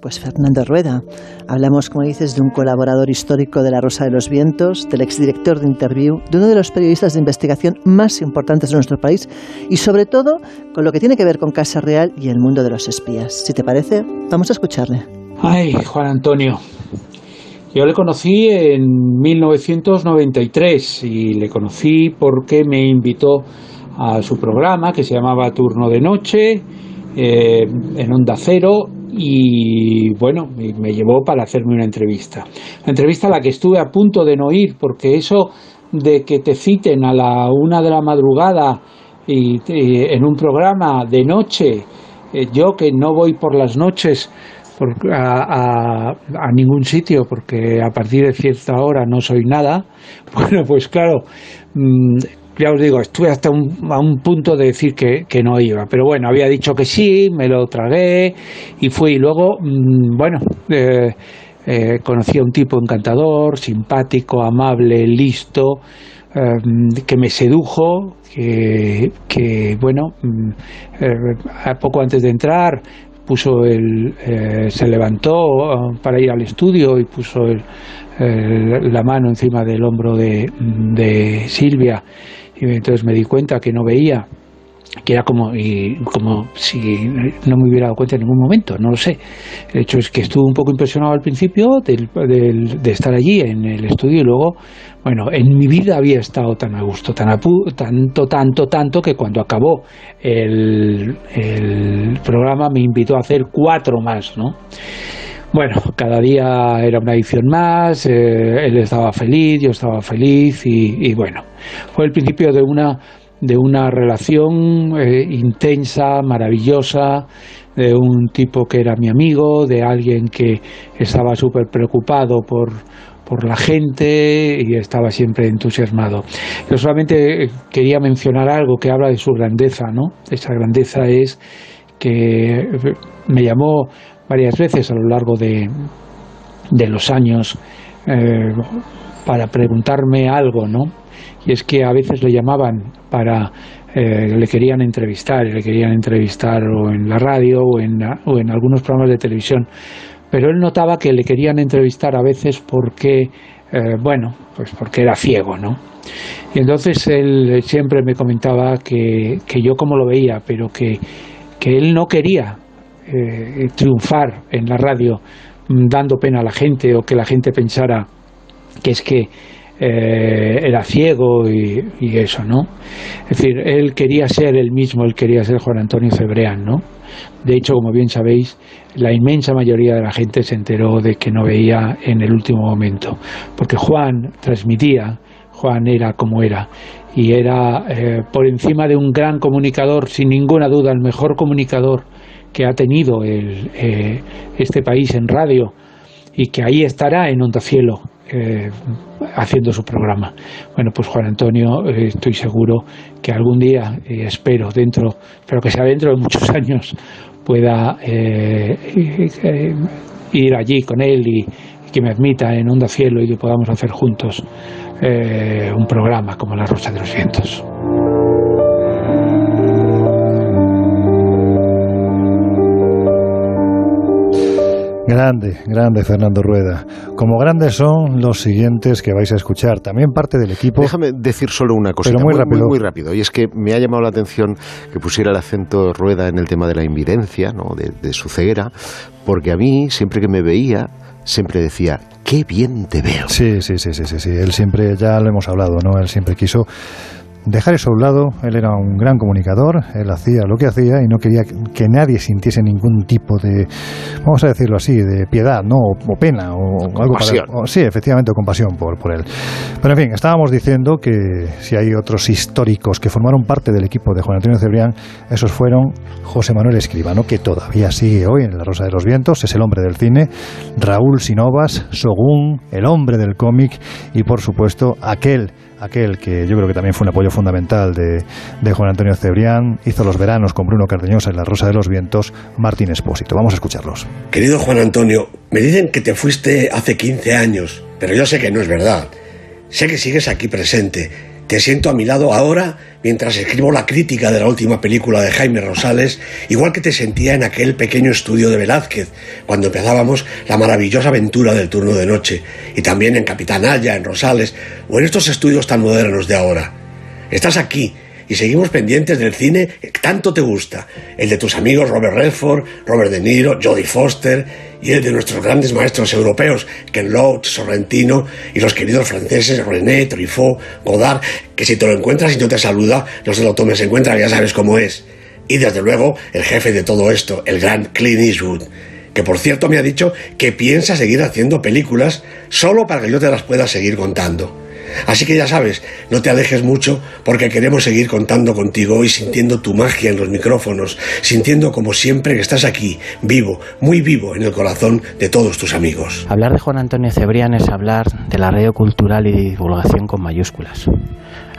pues 0.00 0.18
Fernando 0.18 0.64
Rueda. 0.64 1.02
Hablamos, 1.46 1.90
como 1.90 2.06
dices, 2.06 2.36
de 2.36 2.40
un 2.40 2.48
colaborador 2.48 3.10
histórico 3.10 3.62
de 3.62 3.70
La 3.70 3.82
Rosa 3.82 4.06
de 4.06 4.12
los 4.12 4.30
Vientos, 4.30 4.88
del 4.88 5.02
exdirector 5.02 5.60
de 5.60 5.66
Interview, 5.66 6.22
de 6.30 6.38
uno 6.38 6.46
de 6.46 6.54
los 6.54 6.70
periodistas 6.70 7.12
de 7.12 7.18
investigación 7.18 7.74
más 7.84 8.22
importantes 8.22 8.70
de 8.70 8.76
nuestro 8.76 8.96
país 8.96 9.28
y, 9.68 9.76
sobre 9.76 10.06
todo, 10.06 10.38
con 10.72 10.86
lo 10.86 10.92
que 10.92 11.00
tiene 11.00 11.18
que 11.18 11.26
ver 11.26 11.36
con 11.36 11.50
Casa 11.50 11.82
Real 11.82 12.14
y 12.16 12.30
el 12.30 12.38
mundo 12.38 12.62
de 12.62 12.70
los 12.70 12.88
espías. 12.88 13.44
Si 13.44 13.52
te 13.52 13.62
parece, 13.62 14.06
vamos 14.30 14.48
a 14.48 14.54
escucharle. 14.54 15.04
Ay, 15.42 15.74
Juan 15.84 16.06
Antonio. 16.06 16.58
Yo 17.72 17.86
le 17.86 17.92
conocí 17.92 18.48
en 18.50 18.82
1993 19.20 21.04
y 21.04 21.34
le 21.34 21.48
conocí 21.48 22.10
porque 22.10 22.64
me 22.64 22.84
invitó 22.84 23.44
a 23.96 24.20
su 24.22 24.38
programa 24.38 24.92
que 24.92 25.04
se 25.04 25.14
llamaba 25.14 25.52
Turno 25.52 25.88
de 25.88 26.00
Noche 26.00 26.62
eh, 27.16 27.62
en 27.96 28.12
Onda 28.12 28.34
Cero 28.36 28.86
y 29.12 30.12
bueno, 30.14 30.48
me 30.48 30.92
llevó 30.92 31.22
para 31.24 31.44
hacerme 31.44 31.74
una 31.74 31.84
entrevista. 31.84 32.44
Una 32.82 32.90
entrevista 32.90 33.28
a 33.28 33.30
la 33.30 33.40
que 33.40 33.50
estuve 33.50 33.78
a 33.78 33.90
punto 33.90 34.24
de 34.24 34.36
no 34.36 34.50
ir, 34.50 34.76
porque 34.76 35.14
eso 35.14 35.50
de 35.92 36.24
que 36.24 36.40
te 36.40 36.56
citen 36.56 37.04
a 37.04 37.14
la 37.14 37.50
una 37.52 37.82
de 37.82 37.90
la 37.90 38.02
madrugada 38.02 38.80
y, 39.28 39.60
en 39.68 40.24
un 40.24 40.34
programa 40.34 41.04
de 41.04 41.24
noche, 41.24 41.84
eh, 42.32 42.46
yo 42.52 42.72
que 42.76 42.90
no 42.92 43.14
voy 43.14 43.34
por 43.34 43.54
las 43.54 43.76
noches 43.76 44.28
a, 45.12 46.10
a, 46.10 46.52
ningún 46.52 46.84
sitio 46.84 47.24
porque 47.28 47.80
a 47.82 47.90
partir 47.90 48.26
de 48.26 48.32
cierta 48.32 48.74
hora 48.80 49.04
no 49.06 49.20
soy 49.20 49.44
nada, 49.44 49.84
bueno, 50.34 50.64
pues 50.64 50.88
claro, 50.88 51.22
mm, 51.74 52.18
ya 52.60 52.72
os 52.72 52.80
digo, 52.80 53.00
estuve 53.00 53.30
hasta 53.30 53.50
un, 53.50 53.90
a 53.90 53.98
un 53.98 54.18
punto 54.18 54.56
de 54.56 54.66
decir 54.66 54.94
que, 54.94 55.24
que, 55.26 55.42
no 55.42 55.58
iba. 55.58 55.86
Pero 55.86 56.04
bueno, 56.04 56.28
había 56.28 56.46
dicho 56.46 56.74
que 56.74 56.84
sí, 56.84 57.28
me 57.30 57.48
lo 57.48 57.66
tragué 57.66 58.34
y 58.80 58.90
fui. 58.90 59.12
Y 59.12 59.18
luego, 59.18 59.58
mmm, 59.60 60.16
bueno, 60.16 60.38
eh, 60.68 61.14
eh, 61.66 61.98
conocí 62.02 62.38
a 62.38 62.42
un 62.42 62.52
tipo 62.52 62.78
encantador, 62.78 63.58
simpático, 63.58 64.42
amable, 64.42 65.06
listo, 65.06 65.80
eh, 66.34 67.02
que 67.06 67.16
me 67.16 67.30
sedujo, 67.30 68.16
que, 68.32 69.10
que 69.26 69.78
bueno, 69.80 70.14
mm, 70.22 70.50
poco 71.80 72.02
antes 72.02 72.22
de 72.22 72.28
entrar 72.28 72.82
puso 73.30 73.64
el, 73.64 74.12
se 74.70 74.88
levantó 74.88 75.92
para 76.02 76.20
ir 76.20 76.32
al 76.32 76.42
estudio 76.42 76.98
y 76.98 77.04
puso 77.04 77.42
el, 77.44 77.62
la 78.92 79.04
mano 79.04 79.28
encima 79.28 79.62
del 79.62 79.84
hombro 79.84 80.16
de, 80.16 80.50
de 80.58 81.44
Silvia. 81.46 82.02
Y 82.56 82.64
entonces 82.64 83.04
me 83.04 83.12
di 83.12 83.22
cuenta 83.22 83.60
que 83.60 83.72
no 83.72 83.84
veía 83.84 84.26
que 85.04 85.12
era 85.12 85.22
como, 85.22 85.54
y, 85.54 85.96
como 86.04 86.48
si 86.54 86.78
no 87.46 87.56
me 87.56 87.68
hubiera 87.68 87.86
dado 87.86 87.94
cuenta 87.94 88.16
en 88.16 88.22
ningún 88.22 88.40
momento, 88.40 88.76
no 88.78 88.90
lo 88.90 88.96
sé. 88.96 89.18
El 89.72 89.82
hecho 89.82 89.98
es 89.98 90.10
que 90.10 90.22
estuve 90.22 90.44
un 90.44 90.54
poco 90.54 90.72
impresionado 90.72 91.12
al 91.12 91.20
principio 91.20 91.80
de 91.84 92.90
estar 92.90 93.14
allí 93.14 93.40
en 93.40 93.64
el 93.64 93.84
estudio 93.84 94.20
y 94.20 94.24
luego, 94.24 94.56
bueno, 95.04 95.30
en 95.30 95.56
mi 95.56 95.68
vida 95.68 95.96
había 95.96 96.18
estado 96.18 96.56
tan 96.56 96.74
a 96.74 96.82
gusto, 96.82 97.14
tan 97.14 97.28
a 97.28 97.38
tanto, 97.38 98.26
tanto, 98.26 98.66
tanto 98.66 99.00
que 99.00 99.14
cuando 99.14 99.40
acabó 99.40 99.82
el, 100.20 101.16
el 101.34 102.18
programa 102.24 102.68
me 102.68 102.80
invitó 102.80 103.16
a 103.16 103.20
hacer 103.20 103.44
cuatro 103.52 104.00
más, 104.00 104.36
¿no? 104.36 104.56
Bueno, 105.52 105.82
cada 105.96 106.20
día 106.20 106.78
era 106.80 107.00
una 107.00 107.14
edición 107.14 107.46
más, 107.46 108.06
eh, 108.06 108.66
él 108.66 108.78
estaba 108.78 109.12
feliz, 109.12 109.60
yo 109.60 109.70
estaba 109.70 110.00
feliz 110.00 110.64
y, 110.64 111.12
bueno, 111.14 111.42
fue 111.92 112.04
el 112.04 112.12
principio 112.12 112.52
de 112.52 112.62
una, 112.62 112.96
de 113.40 113.56
una 113.56 113.90
relación 113.90 114.98
eh, 115.00 115.22
intensa, 115.30 116.22
maravillosa, 116.22 117.26
de 117.74 117.94
un 117.94 118.28
tipo 118.32 118.66
que 118.66 118.80
era 118.80 118.94
mi 118.96 119.08
amigo, 119.08 119.66
de 119.66 119.82
alguien 119.82 120.28
que 120.28 120.60
estaba 120.98 121.34
súper 121.34 121.68
preocupado 121.70 122.40
por, 122.42 122.70
por 123.24 123.44
la 123.44 123.56
gente 123.56 124.58
y 124.60 124.74
estaba 124.74 125.10
siempre 125.10 125.46
entusiasmado. 125.46 126.22
Yo 126.68 126.76
solamente 126.76 127.48
quería 127.70 128.00
mencionar 128.00 128.48
algo 128.50 128.76
que 128.76 128.90
habla 128.90 129.08
de 129.08 129.16
su 129.16 129.32
grandeza, 129.32 129.86
¿no? 129.92 130.12
Esa 130.30 130.52
grandeza 130.52 131.06
es 131.06 131.38
que 131.98 132.68
me 133.28 133.42
llamó 133.42 133.88
varias 134.28 134.58
veces 134.58 134.90
a 134.90 134.94
lo 134.94 135.08
largo 135.08 135.36
de, 135.36 135.68
de 136.70 136.86
los 136.88 137.10
años 137.10 137.58
eh, 138.06 138.52
para 139.26 139.46
preguntarme 139.46 140.28
algo, 140.28 140.66
¿no? 140.66 140.99
Y 141.46 141.52
es 141.52 141.64
que 141.64 141.84
a 141.84 141.92
veces 141.92 142.22
le 142.22 142.30
llamaban 142.30 142.92
para, 143.10 143.50
eh, 143.94 144.36
le 144.36 144.46
querían 144.46 144.82
entrevistar, 144.82 145.46
le 145.46 145.62
querían 145.62 145.92
entrevistar 145.92 146.62
o 146.64 146.90
en 146.90 147.08
la 147.08 147.18
radio 147.18 147.62
o 147.62 147.80
en, 147.80 148.02
o 148.24 148.38
en 148.38 148.50
algunos 148.50 148.82
programas 148.82 149.10
de 149.10 149.18
televisión 149.18 149.66
pero 150.30 150.50
él 150.50 150.60
notaba 150.60 150.96
que 150.96 151.12
le 151.12 151.24
querían 151.24 151.58
entrevistar 151.58 152.14
a 152.16 152.22
veces 152.22 152.60
porque, 152.60 153.22
eh, 153.72 153.96
bueno, 154.00 154.34
pues 154.56 154.72
porque 154.78 155.02
era 155.02 155.14
ciego, 155.14 155.56
¿no? 155.56 155.76
Y 156.54 156.60
entonces 156.60 157.06
él 157.08 157.60
siempre 157.62 158.02
me 158.02 158.14
comentaba 158.14 158.78
que, 158.78 159.38
que 159.46 159.60
yo 159.60 159.74
como 159.74 159.96
lo 159.96 160.06
veía, 160.06 160.40
pero 160.44 160.68
que, 160.68 160.98
que 161.58 161.76
él 161.76 161.92
no 161.92 162.06
quería 162.06 162.56
eh, 163.06 163.68
triunfar 163.74 164.42
en 164.50 164.66
la 164.66 164.76
radio 164.76 165.20
mm, 165.68 165.86
dando 165.88 166.16
pena 166.16 166.40
a 166.40 166.44
la 166.44 166.52
gente 166.52 166.94
o 166.94 167.02
que 167.02 167.16
la 167.16 167.24
gente 167.24 167.50
pensara 167.52 168.06
que 168.82 168.92
es 168.92 169.02
que 169.02 169.28
eh, 169.82 170.60
era 170.62 170.82
ciego 170.84 171.48
y, 171.48 171.82
eso, 172.18 172.44
¿no? 172.44 172.66
Es 173.30 173.38
decir, 173.38 173.58
él 173.58 173.94
quería 173.94 174.28
ser 174.28 174.54
el 174.56 174.72
mismo, 174.72 175.04
él 175.04 175.14
quería 175.14 175.42
ser 175.42 175.58
Juan 175.58 175.78
Antonio 175.78 176.10
Cebreán, 176.10 176.66
¿no? 176.66 176.82
De 177.44 177.54
hecho, 177.56 177.72
como 177.72 177.90
bien 177.90 178.10
sabéis, 178.10 178.58
la 178.96 179.10
inmensa 179.10 179.54
mayoría 179.54 179.94
de 179.94 180.02
la 180.02 180.12
gente 180.12 180.42
se 180.42 180.54
enteró 180.54 181.00
de 181.00 181.14
que 181.14 181.30
no 181.30 181.44
veía 181.44 181.96
en 182.04 182.20
el 182.20 182.30
último 182.30 182.60
momento, 182.60 183.16
porque 183.56 183.76
Juan 183.76 184.32
transmitía, 184.40 185.18
Juan 185.52 185.86
era 185.86 186.12
como 186.12 186.42
era, 186.42 186.68
y 187.16 187.32
era 187.32 187.86
eh, 187.88 188.22
por 188.30 188.46
encima 188.46 188.86
de 188.86 188.96
un 188.96 189.12
gran 189.12 189.38
comunicador, 189.38 190.10
sin 190.10 190.28
ninguna 190.28 190.68
duda, 190.68 190.92
el 190.92 191.00
mejor 191.00 191.36
comunicador 191.36 192.04
que 192.52 192.66
ha 192.66 192.72
tenido 192.72 193.24
el, 193.24 193.70
eh, 193.74 194.20
este 194.58 194.82
país 194.82 195.14
en 195.14 195.26
radio 195.26 195.72
y 196.34 196.48
que 196.48 196.62
ahí 196.62 196.82
estará 196.82 197.30
en 197.30 197.40
Onda 197.40 197.60
Cielo 197.60 198.02
eh, 198.32 198.70
haciendo 199.34 199.72
su 199.72 199.82
programa. 199.82 200.32
Bueno, 200.74 200.92
pues 200.94 201.08
Juan 201.08 201.26
Antonio, 201.26 201.84
eh, 201.88 202.06
estoy 202.06 202.32
seguro 202.32 202.84
que 203.20 203.32
algún 203.32 203.58
día, 203.58 203.98
eh, 204.04 204.24
espero, 204.26 204.70
dentro, 204.70 205.16
pero 205.48 205.60
que 205.60 205.70
sea 205.70 205.84
dentro 205.84 206.10
de 206.10 206.16
muchos 206.16 206.48
años, 206.54 206.94
pueda 207.44 207.96
ir 210.32 210.54
allí 210.54 210.82
con 210.82 211.00
él 211.00 211.26
y, 211.26 211.40
y, 211.40 211.90
que 211.92 212.00
me 212.00 212.10
admita 212.10 212.54
en 212.54 212.70
Onda 212.70 212.86
Cielo 212.86 213.20
y 213.20 213.28
que 213.28 213.36
podamos 213.36 213.68
hacer 213.68 213.90
juntos 213.90 214.44
un 215.02 215.86
programa 215.86 216.36
como 216.36 216.54
La 216.54 216.66
Rosa 216.66 216.92
de 216.92 217.00
los 217.00 217.12
Vientos. 217.12 217.64
Grande, 225.10 225.58
grande 225.66 226.04
Fernando 226.04 226.40
Rueda. 226.40 226.86
Como 227.16 227.36
grandes 227.36 227.74
son 227.74 228.20
los 228.20 228.40
siguientes 228.40 229.02
que 229.02 229.12
vais 229.12 229.32
a 229.32 229.34
escuchar, 229.34 229.80
también 229.80 230.12
parte 230.12 230.38
del 230.38 230.52
equipo. 230.52 230.82
Déjame 230.82 231.10
decir 231.12 231.50
solo 231.50 231.74
una 231.74 231.92
cosa, 231.92 232.12
muy, 232.12 232.22
muy, 232.22 232.34
rápido. 232.34 232.58
Muy, 232.60 232.68
muy, 232.68 232.78
rápido. 232.78 233.12
Y 233.12 233.20
es 233.20 233.32
que 233.32 233.46
me 233.52 233.72
ha 233.72 233.78
llamado 233.80 234.02
la 234.02 234.10
atención 234.10 234.54
que 234.92 235.00
pusiera 235.00 235.32
el 235.32 235.36
acento 235.36 235.92
Rueda 235.92 236.28
en 236.28 236.38
el 236.38 236.46
tema 236.46 236.68
de 236.68 236.76
la 236.76 236.84
invidencia, 236.84 237.50
¿no? 237.52 237.74
de, 237.74 237.90
de 238.00 238.12
su 238.12 238.28
ceguera, 238.28 238.70
porque 239.26 239.50
a 239.50 239.56
mí, 239.56 239.90
siempre 239.90 240.20
que 240.20 240.28
me 240.28 240.42
veía, 240.42 240.86
siempre 241.24 241.60
decía, 241.60 241.98
qué 242.24 242.44
bien 242.44 242.86
te 242.86 243.02
veo. 243.02 243.28
Sí, 243.28 243.60
sí, 243.60 243.78
sí, 243.78 243.92
sí, 243.92 244.04
sí, 244.04 244.20
sí. 244.20 244.30
Él 244.30 244.52
siempre, 244.52 244.96
ya 244.96 245.18
lo 245.20 245.28
hemos 245.28 245.48
hablado, 245.48 245.78
¿no? 245.82 245.98
Él 246.00 246.08
siempre 246.08 246.36
quiso 246.36 246.66
dejar 247.46 247.74
eso 247.74 247.90
a 247.90 247.92
un 247.94 248.00
lado, 248.00 248.28
él 248.42 248.56
era 248.56 248.70
un 248.76 248.96
gran 248.96 249.18
comunicador, 249.18 249.82
él 249.94 250.10
hacía 250.10 250.42
lo 250.46 250.56
que 250.56 250.66
hacía 250.66 251.02
y 251.02 251.06
no 251.08 251.18
quería 251.18 251.42
que 251.44 251.88
nadie 251.88 252.18
sintiese 252.18 252.62
ningún 252.62 253.04
tipo 253.06 253.38
de, 253.38 253.66
vamos 254.24 254.44
a 254.44 254.48
decirlo 254.48 254.76
así, 254.76 254.96
de 254.96 255.26
piedad, 255.26 255.62
¿no? 255.62 255.76
O, 255.76 255.92
o 255.92 256.16
pena, 256.16 256.54
o 256.54 256.84
algo 257.00 257.14
para... 257.14 257.44
O, 257.52 257.66
sí, 257.66 257.80
efectivamente, 257.80 258.30
o 258.30 258.34
compasión 258.34 258.76
por, 258.76 258.98
por 258.98 259.12
él. 259.12 259.24
Pero 259.80 259.94
en 259.94 260.00
fin, 260.00 260.12
estábamos 260.12 260.50
diciendo 260.50 260.98
que 260.98 261.46
si 261.60 261.76
hay 261.76 261.94
otros 261.94 262.28
históricos 262.28 263.00
que 263.00 263.08
formaron 263.08 263.44
parte 263.44 263.72
del 263.72 263.84
equipo 263.84 264.14
de 264.14 264.22
Juan 264.22 264.36
Antonio 264.36 264.58
Cebrián, 264.58 264.94
esos 265.30 265.50
fueron 265.52 265.92
José 266.22 266.54
Manuel 266.54 266.76
Escribano, 266.76 267.26
que 267.26 267.38
todavía 267.38 267.90
sigue 267.90 268.26
hoy 268.26 268.44
en 268.44 268.56
La 268.56 268.64
Rosa 268.64 268.84
de 268.84 268.90
los 268.90 269.04
Vientos, 269.04 269.44
es 269.44 269.54
el 269.54 269.62
hombre 269.62 269.82
del 269.82 269.96
cine, 269.96 270.28
Raúl 270.78 271.20
Sinovas, 271.20 271.86
Sogún, 271.90 272.60
el 272.70 272.86
hombre 272.86 273.16
del 273.18 273.36
cómic 273.36 273.78
y 274.14 274.22
por 274.22 274.40
supuesto 274.40 274.96
aquel 275.00 275.52
aquel 275.80 276.18
que 276.18 276.46
yo 276.46 276.56
creo 276.56 276.68
que 276.68 276.74
también 276.74 276.94
fue 276.94 277.04
un 277.04 277.08
apoyo 277.08 277.30
fundamental 277.30 277.94
de, 277.94 278.22
Juan 278.72 278.90
Antonio 278.90 279.14
Cebrián, 279.14 279.80
hizo 279.84 280.04
los 280.04 280.18
veranos 280.18 280.52
con 280.52 280.66
Bruno 280.66 280.86
Cardeñosa 280.86 281.30
en 281.30 281.36
La 281.36 281.44
Rosa 281.44 281.66
de 281.66 281.72
los 281.72 281.88
Vientos, 281.88 282.32
Martín 282.56 282.90
Espósito. 282.90 283.34
Vamos 283.34 283.54
a 283.54 283.56
escucharlos. 283.56 284.06
Querido 284.30 284.58
Juan 284.58 284.78
Antonio, 284.78 285.28
me 285.50 285.60
dicen 285.60 285.88
que 285.88 286.00
te 286.00 286.14
fuiste 286.14 286.70
hace 286.72 286.96
15 286.96 287.34
años, 287.34 287.82
pero 287.98 288.14
yo 288.14 288.26
sé 288.26 288.38
que 288.38 288.50
no 288.50 288.60
es 288.60 288.68
verdad. 288.68 289.08
Sé 289.70 289.86
que 289.86 289.98
sigues 289.98 290.28
aquí 290.28 290.48
presente. 290.48 291.29
Te 291.50 291.58
siento 291.58 291.90
a 291.90 291.94
mi 291.94 292.04
lado 292.04 292.32
ahora 292.32 292.78
mientras 293.02 293.36
escribo 293.36 293.72
la 293.72 293.84
crítica 293.84 294.30
de 294.30 294.38
la 294.38 294.46
última 294.46 294.80
película 294.80 295.20
de 295.20 295.32
Jaime 295.32 295.60
Rosales, 295.60 296.20
igual 296.48 296.72
que 296.72 296.80
te 296.80 296.92
sentía 296.92 297.34
en 297.34 297.42
aquel 297.42 297.74
pequeño 297.74 298.12
estudio 298.12 298.50
de 298.50 298.56
Velázquez, 298.56 299.08
cuando 299.46 299.66
empezábamos 299.66 300.24
la 300.46 300.56
maravillosa 300.56 301.08
aventura 301.08 301.52
del 301.52 301.68
turno 301.68 301.94
de 301.94 302.06
noche, 302.06 302.40
y 302.76 302.82
también 302.82 303.16
en 303.16 303.24
Capitán 303.24 303.64
Haya, 303.64 303.96
en 303.96 304.04
Rosales, 304.04 304.54
o 304.88 305.00
en 305.00 305.04
estos 305.04 305.26
estudios 305.26 305.66
tan 305.66 305.80
modernos 305.80 306.28
de 306.28 306.36
ahora. 306.36 306.72
Estás 307.32 307.56
aquí, 307.56 307.94
y 308.28 308.36
seguimos 308.36 308.68
pendientes 308.68 309.18
del 309.18 309.34
cine 309.34 309.70
que 309.80 309.90
tanto 309.90 310.32
te 310.32 310.42
gusta, 310.42 310.86
el 311.18 311.28
de 311.28 311.36
tus 311.36 311.56
amigos 311.56 311.90
Robert 311.90 312.14
Redford, 312.14 312.64
Robert 312.86 313.10
De 313.10 313.18
Niro, 313.18 313.58
Jodie 313.60 313.82
Foster 313.82 314.69
y 314.82 314.92
el 314.92 315.02
de 315.02 315.12
nuestros 315.12 315.42
grandes 315.42 315.72
maestros 315.72 316.12
europeos, 316.14 316.66
Ken 316.92 317.12
Loach, 317.12 317.46
Sorrentino 317.46 318.26
y 318.54 318.60
los 318.60 318.74
queridos 318.74 319.08
franceses 319.08 319.64
René, 319.64 320.06
Truffaut, 320.06 320.58
Godard, 320.84 321.20
que 321.54 321.64
si 321.64 321.76
te 321.76 321.86
lo 321.86 321.92
encuentras 321.92 322.34
y 322.34 322.38
no 322.38 322.48
te 322.48 322.58
saluda, 322.58 323.06
no 323.24 323.34
se 323.34 323.44
lo 323.44 323.54
tomes 323.54 323.80
en 323.80 323.90
cuenta, 323.90 324.18
ya 324.18 324.28
sabes 324.28 324.52
cómo 324.52 324.78
es. 324.78 325.04
Y 325.48 325.58
desde 325.58 325.82
luego, 325.82 326.16
el 326.32 326.44
jefe 326.44 326.72
de 326.72 326.84
todo 326.84 327.10
esto, 327.10 327.42
el 327.44 327.60
gran 327.60 327.86
Clint 327.86 328.20
Eastwood, 328.20 328.62
que 329.12 329.22
por 329.22 329.38
cierto 329.38 329.68
me 329.68 329.78
ha 329.78 329.82
dicho 329.82 330.12
que 330.38 330.52
piensa 330.52 330.96
seguir 330.96 331.22
haciendo 331.22 331.60
películas 331.60 332.22
solo 332.48 332.86
para 332.86 333.02
que 333.02 333.10
yo 333.10 333.18
te 333.18 333.30
las 333.30 333.42
pueda 333.42 333.66
seguir 333.66 333.96
contando. 333.96 334.69
Así 335.06 335.24
que 335.26 335.36
ya 335.36 335.46
sabes, 335.46 335.82
no 336.10 336.22
te 336.22 336.30
alejes 336.30 336.62
mucho 336.62 337.00
porque 337.24 337.48
queremos 337.48 337.84
seguir 337.84 338.08
contando 338.08 338.54
contigo 338.54 339.04
y 339.04 339.08
sintiendo 339.08 339.60
tu 339.60 339.74
magia 339.74 340.10
en 340.10 340.18
los 340.18 340.28
micrófonos, 340.28 340.98
sintiendo 341.22 341.72
como 341.72 341.92
siempre 341.92 342.34
que 342.34 342.40
estás 342.40 342.64
aquí, 342.64 342.98
vivo, 343.22 343.60
muy 343.80 344.00
vivo 344.00 344.36
en 344.36 344.42
el 344.42 344.52
corazón 344.52 345.02
de 345.18 345.28
todos 345.28 345.58
tus 345.58 345.74
amigos. 345.74 346.26
Hablar 346.28 346.52
de 346.52 346.58
Juan 346.58 346.78
Antonio 346.78 347.10
Cebrián 347.10 347.54
es 347.54 347.68
hablar 347.68 348.06
de 348.28 348.38
la 348.38 348.50
radio 348.50 348.72
cultural 348.72 349.26
y 349.26 349.32
de 349.32 349.50
divulgación 349.50 350.06
con 350.06 350.22
mayúsculas. 350.22 350.86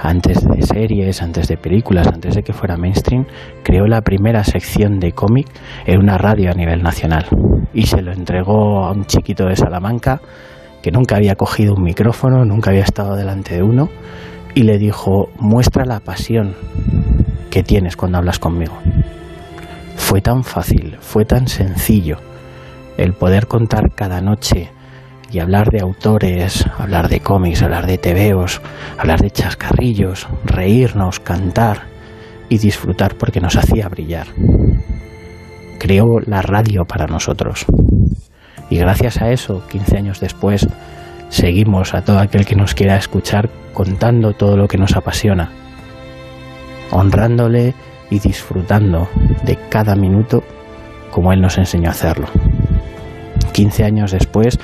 Antes 0.04 0.44
de 0.44 0.62
series, 0.64 1.22
antes 1.22 1.48
de 1.48 1.58
películas, 1.58 2.08
antes 2.08 2.34
de 2.34 2.42
que 2.42 2.54
fuera 2.54 2.76
mainstream, 2.76 3.26
creó 3.64 3.86
la 3.86 4.02
primera 4.02 4.44
sección 4.44 5.00
de 5.00 5.12
cómic 5.12 5.48
en 5.86 6.00
una 6.00 6.18
radio 6.18 6.50
a 6.50 6.54
nivel 6.56 6.82
nacional 6.82 7.28
y 7.74 7.84
se 7.84 8.02
lo 8.02 8.12
entregó 8.12 8.84
a 8.84 8.92
un 8.92 9.06
chiquito 9.06 9.46
de 9.46 9.56
Salamanca 9.56 10.20
que 10.82 10.92
nunca 10.92 11.16
había 11.16 11.36
cogido 11.36 11.76
un 11.76 11.84
micrófono, 11.84 12.46
nunca 12.46 12.72
había 12.72 12.84
estado 12.84 13.16
delante 13.16 13.56
de 13.56 13.64
uno, 13.64 13.90
y 14.54 14.64
le 14.64 14.78
dijo, 14.78 15.30
muestra 15.40 15.86
la 15.86 16.00
pasión 16.00 16.56
que 17.50 17.64
tienes 17.64 17.96
cuando 17.96 18.18
hablas 18.18 18.40
conmigo. 18.40 18.78
Fue 19.96 20.22
tan 20.22 20.44
fácil, 20.44 20.98
fue 21.00 21.26
tan 21.26 21.48
sencillo 21.48 22.18
el 22.98 23.14
poder 23.14 23.48
contar 23.48 23.94
cada 23.96 24.22
noche 24.22 24.72
y 25.32 25.40
hablar 25.40 25.70
de 25.70 25.80
autores, 25.80 26.66
hablar 26.78 27.08
de 27.08 27.22
cómics, 27.22 27.62
hablar 27.62 27.88
de 27.88 27.98
tebeos, 27.98 28.62
hablar 28.98 29.22
de 29.22 29.32
chascarrillos, 29.32 30.28
reírnos, 30.44 31.20
cantar 31.20 31.84
y 32.50 32.58
disfrutar 32.58 33.16
porque 33.16 33.40
nos 33.40 33.56
hacía 33.56 33.88
brillar. 33.88 34.28
Creó 35.80 36.20
la 36.26 36.42
radio 36.42 36.84
para 36.86 37.08
nosotros. 37.08 37.66
Y 38.72 38.78
gracias 38.78 39.22
a 39.22 39.30
eso, 39.30 39.68
15 39.68 39.98
años 39.98 40.22
después, 40.22 40.66
seguimos 41.28 41.94
a 41.94 42.04
todo 42.04 42.20
aquel 42.20 42.46
que 42.46 42.56
nos 42.56 42.74
quiera 42.74 42.96
escuchar 42.96 43.50
contando 43.74 44.32
todo 44.32 44.56
lo 44.56 44.70
que 44.70 44.78
nos 44.78 44.96
apasiona, 44.96 45.52
honrándole 46.90 47.76
y 48.10 48.20
disfrutando 48.20 49.10
de 49.44 49.58
cada 49.70 49.96
minuto 49.96 50.42
como 51.12 51.34
Él 51.34 51.42
nos 51.42 51.58
enseñó 51.58 51.90
a 51.90 51.92
hacerlo. 51.92 52.28
15 53.52 53.84
años 53.84 54.12
después, 54.14 54.58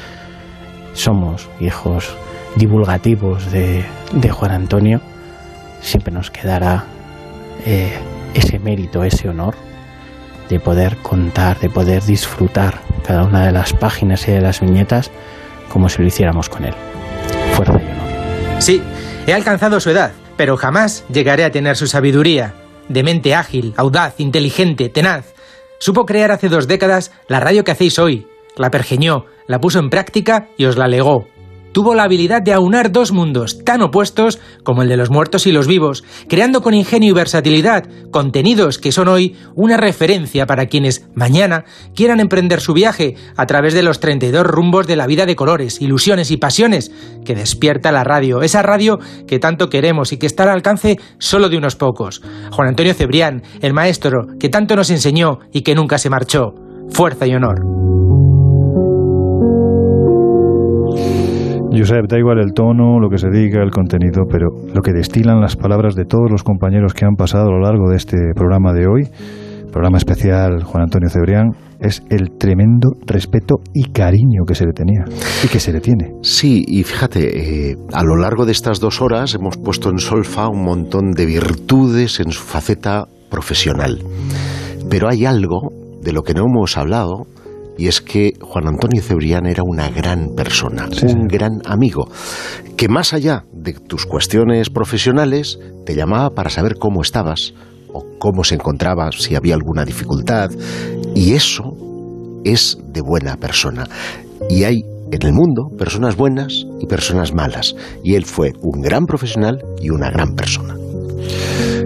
somos 0.93 1.49
hijos 1.59 2.15
divulgativos 2.55 3.51
de, 3.51 3.83
Juan 4.31 4.51
Antonio, 4.51 5.01
siempre 5.81 6.13
nos 6.13 6.31
quedará 6.31 6.85
eh, 7.65 7.91
ese 8.33 8.57
mérito, 8.57 9.03
ese 9.03 9.27
honor 9.27 9.55
de 10.47 10.61
poder 10.61 10.95
contar, 10.99 11.59
de 11.59 11.69
poder 11.69 12.01
disfrutar 12.03 12.86
cada 13.07 13.23
una 13.23 13.45
de 13.45 13.53
las 13.53 13.71
páginas 13.73 14.27
y 14.27 14.33
de 14.33 14.41
las 14.41 14.59
viñetas 14.59 15.11
como 15.69 15.87
si 15.87 16.01
lo 16.01 16.07
hiciéramos 16.07 16.49
con 16.49 16.65
él. 16.65 16.73
Fuerza 17.53 17.73
y 17.73 17.91
honor. 17.91 18.61
Sí, 18.61 18.83
he 19.25 19.33
alcanzado 19.33 19.79
su 19.79 19.89
edad, 19.89 20.11
pero 20.35 20.57
jamás 20.57 21.05
llegaré 21.09 21.45
a 21.45 21.51
tener 21.51 21.77
su 21.77 21.87
sabiduría. 21.87 22.53
De 22.89 23.03
mente 23.03 23.33
ágil, 23.33 23.73
audaz, 23.77 24.19
inteligente, 24.19 24.89
tenaz. 24.89 25.33
Supo 25.79 26.05
crear 26.05 26.31
hace 26.31 26.49
dos 26.49 26.67
décadas 26.67 27.11
la 27.27 27.39
radio 27.39 27.63
que 27.63 27.71
hacéis 27.71 27.97
hoy. 27.99 28.27
La 28.55 28.71
pergeñó, 28.71 29.25
la 29.45 29.59
puso 29.59 29.79
en 29.79 29.89
práctica 29.89 30.47
y 30.57 30.65
os 30.65 30.77
la 30.77 30.87
legó. 30.87 31.27
Tuvo 31.71 31.95
la 31.95 32.03
habilidad 32.03 32.41
de 32.41 32.53
aunar 32.53 32.91
dos 32.91 33.11
mundos 33.11 33.63
tan 33.63 33.81
opuestos 33.81 34.39
como 34.63 34.81
el 34.81 34.89
de 34.89 34.97
los 34.97 35.09
muertos 35.09 35.47
y 35.47 35.51
los 35.51 35.67
vivos, 35.67 36.03
creando 36.27 36.61
con 36.61 36.73
ingenio 36.73 37.11
y 37.11 37.13
versatilidad 37.13 37.85
contenidos 38.11 38.79
que 38.79 38.91
son 38.91 39.07
hoy 39.07 39.35
una 39.55 39.77
referencia 39.77 40.45
para 40.45 40.67
quienes 40.67 41.07
mañana 41.13 41.65
quieran 41.95 42.19
emprender 42.19 42.61
su 42.61 42.73
viaje 42.73 43.15
a 43.35 43.45
través 43.45 43.73
de 43.73 43.83
los 43.83 43.99
32 43.99 44.45
rumbos 44.45 44.87
de 44.87 44.95
la 44.95 45.07
vida 45.07 45.25
de 45.25 45.35
colores, 45.35 45.81
ilusiones 45.81 46.31
y 46.31 46.37
pasiones 46.37 46.91
que 47.25 47.35
despierta 47.35 47.91
la 47.91 48.03
radio, 48.03 48.41
esa 48.41 48.61
radio 48.61 48.99
que 49.27 49.39
tanto 49.39 49.69
queremos 49.69 50.13
y 50.13 50.17
que 50.17 50.27
está 50.27 50.43
al 50.43 50.49
alcance 50.49 50.99
solo 51.17 51.49
de 51.49 51.57
unos 51.57 51.75
pocos. 51.75 52.21
Juan 52.51 52.69
Antonio 52.69 52.93
Cebrián, 52.93 53.43
el 53.61 53.73
maestro 53.73 54.27
que 54.39 54.49
tanto 54.49 54.75
nos 54.75 54.89
enseñó 54.89 55.39
y 55.51 55.61
que 55.61 55.75
nunca 55.75 55.97
se 55.97 56.09
marchó. 56.09 56.53
Fuerza 56.89 57.27
y 57.27 57.35
honor. 57.35 58.06
Josep, 61.71 62.07
da 62.07 62.17
igual 62.17 62.39
el 62.39 62.53
tono, 62.53 62.99
lo 62.99 63.09
que 63.09 63.17
se 63.17 63.29
diga, 63.29 63.61
el 63.61 63.71
contenido, 63.71 64.23
pero 64.29 64.47
lo 64.73 64.81
que 64.81 64.93
destilan 64.93 65.41
las 65.41 65.55
palabras 65.55 65.95
de 65.95 66.05
todos 66.05 66.31
los 66.31 66.43
compañeros 66.43 66.93
que 66.93 67.05
han 67.05 67.15
pasado 67.15 67.49
a 67.49 67.51
lo 67.51 67.59
largo 67.59 67.89
de 67.89 67.97
este 67.97 68.17
programa 68.35 68.73
de 68.73 68.87
hoy, 68.87 69.03
programa 69.71 69.97
especial 69.97 70.63
Juan 70.63 70.83
Antonio 70.83 71.09
Cebrián, 71.09 71.49
es 71.79 72.03
el 72.09 72.37
tremendo 72.37 72.89
respeto 73.05 73.55
y 73.73 73.91
cariño 73.91 74.43
que 74.47 74.55
se 74.55 74.65
le 74.65 74.73
tenía 74.73 75.05
y 75.43 75.47
que 75.47 75.59
se 75.59 75.71
le 75.71 75.81
tiene. 75.81 76.13
Sí, 76.21 76.63
y 76.67 76.83
fíjate, 76.83 77.69
eh, 77.69 77.75
a 77.93 78.03
lo 78.03 78.15
largo 78.15 78.45
de 78.45 78.53
estas 78.53 78.79
dos 78.79 79.01
horas 79.01 79.35
hemos 79.35 79.57
puesto 79.57 79.89
en 79.89 79.99
solfa 79.99 80.47
un 80.47 80.63
montón 80.63 81.11
de 81.11 81.25
virtudes 81.25 82.19
en 82.19 82.31
su 82.31 82.43
faceta 82.43 83.05
profesional. 83.29 83.99
Pero 84.89 85.09
hay 85.09 85.25
algo 85.25 85.69
de 86.01 86.13
lo 86.13 86.23
que 86.23 86.33
no 86.33 86.43
hemos 86.45 86.77
hablado 86.77 87.27
y 87.77 87.87
es 87.87 88.01
que 88.01 88.33
Juan 88.41 88.67
Antonio 88.67 89.01
Cebrián 89.01 89.45
era 89.45 89.63
una 89.63 89.89
gran 89.89 90.29
persona, 90.35 90.89
un 91.03 91.27
gran 91.27 91.61
amigo, 91.65 92.09
que 92.75 92.87
más 92.87 93.13
allá 93.13 93.45
de 93.53 93.73
tus 93.73 94.05
cuestiones 94.05 94.69
profesionales, 94.69 95.59
te 95.85 95.95
llamaba 95.95 96.31
para 96.31 96.49
saber 96.49 96.75
cómo 96.79 97.01
estabas 97.01 97.53
o 97.93 98.03
cómo 98.19 98.43
se 98.43 98.55
encontraba, 98.55 99.11
si 99.11 99.35
había 99.35 99.55
alguna 99.55 99.85
dificultad, 99.85 100.51
y 101.15 101.33
eso 101.33 101.63
es 102.43 102.77
de 102.93 103.01
buena 103.01 103.37
persona. 103.37 103.87
Y 104.49 104.63
hay 104.63 104.81
en 105.11 105.25
el 105.25 105.33
mundo 105.33 105.69
personas 105.77 106.15
buenas 106.15 106.65
y 106.79 106.85
personas 106.87 107.33
malas, 107.33 107.75
y 108.03 108.15
él 108.15 108.25
fue 108.25 108.53
un 108.61 108.81
gran 108.81 109.05
profesional 109.05 109.59
y 109.81 109.89
una 109.89 110.09
gran 110.09 110.35
persona. 110.35 110.75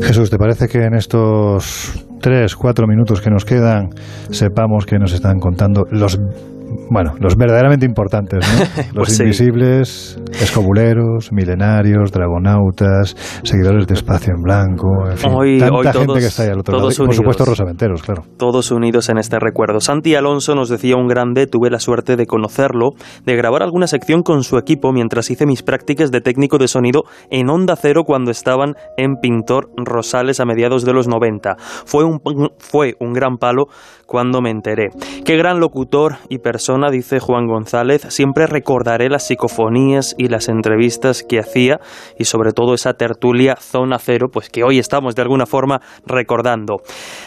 Jesús, 0.02 0.30
¿te 0.30 0.38
parece 0.38 0.68
que 0.68 0.80
en 0.80 0.96
estos 0.96 2.06
tres, 2.22 2.56
cuatro 2.56 2.88
minutos 2.88 3.20
que 3.20 3.30
nos 3.30 3.44
quedan, 3.44 3.90
sepamos 4.30 4.86
que 4.86 4.98
nos 5.00 5.12
están 5.14 5.40
contando 5.40 5.86
los 5.90 6.20
bueno, 6.90 7.14
los 7.20 7.36
verdaderamente 7.36 7.86
importantes, 7.86 8.40
¿no? 8.48 8.84
Los 8.94 9.08
Pues 9.08 9.18
sí. 9.18 9.24
invisibles, 9.24 10.20
escobuleros, 10.56 11.32
milenarios, 11.32 12.12
dragonautas, 12.12 13.16
seguidores 13.44 13.88
de 13.88 13.94
Espacio 13.94 14.34
en 14.36 14.42
Blanco, 14.42 14.88
en 15.10 15.18
fin, 15.18 15.32
Hoy- 15.34 15.60
tanta 15.60 15.76
hoy 15.76 15.84
gente 15.86 16.06
todos- 16.06 16.20
que 16.20 16.26
está 16.26 16.44
ahí 16.44 16.50
al 16.50 16.60
otro 16.60 16.78
lado. 16.78 16.90
Y, 16.92 16.96
por 16.96 17.02
unidos. 17.04 17.16
supuesto, 17.18 17.46
Rosaventeros, 17.46 18.02
claro. 18.04 18.24
Todos 18.38 18.72
unidos 18.72 19.10
en 19.10 19.18
este 19.18 19.40
recuerdo. 19.40 19.80
Santi 19.80 20.16
Alonso 20.16 20.56
nos 20.56 20.70
decía 20.70 20.96
un 20.96 21.08
grande, 21.08 21.48
tuve 21.48 21.70
la 21.70 21.80
suerte 21.80 22.16
de 22.16 22.26
conocerlo, 22.26 22.92
de 23.26 23.36
grabar 23.36 23.64
alguna 23.64 23.88
sección 23.88 24.22
con 24.24 24.44
su 24.44 24.58
equipo 24.58 24.92
mientras 24.92 25.30
hice 25.32 25.46
mis 25.46 25.64
prácticas 25.64 26.12
de 26.12 26.22
técnico 26.22 26.58
de 26.58 26.68
sonido 26.68 27.04
en 27.30 27.50
Onda 27.50 27.76
Cero 27.76 28.04
cuando 28.06 28.32
estaban 28.32 28.74
en 28.98 29.16
Pintor 29.22 29.70
Rosales 29.78 30.40
a 30.40 30.46
mediados 30.46 30.86
de 30.86 30.94
los 30.94 31.08
90. 31.08 31.56
Fue 31.86 32.04
un, 32.04 32.20
fue 32.60 32.96
un 33.00 33.14
gran 33.14 33.38
palo 33.38 33.66
cuando 34.06 34.42
me 34.42 34.50
enteré. 34.50 34.90
Qué 35.26 35.38
gran 35.38 35.60
locutor 35.60 36.16
y 36.30 36.40
persona, 36.40 36.61
dice 36.92 37.20
Juan 37.20 37.48
González. 37.48 38.06
Siempre 38.10 38.46
recordaré 38.46 39.10
las 39.10 39.28
psicofonías 39.28 40.14
y 40.18 40.28
las 40.28 40.48
entrevistas 40.48 41.24
que 41.28 41.40
hacía 41.40 41.80
y 42.18 42.26
sobre 42.26 42.52
todo 42.52 42.74
esa 42.74 42.94
tertulia 42.94 43.56
Zona 43.60 43.98
Cero, 44.00 44.28
pues 44.32 44.50
que 44.50 44.64
hoy 44.64 44.78
estamos 44.78 45.16
de 45.16 45.24
alguna 45.24 45.46
forma 45.46 45.82
recordando. 46.06 46.78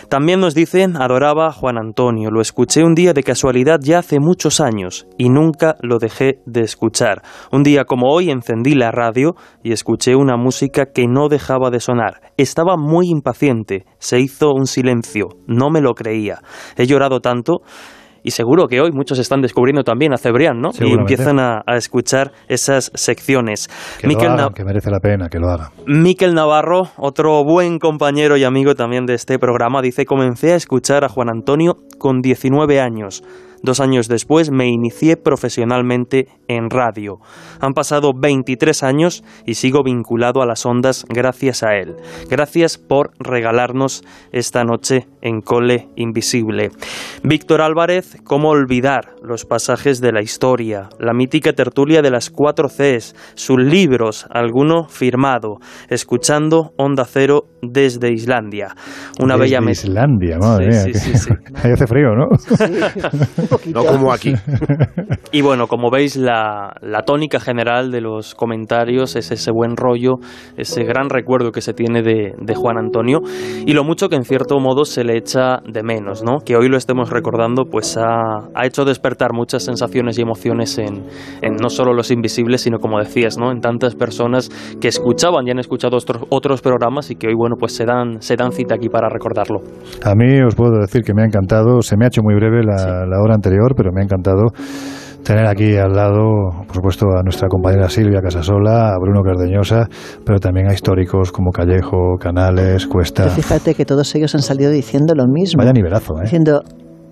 También 0.08 0.40
nos 0.40 0.54
dicen, 0.54 0.96
adoraba 0.96 1.48
a 1.48 1.52
Juan 1.52 1.78
Antonio. 1.78 2.30
Lo 2.30 2.40
escuché 2.40 2.84
un 2.84 2.94
día 2.94 3.12
de 3.12 3.22
casualidad 3.22 3.80
ya 3.82 3.98
hace 3.98 4.20
muchos 4.20 4.60
años 4.60 5.06
y 5.18 5.30
nunca 5.30 5.76
lo 5.80 5.98
dejé 5.98 6.38
de 6.46 6.60
escuchar. 6.60 7.22
Un 7.50 7.64
día 7.64 7.84
como 7.84 8.12
hoy 8.12 8.30
encendí 8.30 8.74
la 8.74 8.92
radio 8.92 9.34
y 9.62 9.72
escuché 9.72 10.14
una 10.14 10.36
música 10.36 10.86
que 10.94 11.06
no 11.08 11.28
dejaba 11.28 11.70
de 11.70 11.80
sonar. 11.80 12.20
Estaba 12.36 12.76
muy 12.76 13.08
impaciente. 13.08 13.84
Se 13.98 14.20
hizo 14.20 14.52
un 14.52 14.66
silencio. 14.66 15.26
No 15.46 15.70
me 15.70 15.80
lo 15.80 15.94
creía. 15.94 16.38
He 16.76 16.86
llorado 16.86 17.20
tanto. 17.20 17.62
Y 18.26 18.30
seguro 18.30 18.68
que 18.68 18.80
hoy 18.80 18.90
muchos 18.90 19.18
están 19.18 19.42
descubriendo 19.42 19.84
también 19.84 20.14
a 20.14 20.16
Cebrián, 20.16 20.58
¿no? 20.58 20.70
Y 20.80 20.94
empiezan 20.94 21.38
a, 21.38 21.62
a 21.66 21.76
escuchar 21.76 22.32
esas 22.48 22.90
secciones. 22.94 23.68
Que 24.00 24.08
Miquel 24.08 24.28
lo 24.28 24.32
hagan, 24.32 24.54
que 24.54 24.64
merece 24.64 24.90
la 24.90 24.98
pena 24.98 25.28
que 25.28 25.38
lo 25.38 25.50
hagan. 25.50 25.68
Miquel 25.86 26.34
Navarro, 26.34 26.88
otro 26.96 27.44
buen 27.44 27.78
compañero 27.78 28.38
y 28.38 28.44
amigo 28.44 28.74
también 28.74 29.04
de 29.04 29.12
este 29.12 29.38
programa, 29.38 29.82
dice, 29.82 30.06
comencé 30.06 30.54
a 30.54 30.56
escuchar 30.56 31.04
a 31.04 31.10
Juan 31.10 31.28
Antonio 31.28 31.76
con 31.98 32.22
19 32.22 32.80
años. 32.80 33.22
Dos 33.64 33.80
años 33.80 34.08
después 34.08 34.50
me 34.50 34.68
inicié 34.68 35.16
profesionalmente 35.16 36.28
en 36.48 36.68
radio. 36.68 37.16
Han 37.60 37.72
pasado 37.72 38.12
23 38.14 38.82
años 38.82 39.24
y 39.46 39.54
sigo 39.54 39.82
vinculado 39.82 40.42
a 40.42 40.46
las 40.46 40.66
ondas 40.66 41.06
gracias 41.08 41.62
a 41.62 41.74
él. 41.76 41.94
Gracias 42.28 42.76
por 42.76 43.12
regalarnos 43.18 44.04
esta 44.32 44.64
noche 44.64 45.06
en 45.22 45.40
Cole 45.40 45.88
Invisible. 45.96 46.72
Víctor 47.22 47.62
Álvarez, 47.62 48.18
¿cómo 48.24 48.50
olvidar 48.50 49.14
los 49.22 49.46
pasajes 49.46 50.02
de 50.02 50.12
la 50.12 50.20
historia? 50.20 50.90
La 50.98 51.14
mítica 51.14 51.54
tertulia 51.54 52.02
de 52.02 52.10
las 52.10 52.28
cuatro 52.28 52.68
Cs, 52.68 53.16
sus 53.34 53.58
libros, 53.58 54.26
alguno 54.30 54.88
firmado, 54.88 55.56
escuchando 55.88 56.72
Onda 56.76 57.06
Cero 57.06 57.44
desde 57.62 58.12
Islandia. 58.12 58.74
Una 59.20 59.38
Desde 59.38 59.58
bella. 59.58 59.70
Islandia, 59.70 60.36
madre 60.38 60.70
Sí, 60.72 60.88
mía. 60.90 60.98
sí, 61.00 61.16
sí. 61.16 61.30
Ahí 61.62 61.72
hace 61.72 61.86
frío, 61.86 62.10
¿no? 62.14 62.26
No 63.72 63.84
como 63.84 64.12
aquí. 64.12 64.34
Y 65.32 65.42
bueno, 65.42 65.66
como 65.66 65.90
veis, 65.90 66.16
la, 66.16 66.74
la 66.80 67.02
tónica 67.02 67.40
general 67.40 67.90
de 67.90 68.00
los 68.00 68.34
comentarios 68.34 69.16
es 69.16 69.30
ese 69.30 69.50
buen 69.52 69.76
rollo, 69.76 70.14
ese 70.56 70.84
gran 70.84 71.10
recuerdo 71.10 71.50
que 71.50 71.60
se 71.60 71.72
tiene 71.72 72.02
de, 72.02 72.34
de 72.38 72.54
Juan 72.54 72.78
Antonio 72.78 73.20
y 73.66 73.72
lo 73.72 73.84
mucho 73.84 74.08
que 74.08 74.16
en 74.16 74.24
cierto 74.24 74.58
modo 74.60 74.84
se 74.84 75.04
le 75.04 75.16
echa 75.16 75.58
de 75.66 75.82
menos, 75.82 76.22
¿no? 76.22 76.38
Que 76.44 76.56
hoy 76.56 76.68
lo 76.68 76.76
estemos 76.76 77.10
recordando, 77.10 77.64
pues 77.64 77.96
ha, 77.96 78.48
ha 78.54 78.66
hecho 78.66 78.84
despertar 78.84 79.32
muchas 79.32 79.64
sensaciones 79.64 80.18
y 80.18 80.22
emociones 80.22 80.78
en, 80.78 81.04
en 81.42 81.56
no 81.60 81.68
solo 81.68 81.92
los 81.92 82.10
invisibles, 82.10 82.62
sino 82.62 82.78
como 82.78 82.98
decías, 82.98 83.38
¿no? 83.38 83.50
En 83.50 83.60
tantas 83.60 83.94
personas 83.94 84.50
que 84.80 84.88
escuchaban 84.88 85.46
y 85.46 85.50
han 85.50 85.58
escuchado 85.58 85.96
otros, 85.96 86.22
otros 86.30 86.60
programas 86.60 87.10
y 87.10 87.16
que 87.16 87.28
hoy, 87.28 87.34
bueno, 87.34 87.56
pues 87.58 87.74
se 87.74 87.84
dan, 87.84 88.20
se 88.20 88.36
dan 88.36 88.52
cita 88.52 88.74
aquí 88.76 88.88
para 88.88 89.08
recordarlo. 89.08 89.60
A 90.04 90.14
mí 90.14 90.40
os 90.42 90.54
puedo 90.54 90.78
decir 90.80 91.02
que 91.02 91.14
me 91.14 91.22
ha 91.22 91.26
encantado, 91.26 91.82
se 91.82 91.96
me 91.96 92.04
ha 92.04 92.08
hecho 92.08 92.22
muy 92.22 92.34
breve 92.34 92.62
la, 92.64 93.06
la 93.06 93.20
hora 93.22 93.34
anterior, 93.34 93.43
pero 93.76 93.92
me 93.92 94.00
ha 94.00 94.04
encantado 94.04 94.48
tener 95.24 95.46
aquí 95.46 95.76
al 95.76 95.92
lado, 95.92 96.50
por 96.66 96.76
supuesto, 96.76 97.06
a 97.18 97.22
nuestra 97.22 97.48
compañera 97.48 97.88
Silvia 97.88 98.20
Casasola, 98.20 98.90
a 98.90 98.98
Bruno 98.98 99.22
Cardeñosa, 99.22 99.88
pero 100.24 100.38
también 100.38 100.68
a 100.68 100.74
históricos 100.74 101.32
como 101.32 101.50
Callejo, 101.50 102.16
Canales, 102.20 102.86
Cuesta. 102.86 103.24
Pero 103.24 103.34
fíjate 103.34 103.74
que 103.74 103.84
todos 103.84 104.14
ellos 104.14 104.34
han 104.34 104.42
salido 104.42 104.70
diciendo 104.70 105.14
lo 105.14 105.26
mismo. 105.26 105.62
Vaya 105.62 105.72
nivelazo, 105.72 106.18
¿eh? 106.18 106.24
Diciendo, 106.24 106.62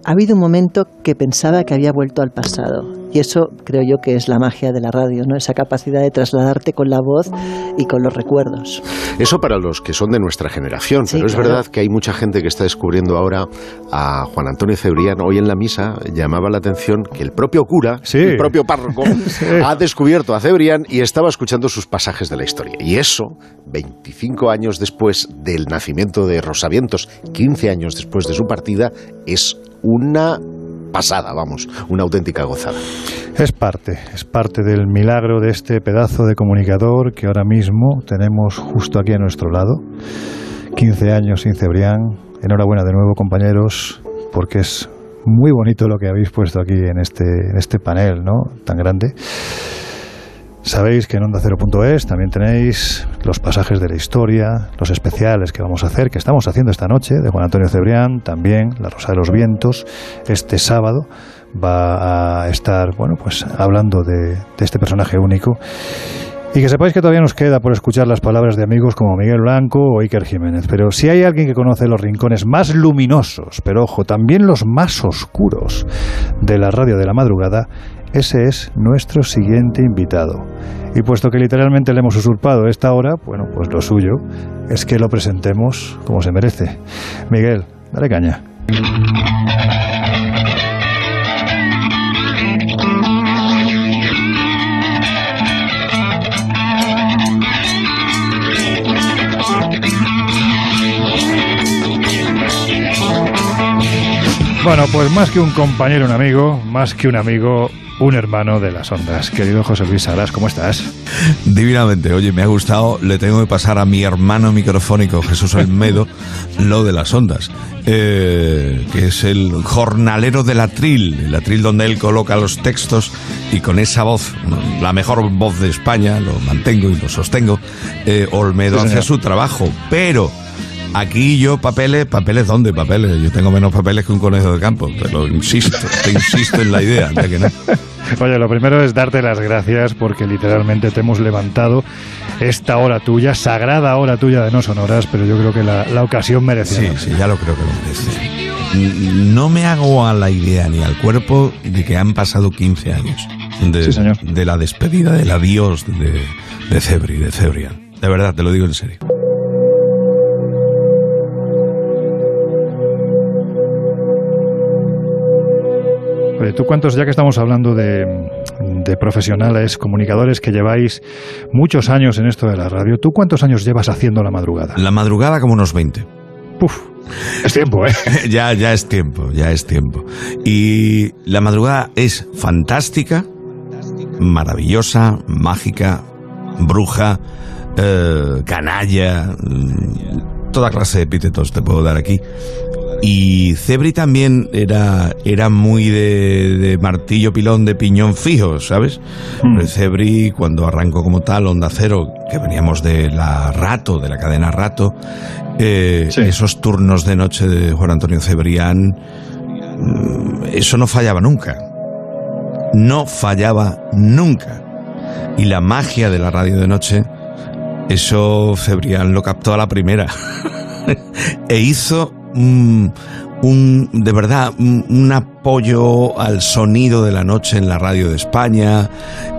ha 0.05 0.13
habido 0.13 0.35
un 0.35 0.41
momento 0.41 0.87
que 1.05 1.15
pensaba 1.15 1.65
que 1.65 1.75
había 1.75 1.93
vuelto 1.93 2.23
al 2.23 2.31
pasado. 2.31 2.83
Y 3.13 3.19
eso 3.19 3.49
creo 3.65 3.83
yo 3.83 3.99
que 4.03 4.15
es 4.15 4.27
la 4.27 4.39
magia 4.39 4.73
de 4.73 4.81
la 4.81 4.91
radio, 4.91 5.25
¿no? 5.29 5.37
Esa 5.37 5.53
capacidad 5.53 6.01
de 6.01 6.11
trasladarte 6.11 6.73
con 6.73 6.89
la 6.89 6.99
voz 7.05 7.31
y 7.77 7.85
con 7.85 8.03
los 8.03 8.15
recuerdos. 8.15 8.83
Eso 9.19 9.39
para 9.39 9.59
los 9.59 9.83
que 9.83 9.93
son 9.93 10.11
de 10.11 10.19
nuestra 10.19 10.49
generación, 10.49 11.07
Sí, 11.07 11.17
pero 11.17 11.27
es 11.27 11.35
claro. 11.35 11.49
verdad 11.51 11.67
que 11.67 11.81
hay 11.81 11.89
mucha 11.91 12.15
gente 12.15 12.41
que 12.41 12.49
está 12.49 12.65
descubriendo 12.65 13.19
ahora 13.19 13.45
a 13.93 14.25
Juan 14.25 14.49
Antonio 14.49 14.77
Cebrián. 14.77 15.21
Hoy 15.21 15.37
en 15.37 15.47
la 15.47 15.55
misa 15.55 15.97
llamaba 16.15 16.49
la 16.49 16.57
atención 16.59 17.03
que 17.03 17.23
el 17.23 17.33
propio 17.33 17.65
cura, 17.65 18.01
el 18.15 18.37
propio 18.39 18.65
párroco, 18.65 19.03
ha 19.65 19.77
descubierto 19.77 20.35
a 20.35 20.41
Cebrián 20.41 20.85
y 20.89 21.01
estaba 21.01 21.29
escuchando 21.29 21.69
sus 21.69 21.87
pasajes 21.87 22.31
de 22.31 22.37
la 22.39 22.45
historia. 22.45 22.77
Y 22.81 22.97
eso, 22.97 23.37
25 23.67 24.51
años 24.51 24.79
después 24.79 25.29
del 25.45 25.67
nacimiento 25.67 26.27
de 26.27 26.41
Rosavientos, 26.41 27.09
15 27.33 27.69
años 27.69 27.95
después 27.95 28.27
de 28.27 28.33
su 28.33 28.45
partida, 28.45 28.91
es 29.27 29.59
una 29.83 30.39
pasada, 30.93 31.33
vamos, 31.33 31.69
una 31.89 32.03
auténtica 32.03 32.45
gozada. 32.45 32.79
Es 33.37 33.51
parte, 33.51 33.99
es 34.13 34.25
parte 34.25 34.63
del 34.63 34.87
milagro 34.87 35.41
de 35.41 35.51
este 35.51 35.81
pedazo 35.81 36.25
de 36.27 36.35
comunicador 36.35 37.15
que 37.15 37.27
ahora 37.27 37.45
mismo 37.45 38.03
tenemos 38.07 38.59
justo 38.59 38.99
aquí 39.01 39.13
a 39.13 39.19
nuestro 39.19 39.51
lado. 39.51 39.81
15 40.77 41.13
años 41.13 41.43
sin 41.43 41.55
Cebrián. 41.55 42.19
Enhorabuena 42.43 42.83
de 42.85 42.93
nuevo, 42.93 43.15
compañeros, 43.15 44.03
porque 44.33 44.59
es 44.59 44.91
muy 45.25 45.53
bonito 45.53 45.87
lo 45.89 45.97
que 45.97 46.09
habéis 46.09 46.31
puesto 46.31 46.61
aquí 46.61 46.75
en 46.75 46.99
este, 46.99 47.25
en 47.25 47.57
este 47.57 47.79
panel, 47.79 48.25
¿no? 48.25 48.43
Tan 48.65 48.77
grande. 48.77 49.15
Sabéis 50.63 51.09
que 51.09 51.17
en 51.17 51.25
onda 51.25 51.41
ondacero.es 51.41 52.07
también 52.07 52.31
tenéis 52.31 53.07
los 53.25 53.41
pasajes 53.41 53.81
de 53.81 53.89
la 53.89 53.97
historia, 53.97 54.69
los 54.79 54.91
especiales 54.91 55.53
que 55.53 55.61
vamos 55.61 55.83
a 55.83 55.89
hacer, 55.89 56.09
que 56.09 56.19
estamos 56.19 56.47
haciendo 56.47 56.71
esta 56.71 56.87
noche, 56.87 57.17
de 57.17 57.31
Juan 57.31 57.45
Antonio 57.45 57.69
Cebrián, 57.69 58.21
también 58.21 58.71
La 58.79 58.89
Rosa 58.89 59.11
de 59.11 59.17
los 59.17 59.31
Vientos, 59.31 59.85
este 60.29 60.59
sábado. 60.59 61.07
va 61.53 62.45
a 62.45 62.49
estar, 62.49 62.95
bueno, 62.97 63.17
pues 63.21 63.45
hablando 63.59 64.03
de, 64.05 64.37
de 64.37 64.65
este 64.65 64.79
personaje 64.79 65.19
único. 65.19 65.59
Y 66.55 66.61
que 66.61 66.69
sepáis 66.69 66.93
que 66.93 67.01
todavía 67.01 67.23
nos 67.23 67.33
queda 67.33 67.61
por 67.61 67.73
escuchar 67.73 68.07
las 68.07 68.21
palabras 68.21 68.57
de 68.57 68.63
amigos 68.63 68.95
como 68.95 69.17
Miguel 69.17 69.41
Blanco 69.41 69.81
o 69.81 70.01
Iker 70.01 70.27
Jiménez. 70.27 70.67
Pero 70.69 70.91
si 70.91 71.09
hay 71.09 71.23
alguien 71.23 71.47
que 71.47 71.55
conoce 71.55 71.89
los 71.89 71.99
rincones 71.99 72.45
más 72.47 72.75
luminosos, 72.75 73.63
pero 73.65 73.85
ojo, 73.85 74.05
también 74.05 74.47
los 74.47 74.67
más 74.67 75.03
oscuros 75.03 75.87
de 76.43 76.59
la 76.59 76.71
radio 76.71 76.99
de 76.99 77.07
la 77.07 77.15
madrugada, 77.15 77.69
ese 78.13 78.45
es 78.45 78.71
nuestro 78.77 79.23
siguiente 79.23 79.83
invitado. 79.83 80.45
Y 80.95 81.03
puesto 81.03 81.31
que 81.31 81.39
literalmente 81.39 81.93
le 81.93 82.01
hemos 82.01 82.17
usurpado 82.17 82.67
esta 82.67 82.93
hora, 82.93 83.15
bueno, 83.25 83.45
pues 83.55 83.73
lo 83.73 83.81
suyo 83.81 84.13
es 84.69 84.85
que 84.85 84.99
lo 84.99 85.09
presentemos 85.09 85.99
como 86.05 86.21
se 86.21 86.33
merece. 86.33 86.79
Miguel, 87.31 87.65
dale 87.93 88.09
caña. 88.09 88.43
Bueno, 104.65 104.85
pues 104.93 105.11
más 105.11 105.29
que 105.29 105.41
un 105.41 105.51
compañero, 105.51 106.05
un 106.07 106.13
amigo, 106.13 106.63
más 106.65 106.95
que 106.95 107.09
un 107.09 107.17
amigo, 107.17 107.69
un 107.99 108.15
hermano 108.15 108.61
de 108.61 108.71
las 108.71 108.93
ondas. 108.93 109.29
Querido 109.29 109.65
José 109.65 109.85
Luis 109.85 110.05
Salas, 110.05 110.31
¿cómo 110.31 110.47
estás? 110.47 110.85
Divinamente, 111.45 112.13
oye, 112.13 112.31
me 112.31 112.43
ha 112.43 112.47
gustado, 112.47 113.01
le 113.03 113.19
tengo 113.19 113.41
que 113.41 113.49
pasar 113.49 113.79
a 113.79 113.85
mi 113.85 114.05
hermano 114.05 114.53
microfónico, 114.53 115.21
Jesús 115.21 115.57
Almedo, 115.57 116.07
lo 116.61 116.85
de 116.85 116.93
las 116.93 117.13
ondas, 117.13 117.51
eh, 117.87 118.87
que 118.93 119.09
es 119.09 119.25
el 119.25 119.51
jornalero 119.65 120.45
del 120.45 120.61
atril, 120.61 121.15
el 121.27 121.35
atril 121.35 121.61
donde 121.61 121.85
él 121.87 121.99
coloca 121.99 122.37
los 122.37 122.59
textos 122.59 123.11
y 123.51 123.59
con 123.59 123.81
esa 123.81 124.05
voz, 124.05 124.33
la 124.81 124.93
mejor 124.93 125.29
voz 125.29 125.59
de 125.59 125.71
España, 125.71 126.21
lo 126.21 126.39
mantengo 126.39 126.89
y 126.89 126.95
lo 126.95 127.09
sostengo, 127.09 127.59
eh, 128.07 128.29
Olmedo 128.31 128.79
Sí, 128.79 128.87
hace 128.87 129.03
su 129.03 129.19
trabajo, 129.19 129.69
pero... 129.91 130.31
Aquí 130.95 131.39
yo 131.39 131.59
papeles, 131.59 132.07
papeles 132.07 132.47
dónde 132.47 132.73
papeles, 132.75 133.23
yo 133.23 133.31
tengo 133.31 133.51
menos 133.51 133.73
papeles 133.73 134.05
que 134.05 134.13
un 134.13 134.19
conejo 134.19 134.53
de 134.53 134.61
campo, 134.61 134.89
te 134.89 135.09
lo 135.11 135.27
insisto, 135.27 135.77
te 136.05 136.11
insisto 136.13 136.61
en 136.61 136.71
la 136.71 136.83
idea, 136.83 137.09
de 137.09 137.29
que 137.31 137.39
no. 137.39 137.47
Oye, 138.21 138.39
lo 138.39 138.49
primero 138.49 138.83
es 138.85 138.93
darte 138.93 139.23
las 139.23 139.41
gracias 139.41 139.95
porque 139.95 140.27
literalmente 140.27 140.91
te 140.91 141.01
hemos 141.01 141.19
levantado 141.19 141.83
esta 142.41 142.77
hora 142.77 143.01
tuya, 143.01 143.35
sagrada 143.35 143.97
hora 143.97 144.19
tuya 144.19 144.43
de 144.45 144.51
no 144.51 144.61
sonoras, 144.61 145.07
pero 145.07 145.25
yo 145.25 145.39
creo 145.39 145.53
que 145.55 145.63
la, 145.63 145.87
la 145.87 146.03
ocasión 146.03 146.45
merece. 146.45 146.89
Sí, 146.91 147.11
sí, 147.11 147.17
ya 147.19 147.27
lo 147.27 147.37
creo 147.37 147.55
que 147.55 147.63
lo 147.63 147.73
merece. 147.83 148.53
No 149.33 149.49
me 149.49 149.65
hago 149.67 150.07
a 150.07 150.13
la 150.13 150.31
idea 150.31 150.69
ni 150.69 150.83
al 150.83 150.97
cuerpo 150.99 151.53
de 151.65 151.85
que 151.85 151.97
han 151.97 152.13
pasado 152.15 152.51
15 152.51 152.93
años 152.93 153.21
de, 153.63 153.85
Sí, 153.85 153.93
señor. 153.93 154.19
de 154.21 154.45
la 154.45 154.59
despedida, 154.59 155.13
del 155.13 155.31
adiós 155.31 155.85
de, 155.87 156.23
de 156.71 156.81
Cebri, 156.81 157.17
de 157.17 157.31
Cebrian. 157.31 157.93
De 158.01 158.09
verdad, 158.09 158.35
te 158.35 158.43
lo 158.43 158.51
digo 158.53 158.67
en 158.67 158.75
serio. 158.75 158.99
¿Tú 166.53 166.65
cuántos, 166.65 166.97
ya 166.97 167.05
que 167.05 167.11
estamos 167.11 167.39
hablando 167.39 167.75
de, 167.75 168.05
de 168.85 168.97
profesionales, 168.97 169.79
comunicadores 169.79 170.41
que 170.41 170.51
lleváis 170.51 171.01
muchos 171.53 171.89
años 171.89 172.19
en 172.19 172.27
esto 172.27 172.49
de 172.49 172.57
la 172.57 172.69
radio, 172.69 172.99
¿tú 172.99 173.11
cuántos 173.13 173.45
años 173.45 173.65
llevas 173.65 173.89
haciendo 173.89 174.23
la 174.25 174.31
madrugada? 174.33 174.75
La 174.77 174.91
madrugada 174.91 175.41
como 175.41 175.53
unos 175.53 175.73
20. 175.73 176.05
Puf, 176.59 176.81
es 177.45 177.53
tiempo, 177.53 177.87
¿eh? 177.87 177.93
ya, 178.29 178.53
ya 178.53 178.73
es 178.73 178.89
tiempo, 178.89 179.31
ya 179.33 179.51
es 179.51 179.67
tiempo. 179.67 180.05
Y 180.45 181.13
la 181.25 181.41
madrugada 181.41 181.91
es 181.95 182.27
fantástica, 182.35 183.25
maravillosa, 184.21 185.19
mágica, 185.27 186.03
bruja, 186.61 187.21
eh, 187.77 188.43
canalla, 188.45 189.35
toda 190.53 190.71
clase 190.71 190.99
de 190.99 191.05
epítetos 191.05 191.53
te 191.53 191.63
puedo 191.63 191.83
dar 191.83 191.97
aquí. 191.97 192.21
Y 193.05 193.57
Cebri 193.57 193.93
también 193.93 194.49
era, 194.53 195.17
era 195.25 195.49
muy 195.49 195.89
de, 195.89 196.57
de 196.59 196.79
martillo 196.79 197.33
pilón 197.33 197.65
de 197.65 197.75
piñón 197.75 198.15
fijo, 198.15 198.61
¿sabes? 198.61 199.01
Pero 199.43 199.67
Cebri, 199.67 200.31
cuando 200.31 200.69
arrancó 200.69 201.03
como 201.03 201.21
tal 201.21 201.49
Onda 201.49 201.69
Cero, 201.69 202.15
que 202.31 202.39
veníamos 202.39 202.81
de 202.85 203.11
la 203.11 203.51
Rato, 203.51 203.99
de 203.99 204.09
la 204.09 204.19
cadena 204.19 204.53
Rato, 204.53 204.95
eh, 205.59 206.11
esos 206.17 206.61
turnos 206.61 207.05
de 207.05 207.17
noche 207.17 207.49
de 207.49 207.73
Juan 207.73 207.91
Antonio 207.91 208.21
Cebrián, 208.21 208.97
mm, 209.79 210.45
eso 210.53 210.77
no 210.77 210.87
fallaba 210.87 211.21
nunca. 211.21 211.59
No 212.73 213.07
fallaba 213.07 213.79
nunca. 213.93 214.63
Y 215.39 215.47
la 215.47 215.61
magia 215.61 216.09
de 216.09 216.19
la 216.21 216.31
radio 216.31 216.59
de 216.59 216.69
noche, 216.69 217.05
eso 217.93 218.55
Cebrián 218.57 219.13
lo 219.13 219.23
captó 219.23 219.53
a 219.55 219.57
la 219.57 219.69
primera. 219.69 220.07
e 221.49 221.59
hizo 221.61 222.13
un, 222.35 222.93
un- 223.43 223.89
de 223.93 224.13
verdad 224.13 224.53
un, 224.59 224.85
un 224.89 225.13
apoyo 225.13 226.19
al 226.19 226.41
sonido 226.43 227.05
de 227.05 227.13
la 227.13 227.25
noche 227.25 227.59
en 227.59 227.69
la 227.69 227.79
radio 227.79 228.09
de 228.11 228.17
España. 228.17 228.89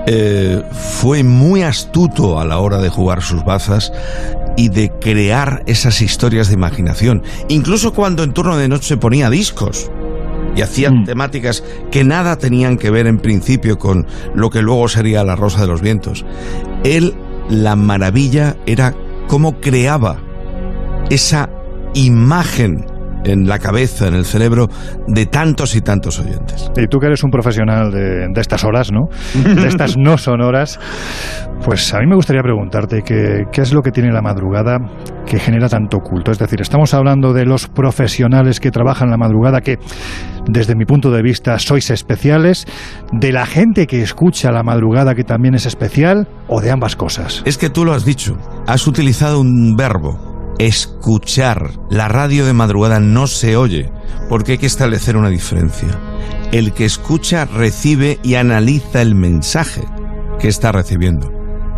Eh, 0.08 0.62
fue 0.72 1.24
muy 1.24 1.64
astuto 1.64 2.40
a 2.40 2.46
la 2.46 2.60
hora 2.60 2.80
de 2.80 2.90
jugar 2.90 3.22
sus 3.22 3.44
bazas 3.44 3.92
y 4.56 4.70
de 4.70 4.92
crear 5.02 5.64
esas 5.66 6.02
historias 6.02 6.48
de 6.48 6.54
imaginación. 6.54 7.24
Incluso 7.50 7.94
cuando 7.94 8.24
en 8.24 8.34
turno 8.34 8.58
de 8.58 8.68
noche 8.68 8.98
ponía 8.98 9.30
discos 9.30 9.90
y 10.56 10.62
hacían 10.62 11.04
temáticas 11.06 11.64
que 11.90 12.04
nada 12.04 12.36
tenían 12.38 12.78
que 12.78 12.92
ver 12.92 13.08
en 13.08 13.18
principio 13.18 13.80
con 13.80 14.06
lo 14.36 14.52
que 14.52 14.62
luego 14.62 14.88
sería 14.88 15.24
La 15.24 15.36
Rosa 15.36 15.62
de 15.62 15.68
los 15.68 15.82
Vientos. 15.82 16.24
Él, 16.84 17.16
la 17.50 17.76
maravilla 17.76 18.56
era 18.66 18.96
cómo 19.28 19.60
creaba 19.60 20.20
esa 21.10 21.50
imagen 21.94 22.86
en 23.24 23.48
la 23.48 23.60
cabeza, 23.60 24.08
en 24.08 24.16
el 24.16 24.26
cerebro 24.26 24.68
de 25.08 25.26
tantos 25.26 25.76
y 25.76 25.82
tantos 25.82 26.20
oyentes. 26.20 26.72
Y 26.76 26.88
tú 26.88 27.00
que 27.00 27.08
eres 27.08 27.24
un 27.24 27.32
profesional 27.32 27.92
de, 27.92 28.28
de 28.34 28.42
estas 28.42 28.64
horas, 28.64 28.92
¿no? 28.92 29.08
De 29.34 29.68
estas 29.68 29.98
no 29.98 30.18
sonoras, 30.18 30.80
pues 31.64 31.94
a 31.94 32.00
mí 32.00 32.08
me 32.08 32.16
gustaría 32.16 32.42
preguntarte 32.42 33.02
qué, 33.04 33.44
qué 33.52 33.62
es 33.62 33.74
lo 33.74 33.82
que 33.82 33.92
tiene 33.92 34.12
la 34.12 34.22
madrugada 34.22 34.78
que 35.26 35.40
genera 35.40 35.70
tanto 35.70 36.00
culto. 36.00 36.32
Es 36.32 36.40
decir, 36.40 36.62
estamos 36.62 36.94
hablando 36.94 37.34
de 37.34 37.46
los 37.46 37.68
profesionales 37.68 38.60
que 38.60 38.72
trabajan 38.72 39.10
la 39.10 39.18
madrugada, 39.18 39.62
que 39.62 39.78
desde 40.48 40.76
mi 40.76 40.86
punto 40.86 41.12
de 41.12 41.22
vista 41.22 41.58
sois 41.60 41.90
especiales, 41.90 42.66
de 43.12 43.32
la 43.32 43.46
gente 43.46 43.88
que 43.88 44.02
escucha 44.02 44.52
la 44.52 44.64
madrugada 44.64 45.16
que 45.16 45.24
también 45.24 45.56
es 45.56 45.66
especial, 45.66 46.28
o 46.48 46.62
de 46.62 46.72
ambas 46.72 46.96
cosas. 46.96 47.42
Es 47.46 47.58
que 47.58 47.70
tú 47.70 47.86
lo 47.86 47.94
has 47.94 48.06
dicho, 48.06 48.38
has 48.68 48.88
utilizado 48.88 49.40
un 49.40 49.76
verbo, 49.76 50.33
escuchar. 50.60 51.72
La 51.90 52.08
radio 52.08 52.46
de 52.46 52.54
madrugada 52.54 53.00
no 53.00 53.28
se 53.28 53.56
oye, 53.58 53.92
porque 54.30 54.54
hay 54.54 54.58
que 54.58 54.66
establecer 54.66 55.18
una 55.18 55.30
diferencia. 55.30 56.00
El 56.52 56.74
que 56.74 56.86
escucha 56.86 57.46
recibe 57.46 58.20
y 58.24 58.36
analiza 58.36 59.02
el 59.02 59.16
mensaje 59.16 59.84
que 60.40 60.48
está 60.48 60.72
recibiendo. 60.72 61.32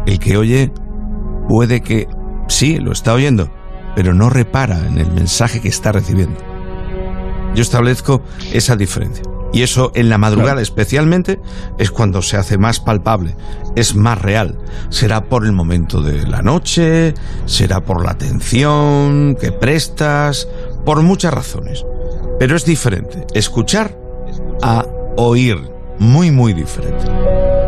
El 0.06 0.20
que 0.20 0.38
oye 0.38 0.72
puede 1.48 1.82
que 1.82 2.08
sí, 2.48 2.78
lo 2.78 2.92
está 2.92 3.14
oyendo, 3.14 3.52
pero 3.96 4.14
no 4.14 4.30
repara 4.30 4.86
en 4.88 4.98
el 4.98 5.12
mensaje 5.12 5.62
que 5.62 5.70
está 5.70 5.92
recibiendo. 5.92 6.40
Yo 7.56 7.62
establezco 7.62 8.22
esa 8.52 8.76
diferencia. 8.76 9.24
Y 9.54 9.62
eso 9.62 9.92
en 9.96 10.10
la 10.10 10.18
madrugada 10.18 10.62
especialmente 10.62 11.40
es 11.78 11.92
cuando 11.92 12.22
se 12.22 12.38
hace 12.38 12.58
más 12.58 12.80
palpable, 12.80 13.36
es 13.76 13.96
más 13.96 14.22
real. 14.22 14.58
Será 14.90 15.26
por 15.26 15.46
el 15.46 15.54
momento 15.54 16.02
de 16.02 16.28
la 16.28 16.42
noche, 16.42 17.14
será 17.46 17.84
por 17.86 18.04
la 18.04 18.12
atención 18.12 19.38
que 19.40 19.52
prestas, 19.52 20.48
por 20.86 21.02
muchas 21.02 21.34
razones. 21.34 21.86
Pero 22.38 22.56
es 22.56 22.66
diferente 22.66 23.26
escuchar 23.34 23.98
a 24.62 24.86
oír, 25.16 25.58
muy 26.00 26.32
muy 26.32 26.54
diferente. 26.54 27.65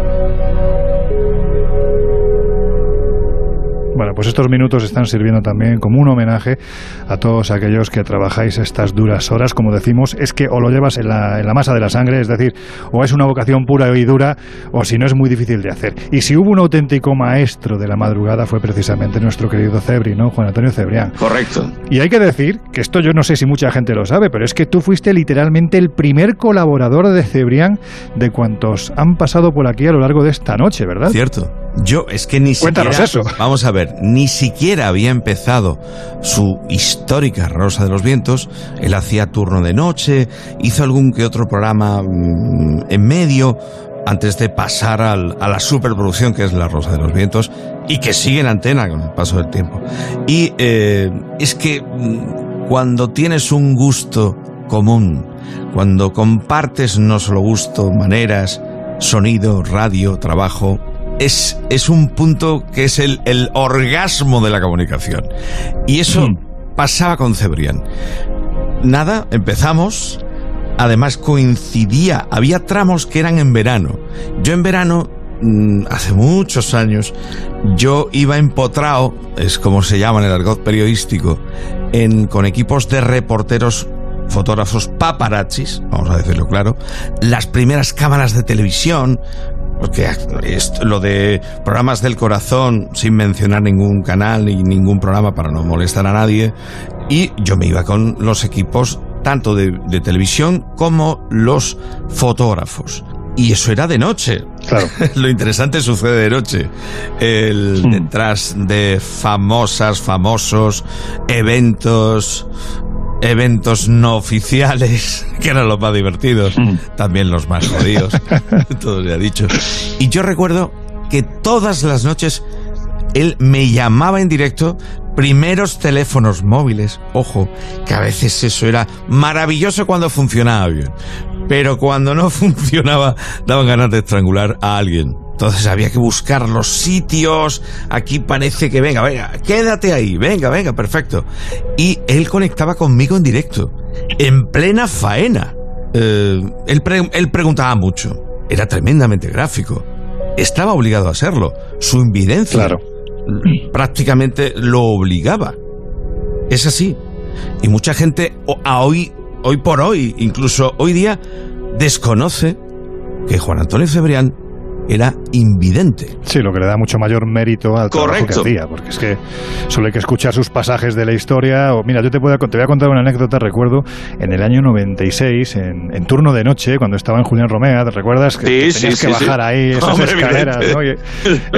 Bueno, 3.97 4.13
pues 4.13 4.27
estos 4.27 4.47
minutos 4.47 4.83
están 4.83 5.05
sirviendo 5.05 5.41
también 5.41 5.79
como 5.79 5.99
un 5.99 6.07
homenaje 6.07 6.59
a 7.07 7.17
todos 7.17 7.49
aquellos 7.49 7.89
que 7.89 8.03
trabajáis 8.03 8.59
estas 8.59 8.93
duras 8.93 9.31
horas. 9.31 9.55
Como 9.55 9.73
decimos, 9.73 10.15
es 10.19 10.33
que 10.33 10.47
o 10.47 10.59
lo 10.59 10.69
llevas 10.69 10.99
en 10.99 11.07
la, 11.07 11.39
en 11.39 11.47
la 11.47 11.55
masa 11.55 11.73
de 11.73 11.79
la 11.79 11.89
sangre, 11.89 12.21
es 12.21 12.27
decir, 12.27 12.53
o 12.91 13.03
es 13.03 13.11
una 13.11 13.25
vocación 13.25 13.65
pura 13.65 13.87
y 13.97 14.05
dura, 14.05 14.37
o 14.71 14.83
si 14.83 14.99
no 14.99 15.07
es 15.07 15.15
muy 15.15 15.29
difícil 15.29 15.63
de 15.63 15.71
hacer. 15.71 15.95
Y 16.11 16.21
si 16.21 16.37
hubo 16.37 16.51
un 16.51 16.59
auténtico 16.59 17.15
maestro 17.15 17.79
de 17.79 17.87
la 17.87 17.95
madrugada 17.95 18.45
fue 18.45 18.59
precisamente 18.59 19.19
nuestro 19.19 19.49
querido 19.49 19.81
Cebri, 19.81 20.15
¿no? 20.15 20.29
Juan 20.29 20.49
Antonio 20.49 20.69
Cebrián. 20.69 21.13
Correcto. 21.17 21.71
Y 21.89 21.99
hay 21.99 22.09
que 22.09 22.19
decir, 22.19 22.59
que 22.71 22.81
esto 22.81 22.99
yo 22.99 23.13
no 23.13 23.23
sé 23.23 23.35
si 23.35 23.47
mucha 23.47 23.71
gente 23.71 23.95
lo 23.95 24.05
sabe, 24.05 24.29
pero 24.29 24.45
es 24.45 24.53
que 24.53 24.67
tú 24.67 24.81
fuiste 24.81 25.11
literalmente 25.11 25.79
el 25.79 25.89
primer 25.89 26.35
colaborador 26.35 27.07
de 27.07 27.23
Cebrián 27.23 27.79
de 28.15 28.29
cuantos 28.29 28.93
han 28.95 29.15
pasado 29.15 29.51
por 29.51 29.67
aquí 29.67 29.87
a 29.87 29.91
lo 29.91 29.99
largo 30.01 30.23
de 30.23 30.29
esta 30.29 30.55
noche, 30.55 30.85
¿verdad? 30.85 31.09
Cierto. 31.09 31.66
Yo 31.83 32.05
es 32.09 32.27
que 32.27 32.39
ni 32.39 32.55
Cuéntanos 32.55 32.95
siquiera. 32.95 33.05
eso. 33.29 33.35
Vamos 33.39 33.63
a 33.65 33.71
ver, 33.71 33.95
ni 34.01 34.27
siquiera 34.27 34.87
había 34.87 35.09
empezado 35.09 35.79
su 36.21 36.59
histórica 36.69 37.47
Rosa 37.47 37.83
de 37.85 37.89
los 37.91 38.03
Vientos. 38.03 38.49
Él 38.81 38.93
hacía 38.93 39.27
turno 39.27 39.61
de 39.61 39.73
noche, 39.73 40.27
hizo 40.61 40.83
algún 40.83 41.11
que 41.13 41.23
otro 41.25 41.47
programa 41.47 42.01
mm, 42.01 42.85
en 42.89 43.01
medio 43.07 43.57
antes 44.05 44.37
de 44.37 44.49
pasar 44.49 45.01
al- 45.01 45.35
a 45.39 45.47
la 45.49 45.59
superproducción 45.59 46.33
que 46.33 46.45
es 46.45 46.53
La 46.53 46.67
Rosa 46.67 46.91
de 46.91 46.97
los 46.97 47.13
Vientos 47.13 47.51
y 47.89 47.99
que 47.99 48.13
sigue 48.13 48.39
en 48.39 48.47
antena 48.47 48.87
con 48.89 49.01
el 49.01 49.11
paso 49.11 49.37
del 49.37 49.49
tiempo. 49.49 49.79
Y 50.27 50.53
eh, 50.57 51.09
es 51.39 51.55
que 51.55 51.81
mm, 51.81 52.67
cuando 52.67 53.09
tienes 53.11 53.51
un 53.51 53.75
gusto 53.75 54.35
común, 54.67 55.25
cuando 55.73 56.11
compartes 56.11 56.97
no 56.99 57.19
solo 57.19 57.41
gusto, 57.41 57.91
maneras, 57.91 58.61
sonido, 58.99 59.61
radio, 59.63 60.17
trabajo, 60.17 60.79
es, 61.19 61.57
es 61.69 61.89
un 61.89 62.09
punto 62.09 62.63
que 62.73 62.85
es 62.85 62.99
el, 62.99 63.21
el 63.25 63.49
orgasmo 63.53 64.41
de 64.41 64.49
la 64.49 64.61
comunicación. 64.61 65.27
Y 65.87 65.99
eso 65.99 66.29
pasaba 66.75 67.17
con 67.17 67.35
Cebrián. 67.35 67.83
Nada, 68.83 69.27
empezamos. 69.31 70.23
Además 70.77 71.17
coincidía, 71.17 72.27
había 72.29 72.65
tramos 72.65 73.07
que 73.07 73.19
eran 73.19 73.39
en 73.39 73.51
verano. 73.51 73.97
Yo 74.43 74.53
en 74.53 74.61
verano, 74.61 75.09
mm, 75.41 75.87
hace 75.89 76.13
muchos 76.13 76.75
años, 76.75 77.15
yo 77.75 78.09
iba 78.11 78.37
empotrado, 78.37 79.15
es 79.37 79.57
como 79.57 79.81
se 79.81 79.97
llama 79.97 80.19
en 80.19 80.27
el 80.27 80.33
argot 80.33 80.63
periodístico, 80.63 81.39
en, 81.93 82.27
con 82.27 82.45
equipos 82.45 82.87
de 82.89 83.01
reporteros 83.01 83.87
fotógrafos 84.29 84.87
paparazzis, 84.87 85.81
vamos 85.89 86.09
a 86.09 86.17
decirlo 86.17 86.47
claro, 86.47 86.77
las 87.21 87.47
primeras 87.47 87.93
cámaras 87.93 88.33
de 88.33 88.43
televisión, 88.43 89.19
porque 89.79 90.07
esto- 90.43 90.83
lo 90.85 90.99
de 90.99 91.41
programas 91.63 92.01
del 92.01 92.15
corazón, 92.15 92.89
sin 92.93 93.13
mencionar 93.13 93.61
ningún 93.61 94.01
canal 94.01 94.45
ni 94.45 94.63
ningún 94.63 94.99
programa 94.99 95.33
para 95.35 95.51
no 95.51 95.63
molestar 95.63 96.05
a 96.07 96.13
nadie, 96.13 96.53
y 97.09 97.31
yo 97.43 97.55
me 97.57 97.67
iba 97.67 97.83
con 97.83 98.17
los 98.19 98.43
equipos 98.43 98.99
tanto 99.23 99.55
de, 99.55 99.77
de 99.87 99.99
televisión 100.01 100.65
como 100.75 101.27
los 101.29 101.77
fotógrafos. 102.09 103.03
Y 103.35 103.51
eso 103.51 103.71
era 103.71 103.85
de 103.85 103.99
noche. 103.99 104.45
Lo 105.15 105.29
interesante 105.29 105.79
sucede 105.81 106.23
de 106.23 106.29
noche. 106.31 106.69
El, 107.19 107.83
Detrás 107.91 108.55
de 108.57 108.99
famosas, 108.99 110.01
famosos 110.01 110.83
eventos, 111.27 112.47
eventos 113.21 113.89
no 113.89 114.15
oficiales, 114.15 115.25
que 115.41 115.49
eran 115.49 115.67
los 115.67 115.79
más 115.79 115.93
divertidos, 115.93 116.55
también 116.95 117.29
los 117.29 117.47
más 117.47 117.67
jodidos, 117.67 118.13
todo 118.79 119.03
se 119.03 119.13
ha 119.13 119.17
dicho. 119.17 119.47
Y 119.99 120.09
yo 120.09 120.21
recuerdo 120.21 120.71
que 121.09 121.23
todas 121.23 121.83
las 121.83 122.03
noches 122.03 122.43
él 123.13 123.35
me 123.39 123.69
llamaba 123.71 124.21
en 124.21 124.29
directo, 124.29 124.77
primeros 125.15 125.79
teléfonos 125.79 126.43
móviles, 126.43 126.99
ojo, 127.13 127.49
que 127.85 127.93
a 127.93 127.99
veces 127.99 128.43
eso 128.43 128.67
era 128.67 128.87
maravilloso 129.07 129.87
cuando 129.87 130.09
funcionaba 130.09 130.67
bien, 130.67 130.91
pero 131.47 131.77
cuando 131.77 132.13
no 132.13 132.29
funcionaba 132.29 133.15
daban 133.45 133.67
ganas 133.67 133.89
de 133.89 133.99
estrangular 133.99 134.57
a 134.61 134.77
alguien. 134.77 135.26
Entonces 135.37 135.67
había 135.67 135.91
que 135.91 135.99
buscar 135.99 136.49
los 136.49 136.67
sitios. 136.67 137.61
Aquí 137.91 138.17
parece 138.17 138.71
que 138.71 138.81
venga, 138.81 139.03
venga, 139.03 139.33
quédate 139.45 139.93
ahí, 139.93 140.17
venga, 140.17 140.49
venga, 140.49 140.73
perfecto. 140.73 141.25
Y 141.77 141.99
él 142.07 142.27
conectaba 142.27 142.73
conmigo 142.73 143.15
en 143.15 143.21
directo, 143.21 143.69
en 144.17 144.47
plena 144.47 144.87
faena. 144.87 145.53
Eh, 145.93 146.41
él, 146.65 146.81
pre- 146.81 147.11
él 147.13 147.29
preguntaba 147.29 147.75
mucho. 147.75 148.15
Era 148.49 148.65
tremendamente 148.65 149.27
gráfico. 149.27 149.83
Estaba 150.37 150.73
obligado 150.73 151.07
a 151.07 151.13
serlo. 151.13 151.53
Su 151.79 151.97
invidencia 152.01 152.75
prácticamente 153.71 154.53
lo 154.55 154.81
obligaba. 154.85 155.53
Es 156.49 156.65
así. 156.65 156.97
Y 157.61 157.67
mucha 157.67 157.93
gente 157.93 158.33
a 158.63 158.81
hoy, 158.81 159.11
hoy 159.43 159.57
por 159.57 159.81
hoy, 159.81 160.15
incluso 160.17 160.73
hoy 160.79 160.93
día, 160.93 161.19
desconoce 161.77 162.57
que 163.27 163.37
Juan 163.37 163.59
Antonio 163.59 163.85
Cebrián 163.85 164.33
era 164.89 165.13
invidente. 165.31 166.07
Sí, 166.21 166.39
lo 166.39 166.51
que 166.51 166.59
le 166.59 166.65
da 166.65 166.77
mucho 166.77 166.97
mayor 166.97 167.25
mérito 167.25 167.75
al 167.77 167.89
trabajo 167.89 168.11
Correcto. 168.11 168.43
que 168.43 168.49
hacía, 168.49 168.67
porque 168.67 168.89
es 168.89 168.97
que 168.99 169.17
solo 169.67 169.87
hay 169.87 169.91
que 169.93 169.99
escuchar 169.99 170.33
sus 170.33 170.49
pasajes 170.49 170.95
de 170.95 171.05
la 171.05 171.13
historia. 171.13 171.73
O, 171.73 171.83
mira, 171.83 172.01
yo 172.01 172.09
te, 172.09 172.19
puedo, 172.19 172.37
te 172.37 172.57
voy 172.57 172.63
a 172.63 172.67
contar 172.67 172.89
una 172.89 173.01
anécdota, 173.01 173.37
recuerdo, 173.39 173.83
en 174.19 174.31
el 174.33 174.41
año 174.41 174.61
96, 174.61 175.55
en, 175.57 175.93
en 175.93 176.05
turno 176.05 176.33
de 176.33 176.43
noche, 176.43 176.77
cuando 176.77 176.95
estaba 176.97 177.17
en 177.17 177.23
Julián 177.23 177.49
Romea, 177.49 177.83
¿te 177.85 177.91
recuerdas? 177.91 178.37
Que, 178.37 178.47
Sí, 178.47 178.53
que 178.63 178.71
sí, 178.71 178.81
tenías 178.81 178.99
sí, 178.99 179.07
que 179.07 179.13
sí. 179.13 179.25
bajar 179.25 179.41
ahí 179.41 179.71
esas 179.71 179.83
Hombre, 179.89 180.05
escaleras. 180.05 180.57
¿no? 180.73 180.83
Y 180.83 180.95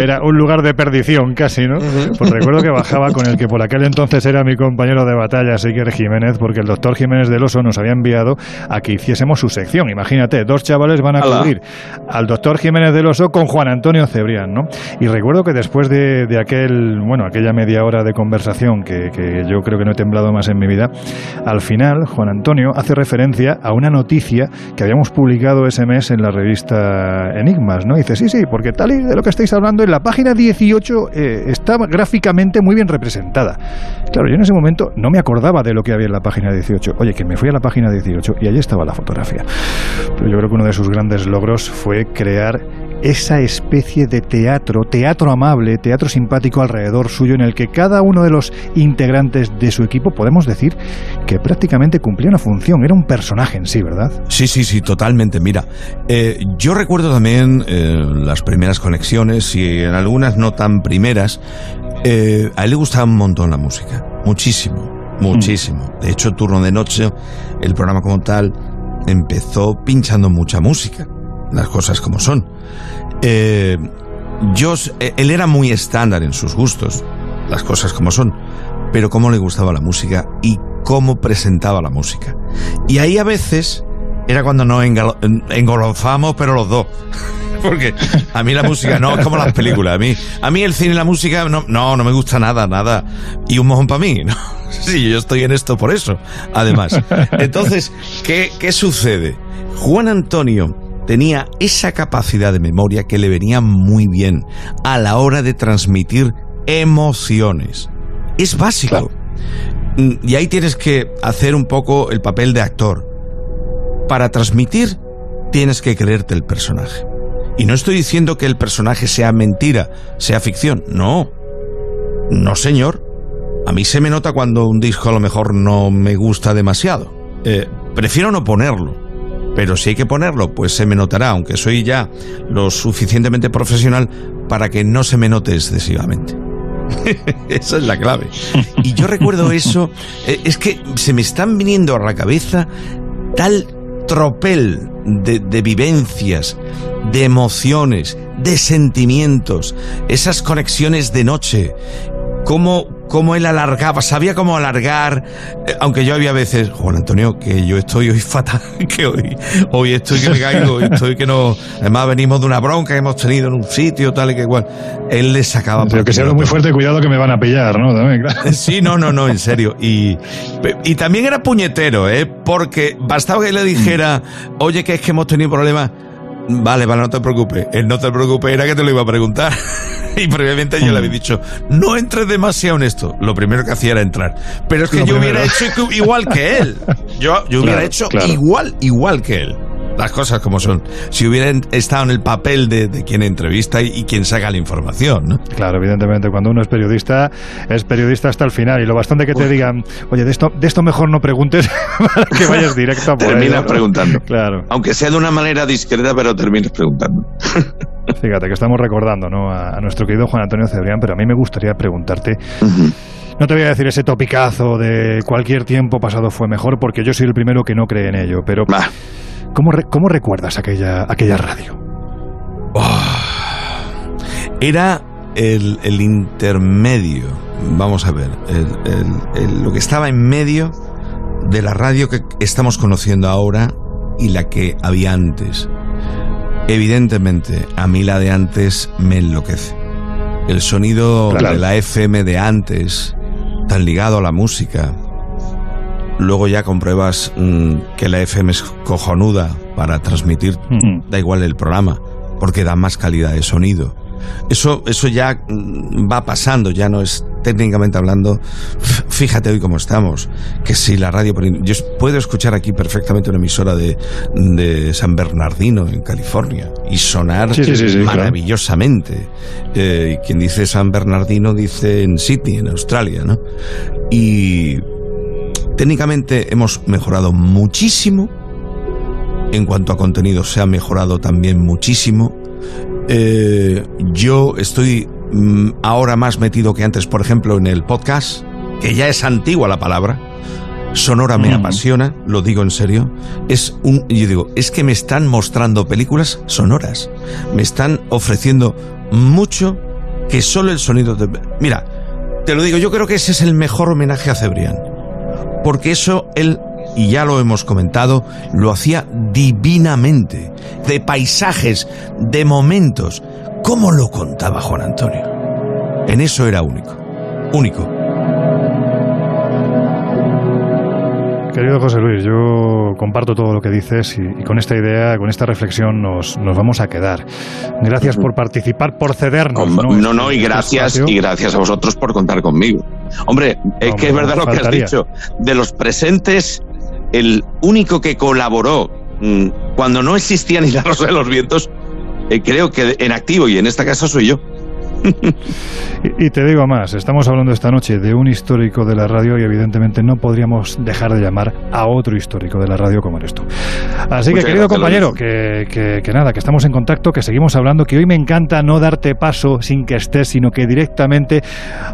era 0.01 0.19
un 0.23 0.37
lugar 0.37 0.61
de 0.61 0.73
perdición 0.73 1.33
casi, 1.35 1.67
¿no? 1.67 1.77
Pues 2.17 2.29
recuerdo 2.31 2.61
que 2.61 2.69
bajaba 2.71 3.11
con 3.11 3.27
el 3.27 3.37
que 3.37 3.47
por 3.47 3.61
aquel 3.61 3.83
entonces 3.83 4.25
era 4.25 4.43
mi 4.43 4.55
compañero 4.55 5.05
de 5.05 5.15
batalla, 5.15 5.57
Siker 5.57 5.91
Jiménez, 5.91 6.37
porque 6.39 6.59
el 6.61 6.65
doctor 6.67 6.95
Jiménez 6.95 7.29
del 7.29 7.43
Oso 7.43 7.61
nos 7.61 7.77
había 7.77 7.91
enviado 7.91 8.35
a 8.69 8.79
que 8.81 8.93
hiciésemos 8.93 9.39
su 9.39 9.49
sección. 9.49 9.89
Imagínate, 9.89 10.43
dos 10.45 10.63
chavales 10.63 11.01
van 11.01 11.15
a 11.17 11.19
Ala. 11.19 11.39
cubrir 11.39 11.61
al 12.09 12.25
doctor 12.27 12.57
Jiménez 12.57 12.93
del 12.93 13.07
Oso 13.07 13.18
con 13.27 13.45
Juan 13.45 13.67
Antonio 13.67 14.07
Cebrián, 14.07 14.53
¿no? 14.53 14.63
Y 14.99 15.07
recuerdo 15.07 15.43
que 15.43 15.53
después 15.53 15.89
de, 15.89 16.27
aquel, 16.39 16.99
bueno, 17.05 17.25
aquella 17.25 17.53
media 17.53 17.83
hora 17.83 18.03
de 18.03 18.13
conversación 18.13 18.83
que, 18.83 19.09
que 19.11 19.43
yo 19.49 19.59
creo 19.61 19.77
que 19.77 19.85
no 19.85 19.91
he 19.91 19.95
temblado 19.95 20.31
más 20.31 20.47
en 20.47 20.57
mi 20.57 20.67
vida, 20.67 20.89
al 21.45 21.61
final 21.61 22.05
Juan 22.05 22.29
Antonio 22.29 22.71
hace 22.75 22.95
referencia 22.95 23.59
a 23.61 23.73
una 23.73 23.89
noticia 23.89 24.49
que 24.75 24.83
habíamos 24.83 25.09
publicado 25.11 25.65
ese 25.65 25.85
mes 25.85 26.11
en 26.11 26.21
la 26.21 26.31
revista 26.31 27.31
Enigmas, 27.35 27.85
¿no? 27.85 27.95
Y 27.95 27.99
dice, 27.99 28.15
sí, 28.15 28.29
sí, 28.29 28.43
porque 28.49 28.71
tal 28.71 28.91
y 28.91 29.03
de 29.03 29.15
lo 29.15 29.21
que 29.21 29.29
estáis 29.29 29.51
hablando, 29.53 29.83
en 29.83 29.91
la 29.91 29.99
página 29.99 30.33
18 30.33 31.09
eh, 31.13 31.43
está 31.47 31.77
gráficamente 31.77 32.61
muy 32.61 32.75
bien 32.75 32.87
representada. 32.87 33.57
Claro, 34.11 34.27
yo 34.27 34.35
en 34.35 34.41
ese 34.41 34.53
momento 34.53 34.91
no 34.95 35.09
me 35.09 35.19
acordaba 35.19 35.61
de 35.63 35.73
lo 35.73 35.83
que 35.83 35.93
había 35.93 36.07
en 36.07 36.13
la 36.13 36.21
página 36.21 36.51
18. 36.51 36.93
Oye, 36.97 37.13
que 37.13 37.25
me 37.25 37.37
fui 37.37 37.49
a 37.49 37.51
la 37.51 37.59
página 37.59 37.91
18 37.91 38.35
y 38.41 38.47
allí 38.47 38.59
estaba 38.59 38.85
la 38.85 38.93
fotografía. 38.93 39.43
Pero 40.15 40.29
yo 40.29 40.37
creo 40.37 40.49
que 40.49 40.55
uno 40.55 40.65
de 40.65 40.73
sus 40.73 40.89
grandes 40.89 41.27
logros 41.27 41.69
fue 41.69 42.05
crear 42.05 42.59
esa 43.01 43.39
especie 43.39 44.07
de 44.07 44.21
teatro, 44.21 44.81
teatro 44.89 45.31
amable, 45.31 45.77
teatro 45.77 46.09
simpático 46.09 46.61
alrededor 46.61 47.09
suyo, 47.09 47.33
en 47.35 47.41
el 47.41 47.53
que 47.53 47.67
cada 47.67 48.01
uno 48.01 48.23
de 48.23 48.29
los 48.29 48.51
integrantes 48.75 49.51
de 49.59 49.71
su 49.71 49.83
equipo, 49.83 50.11
podemos 50.11 50.45
decir, 50.45 50.75
que 51.25 51.39
prácticamente 51.39 51.99
cumplía 51.99 52.29
una 52.29 52.37
función, 52.37 52.83
era 52.83 52.93
un 52.93 53.03
personaje 53.03 53.57
en 53.57 53.65
sí, 53.65 53.81
¿verdad? 53.81 54.11
Sí, 54.27 54.47
sí, 54.47 54.63
sí, 54.63 54.81
totalmente. 54.81 55.39
Mira, 55.39 55.65
eh, 56.07 56.39
yo 56.57 56.73
recuerdo 56.73 57.13
también 57.13 57.63
eh, 57.67 57.95
las 57.97 58.41
primeras 58.41 58.79
conexiones 58.79 59.55
y 59.55 59.79
en 59.79 59.93
algunas 59.93 60.37
no 60.37 60.51
tan 60.51 60.81
primeras. 60.81 61.39
eh, 62.03 62.49
a 62.55 62.63
él 62.63 62.69
le 62.69 62.75
gustaba 62.75 63.03
un 63.03 63.17
montón 63.17 63.49
la 63.49 63.57
música, 63.57 64.05
muchísimo, 64.25 65.17
muchísimo. 65.19 65.93
De 66.01 66.09
hecho, 66.11 66.31
Turno 66.31 66.61
de 66.61 66.71
Noche, 66.71 67.09
el 67.61 67.73
programa 67.73 68.01
como 68.01 68.19
tal, 68.19 68.53
empezó 69.07 69.75
pinchando 69.85 70.29
mucha 70.29 70.61
música, 70.61 71.07
las 71.51 71.69
cosas 71.69 72.01
como 72.01 72.19
son. 72.19 72.45
Eh, 73.21 73.77
yo, 74.53 74.75
eh, 74.99 75.13
él 75.17 75.31
era 75.31 75.47
muy 75.47 75.71
estándar 75.71 76.23
en 76.23 76.33
sus 76.33 76.55
gustos, 76.55 77.03
las 77.49 77.63
cosas 77.63 77.93
como 77.93 78.11
son, 78.11 78.33
pero 78.91 79.09
cómo 79.09 79.29
le 79.31 79.37
gustaba 79.37 79.73
la 79.73 79.81
música 79.81 80.27
y 80.41 80.59
cómo 80.83 81.19
presentaba 81.19 81.81
la 81.81 81.89
música. 81.89 82.35
Y 82.87 82.99
ahí 82.99 83.17
a 83.17 83.23
veces 83.23 83.83
era 84.27 84.43
cuando 84.43 84.65
nos 84.65 84.83
engolofamos, 85.49 86.35
pero 86.35 86.53
los 86.53 86.69
dos. 86.69 86.87
Porque 87.61 87.93
a 88.33 88.41
mí 88.41 88.53
la 88.53 88.63
música 88.63 88.99
no 88.99 89.17
es 89.17 89.23
como 89.23 89.35
las 89.35 89.51
películas. 89.51 89.95
A 89.95 89.97
mí, 89.97 90.15
a 90.41 90.49
mí 90.49 90.63
el 90.63 90.73
cine 90.73 90.93
y 90.93 90.95
la 90.95 91.03
música 91.03 91.49
no, 91.49 91.65
no, 91.67 91.97
no 91.97 92.03
me 92.05 92.13
gusta 92.13 92.39
nada, 92.39 92.67
nada. 92.67 93.03
Y 93.49 93.59
un 93.59 93.67
mojón 93.67 93.87
para 93.87 93.99
mí. 93.99 94.23
¿no? 94.23 94.33
Sí, 94.69 95.09
yo 95.09 95.17
estoy 95.17 95.43
en 95.43 95.51
esto 95.51 95.77
por 95.77 95.91
eso, 95.91 96.19
además. 96.53 97.01
Entonces, 97.31 97.91
¿qué, 98.23 98.51
¿qué 98.59 98.71
sucede? 98.71 99.35
Juan 99.77 100.07
Antonio 100.07 100.88
tenía 101.09 101.47
esa 101.59 101.91
capacidad 101.91 102.53
de 102.53 102.59
memoria 102.59 103.05
que 103.05 103.17
le 103.17 103.29
venía 103.29 103.61
muy 103.61 104.05
bien 104.05 104.45
a 104.83 104.99
la 104.99 105.17
hora 105.17 105.41
de 105.41 105.55
transmitir 105.55 106.35
emociones. 106.67 107.89
Es 108.37 108.55
básico. 108.55 109.09
Mm, 109.97 110.17
Y 110.21 110.35
ahí 110.35 110.45
tienes 110.45 110.75
que 110.75 111.07
hacer 111.23 111.55
un 111.55 111.65
poco 111.65 112.11
el 112.11 112.21
papel 112.21 112.53
de 112.53 112.61
actor. 112.61 113.07
Para 114.07 114.29
transmitir, 114.29 114.99
tienes 115.51 115.81
que 115.81 115.95
creerte 115.95 116.35
el 116.35 116.43
personaje. 116.43 117.03
Y 117.57 117.65
no 117.65 117.73
estoy 117.73 117.95
diciendo 117.95 118.37
que 118.37 118.45
el 118.45 118.55
personaje 118.55 119.07
sea 119.07 119.31
mentira, 119.31 119.89
sea 120.19 120.39
ficción. 120.39 120.83
No. 120.87 121.31
No, 122.29 122.53
señor. 122.53 123.03
A 123.65 123.71
mí 123.73 123.83
se 123.83 123.99
me 123.99 124.11
nota 124.11 124.31
cuando 124.31 124.67
un 124.67 124.79
disco 124.79 125.09
a 125.09 125.13
lo 125.13 125.19
mejor 125.19 125.55
no 125.55 125.89
me 125.89 126.15
gusta 126.15 126.53
demasiado. 126.53 127.11
Eh, 127.45 127.65
prefiero 127.95 128.31
no 128.31 128.43
ponerlo. 128.43 128.93
Pero 129.59 129.75
si 129.75 129.89
hay 129.89 129.95
que 129.95 130.05
ponerlo, 130.05 130.55
pues 130.55 130.73
se 130.73 130.85
me 130.85 130.95
notará, 130.95 131.31
aunque 131.31 131.57
soy 131.57 131.83
ya 131.83 132.09
lo 132.49 132.71
suficientemente 132.71 133.49
profesional 133.49 134.07
para 134.47 134.69
que 134.69 134.85
no 134.85 135.03
se 135.03 135.17
me 135.17 135.27
note 135.27 135.53
excesivamente. 135.53 136.33
Esa 137.49 137.75
es 137.75 137.83
la 137.83 137.99
clave. 137.99 138.29
Y 138.83 138.93
yo 138.93 139.05
recuerdo 139.05 139.51
eso, 139.51 139.89
eh, 140.25 140.39
es 140.45 140.57
que 140.57 140.79
se 140.95 141.11
me 141.11 141.19
están 141.19 141.57
viniendo 141.57 141.93
a 141.93 141.99
la 141.99 142.15
cabeza 142.15 142.69
tal 143.35 143.67
tropel 144.07 144.79
de, 145.03 145.39
de 145.39 145.61
vivencias, 145.61 146.55
de 147.11 147.25
emociones, 147.25 148.17
de 148.41 148.57
sentimientos, 148.57 149.75
esas 150.07 150.41
conexiones 150.41 151.11
de 151.11 151.25
noche, 151.25 151.75
cómo, 152.45 152.87
cómo 153.09 153.35
él 153.35 153.45
alargaba, 153.45 154.01
sabía 154.01 154.35
cómo 154.35 154.55
alargar, 154.55 155.23
eh, 155.67 155.75
aunque 155.81 156.05
yo 156.05 156.13
había 156.13 156.31
veces, 156.31 156.69
Juan 156.69 156.95
Antonio, 156.95 157.37
que 157.37 157.65
yo 157.65 157.77
estoy 157.77 158.09
hoy 158.09 158.19
fatal, 158.19 158.61
que 158.87 159.05
hoy, 159.05 159.35
hoy 159.71 159.93
estoy 159.93 160.21
que 160.21 160.29
me 160.29 160.39
caigo, 160.39 160.75
hoy 160.75 160.87
estoy 160.89 161.15
que 161.15 161.25
no, 161.25 161.57
además 161.81 162.07
venimos 162.07 162.39
de 162.39 162.45
una 162.45 162.59
bronca 162.59 162.93
que 162.93 162.99
hemos 162.99 163.17
tenido 163.17 163.47
en 163.49 163.55
un 163.55 163.63
sitio, 163.63 164.13
tal 164.13 164.31
y 164.31 164.35
que 164.35 164.41
igual, 164.43 164.65
él 165.09 165.33
le 165.33 165.43
sacaba... 165.43 165.85
Pero 165.87 166.05
que 166.05 166.13
sea 166.13 166.31
muy 166.31 166.45
fuerte, 166.45 166.71
cuidado 166.71 167.01
que 167.01 167.09
me 167.09 167.17
van 167.17 167.31
a 167.31 167.39
pillar, 167.39 167.77
¿no? 167.79 167.93
También, 167.93 168.21
claro. 168.21 168.51
Sí, 168.53 168.81
no, 168.81 168.97
no, 168.97 169.11
no, 169.11 169.27
en 169.27 169.39
serio. 169.39 169.75
Y, 169.81 170.17
y 170.83 170.95
también 170.95 171.25
era 171.25 171.41
puñetero, 171.41 172.09
¿eh? 172.09 172.25
Porque 172.27 172.95
bastaba 172.99 173.43
que 173.43 173.51
le 173.51 173.63
dijera, 173.63 174.21
oye, 174.59 174.83
que 174.83 174.93
es 174.93 175.01
que 175.01 175.11
hemos 175.11 175.27
tenido 175.27 175.49
problemas. 175.49 175.89
Vale, 176.51 176.85
vale, 176.85 177.01
no 177.03 177.09
te 177.09 177.19
preocupes. 177.21 177.67
El 177.71 177.87
no 177.87 177.99
te 177.99 178.11
preocupes 178.11 178.51
era 178.53 178.65
que 178.65 178.75
te 178.75 178.83
lo 178.83 178.89
iba 178.89 179.01
a 179.01 179.05
preguntar. 179.05 179.53
y 180.17 180.27
previamente 180.27 180.79
yo 180.81 180.91
le 180.91 180.97
había 180.97 181.09
dicho, 181.11 181.39
no 181.69 181.95
entres 181.95 182.27
demasiado 182.27 182.75
en 182.77 182.83
esto. 182.83 183.15
Lo 183.21 183.35
primero 183.35 183.63
que 183.63 183.71
hacía 183.71 183.91
era 183.91 184.01
entrar. 184.01 184.35
Pero 184.67 184.85
es 184.85 184.89
que 184.89 184.99
Lo 185.01 185.05
yo 185.05 185.17
hubiera 185.17 185.43
hecho 185.43 185.65
igual 185.91 186.27
que 186.27 186.57
él. 186.57 186.77
Yo, 187.19 187.45
yo 187.49 187.59
hubiera 187.59 187.73
Claro, 187.79 187.85
hecho 187.85 188.07
claro. 188.09 188.27
igual, 188.27 188.75
igual 188.79 189.21
que 189.21 189.41
él. 189.41 189.55
Las 189.99 190.11
cosas 190.13 190.39
como 190.39 190.59
son. 190.59 190.81
Si 191.09 191.27
hubiera 191.27 191.49
en- 191.49 191.61
estado 191.71 192.05
en 192.05 192.11
el 192.11 192.21
papel 192.21 192.69
de, 192.69 192.87
de 192.87 193.03
quien 193.03 193.21
entrevista 193.21 193.81
y, 193.81 193.87
y 193.93 194.03
quien 194.05 194.23
saca 194.25 194.49
la 194.49 194.57
información, 194.57 195.25
¿no? 195.25 195.37
Claro, 195.55 195.77
evidentemente, 195.77 196.29
cuando 196.29 196.49
uno 196.51 196.61
es 196.61 196.67
periodista, 196.69 197.29
es 197.69 197.83
periodista 197.83 198.29
hasta 198.29 198.45
el 198.45 198.51
final. 198.51 198.81
Y 198.81 198.85
lo 198.85 198.95
bastante 198.95 199.25
que 199.25 199.33
te 199.33 199.47
digan, 199.49 199.83
oye, 200.09 200.23
de 200.23 200.31
esto, 200.31 200.47
de 200.57 200.67
esto 200.67 200.81
mejor 200.81 201.11
no 201.11 201.19
preguntes 201.19 201.69
para 201.99 202.25
que 202.25 202.45
vayas 202.47 202.75
directo 202.75 203.11
a 203.11 203.15
por 203.17 203.27
Terminas 203.27 203.63
preguntando. 203.63 204.19
Claro. 204.21 204.63
Aunque 204.69 204.93
sea 204.93 205.09
de 205.11 205.17
una 205.17 205.31
manera 205.31 205.65
discreta, 205.65 206.13
pero 206.15 206.33
terminas 206.33 206.71
preguntando. 206.71 207.21
Fíjate 208.21 208.47
que 208.47 208.53
estamos 208.53 208.77
recordando 208.79 209.29
¿no? 209.29 209.51
a, 209.51 209.77
a 209.77 209.81
nuestro 209.81 210.07
querido 210.07 210.27
Juan 210.27 210.43
Antonio 210.43 210.65
Cebrián, 210.67 210.99
pero 211.01 211.13
a 211.13 211.15
mí 211.17 211.25
me 211.25 211.35
gustaría 211.35 211.73
preguntarte. 211.73 212.37
No 213.39 213.47
te 213.47 213.53
voy 213.53 213.63
a 213.63 213.69
decir 213.69 213.87
ese 213.87 214.03
topicazo 214.03 214.77
de 214.77 215.19
cualquier 215.25 215.63
tiempo 215.63 215.99
pasado 215.99 216.29
fue 216.29 216.47
mejor, 216.47 216.77
porque 216.79 217.03
yo 217.05 217.13
soy 217.13 217.27
el 217.27 217.33
primero 217.33 217.63
que 217.63 217.73
no 217.75 217.85
cree 217.85 218.09
en 218.09 218.15
ello. 218.15 218.39
Pero, 218.45 218.63
¿cómo, 219.53 219.71
re- 219.71 219.85
cómo 219.89 220.07
recuerdas 220.09 220.57
aquella, 220.57 221.03
aquella 221.09 221.37
radio? 221.37 221.77
Era 224.61 225.01
el, 225.35 225.79
el 225.83 226.01
intermedio, 226.01 227.27
vamos 227.77 228.05
a 228.05 228.11
ver, 228.11 228.29
el- 228.49 228.77
el- 228.91 229.43
el- 229.43 229.63
lo 229.63 229.71
que 229.71 229.79
estaba 229.79 230.09
en 230.09 230.21
medio 230.27 230.71
de 231.49 231.61
la 231.61 231.73
radio 231.73 232.09
que 232.09 232.21
estamos 232.39 232.77
conociendo 232.77 233.29
ahora 233.29 233.69
y 234.19 234.29
la 234.29 234.49
que 234.49 234.75
había 234.83 235.13
antes. 235.13 235.69
Evidentemente, 236.67 237.65
a 237.77 237.87
mí 237.87 238.03
la 238.03 238.19
de 238.19 238.31
antes 238.31 238.89
me 238.99 239.17
enloquece. 239.17 239.75
El 240.47 240.61
sonido 240.61 241.29
Claro. 241.37 241.53
de 241.55 241.59
la 241.59 241.75
FM 241.75 242.23
de 242.23 242.37
antes, 242.37 243.15
tan 243.67 243.85
ligado 243.85 244.17
a 244.17 244.21
la 244.21 244.31
música. 244.31 244.93
Luego 246.19 246.47
ya 246.47 246.63
compruebas 246.63 247.31
mm, 247.37 247.95
que 247.97 248.09
la 248.09 248.21
FM 248.21 248.51
es 248.51 248.61
cojonuda 248.83 249.55
para 249.75 249.99
transmitir, 249.99 250.57
da 251.09 251.17
igual 251.17 251.43
el 251.43 251.55
programa, 251.55 251.99
porque 252.39 252.63
da 252.63 252.75
más 252.75 252.97
calidad 252.97 253.33
de 253.33 253.41
sonido. 253.41 253.95
Eso, 254.49 254.83
eso 254.85 255.07
ya 255.07 255.43
mm, 255.47 256.11
va 256.11 256.25
pasando, 256.25 256.71
ya 256.71 256.89
no 256.89 257.01
es 257.01 257.25
técnicamente 257.41 257.97
hablando. 257.97 258.39
Fíjate 259.09 259.49
hoy 259.49 259.59
cómo 259.59 259.77
estamos. 259.77 260.29
Que 260.65 260.75
si 260.75 260.97
la 260.97 261.09
radio. 261.11 261.33
Yo 261.61 261.73
puedo 261.97 262.17
escuchar 262.17 262.53
aquí 262.53 262.73
perfectamente 262.73 263.29
una 263.29 263.39
emisora 263.39 263.75
de, 263.75 263.97
de 264.35 264.93
San 264.93 265.15
Bernardino, 265.15 265.87
en 265.87 266.01
California, 266.01 266.69
y 266.89 266.97
sonar 266.97 267.53
Sí, 267.55 267.63
sí, 267.63 267.75
sí, 267.75 267.89
sí, 267.89 267.99
claro. 267.99 268.17
maravillosamente. 268.17 269.27
Eh, 269.73 270.19
quien 270.25 270.39
dice 270.39 270.65
San 270.67 270.91
Bernardino 270.91 271.53
dice 271.53 272.03
en 272.03 272.17
Sydney, 272.17 272.57
en 272.57 272.67
Australia, 272.67 273.23
¿no? 273.23 273.39
Y 274.11 274.79
técnicamente 275.79 276.51
hemos 276.51 276.85
mejorado 276.87 277.31
muchísimo. 277.31 278.29
En 279.53 279.65
cuanto 279.65 279.93
a 279.93 279.97
contenido, 279.97 280.43
se 280.43 280.59
ha 280.59 280.65
mejorado 280.65 281.19
también 281.19 281.61
muchísimo. 281.61 282.35
Eh, 283.07 283.85
yo 284.11 284.55
estoy 284.57 285.07
mm, 285.31 285.69
ahora 285.81 286.17
más 286.17 286.37
metido 286.37 286.73
que 286.73 286.83
antes, 286.83 287.07
por 287.07 287.21
ejemplo, 287.21 287.57
en 287.57 287.65
el 287.65 287.85
podcast, 287.85 288.43
que 288.81 288.93
ya 288.93 289.07
es 289.07 289.23
antigua 289.23 289.69
la 289.69 289.79
palabra. 289.79 290.19
Sonora 290.91 291.37
me 291.37 291.53
apasiona, 291.53 292.13
lo 292.27 292.41
digo 292.41 292.61
en 292.61 292.71
serio. 292.71 293.09
Es 293.47 293.73
un, 293.81 294.05
yo 294.09 294.27
digo, 294.27 294.49
es 294.57 294.71
que 294.71 294.83
me 294.83 294.91
están 294.91 295.27
mostrando 295.27 295.87
películas 295.87 296.41
sonoras. 296.45 297.09
Me 297.55 297.61
están 297.61 298.01
ofreciendo 298.09 298.75
mucho 299.13 299.77
que 300.27 300.41
solo 300.41 300.73
el 300.73 300.79
sonido 300.79 301.15
de... 301.15 301.29
Mira, 301.61 301.85
te 302.45 302.53
lo 302.53 302.63
digo, 302.63 302.77
yo 302.77 302.91
creo 302.91 303.07
que 303.07 303.15
ese 303.15 303.31
es 303.31 303.41
el 303.41 303.53
mejor 303.53 303.89
homenaje 303.89 304.29
a 304.29 304.35
Cebrián. 304.35 304.88
Porque 305.63 305.91
eso 305.91 306.27
él, 306.35 306.59
y 306.95 307.09
ya 307.09 307.25
lo 307.25 307.39
hemos 307.39 307.63
comentado, 307.63 308.23
lo 308.53 308.71
hacía 308.71 309.05
divinamente. 309.33 310.51
De 310.87 310.99
paisajes, 310.99 311.87
de 312.19 312.45
momentos. 312.45 313.23
¿Cómo 313.63 313.91
lo 313.91 314.09
contaba 314.09 314.61
Juan 314.61 314.81
Antonio? 314.81 315.23
En 316.07 316.21
eso 316.21 316.47
era 316.47 316.61
único. 316.61 316.95
Único. 317.53 317.87
Querido 321.59 321.79
José 321.79 321.99
Luis, 321.99 322.23
yo 322.23 322.95
comparto 322.97 323.35
todo 323.35 323.53
lo 323.53 323.59
que 323.59 323.69
dices 323.69 324.17
y, 324.17 324.41
y 324.41 324.43
con 324.43 324.57
esta 324.57 324.75
idea, 324.75 325.17
con 325.17 325.29
esta 325.29 325.45
reflexión 325.45 326.01
nos, 326.01 326.37
nos 326.37 326.55
vamos 326.55 326.79
a 326.79 326.87
quedar. 326.87 327.25
Gracias 327.81 328.15
por 328.15 328.33
participar, 328.33 328.97
por 328.97 329.13
cedernos. 329.13 329.69
¿no? 329.69 329.95
No, 329.95 330.13
no, 330.13 330.31
y 330.31 330.37
Este 330.37 330.47
gracias, 330.47 331.03
y 331.05 331.15
gracias 331.15 331.55
a 331.55 331.57
vosotros 331.57 331.95
por 331.95 332.13
contar 332.13 332.41
conmigo. 332.41 332.83
Hombre, 333.27 333.57
es 333.81 333.95
que 333.95 334.07
es 334.07 334.13
verdad 334.13 334.37
lo 334.37 334.45
que 334.45 334.57
has 334.57 334.71
dicho. 334.71 335.05
De 335.39 335.53
los 335.53 335.73
presentes, 335.73 336.61
el 337.11 337.43
único 337.61 337.99
que 337.99 338.15
colaboró 338.15 338.89
mm, 339.21 339.75
cuando 339.75 340.01
no 340.01 340.15
existía 340.15 340.61
ni 340.61 340.71
la 340.71 340.83
Rosa 340.83 341.07
de 341.07 341.11
los 341.11 341.27
Vientos, 341.27 341.69
eh, 342.29 342.41
creo 342.41 342.69
que 342.69 342.95
en 342.99 343.11
activo, 343.11 343.47
y 343.47 343.57
en 343.57 343.67
este 343.67 343.85
caso 343.85 344.07
soy 344.07 344.27
yo. 344.27 344.39
Y, 346.17 346.29
te 346.29 346.45
digo 346.45 346.65
más, 346.65 346.93
estamos 346.93 347.27
hablando 347.27 347.51
esta 347.51 347.71
noche 347.71 347.97
de 347.99 348.13
un 348.13 348.27
histórico 348.27 348.85
de 348.85 348.95
la 348.95 349.05
radio 349.07 349.37
y 349.37 349.43
evidentemente 349.43 350.01
no 350.01 350.15
podríamos 350.15 350.77
dejar 350.83 351.11
de 351.13 351.19
llamar 351.21 351.53
a 351.73 351.87
otro 351.87 352.15
histórico 352.15 352.57
de 352.57 352.67
la 352.67 352.77
radio 352.77 353.01
como 353.01 353.17
eres 353.17 353.33
tú. 353.33 353.43
Así 354.09 354.33
que, 354.33 354.41
querido 354.43 354.67
compañero, 354.69 355.11
que, 355.13 355.65
que- 355.69 355.99
que 356.01 356.13
nada, 356.13 356.31
que 356.31 356.39
estamos 356.39 356.63
en 356.63 356.71
contacto, 356.71 357.11
que 357.11 357.21
seguimos 357.21 357.55
hablando, 357.57 357.83
que 357.83 357.97
hoy 357.97 358.05
me 358.05 358.15
encanta 358.15 358.61
no 358.63 358.79
darte 358.79 359.13
paso 359.15 359.61
sin 359.61 359.85
que 359.85 359.95
estés, 359.95 360.29
sino 360.29 360.51
que 360.51 360.67
directamente, 360.67 361.41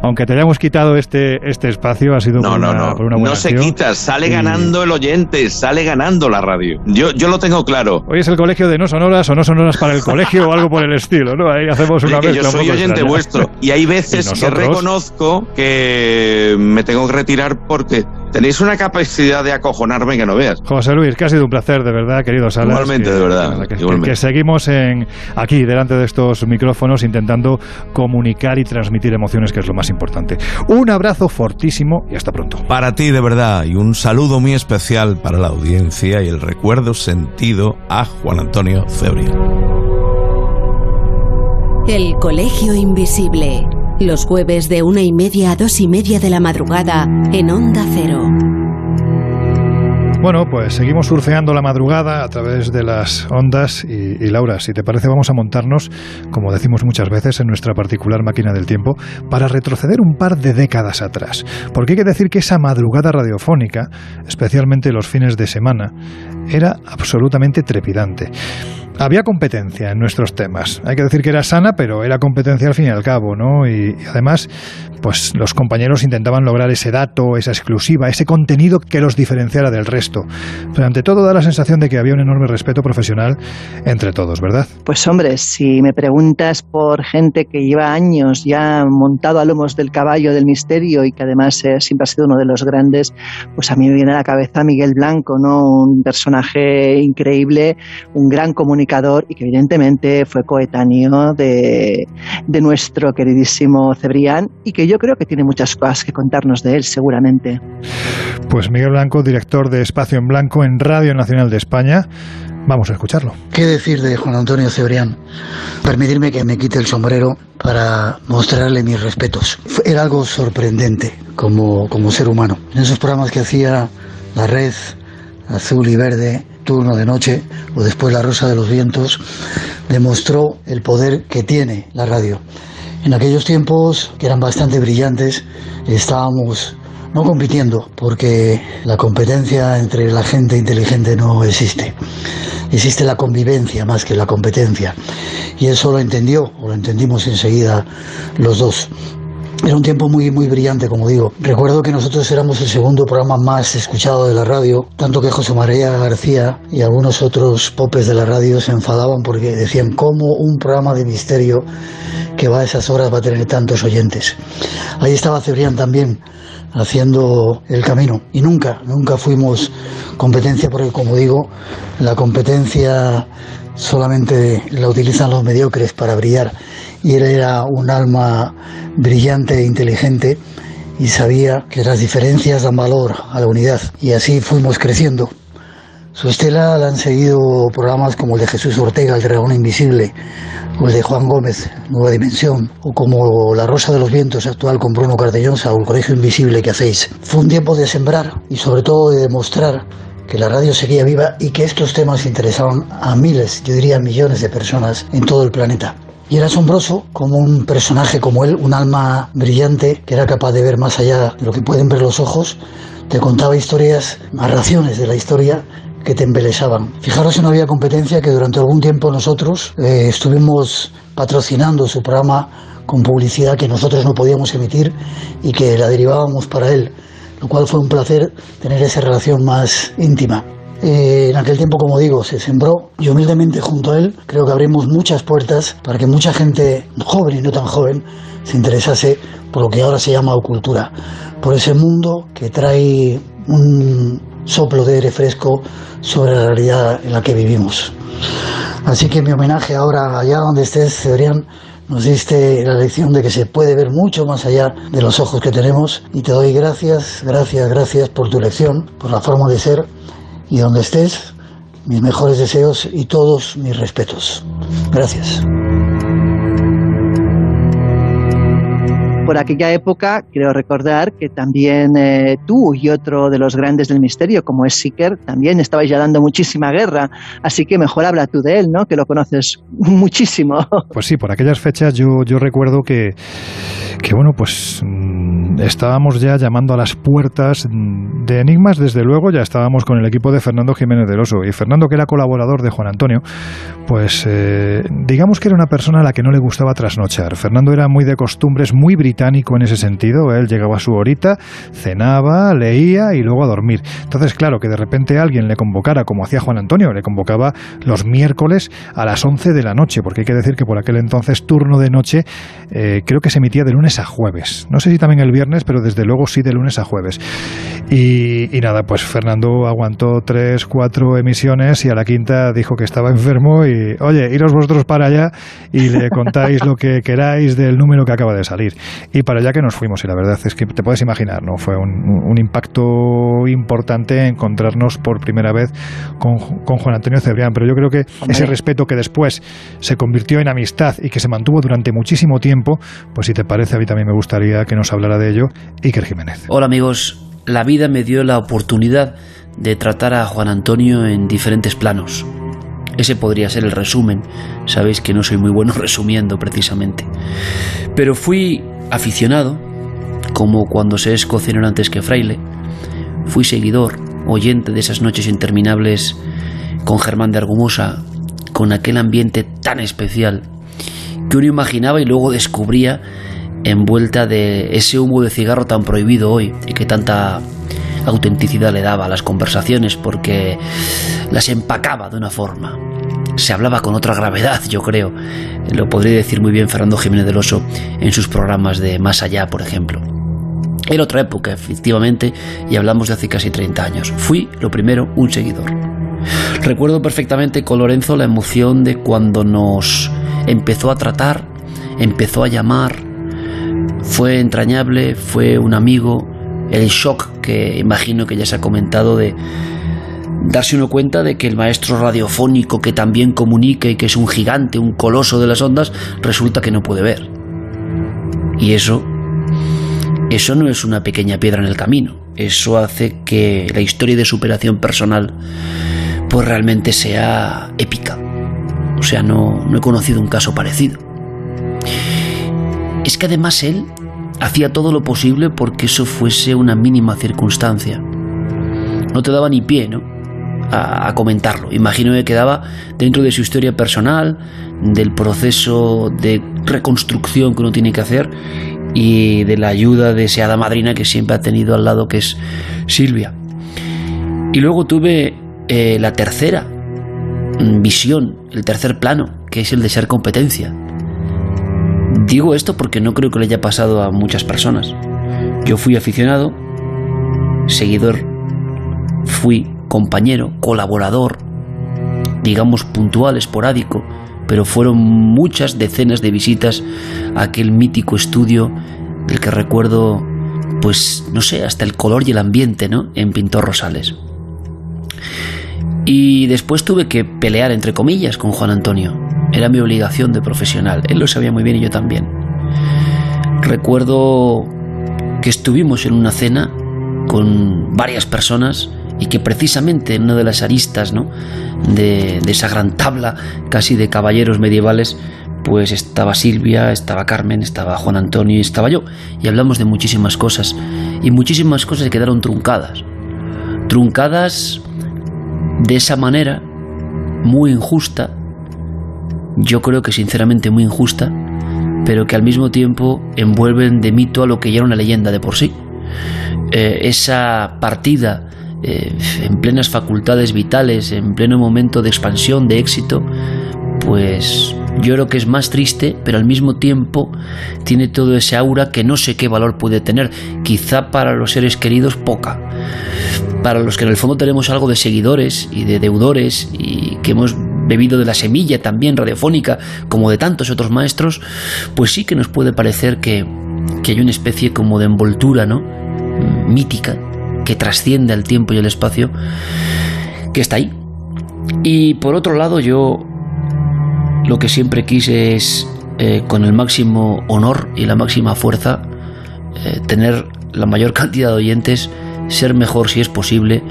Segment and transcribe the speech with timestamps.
[0.03, 2.95] aunque te hayamos quitado este, este espacio, ha sido No, por, no, una, no.
[2.95, 3.63] por una buena No se acción.
[3.65, 6.79] quita, sale Y- ganando el oyente, sale ganando la radio.
[6.85, 8.03] Yo, yo lo tengo claro.
[8.07, 10.69] Hoy es el colegio de no sonoras o no sonoras para el colegio o algo
[10.69, 11.49] por el estilo, ¿no?
[11.51, 14.39] Ahí hacemos una que yo mezcla un soy poco oyente vuestro y hay veces Y
[14.39, 20.35] que reconozco que me tengo que retirar porque tenéis una capacidad de acojonarme que no
[20.35, 20.59] veas.
[20.65, 22.71] José Luis, que ha sido un placer, de verdad, querido Salas.
[22.73, 24.09] Igualmente, que- de verdad, que- que- igualmente.
[24.09, 27.59] que seguimos en, aquí, delante de estos micrófonos, intentando
[27.93, 30.37] comunicar y transmitir emociones, que es lo más importante.
[30.67, 32.57] Un abrazo fortísimo y hasta pronto.
[32.67, 36.93] Para ti de verdad y un saludo muy especial para la audiencia y el recuerdo
[36.93, 39.84] sentido a Juan Antonio Cebrián.
[41.87, 43.61] El Colegio Invisible.
[43.99, 47.85] Los jueves de una y media a dos y media de la madrugada en Onda
[47.93, 48.23] Cero.
[50.19, 54.73] Bueno, pues seguimos surfeando la madrugada a través de las ondas y, y, Laura, si
[54.73, 55.91] te parece vamos a montarnos,
[56.31, 58.95] como decimos muchas veces, en nuestra particular máquina del tiempo
[59.29, 61.45] para retroceder un par de décadas atrás.
[61.71, 63.89] Porque hay que decir que esa madrugada radiofónica,
[64.27, 65.93] especialmente los fines de semana,
[66.49, 68.31] era absolutamente trepidante.
[68.99, 70.81] Había competencia en nuestros temas.
[70.85, 73.67] Hay que decir que era sana, pero era competencia al fin y al cabo, ¿no?
[73.67, 74.49] Y, además,
[75.01, 79.85] pues los compañeros intentaban lograr ese dato, esa exclusiva, ese contenido que los diferenciara del
[79.85, 80.21] resto.
[80.73, 83.37] Pero ante todo da la sensación de que había un enorme respeto profesional
[83.85, 84.67] entre todos, ¿verdad?
[84.83, 89.91] Pues hombre, si me preguntas por gente que lleva años ya montado a lomos del
[89.91, 93.13] caballo del misterio y que además eh, siempre ha sido uno de los grandes,
[93.53, 95.59] pues a mí me viene a la cabeza Miguel Blanco, ¿no?
[95.65, 97.77] Un personaje increíble,
[98.13, 98.84] un gran comunicador
[99.27, 102.05] y que evidentemente fue coetáneo de,
[102.47, 106.75] de nuestro queridísimo Cebrián y que yo creo que tiene muchas cosas que contarnos de
[106.75, 107.59] él, seguramente.
[108.49, 112.07] Pues Miguel Blanco, director de Espacio en Blanco en Radio Nacional de España.
[112.67, 113.33] Vamos a escucharlo.
[113.51, 115.17] ¿Qué decir de Juan Antonio Cebrián?
[115.83, 119.59] Permitirme que me quite el sombrero para mostrarle mis respetos.
[119.85, 122.57] Era algo sorprendente como, como ser humano.
[122.73, 123.87] En esos programas que hacía
[124.35, 124.73] La Red,
[125.47, 127.43] Azul y Verde, De Noche
[127.75, 129.19] o después La Rosa de los Vientos,
[129.87, 132.39] demostró el poder que tiene la radio.
[133.03, 135.43] En aquellos tiempos, que eran bastante brillantes,
[135.87, 136.75] estábamos
[137.13, 141.93] no compitiendo, porque la competencia entre la gente inteligente no existe.
[142.71, 144.95] Existe la convivencia más que la competencia.
[145.59, 147.85] Y eso lo entendió, o lo entendimos enseguida
[148.37, 148.89] los dos.
[149.63, 151.33] Era un tiempo muy, muy brillante, como digo.
[151.39, 155.53] Recuerdo que nosotros éramos el segundo programa más escuchado de la radio, tanto que José
[155.53, 160.57] María García y algunos otros popes de la radio se enfadaban porque decían cómo un
[160.57, 161.63] programa de misterio
[162.37, 164.35] que va a esas horas va a tener tantos oyentes.
[164.99, 166.19] Ahí estaba Cebrián también
[166.73, 169.71] haciendo el camino y nunca, nunca fuimos
[170.17, 171.47] competencia porque como digo,
[171.99, 173.25] la competencia
[173.75, 176.51] solamente la utilizan los mediocres para brillar
[177.05, 178.51] y él era un alma
[178.97, 180.39] brillante e inteligente
[180.97, 185.29] y sabía que las diferencias dan valor a la unidad y así fuimos creciendo.
[186.13, 190.15] Su estela la han seguido programas como el de Jesús Ortega, El Dragón Invisible,
[190.81, 194.79] o el de Juan Gómez, Nueva Dimensión, o como La Rosa de los Vientos actual
[194.79, 197.11] con Bruno Cardellosa o El Colegio Invisible que hacéis.
[197.21, 199.85] Fue un tiempo de sembrar y sobre todo de demostrar
[200.27, 204.41] que la radio seguía viva y que estos temas interesaban a miles, yo diría millones
[204.41, 205.93] de personas en todo el planeta.
[206.29, 210.63] Y era asombroso como un personaje como él, un alma brillante que era capaz de
[210.63, 212.57] ver más allá de lo que pueden ver los ojos,
[213.09, 215.63] te contaba historias, narraciones de la historia
[216.03, 216.91] que te embelesaban.
[217.01, 222.49] Fijaros no había competencia que durante algún tiempo nosotros eh, estuvimos patrocinando su programa
[222.85, 224.93] con publicidad que nosotros no podíamos emitir
[225.43, 226.91] y que la derivábamos para él,
[227.41, 230.43] lo cual fue un placer tener esa relación más íntima.
[230.87, 232.91] Eh, en aquel tiempo, como digo, se sembró.
[232.99, 237.39] Y humildemente junto a él creo que abrimos muchas puertas para que mucha gente joven
[237.39, 238.03] y no tan joven
[238.43, 239.17] se interesase
[239.51, 240.91] por lo que ahora se llama cultura,
[241.41, 245.63] por ese mundo que trae un soplo de aire fresco
[246.01, 247.91] sobre la realidad en la que vivimos.
[248.85, 251.47] Así que mi homenaje ahora, allá donde estés, Cebrián,
[251.87, 255.41] nos diste la lección de que se puede ver mucho más allá de los ojos
[255.41, 256.03] que tenemos.
[256.13, 259.85] Y te doy gracias, gracias, gracias por tu lección, por la forma de ser
[260.49, 261.33] y donde estés,
[261.85, 264.43] mis mejores deseos y todos mis respetos.
[264.91, 265.41] Gracias.
[269.25, 273.99] Por aquella época, creo recordar que también eh, tú y otro de los grandes del
[273.99, 277.09] misterio, como es Seeker, también estabais ya dando muchísima guerra.
[277.41, 278.85] Así que mejor habla tú de él, ¿no?
[278.85, 280.59] Que lo conoces muchísimo.
[280.93, 283.11] Pues sí, por aquellas fechas yo, yo recuerdo que,
[284.01, 289.41] que, bueno, pues mm, estábamos ya llamando a las puertas de Enigmas, desde luego ya
[289.41, 291.43] estábamos con el equipo de Fernando Jiménez del Oso.
[291.43, 293.21] Y Fernando, que era colaborador de Juan Antonio,
[293.87, 297.35] pues eh, digamos que era una persona a la que no le gustaba trasnochar.
[297.35, 300.35] Fernando era muy de costumbres, muy británico en ese sentido.
[300.35, 301.37] Él llegaba a su horita,
[301.71, 303.81] cenaba, leía y luego a dormir.
[304.03, 307.53] Entonces, claro, que de repente alguien le convocara, como hacía Juan Antonio, le convocaba
[307.85, 310.97] los miércoles a las 11 de la noche, porque hay que decir que por aquel
[310.97, 312.25] entonces turno de noche
[312.71, 314.67] eh, creo que se emitía de lunes a jueves.
[314.69, 317.19] No sé si también el viernes, pero desde luego sí de lunes a jueves.
[317.89, 323.11] Y, nada, pues Fernando aguantó tres, cuatro emisiones y a la quinta dijo que estaba
[323.11, 325.31] enfermo y, oye, iros vosotros para allá
[325.71, 328.73] y le contáis lo que queráis del número que acaba de salir
[329.11, 330.03] y para allá que nos fuimos.
[330.03, 331.57] Y la verdad es que te puedes imaginar, ¿no?
[331.57, 335.71] Fue un, impacto importante encontrarnos por primera vez
[336.19, 337.51] con, Juan Antonio Cebrián.
[337.53, 339.41] Pero yo creo que ese respeto que después
[339.79, 342.77] se convirtió en amistad y que se mantuvo durante muchísimo tiempo,
[343.13, 345.47] pues si te parece, a mí también me gustaría que nos hablara de ello
[345.83, 346.45] Iker Jiménez.
[346.49, 349.15] Hola amigos, la vida me dio la oportunidad
[349.57, 352.25] de tratar a Juan Antonio en diferentes planos.
[352.97, 354.21] Ese podría ser el resumen.
[354.65, 357.05] Sabéis que no soy muy bueno resumiendo precisamente.
[357.95, 359.57] Pero fui aficionado,
[360.33, 362.39] como cuando se es cocinero antes que fraile.
[363.25, 366.15] Fui seguidor, oyente de esas noches interminables
[366.83, 368.03] con Germán de Argumosa,
[368.53, 370.43] con aquel ambiente tan especial
[371.29, 373.01] que uno imaginaba y luego descubría
[373.63, 377.41] envuelta de ese humo de cigarro tan prohibido hoy y que tanta
[378.05, 380.57] autenticidad le daba a las conversaciones porque
[381.31, 382.77] las empacaba de una forma.
[383.35, 385.11] Se hablaba con otra gravedad, yo creo.
[385.73, 387.61] Lo podría decir muy bien Fernando Jiménez del Oso
[387.99, 390.01] en sus programas de Más Allá, por ejemplo.
[390.87, 392.33] Era otra época, efectivamente,
[392.69, 394.13] y hablamos de hace casi 30 años.
[394.17, 395.71] Fui, lo primero, un seguidor.
[396.61, 400.11] Recuerdo perfectamente con Lorenzo la emoción de cuando nos
[400.47, 401.47] empezó a tratar,
[401.99, 402.95] empezó a llamar,
[404.01, 406.27] fue entrañable, fue un amigo,
[406.71, 409.35] el shock que imagino que ya se ha comentado de
[410.43, 414.27] darse uno cuenta de que el maestro radiofónico que también comunica y que es un
[414.27, 415.91] gigante, un coloso de las ondas,
[416.21, 417.29] resulta que no puede ver.
[418.59, 419.03] Y eso,
[420.29, 422.17] eso no es una pequeña piedra en el camino.
[422.35, 425.33] Eso hace que la historia de superación personal,
[426.29, 428.17] pues realmente sea épica.
[428.97, 430.99] O sea, no, no he conocido un caso parecido.
[433.03, 433.85] Es que además él
[434.39, 437.99] hacía todo lo posible porque eso fuese una mínima circunstancia.
[439.13, 440.14] No te daba ni pie, ¿no?
[440.71, 441.71] A, comentarlo.
[441.71, 442.63] Imagino que quedaba
[442.97, 444.37] dentro de su historia personal,
[444.81, 448.29] del proceso de reconstrucción que uno tiene que hacer
[448.93, 452.17] y de la ayuda de esa hada madrina que siempre ha tenido al lado, que
[452.17, 452.37] es
[452.87, 453.33] Silvia.
[454.53, 455.35] Y luego tuve
[455.67, 456.67] eh, la tercera
[457.59, 460.73] visión, el tercer plano, que es el de ser competencia.
[462.25, 464.93] Digo esto porque no creo que le haya pasado a muchas personas.
[465.65, 466.53] Yo fui aficionado,
[467.67, 468.19] seguidor,
[469.25, 471.37] fui compañero, colaborador,
[472.43, 474.03] digamos puntual, esporádico,
[474.45, 476.83] pero fueron muchas decenas de visitas
[477.33, 478.73] a aquel mítico estudio
[479.25, 480.21] del que recuerdo,
[480.81, 483.07] pues no sé, hasta el color y el ambiente, ¿no?
[483.15, 484.15] En Pintor Rosales.
[486.03, 489.17] Y después tuve que pelear, entre comillas, con Juan Antonio.
[489.53, 491.03] Era mi obligación de profesional.
[491.07, 492.27] Él lo sabía muy bien y yo también.
[493.61, 494.65] Recuerdo
[495.41, 496.69] que estuvimos en una cena
[497.29, 498.89] con varias personas
[499.19, 501.29] y que precisamente en una de las aristas ¿no?
[501.93, 503.35] de, esa gran tabla
[503.69, 505.17] casi de caballeros medievales
[505.63, 509.03] pues estaba Silvia, estaba Carmen, estaba Juan Antonio y estaba yo.
[509.41, 510.75] Y hablamos de muchísimas cosas.
[511.23, 513.03] Y muchísimas cosas quedaron truncadas.
[513.89, 514.81] Truncadas
[515.87, 516.61] de esa manera,
[517.43, 518.29] muy injusta,
[519.57, 521.31] yo creo que sinceramente muy injusta,
[522.05, 525.31] pero que al mismo tiempo envuelven de mito a lo que ya era una leyenda
[525.31, 525.73] de por sí.
[526.71, 528.44] Eh, esa partida
[528.83, 533.23] eh, en plenas facultades vitales, en pleno momento de expansión, de éxito,
[534.05, 537.31] pues yo creo que es más triste, pero al mismo tiempo
[537.83, 540.29] tiene todo ese aura que no sé qué valor puede tener.
[540.63, 542.59] Quizá para los seres queridos poca.
[543.63, 547.31] Para los que en el fondo tenemos algo de seguidores y de deudores y que
[547.31, 547.55] hemos
[547.87, 551.41] bebido de la semilla también radiofónica, como de tantos otros maestros,
[551.95, 553.45] pues sí que nos puede parecer que,
[554.03, 555.81] que hay una especie como de envoltura, ¿no?
[556.67, 557.17] Mítica,
[557.65, 559.29] que trasciende el tiempo y el espacio,
[560.53, 560.93] que está ahí.
[561.83, 563.25] Y por otro lado, yo
[564.45, 565.87] lo que siempre quise es,
[566.17, 569.01] eh, con el máximo honor y la máxima fuerza,
[569.83, 572.09] eh, tener la mayor cantidad de oyentes,
[572.47, 573.83] ser mejor si es posible,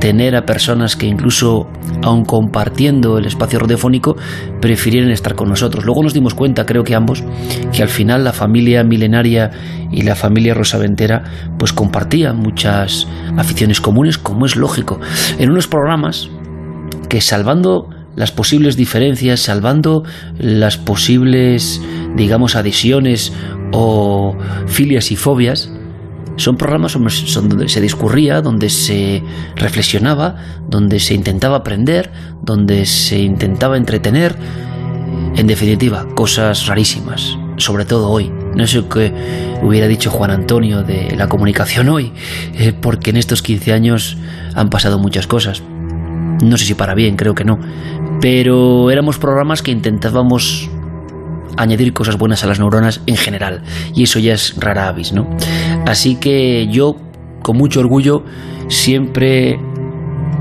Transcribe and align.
tener 0.00 0.34
a 0.34 0.46
personas 0.46 0.96
que 0.96 1.06
incluso, 1.06 1.68
aun 2.02 2.24
compartiendo 2.24 3.18
el 3.18 3.26
espacio 3.26 3.58
radiofónico, 3.58 4.16
prefirieran 4.60 5.10
estar 5.10 5.34
con 5.34 5.48
nosotros. 5.48 5.84
Luego 5.84 6.02
nos 6.02 6.14
dimos 6.14 6.34
cuenta, 6.34 6.66
creo 6.66 6.82
que 6.82 6.94
ambos, 6.94 7.22
que 7.72 7.82
al 7.82 7.88
final 7.88 8.24
la 8.24 8.32
familia 8.32 8.82
milenaria 8.82 9.50
y 9.92 10.02
la 10.02 10.16
familia 10.16 10.54
Rosaventera 10.54 11.22
pues 11.58 11.72
compartían 11.72 12.38
muchas 12.38 13.06
aficiones 13.36 13.80
comunes, 13.80 14.18
como 14.18 14.46
es 14.46 14.56
lógico. 14.56 14.98
En 15.38 15.50
unos 15.50 15.68
programas 15.68 16.30
que 17.08 17.20
salvando 17.20 17.90
las 18.16 18.32
posibles 18.32 18.76
diferencias, 18.76 19.40
salvando 19.40 20.04
las 20.38 20.78
posibles, 20.78 21.80
digamos, 22.16 22.56
adhesiones 22.56 23.32
o 23.72 24.36
filias 24.66 25.12
y 25.12 25.16
fobias, 25.16 25.70
son 26.36 26.56
programas 26.56 26.94
donde 27.34 27.68
se 27.68 27.80
discurría, 27.80 28.40
donde 28.40 28.70
se 28.70 29.22
reflexionaba, 29.56 30.36
donde 30.68 31.00
se 31.00 31.14
intentaba 31.14 31.58
aprender, 31.58 32.12
donde 32.42 32.86
se 32.86 33.18
intentaba 33.18 33.76
entretener. 33.76 34.36
En 35.36 35.46
definitiva, 35.46 36.06
cosas 36.14 36.66
rarísimas, 36.66 37.36
sobre 37.56 37.84
todo 37.84 38.08
hoy. 38.08 38.32
No 38.54 38.66
sé 38.66 38.82
qué 38.92 39.12
hubiera 39.62 39.86
dicho 39.86 40.10
Juan 40.10 40.30
Antonio 40.30 40.82
de 40.82 41.14
la 41.16 41.28
comunicación 41.28 41.88
hoy, 41.88 42.12
eh, 42.54 42.72
porque 42.72 43.10
en 43.10 43.16
estos 43.16 43.42
15 43.42 43.72
años 43.72 44.16
han 44.54 44.70
pasado 44.70 44.98
muchas 44.98 45.26
cosas. 45.26 45.62
No 46.42 46.56
sé 46.56 46.64
si 46.64 46.74
para 46.74 46.94
bien, 46.94 47.16
creo 47.16 47.34
que 47.34 47.44
no. 47.44 47.58
Pero 48.20 48.90
éramos 48.90 49.18
programas 49.18 49.62
que 49.62 49.70
intentábamos 49.70 50.70
añadir 51.60 51.92
cosas 51.92 52.16
buenas 52.16 52.42
a 52.44 52.46
las 52.46 52.58
neuronas 52.58 53.02
en 53.06 53.16
general. 53.16 53.62
Y 53.94 54.04
eso 54.04 54.18
ya 54.18 54.32
es 54.34 54.54
rara 54.58 54.88
avis, 54.88 55.12
¿no? 55.12 55.28
Así 55.86 56.16
que 56.16 56.66
yo, 56.68 56.96
con 57.42 57.56
mucho 57.56 57.80
orgullo, 57.80 58.24
siempre 58.68 59.58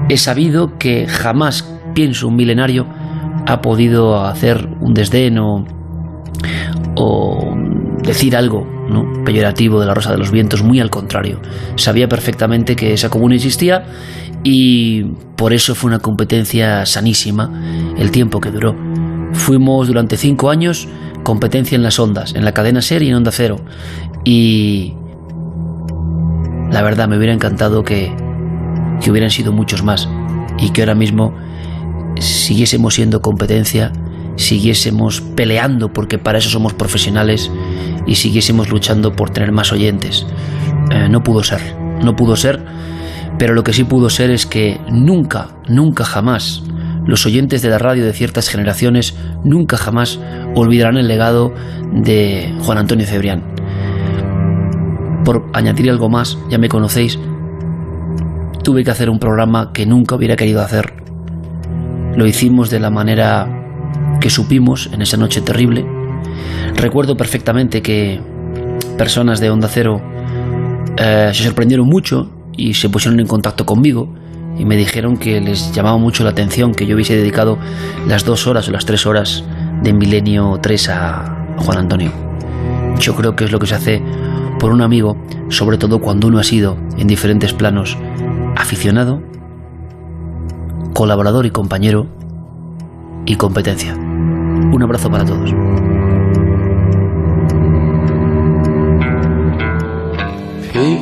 he 0.10 0.18
sabido 0.18 0.78
que 0.78 1.08
jamás 1.08 1.70
pienso 1.94 2.28
un 2.28 2.36
milenario 2.36 2.88
ha 3.46 3.62
podido 3.62 4.24
hacer 4.26 4.68
un 4.80 4.94
desdén 4.94 5.38
o, 5.40 5.66
decir 8.04 8.36
algo 8.36 8.66
¿no? 8.90 9.24
peyorativo 9.24 9.80
de 9.80 9.86
la 9.86 9.94
Rosa 9.94 10.12
de 10.12 10.18
los 10.18 10.32
Vientos, 10.32 10.64
muy 10.64 10.80
al 10.80 10.90
contrario. 10.90 11.40
Sabía 11.76 12.08
perfectamente 12.08 12.76
que 12.76 12.94
esa 12.94 13.10
comuna 13.10 13.36
existía 13.36 13.86
y 14.44 15.04
por 15.36 15.54
eso 15.54 15.76
fue 15.76 15.90
una 15.90 16.00
competencia 16.00 16.86
sanísima 16.86 17.94
el 17.98 18.12
tiempo 18.12 18.40
que 18.40 18.52
duró. 18.52 18.76
Fuimos 19.34 19.88
durante 19.88 20.18
cinco 20.18 20.50
años 20.50 20.88
competencia 21.24 21.76
en 21.76 21.84
las 21.84 22.00
ondas, 22.00 22.34
en 22.36 22.46
la 22.46 22.54
cadena 22.54 22.82
Ser 22.82 23.04
y 23.04 23.10
en 23.10 23.16
Onda 23.16 23.32
Cero. 23.32 23.58
Y 24.24 24.94
la 26.72 26.82
verdad 26.82 27.08
me 27.08 27.18
hubiera 27.18 27.34
encantado 27.34 27.84
que, 27.84 28.16
que 29.02 29.12
hubieran 29.12 29.30
sido 29.30 29.52
muchos 29.52 29.84
más 29.84 30.08
y 30.58 30.72
que 30.72 30.82
ahora 30.82 30.96
mismo 30.96 31.36
siguiésemos 32.20 32.96
siendo 32.96 33.22
competencia, 33.22 33.92
siguiésemos 34.36 35.22
peleando 35.22 35.92
porque 35.94 36.18
para 36.18 36.38
eso 36.38 36.50
somos 36.50 36.74
profesionales 36.74 37.52
y 38.06 38.16
siguiésemos 38.16 38.70
luchando 38.70 39.14
por 39.14 39.30
tener 39.30 39.52
más 39.52 39.72
oyentes. 39.72 40.26
Eh, 40.92 41.08
no 41.10 41.22
pudo 41.24 41.44
ser, 41.44 41.62
no 42.04 42.16
pudo 42.16 42.36
ser, 42.36 42.64
pero 43.38 43.54
lo 43.54 43.64
que 43.64 43.74
sí 43.74 43.84
pudo 43.84 44.10
ser 44.10 44.32
es 44.32 44.46
que 44.46 44.80
nunca, 44.92 45.50
nunca 45.68 46.04
jamás 46.04 46.64
los 47.10 47.26
oyentes 47.26 47.64
de 47.64 47.70
la 47.70 47.80
radio 47.80 48.06
de 48.06 48.14
ciertas 48.14 48.50
generaciones 48.50 49.16
nunca 49.44 49.78
jamás 49.78 50.20
olvidarán 50.54 50.96
el 50.96 51.08
legado 51.08 51.52
de 51.92 52.54
Juan 52.62 52.78
Antonio 52.78 53.08
Cebrián. 53.08 53.44
Por 55.26 55.50
añadir 55.54 55.90
algo 55.90 56.08
más, 56.08 56.38
ya 56.52 56.60
me 56.60 56.70
conocéis, 56.70 57.18
tuve 58.64 58.84
que 58.84 58.92
hacer 58.92 59.10
un 59.10 59.18
programa 59.18 59.74
que 59.74 59.88
nunca 59.88 60.16
hubiera 60.16 60.36
querido 60.36 60.62
hacer. 60.62 60.94
Lo 62.16 62.28
hicimos 62.28 62.70
de 62.70 62.80
la 62.80 62.92
manera 62.92 63.48
que 64.22 64.30
supimos 64.30 64.92
en 64.94 65.02
esa 65.02 65.18
noche 65.18 65.42
terrible. 65.42 65.88
Recuerdo 66.76 67.18
perfectamente 67.18 67.82
que 67.82 68.22
personas 69.00 69.40
de 69.40 69.50
Onda 69.50 69.68
Cero 69.68 70.00
eh, 70.96 71.32
se 71.34 71.44
sorprendieron 71.44 71.88
mucho 71.88 72.30
y 72.56 72.76
se 72.76 72.88
pusieron 72.88 73.20
en 73.20 73.26
contacto 73.26 73.66
conmigo 73.66 74.14
y 74.60 74.66
me 74.66 74.76
dijeron 74.76 75.18
que 75.18 75.40
les 75.42 75.72
llamaba 75.72 75.98
mucho 75.98 76.24
la 76.24 76.32
atención 76.32 76.76
que 76.76 76.86
yo 76.86 76.96
hubiese 76.96 77.16
dedicado 77.16 77.58
las 78.08 78.26
dos 78.26 78.46
horas 78.46 78.68
o 78.68 78.72
las 78.72 78.86
tres 78.86 79.06
horas 79.06 79.44
de 79.82 79.94
Milenio 79.94 80.60
3 80.62 80.90
a 80.90 81.56
Juan 81.58 81.78
Antonio. 81.78 82.12
Yo 83.00 83.16
creo 83.16 83.36
que 83.36 83.46
es 83.46 83.52
lo 83.52 83.60
que 83.60 83.68
se 83.68 83.76
hace 83.76 84.04
por 84.60 84.72
un 84.72 84.82
amigo, 84.82 85.18
sobre 85.48 85.78
todo 85.78 86.00
cuando 86.00 86.28
uno 86.28 86.40
ha 86.40 86.44
sido 86.44 86.78
en 86.98 87.08
diferentes 87.08 87.54
planos 87.54 87.98
aficionado, 88.58 89.24
colaborador 90.94 91.46
y 91.46 91.52
compañero 91.52 92.08
y 93.26 93.36
competencia. 93.36 93.96
Un 93.96 94.84
abrazo 94.84 95.10
para 95.10 95.24
todos. 95.24 95.54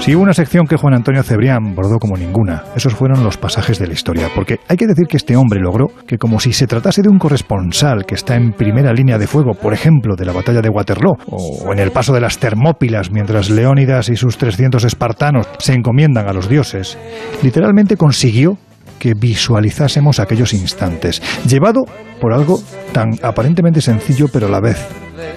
Si 0.00 0.14
hubo 0.14 0.22
una 0.22 0.32
sección 0.32 0.66
que 0.66 0.76
Juan 0.76 0.94
Antonio 0.94 1.22
Cebrián 1.22 1.74
bordó 1.74 1.98
como 1.98 2.16
ninguna, 2.16 2.64
esos 2.74 2.94
fueron 2.94 3.24
los 3.24 3.36
pasajes 3.36 3.78
de 3.78 3.88
la 3.88 3.92
historia, 3.92 4.28
porque 4.34 4.60
hay 4.68 4.76
que 4.76 4.86
decir 4.86 5.06
que 5.06 5.16
este 5.16 5.36
hombre 5.36 5.60
logró 5.60 5.88
que 6.06 6.18
como 6.18 6.40
si 6.40 6.52
se 6.52 6.66
tratase 6.66 7.02
de 7.02 7.08
un 7.08 7.18
corresponsal 7.18 8.06
que 8.06 8.14
está 8.14 8.36
en 8.36 8.52
primera 8.52 8.92
línea 8.92 9.18
de 9.18 9.26
fuego, 9.26 9.52
por 9.54 9.74
ejemplo, 9.74 10.14
de 10.16 10.24
la 10.24 10.32
batalla 10.32 10.62
de 10.62 10.70
Waterloo, 10.70 11.16
o 11.26 11.72
en 11.72 11.80
el 11.80 11.90
paso 11.90 12.14
de 12.14 12.20
las 12.20 12.38
Termópilas 12.38 13.10
mientras 13.10 13.50
Leónidas 13.50 14.08
y 14.08 14.16
sus 14.16 14.38
300 14.38 14.84
espartanos 14.84 15.46
se 15.58 15.74
encomiendan 15.74 16.28
a 16.28 16.32
los 16.32 16.48
dioses, 16.48 16.96
literalmente 17.42 17.96
consiguió 17.96 18.56
que 18.98 19.14
visualizásemos 19.14 20.20
aquellos 20.20 20.54
instantes, 20.54 21.20
llevado 21.46 21.84
por 22.20 22.32
algo 22.32 22.60
tan 22.92 23.10
aparentemente 23.22 23.80
sencillo 23.80 24.26
pero 24.32 24.46
a 24.46 24.50
la 24.50 24.60
vez 24.60 24.86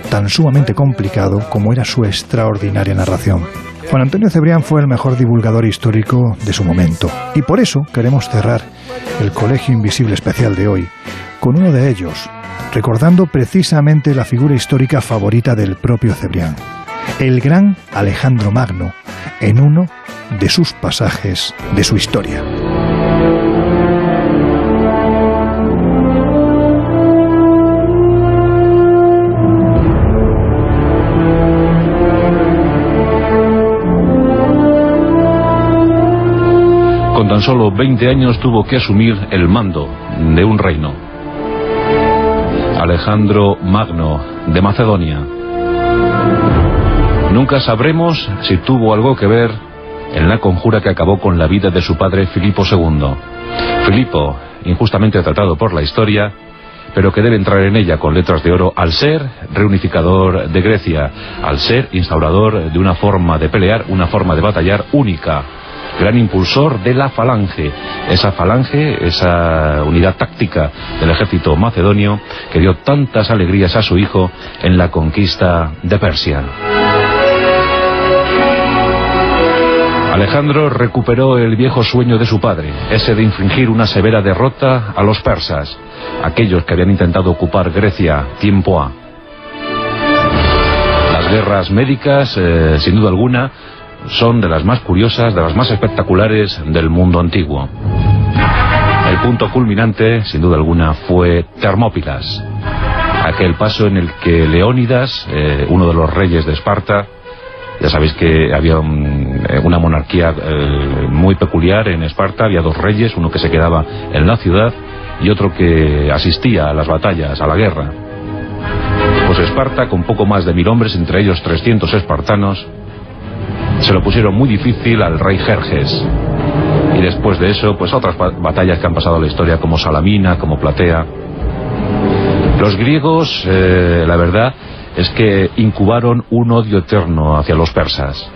tan 0.10 0.30
sumamente 0.30 0.74
complicado 0.74 1.40
como 1.50 1.74
era 1.74 1.84
su 1.84 2.04
extraordinaria 2.04 2.94
narración. 2.94 3.44
Juan 3.90 4.04
Antonio 4.04 4.30
Cebrián 4.30 4.64
fue 4.64 4.82
el 4.82 4.88
mejor 4.88 5.18
divulgador 5.18 5.66
histórico 5.66 6.36
de 6.46 6.54
su 6.54 6.64
momento 6.64 7.10
y 7.36 7.42
por 7.42 7.60
eso 7.60 7.82
queremos 7.94 8.30
cerrar 8.30 8.62
el 9.20 9.32
Colegio 9.32 9.74
Invisible 9.74 10.14
Especial 10.14 10.56
de 10.56 10.68
hoy 10.68 10.88
con 11.40 11.58
uno 11.58 11.72
de 11.72 11.90
ellos, 11.90 12.30
recordando 12.74 13.26
precisamente 13.26 14.14
la 14.14 14.26
figura 14.26 14.56
histórica 14.56 15.02
favorita 15.02 15.56
del 15.56 15.76
propio 15.76 16.14
Cebrián, 16.14 16.56
el 17.20 17.42
gran 17.42 17.76
Alejandro 17.94 18.52
Magno, 18.52 18.94
en 19.40 19.60
uno 19.60 19.88
de 20.40 20.50
sus 20.50 20.74
pasajes 20.74 21.54
de 21.76 21.84
su 21.84 21.96
historia. 21.96 22.44
Tan 37.42 37.56
solo 37.56 37.72
20 37.72 38.08
años 38.08 38.40
tuvo 38.40 38.64
que 38.64 38.76
asumir 38.76 39.18
el 39.32 39.48
mando 39.48 39.90
de 40.36 40.44
un 40.44 40.60
reino. 40.60 40.94
Alejandro 42.80 43.58
Magno 43.64 44.22
de 44.46 44.62
Macedonia. 44.62 45.20
Nunca 47.32 47.60
sabremos 47.60 48.30
si 48.42 48.58
tuvo 48.58 48.94
algo 48.94 49.16
que 49.16 49.26
ver 49.26 49.50
en 50.14 50.30
la 50.30 50.38
conjura 50.38 50.82
que 50.82 50.90
acabó 50.90 51.20
con 51.20 51.40
la 51.40 51.48
vida 51.48 51.72
de 51.72 51.82
su 51.82 51.98
padre 51.98 52.28
Filipo 52.28 52.64
II. 52.64 53.16
Filipo, 53.88 54.38
injustamente 54.66 55.24
tratado 55.24 55.56
por 55.56 55.74
la 55.74 55.82
historia, 55.82 56.32
pero 56.94 57.12
que 57.12 57.24
debe 57.24 57.38
entrar 57.38 57.64
en 57.64 57.76
ella 57.76 57.98
con 57.98 58.14
letras 58.14 58.44
de 58.44 58.52
oro 58.52 58.72
al 58.76 58.92
ser 58.92 59.20
reunificador 59.52 60.48
de 60.48 60.62
Grecia, 60.62 61.12
al 61.42 61.58
ser 61.58 61.90
instaurador 61.94 62.72
de 62.72 62.78
una 62.78 62.94
forma 62.94 63.40
de 63.40 63.50
pelear, 63.50 63.86
una 63.88 64.08
forma 64.08 64.36
de 64.36 64.42
batallar 64.42 64.86
única, 64.92 65.44
gran 66.02 66.18
impulsor 66.18 66.82
de 66.84 66.96
la 66.96 67.10
falange, 67.10 67.72
esa 68.10 68.32
falange, 68.32 69.06
esa 69.06 69.84
unidad 69.86 70.16
táctica 70.16 70.72
del 71.00 71.12
ejército 71.12 71.56
macedonio 71.56 72.20
que 72.52 72.60
dio 72.60 72.78
tantas 72.78 73.30
alegrías 73.30 73.76
a 73.76 73.84
su 73.84 74.00
hijo 74.00 74.32
en 74.64 74.78
la 74.78 74.90
conquista 74.90 75.74
de 75.84 76.00
Persia. 76.00 76.44
Alejandro 80.12 80.70
recuperó 80.70 81.38
el 81.38 81.56
viejo 81.56 81.84
sueño 81.84 82.18
de 82.18 82.26
su 82.26 82.40
padre, 82.40 82.74
ese 82.90 83.14
de 83.14 83.22
infringir 83.22 83.70
una 83.70 83.86
severa 83.86 84.22
derrota 84.22 84.94
a 84.96 85.04
los 85.04 85.22
persas, 85.22 85.78
aquellos 86.24 86.66
que 86.66 86.74
habían 86.74 86.90
intentado 86.90 87.30
ocupar 87.30 87.72
Grecia 87.72 88.26
tiempo 88.40 88.82
a. 88.82 88.92
Las 91.14 91.32
guerras 91.32 91.70
médicas, 91.72 92.36
eh, 92.38 92.78
sin 92.80 92.96
duda 92.96 93.10
alguna, 93.10 93.52
son 94.08 94.42
de 94.42 94.50
las 94.50 94.64
más 94.64 94.82
curiosas, 94.82 95.34
de 95.34 95.42
las 95.42 95.56
más 95.56 95.70
espectaculares 95.72 96.62
del 96.68 96.90
mundo 96.90 97.20
antiguo. 97.20 97.68
El 99.10 99.18
punto 99.18 99.50
culminante, 99.52 100.24
sin 100.26 100.42
duda 100.42 100.56
alguna, 100.56 100.94
fue 100.94 101.46
Termópilas, 101.60 102.44
aquel 103.24 103.56
paso 103.56 103.88
en 103.88 103.98
el 103.98 104.12
que 104.24 104.48
Leónidas, 104.48 105.28
eh, 105.30 105.66
uno 105.70 105.88
de 105.88 105.94
los 105.94 106.14
reyes 106.14 106.46
de 106.46 106.54
Esparta, 106.54 107.06
ya 107.82 107.90
sabéis 107.90 108.14
que 108.14 108.54
había 108.54 108.76
eh, 108.76 109.60
una 109.64 109.80
monarquía 109.80 110.34
eh, 110.40 111.08
muy 111.10 111.36
peculiar 111.36 111.88
en 111.88 112.04
Esparta, 112.04 112.46
había 112.46 112.62
dos 112.62 112.78
reyes, 112.78 113.16
uno 113.18 113.32
que 113.32 113.40
se 113.40 113.50
quedaba 113.50 113.84
en 114.14 114.28
la 114.28 114.38
ciudad 114.38 114.72
y 115.20 115.30
otro 115.30 115.54
que 115.54 116.12
asistía 116.12 116.70
a 116.70 116.74
las 116.74 116.88
batallas, 116.88 117.42
a 117.42 117.48
la 117.48 117.56
guerra. 117.56 117.92
Pues 119.26 119.40
Esparta, 119.40 119.88
con 119.88 120.04
poco 120.04 120.26
más 120.26 120.46
de 120.46 120.54
mil 120.54 120.68
hombres, 120.68 120.96
entre 120.96 121.22
ellos 121.22 121.42
300 121.42 121.94
espartanos, 121.94 122.68
se 123.82 123.94
lo 123.94 124.04
pusieron 124.04 124.36
muy 124.36 124.48
difícil 124.50 125.02
al 125.02 125.20
rey 125.20 125.38
Jerjes. 125.40 126.06
Y 126.96 127.02
después 127.02 127.40
de 127.40 127.50
eso, 127.50 127.76
pues 127.78 127.94
otras 127.94 128.16
batallas 128.18 128.80
que 128.80 128.88
han 128.88 128.94
pasado 128.94 129.16
a 129.16 129.20
la 129.20 129.28
historia, 129.28 129.58
como 129.58 129.78
Salamina, 129.78 130.38
como 130.38 130.60
Platea. 130.60 131.06
Los 132.60 132.76
griegos, 132.76 133.44
eh, 133.48 134.04
la 134.08 134.16
verdad, 134.16 134.54
es 134.96 135.10
que 135.10 135.50
incubaron 135.58 136.24
un 136.30 136.52
odio 136.52 136.80
eterno 136.80 137.38
hacia 137.38 137.56
los 137.56 137.72
persas. 137.72 138.30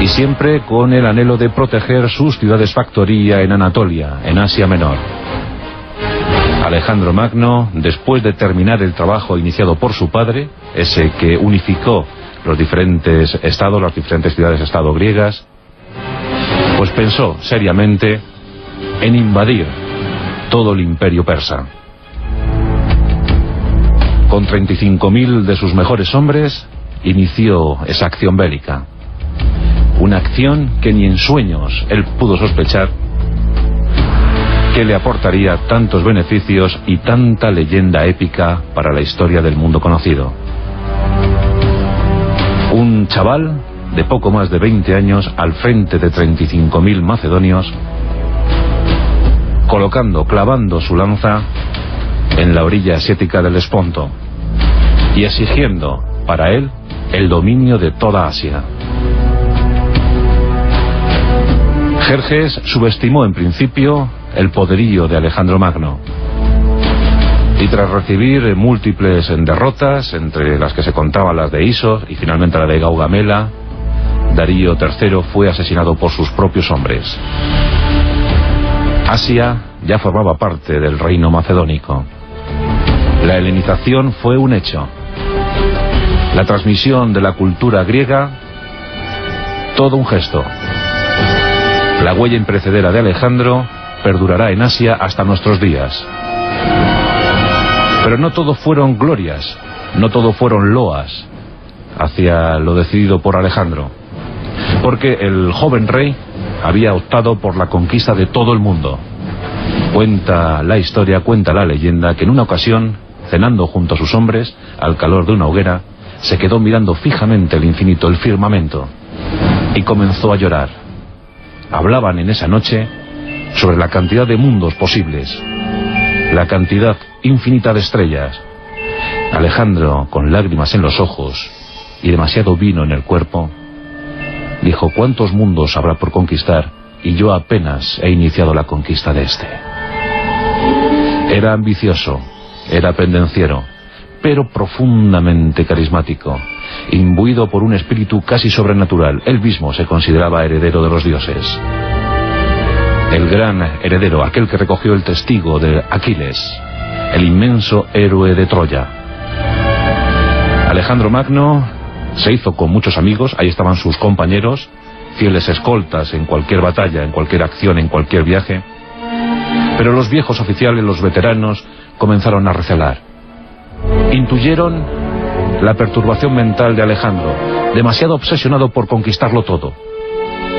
Y 0.00 0.06
siempre 0.08 0.60
con 0.60 0.92
el 0.92 1.06
anhelo 1.06 1.36
de 1.36 1.50
proteger 1.50 2.08
sus 2.10 2.38
ciudades 2.38 2.72
factoría 2.72 3.40
en 3.40 3.52
Anatolia, 3.52 4.18
en 4.24 4.38
Asia 4.38 4.66
Menor. 4.66 4.96
Alejandro 6.64 7.12
Magno, 7.12 7.70
después 7.72 8.22
de 8.22 8.32
terminar 8.34 8.82
el 8.82 8.94
trabajo 8.94 9.38
iniciado 9.38 9.76
por 9.76 9.92
su 9.92 10.10
padre, 10.10 10.48
ese 10.74 11.10
que 11.18 11.36
unificó 11.36 12.06
los 12.50 12.58
diferentes 12.58 13.38
estados, 13.44 13.80
las 13.80 13.94
diferentes 13.94 14.34
ciudades-estado 14.34 14.92
griegas, 14.92 15.46
pues 16.76 16.90
pensó 16.90 17.36
seriamente 17.42 18.20
en 19.00 19.14
invadir 19.14 19.66
todo 20.50 20.72
el 20.72 20.80
imperio 20.80 21.24
persa. 21.24 21.64
Con 24.28 24.48
35.000 24.48 25.42
de 25.42 25.54
sus 25.54 25.72
mejores 25.74 26.12
hombres, 26.12 26.66
inició 27.04 27.78
esa 27.86 28.06
acción 28.06 28.36
bélica. 28.36 28.84
Una 30.00 30.16
acción 30.16 30.80
que 30.80 30.92
ni 30.92 31.06
en 31.06 31.18
sueños 31.18 31.86
él 31.88 32.04
pudo 32.18 32.36
sospechar 32.36 32.88
que 34.74 34.84
le 34.84 34.96
aportaría 34.96 35.56
tantos 35.68 36.02
beneficios 36.02 36.76
y 36.88 36.96
tanta 36.98 37.52
leyenda 37.52 38.06
épica 38.06 38.60
para 38.74 38.92
la 38.92 39.02
historia 39.02 39.40
del 39.40 39.54
mundo 39.54 39.80
conocido. 39.80 40.32
Un 42.72 43.08
chaval 43.08 43.60
de 43.96 44.04
poco 44.04 44.30
más 44.30 44.48
de 44.50 44.58
20 44.58 44.94
años 44.94 45.32
al 45.36 45.54
frente 45.54 45.98
de 45.98 46.10
35.000 46.10 47.02
macedonios 47.02 47.72
colocando, 49.66 50.24
clavando 50.24 50.80
su 50.80 50.96
lanza 50.96 51.42
en 52.36 52.54
la 52.54 52.64
orilla 52.64 52.96
asiática 52.96 53.42
del 53.42 53.56
Esponto 53.56 54.08
y 55.16 55.24
exigiendo 55.24 56.02
para 56.26 56.50
él 56.50 56.70
el 57.12 57.28
dominio 57.28 57.78
de 57.78 57.90
toda 57.92 58.26
Asia. 58.26 58.62
Jerjes 62.02 62.60
subestimó 62.64 63.24
en 63.24 63.32
principio 63.32 64.08
el 64.34 64.50
poderío 64.50 65.08
de 65.08 65.16
Alejandro 65.16 65.58
Magno 65.58 65.98
y 67.60 67.68
tras 67.68 67.90
recibir 67.90 68.56
múltiples 68.56 69.28
derrotas, 69.44 70.14
entre 70.14 70.58
las 70.58 70.72
que 70.72 70.82
se 70.82 70.94
contaban 70.94 71.36
las 71.36 71.50
de 71.50 71.62
Isos 71.62 72.04
y 72.08 72.14
finalmente 72.14 72.58
la 72.58 72.66
de 72.66 72.78
Gaugamela, 72.78 73.50
Darío 74.34 74.78
III 74.80 75.22
fue 75.30 75.50
asesinado 75.50 75.94
por 75.94 76.10
sus 76.10 76.30
propios 76.30 76.70
hombres. 76.70 77.18
Asia 79.06 79.56
ya 79.86 79.98
formaba 79.98 80.38
parte 80.38 80.80
del 80.80 80.98
reino 80.98 81.30
macedónico. 81.30 82.04
La 83.24 83.36
helenización 83.36 84.12
fue 84.12 84.38
un 84.38 84.54
hecho. 84.54 84.88
La 86.34 86.44
transmisión 86.46 87.12
de 87.12 87.20
la 87.20 87.32
cultura 87.34 87.84
griega, 87.84 88.30
todo 89.76 89.96
un 89.96 90.06
gesto. 90.06 90.42
La 92.02 92.14
huella 92.14 92.36
imprecedera 92.36 92.90
de 92.90 93.00
Alejandro 93.00 93.66
perdurará 94.02 94.50
en 94.50 94.62
Asia 94.62 94.94
hasta 94.94 95.24
nuestros 95.24 95.60
días. 95.60 96.06
Pero 98.04 98.18
no 98.18 98.30
todo 98.30 98.54
fueron 98.54 98.98
glorias, 98.98 99.58
no 99.96 100.08
todo 100.08 100.32
fueron 100.32 100.72
loas 100.72 101.26
hacia 101.98 102.58
lo 102.58 102.74
decidido 102.74 103.20
por 103.20 103.36
Alejandro. 103.36 103.90
Porque 104.82 105.14
el 105.20 105.52
joven 105.52 105.86
rey 105.86 106.14
había 106.64 106.94
optado 106.94 107.38
por 107.38 107.56
la 107.56 107.66
conquista 107.66 108.14
de 108.14 108.26
todo 108.26 108.52
el 108.52 108.58
mundo. 108.58 108.98
Cuenta 109.92 110.62
la 110.62 110.78
historia, 110.78 111.20
cuenta 111.20 111.52
la 111.52 111.66
leyenda, 111.66 112.14
que 112.14 112.24
en 112.24 112.30
una 112.30 112.42
ocasión, 112.42 112.96
cenando 113.28 113.66
junto 113.66 113.94
a 113.94 113.98
sus 113.98 114.14
hombres, 114.14 114.54
al 114.78 114.96
calor 114.96 115.26
de 115.26 115.32
una 115.32 115.46
hoguera, 115.46 115.82
se 116.20 116.38
quedó 116.38 116.58
mirando 116.58 116.94
fijamente 116.94 117.56
el 117.56 117.64
infinito, 117.64 118.08
el 118.08 118.16
firmamento, 118.16 118.88
y 119.74 119.82
comenzó 119.82 120.32
a 120.32 120.36
llorar. 120.36 120.68
Hablaban 121.70 122.18
en 122.18 122.30
esa 122.30 122.46
noche 122.46 122.86
sobre 123.54 123.76
la 123.76 123.88
cantidad 123.88 124.26
de 124.26 124.36
mundos 124.36 124.74
posibles, 124.74 125.42
la 126.32 126.46
cantidad 126.46 126.96
infinita 127.22 127.72
de 127.72 127.80
estrellas. 127.80 128.40
Alejandro, 129.32 130.06
con 130.10 130.32
lágrimas 130.32 130.74
en 130.74 130.82
los 130.82 131.00
ojos 131.00 131.50
y 132.02 132.10
demasiado 132.10 132.56
vino 132.56 132.84
en 132.84 132.92
el 132.92 133.02
cuerpo, 133.02 133.50
dijo, 134.62 134.90
¿cuántos 134.94 135.32
mundos 135.32 135.76
habrá 135.76 135.96
por 135.96 136.10
conquistar? 136.12 136.70
Y 137.02 137.14
yo 137.14 137.32
apenas 137.32 137.98
he 138.02 138.10
iniciado 138.10 138.54
la 138.54 138.64
conquista 138.64 139.12
de 139.12 139.22
este. 139.22 139.46
Era 141.34 141.52
ambicioso, 141.52 142.20
era 142.70 142.92
pendenciero, 142.92 143.64
pero 144.22 144.48
profundamente 144.48 145.64
carismático, 145.64 146.38
imbuido 146.92 147.48
por 147.48 147.62
un 147.62 147.74
espíritu 147.74 148.20
casi 148.22 148.50
sobrenatural. 148.50 149.22
Él 149.26 149.40
mismo 149.40 149.72
se 149.72 149.86
consideraba 149.86 150.44
heredero 150.44 150.82
de 150.82 150.90
los 150.90 151.04
dioses. 151.04 151.58
El 153.12 153.28
gran 153.28 153.60
heredero, 153.82 154.22
aquel 154.22 154.48
que 154.48 154.56
recogió 154.56 154.94
el 154.94 155.02
testigo 155.02 155.58
de 155.58 155.82
Aquiles, 155.90 156.38
el 157.12 157.24
inmenso 157.24 157.86
héroe 157.92 158.36
de 158.36 158.46
Troya. 158.46 158.86
Alejandro 160.68 161.10
Magno 161.10 161.66
se 162.14 162.32
hizo 162.32 162.52
con 162.52 162.70
muchos 162.70 162.96
amigos, 162.96 163.34
ahí 163.36 163.48
estaban 163.48 163.74
sus 163.74 163.96
compañeros, 163.96 164.68
fieles 165.16 165.48
escoltas 165.48 166.14
en 166.14 166.24
cualquier 166.24 166.60
batalla, 166.60 167.02
en 167.02 167.10
cualquier 167.10 167.42
acción, 167.42 167.78
en 167.78 167.88
cualquier 167.88 168.22
viaje. 168.22 168.62
Pero 169.76 169.92
los 169.92 170.08
viejos 170.08 170.40
oficiales, 170.40 170.84
los 170.84 171.02
veteranos, 171.02 171.64
comenzaron 171.98 172.46
a 172.46 172.52
recelar. 172.52 172.98
Intuyeron 174.12 174.84
la 175.62 175.74
perturbación 175.74 176.32
mental 176.32 176.76
de 176.76 176.82
Alejandro, 176.82 177.34
demasiado 177.74 178.14
obsesionado 178.14 178.68
por 178.68 178.86
conquistarlo 178.86 179.42
todo, 179.42 179.72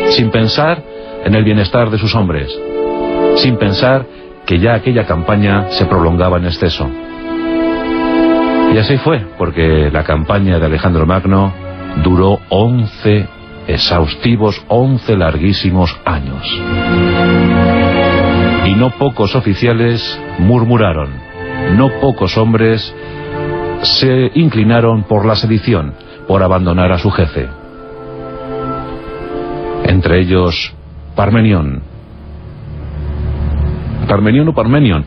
sin 0.10 0.32
pensar 0.32 0.91
en 1.24 1.36
el 1.36 1.44
bienestar 1.44 1.90
de 1.90 1.98
sus 1.98 2.16
hombres, 2.16 2.50
sin 3.36 3.58
pensar 3.58 4.06
que 4.46 4.60
ya 4.60 4.74
aquella 4.74 5.06
campaña 5.06 5.70
se 5.72 5.86
prolongaba 5.86 6.38
en 6.38 6.46
exceso. 6.46 6.90
Y 8.74 8.78
así 8.78 8.98
fue, 8.98 9.20
porque 9.38 9.90
la 9.92 10.04
campaña 10.04 10.58
de 10.60 10.66
Alejandro 10.66 11.06
Magno 11.06 11.54
duró 12.04 12.40
11 12.50 13.28
exhaustivos, 13.68 14.62
11 14.68 15.18
larguísimos 15.18 15.96
años. 16.06 16.44
Y 18.66 18.74
no 18.76 18.92
pocos 18.92 19.36
oficiales 19.36 20.20
murmuraron, 20.40 21.10
no 21.76 21.90
pocos 22.00 22.38
hombres 22.38 22.94
se 23.84 24.32
inclinaron 24.36 25.04
por 25.04 25.26
la 25.26 25.36
sedición, 25.36 25.94
por 26.28 26.44
abandonar 26.44 26.92
a 26.92 26.98
su 26.98 27.12
jefe. 27.12 27.48
Entre 29.84 30.22
ellos 30.22 30.74
Parmenión. 31.22 31.84
Parmenión 34.08 34.48
o 34.48 34.54
Parmenión. 34.56 35.06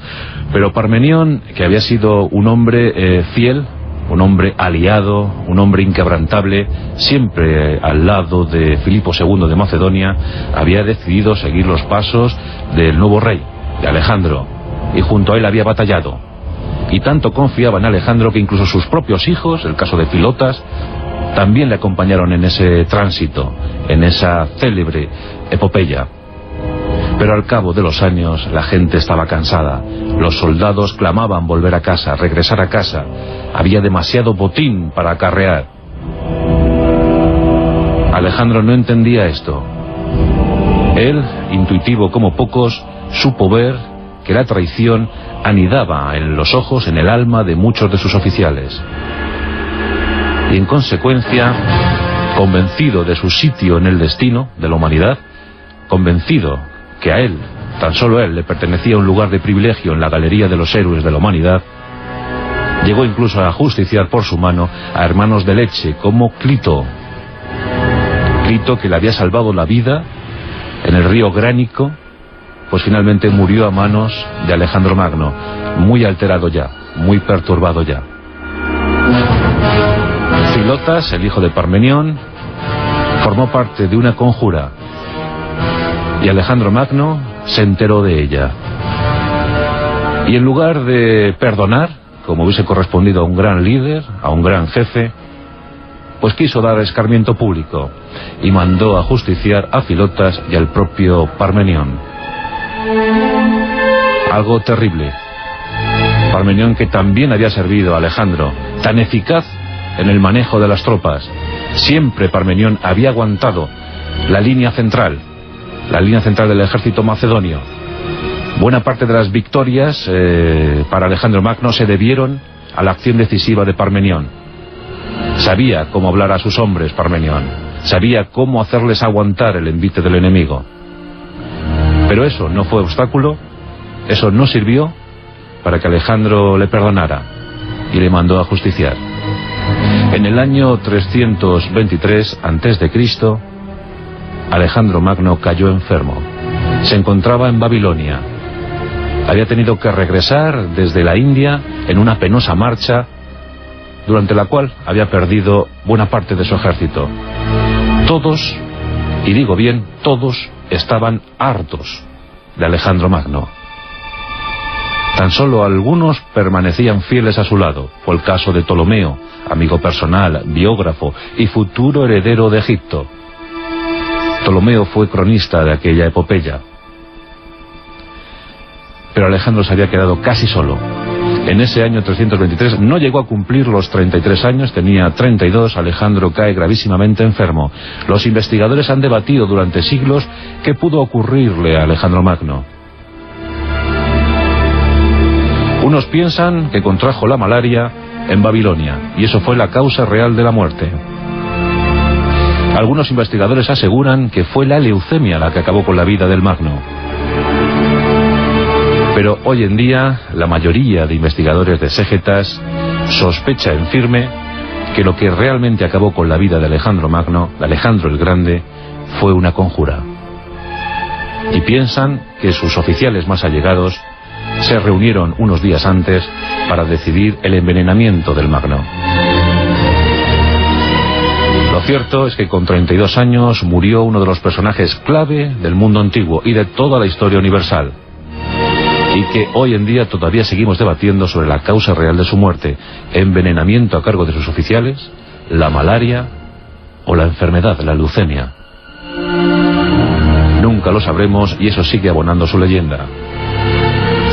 Pero 0.52 0.72
Parmenión, 0.72 1.42
que 1.56 1.64
había 1.64 1.80
sido 1.80 2.28
un 2.28 2.46
hombre 2.46 2.92
eh, 2.94 3.24
fiel, 3.34 3.64
un 4.08 4.20
hombre 4.20 4.54
aliado, 4.56 5.28
un 5.48 5.58
hombre 5.58 5.82
inquebrantable, 5.82 6.68
siempre 6.94 7.80
al 7.80 8.06
lado 8.06 8.44
de 8.44 8.76
Filipo 8.84 9.10
II 9.12 9.48
de 9.48 9.56
Macedonia, 9.56 10.16
había 10.54 10.84
decidido 10.84 11.34
seguir 11.34 11.66
los 11.66 11.82
pasos 11.82 12.38
del 12.76 12.96
nuevo 12.96 13.18
rey, 13.18 13.42
de 13.82 13.88
Alejandro, 13.88 14.46
y 14.94 15.00
junto 15.00 15.32
a 15.32 15.36
él 15.36 15.44
había 15.44 15.64
batallado. 15.64 16.20
Y 16.92 17.00
tanto 17.00 17.32
confiaba 17.32 17.80
en 17.80 17.86
Alejandro 17.86 18.30
que 18.30 18.38
incluso 18.38 18.66
sus 18.66 18.86
propios 18.86 19.26
hijos, 19.26 19.64
el 19.64 19.74
caso 19.74 19.96
de 19.96 20.06
Filotas, 20.06 20.62
también 21.34 21.68
le 21.68 21.76
acompañaron 21.76 22.32
en 22.32 22.44
ese 22.44 22.84
tránsito, 22.84 23.52
en 23.88 24.04
esa 24.04 24.46
célebre 24.58 25.08
epopeya. 25.50 26.06
Pero 27.18 27.34
al 27.34 27.46
cabo 27.46 27.72
de 27.72 27.82
los 27.82 28.02
años 28.02 28.48
la 28.52 28.62
gente 28.62 28.98
estaba 28.98 29.26
cansada. 29.26 29.82
Los 30.18 30.38
soldados 30.38 30.94
clamaban 30.94 31.46
volver 31.46 31.74
a 31.74 31.80
casa, 31.80 32.16
regresar 32.16 32.60
a 32.60 32.68
casa. 32.68 33.04
Había 33.54 33.80
demasiado 33.80 34.34
botín 34.34 34.90
para 34.94 35.12
acarrear. 35.12 35.66
Alejandro 38.12 38.62
no 38.62 38.72
entendía 38.72 39.26
esto. 39.26 39.62
Él, 40.96 41.22
intuitivo 41.50 42.10
como 42.10 42.36
pocos, 42.36 42.84
supo 43.10 43.48
ver 43.48 43.74
que 44.24 44.32
la 44.32 44.44
traición 44.44 45.08
anidaba 45.44 46.16
en 46.16 46.36
los 46.36 46.54
ojos, 46.54 46.86
en 46.88 46.96
el 46.96 47.08
alma 47.08 47.44
de 47.44 47.56
muchos 47.56 47.90
de 47.90 47.98
sus 47.98 48.14
oficiales. 48.14 48.80
Y 50.52 50.56
en 50.56 50.66
consecuencia, 50.66 51.52
convencido 52.36 53.04
de 53.04 53.16
su 53.16 53.30
sitio 53.30 53.78
en 53.78 53.86
el 53.86 53.98
destino 53.98 54.50
de 54.56 54.68
la 54.68 54.76
humanidad, 54.76 55.18
convencido 55.88 56.58
que 57.00 57.12
a 57.12 57.20
él, 57.20 57.36
tan 57.80 57.94
solo 57.94 58.20
él, 58.20 58.34
le 58.34 58.44
pertenecía 58.44 58.96
un 58.96 59.06
lugar 59.06 59.30
de 59.30 59.40
privilegio 59.40 59.92
en 59.92 60.00
la 60.00 60.08
galería 60.08 60.48
de 60.48 60.56
los 60.56 60.74
héroes 60.74 61.04
de 61.04 61.10
la 61.10 61.18
humanidad, 61.18 61.62
llegó 62.84 63.04
incluso 63.04 63.42
a 63.42 63.52
justiciar 63.52 64.08
por 64.08 64.24
su 64.24 64.36
mano 64.38 64.68
a 64.94 65.04
hermanos 65.04 65.44
de 65.44 65.54
leche 65.54 65.96
como 66.00 66.32
Clito. 66.34 66.84
Clito 68.46 68.78
que 68.78 68.88
le 68.88 68.96
había 68.96 69.12
salvado 69.12 69.52
la 69.52 69.64
vida 69.64 70.02
en 70.84 70.94
el 70.94 71.04
río 71.04 71.32
Gránico, 71.32 71.90
pues 72.70 72.82
finalmente 72.82 73.30
murió 73.30 73.66
a 73.66 73.70
manos 73.70 74.12
de 74.46 74.52
Alejandro 74.52 74.94
Magno, 74.94 75.32
muy 75.78 76.04
alterado 76.04 76.48
ya, 76.48 76.70
muy 76.96 77.20
perturbado 77.20 77.82
ya. 77.82 78.02
Filotas, 80.64 81.12
el 81.12 81.22
hijo 81.26 81.42
de 81.42 81.50
Parmenión, 81.50 82.18
formó 83.22 83.52
parte 83.52 83.86
de 83.86 83.98
una 83.98 84.16
conjura 84.16 84.70
y 86.22 86.28
Alejandro 86.30 86.70
Magno 86.70 87.20
se 87.44 87.60
enteró 87.60 88.02
de 88.02 88.22
ella. 88.22 88.50
Y 90.26 90.36
en 90.36 90.42
lugar 90.42 90.84
de 90.84 91.36
perdonar, 91.38 91.90
como 92.24 92.44
hubiese 92.44 92.64
correspondido 92.64 93.20
a 93.20 93.24
un 93.24 93.36
gran 93.36 93.62
líder, 93.62 94.04
a 94.22 94.30
un 94.30 94.40
gran 94.40 94.66
jefe, 94.68 95.12
pues 96.22 96.32
quiso 96.32 96.62
dar 96.62 96.78
escarmiento 96.78 97.34
público 97.34 97.90
y 98.42 98.50
mandó 98.50 98.96
a 98.96 99.02
justiciar 99.02 99.68
a 99.70 99.82
Filotas 99.82 100.40
y 100.50 100.56
al 100.56 100.68
propio 100.68 101.26
Parmenión. 101.36 101.98
Algo 104.32 104.60
terrible. 104.60 105.12
Parmenión 106.32 106.74
que 106.74 106.86
también 106.86 107.34
había 107.34 107.50
servido 107.50 107.92
a 107.92 107.98
Alejandro, 107.98 108.50
tan 108.82 108.98
eficaz 108.98 109.44
en 109.98 110.08
el 110.08 110.20
manejo 110.20 110.60
de 110.60 110.68
las 110.68 110.82
tropas. 110.82 111.28
Siempre 111.74 112.28
Parmenión 112.28 112.78
había 112.82 113.10
aguantado 113.10 113.68
la 114.28 114.40
línea 114.40 114.70
central, 114.72 115.18
la 115.90 116.00
línea 116.00 116.20
central 116.20 116.48
del 116.48 116.60
ejército 116.60 117.02
macedonio. 117.02 117.60
Buena 118.60 118.80
parte 118.80 119.06
de 119.06 119.12
las 119.12 119.32
victorias 119.32 120.08
eh, 120.08 120.84
para 120.90 121.06
Alejandro 121.06 121.42
Magno 121.42 121.72
se 121.72 121.86
debieron 121.86 122.40
a 122.74 122.82
la 122.82 122.92
acción 122.92 123.16
decisiva 123.16 123.64
de 123.64 123.74
Parmenión. 123.74 124.28
Sabía 125.36 125.90
cómo 125.90 126.08
hablar 126.08 126.32
a 126.32 126.38
sus 126.38 126.58
hombres, 126.58 126.92
Parmenión. 126.92 127.44
Sabía 127.82 128.26
cómo 128.30 128.60
hacerles 128.60 129.02
aguantar 129.02 129.56
el 129.56 129.68
envite 129.68 130.00
del 130.00 130.14
enemigo. 130.14 130.64
Pero 132.08 132.24
eso 132.24 132.48
no 132.48 132.64
fue 132.64 132.80
obstáculo 132.82 133.36
eso 134.08 134.30
no 134.30 134.46
sirvió 134.46 134.92
para 135.62 135.78
que 135.78 135.88
Alejandro 135.88 136.58
le 136.58 136.66
perdonara 136.66 137.22
y 137.92 137.98
le 137.98 138.10
mandó 138.10 138.38
a 138.38 138.44
justiciar. 138.44 139.13
En 140.14 140.26
el 140.26 140.38
año 140.38 140.76
323 140.78 142.38
a.C., 142.40 143.36
Alejandro 144.48 145.00
Magno 145.00 145.40
cayó 145.40 145.68
enfermo. 145.70 146.22
Se 146.84 146.94
encontraba 146.94 147.48
en 147.48 147.58
Babilonia. 147.58 148.20
Había 149.26 149.46
tenido 149.46 149.76
que 149.76 149.90
regresar 149.90 150.68
desde 150.68 151.02
la 151.02 151.16
India 151.16 151.60
en 151.88 151.98
una 151.98 152.20
penosa 152.20 152.54
marcha 152.54 153.08
durante 154.06 154.36
la 154.36 154.44
cual 154.44 154.72
había 154.86 155.10
perdido 155.10 155.66
buena 155.84 156.08
parte 156.08 156.36
de 156.36 156.44
su 156.44 156.54
ejército. 156.54 157.08
Todos, 158.06 158.56
y 159.26 159.32
digo 159.32 159.56
bien, 159.56 159.84
todos 160.04 160.48
estaban 160.70 161.22
hartos 161.40 162.04
de 162.56 162.64
Alejandro 162.64 163.08
Magno. 163.08 163.63
Tan 165.16 165.30
solo 165.30 165.64
algunos 165.64 166.20
permanecían 166.34 167.00
fieles 167.02 167.38
a 167.38 167.44
su 167.44 167.56
lado. 167.56 167.88
Fue 168.04 168.16
el 168.16 168.22
caso 168.22 168.52
de 168.52 168.62
Ptolomeo, 168.62 169.16
amigo 169.48 169.78
personal, 169.78 170.42
biógrafo 170.46 171.14
y 171.38 171.46
futuro 171.46 172.04
heredero 172.04 172.50
de 172.50 172.58
Egipto. 172.58 173.06
Ptolomeo 174.42 174.84
fue 174.86 175.08
cronista 175.08 175.64
de 175.64 175.72
aquella 175.72 176.06
epopeya. 176.06 176.60
Pero 179.14 179.26
Alejandro 179.26 179.62
se 179.62 179.72
había 179.72 179.88
quedado 179.88 180.20
casi 180.20 180.48
solo. 180.48 180.76
En 181.46 181.60
ese 181.60 181.84
año 181.84 182.02
323 182.02 182.80
no 182.80 182.98
llegó 182.98 183.20
a 183.20 183.26
cumplir 183.26 183.68
los 183.68 183.88
33 183.90 184.44
años, 184.44 184.72
tenía 184.72 185.08
32, 185.10 185.76
Alejandro 185.76 186.32
cae 186.32 186.54
gravísimamente 186.54 187.22
enfermo. 187.22 187.70
Los 188.08 188.26
investigadores 188.26 188.90
han 188.90 189.00
debatido 189.00 189.46
durante 189.46 189.82
siglos 189.82 190.26
qué 190.64 190.74
pudo 190.74 191.00
ocurrirle 191.00 191.76
a 191.76 191.84
Alejandro 191.84 192.22
Magno. 192.22 192.64
Unos 195.84 196.06
piensan 196.06 196.70
que 196.70 196.80
contrajo 196.80 197.26
la 197.26 197.36
malaria 197.36 197.92
en 198.30 198.42
Babilonia, 198.42 199.12
y 199.18 199.24
eso 199.24 199.40
fue 199.40 199.54
la 199.54 199.68
causa 199.68 200.06
real 200.06 200.34
de 200.34 200.42
la 200.42 200.50
muerte. 200.50 200.90
Algunos 202.74 203.10
investigadores 203.10 203.68
aseguran 203.68 204.30
que 204.30 204.44
fue 204.44 204.64
la 204.64 204.80
leucemia 204.80 205.38
la 205.38 205.52
que 205.52 205.58
acabó 205.58 205.84
con 205.84 205.94
la 205.94 206.04
vida 206.04 206.26
del 206.26 206.40
Magno. 206.40 206.80
Pero 209.14 209.38
hoy 209.44 209.62
en 209.62 209.76
día 209.76 210.20
la 210.32 210.46
mayoría 210.46 211.06
de 211.06 211.16
investigadores 211.16 211.78
de 211.78 211.90
Segetas 211.90 212.58
sospecha 213.10 213.74
en 213.74 213.86
firme 213.88 214.26
que 214.96 215.04
lo 215.04 215.14
que 215.14 215.28
realmente 215.28 215.84
acabó 215.84 216.14
con 216.14 216.30
la 216.30 216.38
vida 216.38 216.58
de 216.58 216.64
Alejandro 216.64 217.10
Magno, 217.10 217.50
de 217.58 217.64
Alejandro 217.66 218.08
el 218.08 218.16
Grande, 218.16 218.62
fue 219.20 219.34
una 219.34 219.52
conjura. 219.52 219.98
Y 221.52 221.60
piensan 221.60 222.22
que 222.40 222.52
sus 222.52 222.78
oficiales 222.78 223.28
más 223.28 223.44
allegados 223.44 224.00
se 224.64 224.78
reunieron 224.78 225.34
unos 225.38 225.60
días 225.60 225.84
antes 225.84 226.28
para 226.68 226.84
decidir 226.84 227.38
el 227.42 227.54
envenenamiento 227.54 228.34
del 228.34 228.48
Magno. 228.48 228.82
Lo 231.72 231.80
cierto 231.82 232.26
es 232.26 232.34
que 232.34 232.48
con 232.48 232.64
32 232.64 233.18
años 233.18 233.62
murió 233.62 234.04
uno 234.04 234.20
de 234.20 234.26
los 234.26 234.40
personajes 234.40 234.94
clave 235.04 235.54
del 235.60 235.74
mundo 235.74 236.00
antiguo 236.00 236.40
y 236.44 236.52
de 236.52 236.64
toda 236.64 236.98
la 236.98 237.06
historia 237.06 237.38
universal. 237.38 237.92
Y 239.14 239.22
que 239.32 239.48
hoy 239.52 239.74
en 239.74 239.84
día 239.84 240.08
todavía 240.08 240.44
seguimos 240.44 240.78
debatiendo 240.78 241.28
sobre 241.28 241.46
la 241.46 241.60
causa 241.62 241.94
real 241.94 242.16
de 242.16 242.24
su 242.24 242.36
muerte, 242.36 242.76
envenenamiento 243.12 243.98
a 243.98 244.02
cargo 244.02 244.24
de 244.24 244.32
sus 244.32 244.48
oficiales, 244.48 245.10
la 245.50 245.68
malaria 245.68 246.26
o 247.04 247.14
la 247.14 247.24
enfermedad, 247.24 247.78
la 247.80 247.94
leucemia. 247.94 248.52
Nunca 250.62 250.90
lo 250.90 251.00
sabremos 251.00 251.54
y 251.60 251.68
eso 251.68 251.84
sigue 251.84 252.08
abonando 252.08 252.46
su 252.46 252.58
leyenda. 252.58 253.06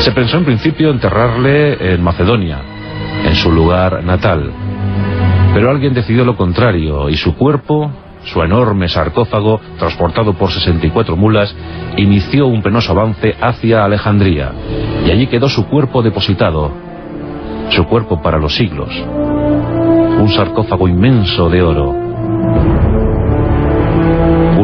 Se 0.02 0.12
pensó 0.14 0.38
en 0.38 0.46
principio 0.46 0.90
enterrarle 0.90 1.94
en 1.94 2.02
Macedonia, 2.02 2.60
en 3.24 3.36
su 3.36 3.52
lugar 3.52 4.04
natal. 4.04 4.52
Pero 5.54 5.70
alguien 5.70 5.94
decidió 5.94 6.26
lo 6.26 6.36
contrario 6.36 7.08
y 7.08 7.16
su 7.16 7.36
cuerpo, 7.36 7.92
su 8.24 8.42
enorme 8.42 8.90
sarcófago, 8.90 9.62
transportado 9.78 10.34
por 10.34 10.52
64 10.52 11.16
mulas, 11.16 11.56
inició 11.98 12.48
un 12.48 12.64
penoso 12.64 12.94
avance 12.94 13.36
hacia 13.40 13.86
Alejandría. 13.86 14.52
Y 15.06 15.12
allí 15.12 15.28
quedó 15.28 15.48
su 15.48 15.68
cuerpo 15.68 16.02
depositado, 16.02 16.72
su 17.70 17.86
cuerpo 17.86 18.24
para 18.24 18.40
los 18.40 18.56
siglos. 18.56 18.90
Un 18.90 20.30
sarcófago 20.30 20.88
inmenso 20.88 21.48
de 21.48 21.62
oro 21.62 22.02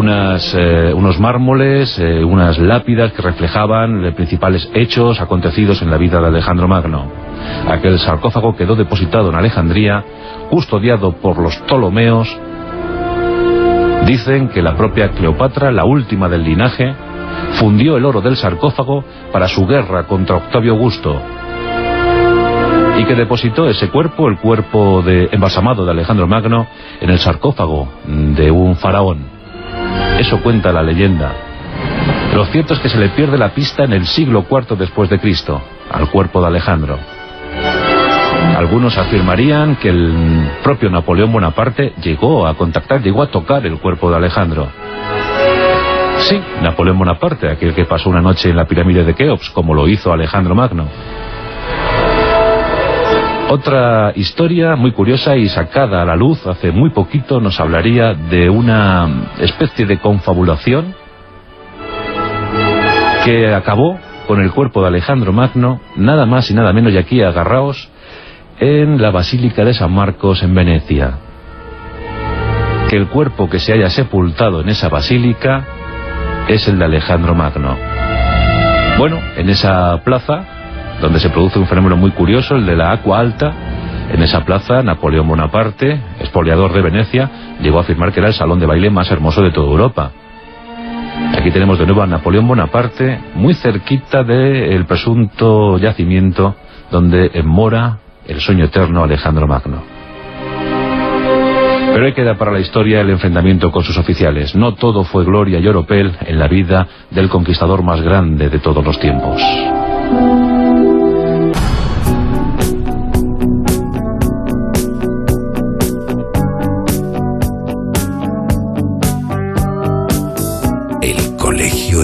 eh, 0.06 0.94
unos 0.94 1.20
mármoles, 1.20 1.98
eh, 1.98 2.24
unas 2.24 2.60
lápidas 2.60 3.12
que 3.14 3.22
reflejaban 3.22 4.02
los 4.02 4.14
principales 4.14 4.70
hechos 4.76 5.20
acontecidos 5.20 5.82
en 5.82 5.90
la 5.90 5.98
vida 5.98 6.22
de 6.22 6.28
Alejandro 6.28 6.68
Magno. 6.68 7.12
Aquel 7.68 7.98
sarcófago 7.98 8.56
quedó 8.56 8.76
depositado 8.76 9.30
en 9.30 9.36
Alejandría, 9.36 10.04
custodiado 10.50 11.14
por 11.14 11.40
los 11.40 11.58
Ptolomeos. 11.58 12.28
Dicen 14.06 14.50
que 14.50 14.62
la 14.62 14.76
propia 14.76 15.10
Cleopatra, 15.10 15.72
la 15.72 15.84
última 15.84 16.30
del 16.30 16.44
linaje, 16.44 16.94
fundió 17.54 17.98
el 17.98 18.06
oro 18.06 18.22
del 18.22 18.38
sarcófago 18.38 19.04
para 19.32 19.48
su 19.48 19.66
guerra 19.66 20.04
contra 20.04 20.38
Octavio 20.38 20.74
Augusto 20.74 21.20
y 23.00 23.06
que 23.06 23.16
depositó 23.16 23.68
ese 23.68 23.90
cuerpo, 23.90 24.28
el 24.28 24.38
cuerpo 24.38 25.02
de, 25.04 25.30
embalsamado 25.32 25.86
de 25.86 25.92
Alejandro 25.92 26.28
Magno, 26.28 26.68
en 27.00 27.10
el 27.10 27.20
sarcófago 27.20 27.88
de 28.06 28.50
un 28.50 28.76
faraón. 28.76 29.37
Eso 30.20 30.42
cuenta 30.42 30.72
la 30.72 30.84
leyenda. 30.84 31.34
Lo 32.34 32.46
cierto 32.46 32.74
es 32.74 32.80
que 32.80 32.90
se 32.90 32.98
le 32.98 33.10
pierde 33.10 33.38
la 33.38 33.54
pista 33.54 33.84
en 33.84 33.94
el 33.94 34.06
siglo 34.06 34.46
IV 34.50 34.78
después 34.78 35.10
de 35.10 35.20
Cristo, 35.20 35.62
al 35.92 36.10
cuerpo 36.10 36.42
de 36.42 36.48
Alejandro. 36.48 36.98
Algunos 38.58 38.98
afirmarían 38.98 39.76
que 39.76 39.90
el 39.90 40.50
propio 40.64 40.90
Napoleón 40.90 41.32
Bonaparte 41.32 41.94
llegó 42.02 42.48
a 42.48 42.56
contactar, 42.56 43.02
llegó 43.02 43.22
a 43.22 43.28
tocar 43.28 43.66
el 43.66 43.80
cuerpo 43.80 44.10
de 44.10 44.18
Alejandro. 44.18 44.68
Sí, 46.20 46.42
Napoleón 46.62 46.98
Bonaparte, 46.98 47.50
aquel 47.50 47.74
que 47.74 47.86
pasó 47.86 48.10
una 48.10 48.22
noche 48.22 48.50
en 48.50 48.56
la 48.56 48.66
pirámide 48.66 49.04
de 49.04 49.14
Keops, 49.14 49.52
como 49.52 49.74
lo 49.74 49.88
hizo 49.88 50.12
Alejandro 50.12 50.56
Magno. 50.56 50.88
Otra 53.50 54.12
historia 54.14 54.76
muy 54.76 54.92
curiosa 54.92 55.38
y 55.38 55.48
sacada 55.48 56.02
a 56.02 56.06
la 56.06 56.18
luz 56.18 56.46
hace 56.46 56.72
muy 56.72 56.90
poquito 56.90 57.40
nos 57.40 57.62
hablaría 57.62 58.14
de 58.14 58.50
una 58.50 59.30
especie 59.40 59.86
de 59.86 60.00
confabulación 60.00 60.94
que 63.24 63.54
acabó 63.54 63.98
con 64.28 64.42
el 64.42 64.52
cuerpo 64.52 64.82
de 64.82 64.88
Alejandro 64.88 65.32
Magno, 65.32 65.80
nada 65.96 66.26
más 66.26 66.52
y 66.52 66.56
nada 66.56 66.74
menos, 66.74 66.92
y 66.92 66.98
aquí 66.98 67.22
agarraos, 67.22 67.90
en 68.60 69.02
la 69.02 69.12
Basílica 69.12 69.64
de 69.64 69.74
San 69.74 69.94
Marcos 69.94 70.44
en 70.44 70.54
Venecia. 70.54 71.14
Que 72.90 72.98
el 72.98 73.08
cuerpo 73.08 73.50
que 73.50 73.60
se 73.60 73.72
haya 73.72 73.90
sepultado 73.90 74.60
en 74.60 74.68
esa 74.68 74.90
basílica 74.90 75.64
es 76.50 76.68
el 76.68 76.80
de 76.80 76.86
Alejandro 76.86 77.34
Magno. 77.34 77.78
Bueno, 78.98 79.20
en 79.38 79.50
esa 79.50 80.02
plaza 80.04 80.57
donde 81.02 81.20
se 81.20 81.30
produce 81.30 81.60
un 81.60 81.68
fenómeno 81.68 81.96
muy 81.96 82.12
curioso, 82.12 82.56
el 82.56 82.66
de 82.66 82.76
la 82.76 82.92
Aqua 82.92 83.20
Alta. 83.20 83.54
En 84.12 84.22
esa 84.24 84.46
plaza, 84.46 84.82
Napoleón 84.84 85.28
Bonaparte, 85.28 86.00
expoliador 86.20 86.74
de 86.74 86.82
Venecia, 86.82 87.30
llegó 87.62 87.80
a 87.80 87.82
afirmar 87.82 88.14
que 88.14 88.20
era 88.20 88.30
el 88.30 88.34
salón 88.34 88.60
de 88.60 88.66
baile 88.66 88.90
más 88.90 89.12
hermoso 89.12 89.42
de 89.42 89.52
toda 89.52 89.70
Europa. 89.70 90.12
Aquí 91.38 91.52
tenemos 91.52 91.78
de 91.78 91.86
nuevo 91.86 92.02
a 92.02 92.08
Napoleón 92.08 92.48
Bonaparte, 92.48 93.20
muy 93.36 93.54
cerquita 93.54 94.24
del 94.24 94.86
presunto 94.86 95.78
yacimiento 95.78 96.56
donde 96.90 97.30
mora 97.44 97.98
el 98.26 98.40
sueño 98.40 98.66
eterno 98.66 99.04
Alejandro 99.04 99.48
Magno. 99.48 99.98
Pero 101.94 102.06
ahí 102.06 102.14
queda 102.14 102.38
para 102.38 102.52
la 102.52 102.60
historia 102.60 103.02
el 103.02 103.10
enfrentamiento 103.10 103.72
con 103.72 103.84
sus 103.84 103.98
oficiales. 103.98 104.56
No 104.56 104.76
todo 104.76 105.04
fue 105.04 105.26
gloria 105.26 105.60
y 105.60 105.68
oropel 105.68 106.12
en 106.26 106.38
la 106.38 106.48
vida 106.48 106.88
del 107.10 107.30
conquistador 107.30 107.82
más 107.82 108.02
grande 108.02 108.50
de 108.50 108.60
todos 108.60 108.86
los 108.86 109.00
tiempos. 109.00 109.42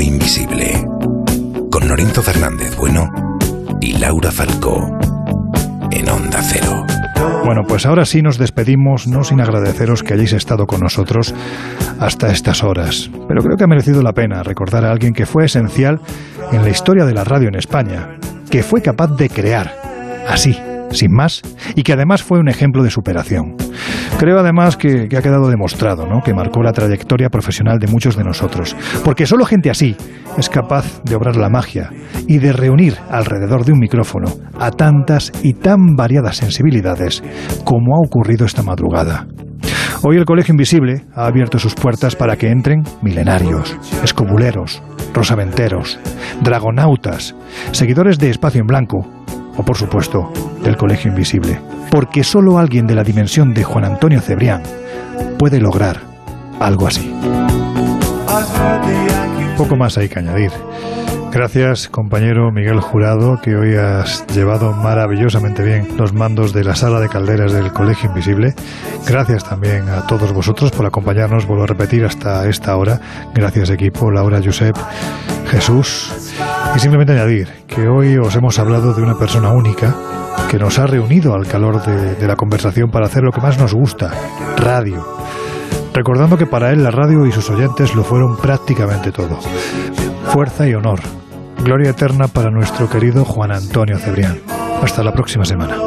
Invisible. 0.02 0.86
Con 1.70 1.88
Norinto 1.88 2.22
Fernández 2.22 2.76
Bueno 2.78 3.10
y 3.80 3.98
Laura 3.98 4.32
Falcó. 4.32 4.98
En 5.92 6.10
Onda 6.10 6.42
Cero. 6.42 6.86
Bueno, 7.46 7.62
pues 7.68 7.86
ahora 7.86 8.06
sí 8.06 8.22
nos 8.22 8.38
despedimos, 8.38 9.08
no 9.08 9.24
sin 9.24 9.42
agradeceros 9.42 10.02
que 10.02 10.14
hayáis 10.14 10.34
estado 10.34 10.66
con 10.66 10.80
nosotros 10.80 11.34
hasta 12.00 12.32
estas 12.32 12.64
horas. 12.64 13.10
Pero 13.28 13.44
creo 13.44 13.58
que 13.58 13.66
ha 13.66 13.68
merecido 13.68 14.02
la 14.02 14.14
pena 14.14 14.44
recordar 14.44 14.86
a 14.86 14.92
alguien 14.92 15.14
que 15.14 15.26
fue 15.26 15.46
esencial 15.46 16.00
en 16.52 16.64
la 16.64 16.70
historia 16.70 17.06
de 17.06 17.14
la 17.14 17.24
radio 17.24 17.48
en 17.48 17.56
España, 17.56 18.18
que 18.50 18.64
fue 18.64 18.82
capaz 18.82 19.16
de 19.16 19.30
crear, 19.30 19.76
así, 20.28 20.58
sin 20.94 21.12
más, 21.12 21.42
y 21.76 21.84
que 21.84 21.94
además 21.94 22.24
fue 22.24 22.40
un 22.40 22.50
ejemplo 22.50 22.84
de 22.84 22.90
superación. 22.90 23.56
Creo 24.18 24.40
además 24.40 24.78
que, 24.78 25.08
ha 25.18 25.22
quedado 25.22 25.50
demostrado 25.50 26.06
¿no? 26.06 26.22
que 26.22 26.34
marcó 26.34 26.62
la 26.64 26.72
trayectoria 26.72 27.30
profesional 27.30 27.80
de 27.80 27.88
muchos 27.88 28.16
de 28.16 28.24
nosotros, 28.24 28.76
porque 29.04 29.26
solo 29.26 29.46
gente 29.46 29.70
así 29.70 29.96
es 30.38 30.50
capaz 30.50 31.02
de 31.04 31.16
obrar 31.16 31.36
la 31.36 31.50
magia 31.50 31.90
y 32.28 32.38
de 32.38 32.54
reunir 32.54 32.96
alrededor 33.10 33.66
de 33.66 33.74
un 33.74 33.80
micrófono 33.80 34.28
a 34.60 34.72
tantas 34.72 35.32
y 35.42 35.54
tan 35.54 35.96
variadas 35.96 36.38
sensibilidades 36.38 37.24
como 37.64 37.96
ha 37.96 38.00
ocurrido 38.06 38.46
esta 38.46 38.64
madrugada. 38.64 39.28
Hoy 40.04 40.18
el 40.18 40.26
Colegio 40.26 40.52
Invisible 40.52 41.06
ha 41.16 41.26
abierto 41.28 41.60
sus 41.60 41.76
puertas 41.76 42.16
para 42.16 42.36
que 42.36 42.50
entren 42.50 42.84
milenarios, 43.02 43.78
escobuleros, 44.04 44.84
rosaventeros, 45.14 46.00
dragonautas, 46.42 47.36
seguidores 47.72 48.20
de 48.20 48.30
Espacio 48.30 48.60
en 48.60 48.68
Blanco 48.68 49.23
o 49.56 49.64
por 49.64 49.78
supuesto 49.78 50.32
del 50.64 50.78
Colegio 50.78 51.10
Invisible, 51.12 51.60
porque 51.92 52.24
solo 52.24 52.58
alguien 52.58 52.88
de 52.88 52.96
la 52.96 53.04
dimensión 53.04 53.54
de 53.54 53.64
Juan 53.64 53.86
Antonio 53.86 54.22
Cebrián 54.22 54.64
puede 55.38 55.60
lograr 55.60 56.02
algo 56.60 56.88
así. 56.88 57.14
Poco 59.58 59.76
más 59.76 59.98
hay 59.98 60.10
que 60.10 60.20
añadir. 60.20 60.52
Gracias, 61.34 61.90
compañero 61.90 62.52
Miguel 62.52 62.80
Jurado, 62.80 63.42
que 63.42 63.56
hoy 63.56 63.74
has 63.74 64.24
llevado 64.28 64.72
maravillosamente 64.72 65.64
bien 65.64 65.98
los 65.98 66.14
mandos 66.14 66.54
de 66.54 66.64
la 66.64 66.76
sala 66.76 67.00
de 67.00 67.10
calderas 67.10 67.52
del 67.52 67.74
Colegio 67.74 68.10
Invisible. 68.10 68.54
Gracias 69.08 69.44
también 69.44 69.90
a 69.90 70.06
todos 70.06 70.32
vosotros 70.32 70.70
por 70.70 70.86
acompañarnos, 70.86 71.48
vuelvo 71.48 71.64
a 71.64 71.68
repetir, 71.68 72.06
hasta 72.06 72.48
esta 72.48 72.78
hora. 72.78 73.02
Gracias, 73.34 73.72
equipo, 73.72 74.12
Laura, 74.12 74.42
Josep, 74.46 74.78
Jesús. 75.48 76.14
Y 76.76 76.80
simplemente 76.80 77.14
añadir 77.14 77.50
que 77.66 77.88
hoy 77.88 78.16
os 78.18 78.36
hemos 78.36 78.60
hablado 78.60 78.94
de 78.94 79.02
una 79.02 79.18
persona 79.18 79.50
única 79.50 79.96
que 80.52 80.60
nos 80.60 80.78
ha 80.78 80.86
reunido 80.86 81.34
al 81.34 81.48
calor 81.48 81.84
de, 81.84 82.28
la 82.28 82.36
conversación 82.36 82.92
para 82.92 83.08
hacer 83.08 83.24
lo 83.24 83.32
que 83.32 83.42
más 83.42 83.58
nos 83.58 83.74
gusta, 83.74 84.12
radio 84.56 85.04
recordando 85.96 86.38
que 86.38 86.48
para 86.48 86.72
él 86.72 86.84
la 86.84 86.90
radio 86.90 87.26
y 87.26 87.32
sus 87.32 87.50
oyentes 87.52 87.96
lo 87.96 88.04
fueron 88.04 88.38
prácticamente 88.38 89.12
todo. 89.12 89.38
Fuerza 90.32 90.68
y 90.68 90.74
honor, 90.74 91.00
Gloria 91.60 91.92
eterna 91.92 92.28
para 92.28 92.50
nuestro 92.50 92.90
querido 92.90 93.26
Juan 93.26 93.52
Antonio 93.52 93.98
Cebrián. 93.98 94.40
Hasta 94.82 95.04
la 95.04 95.14
próxima 95.14 95.46
semana. 95.46 95.78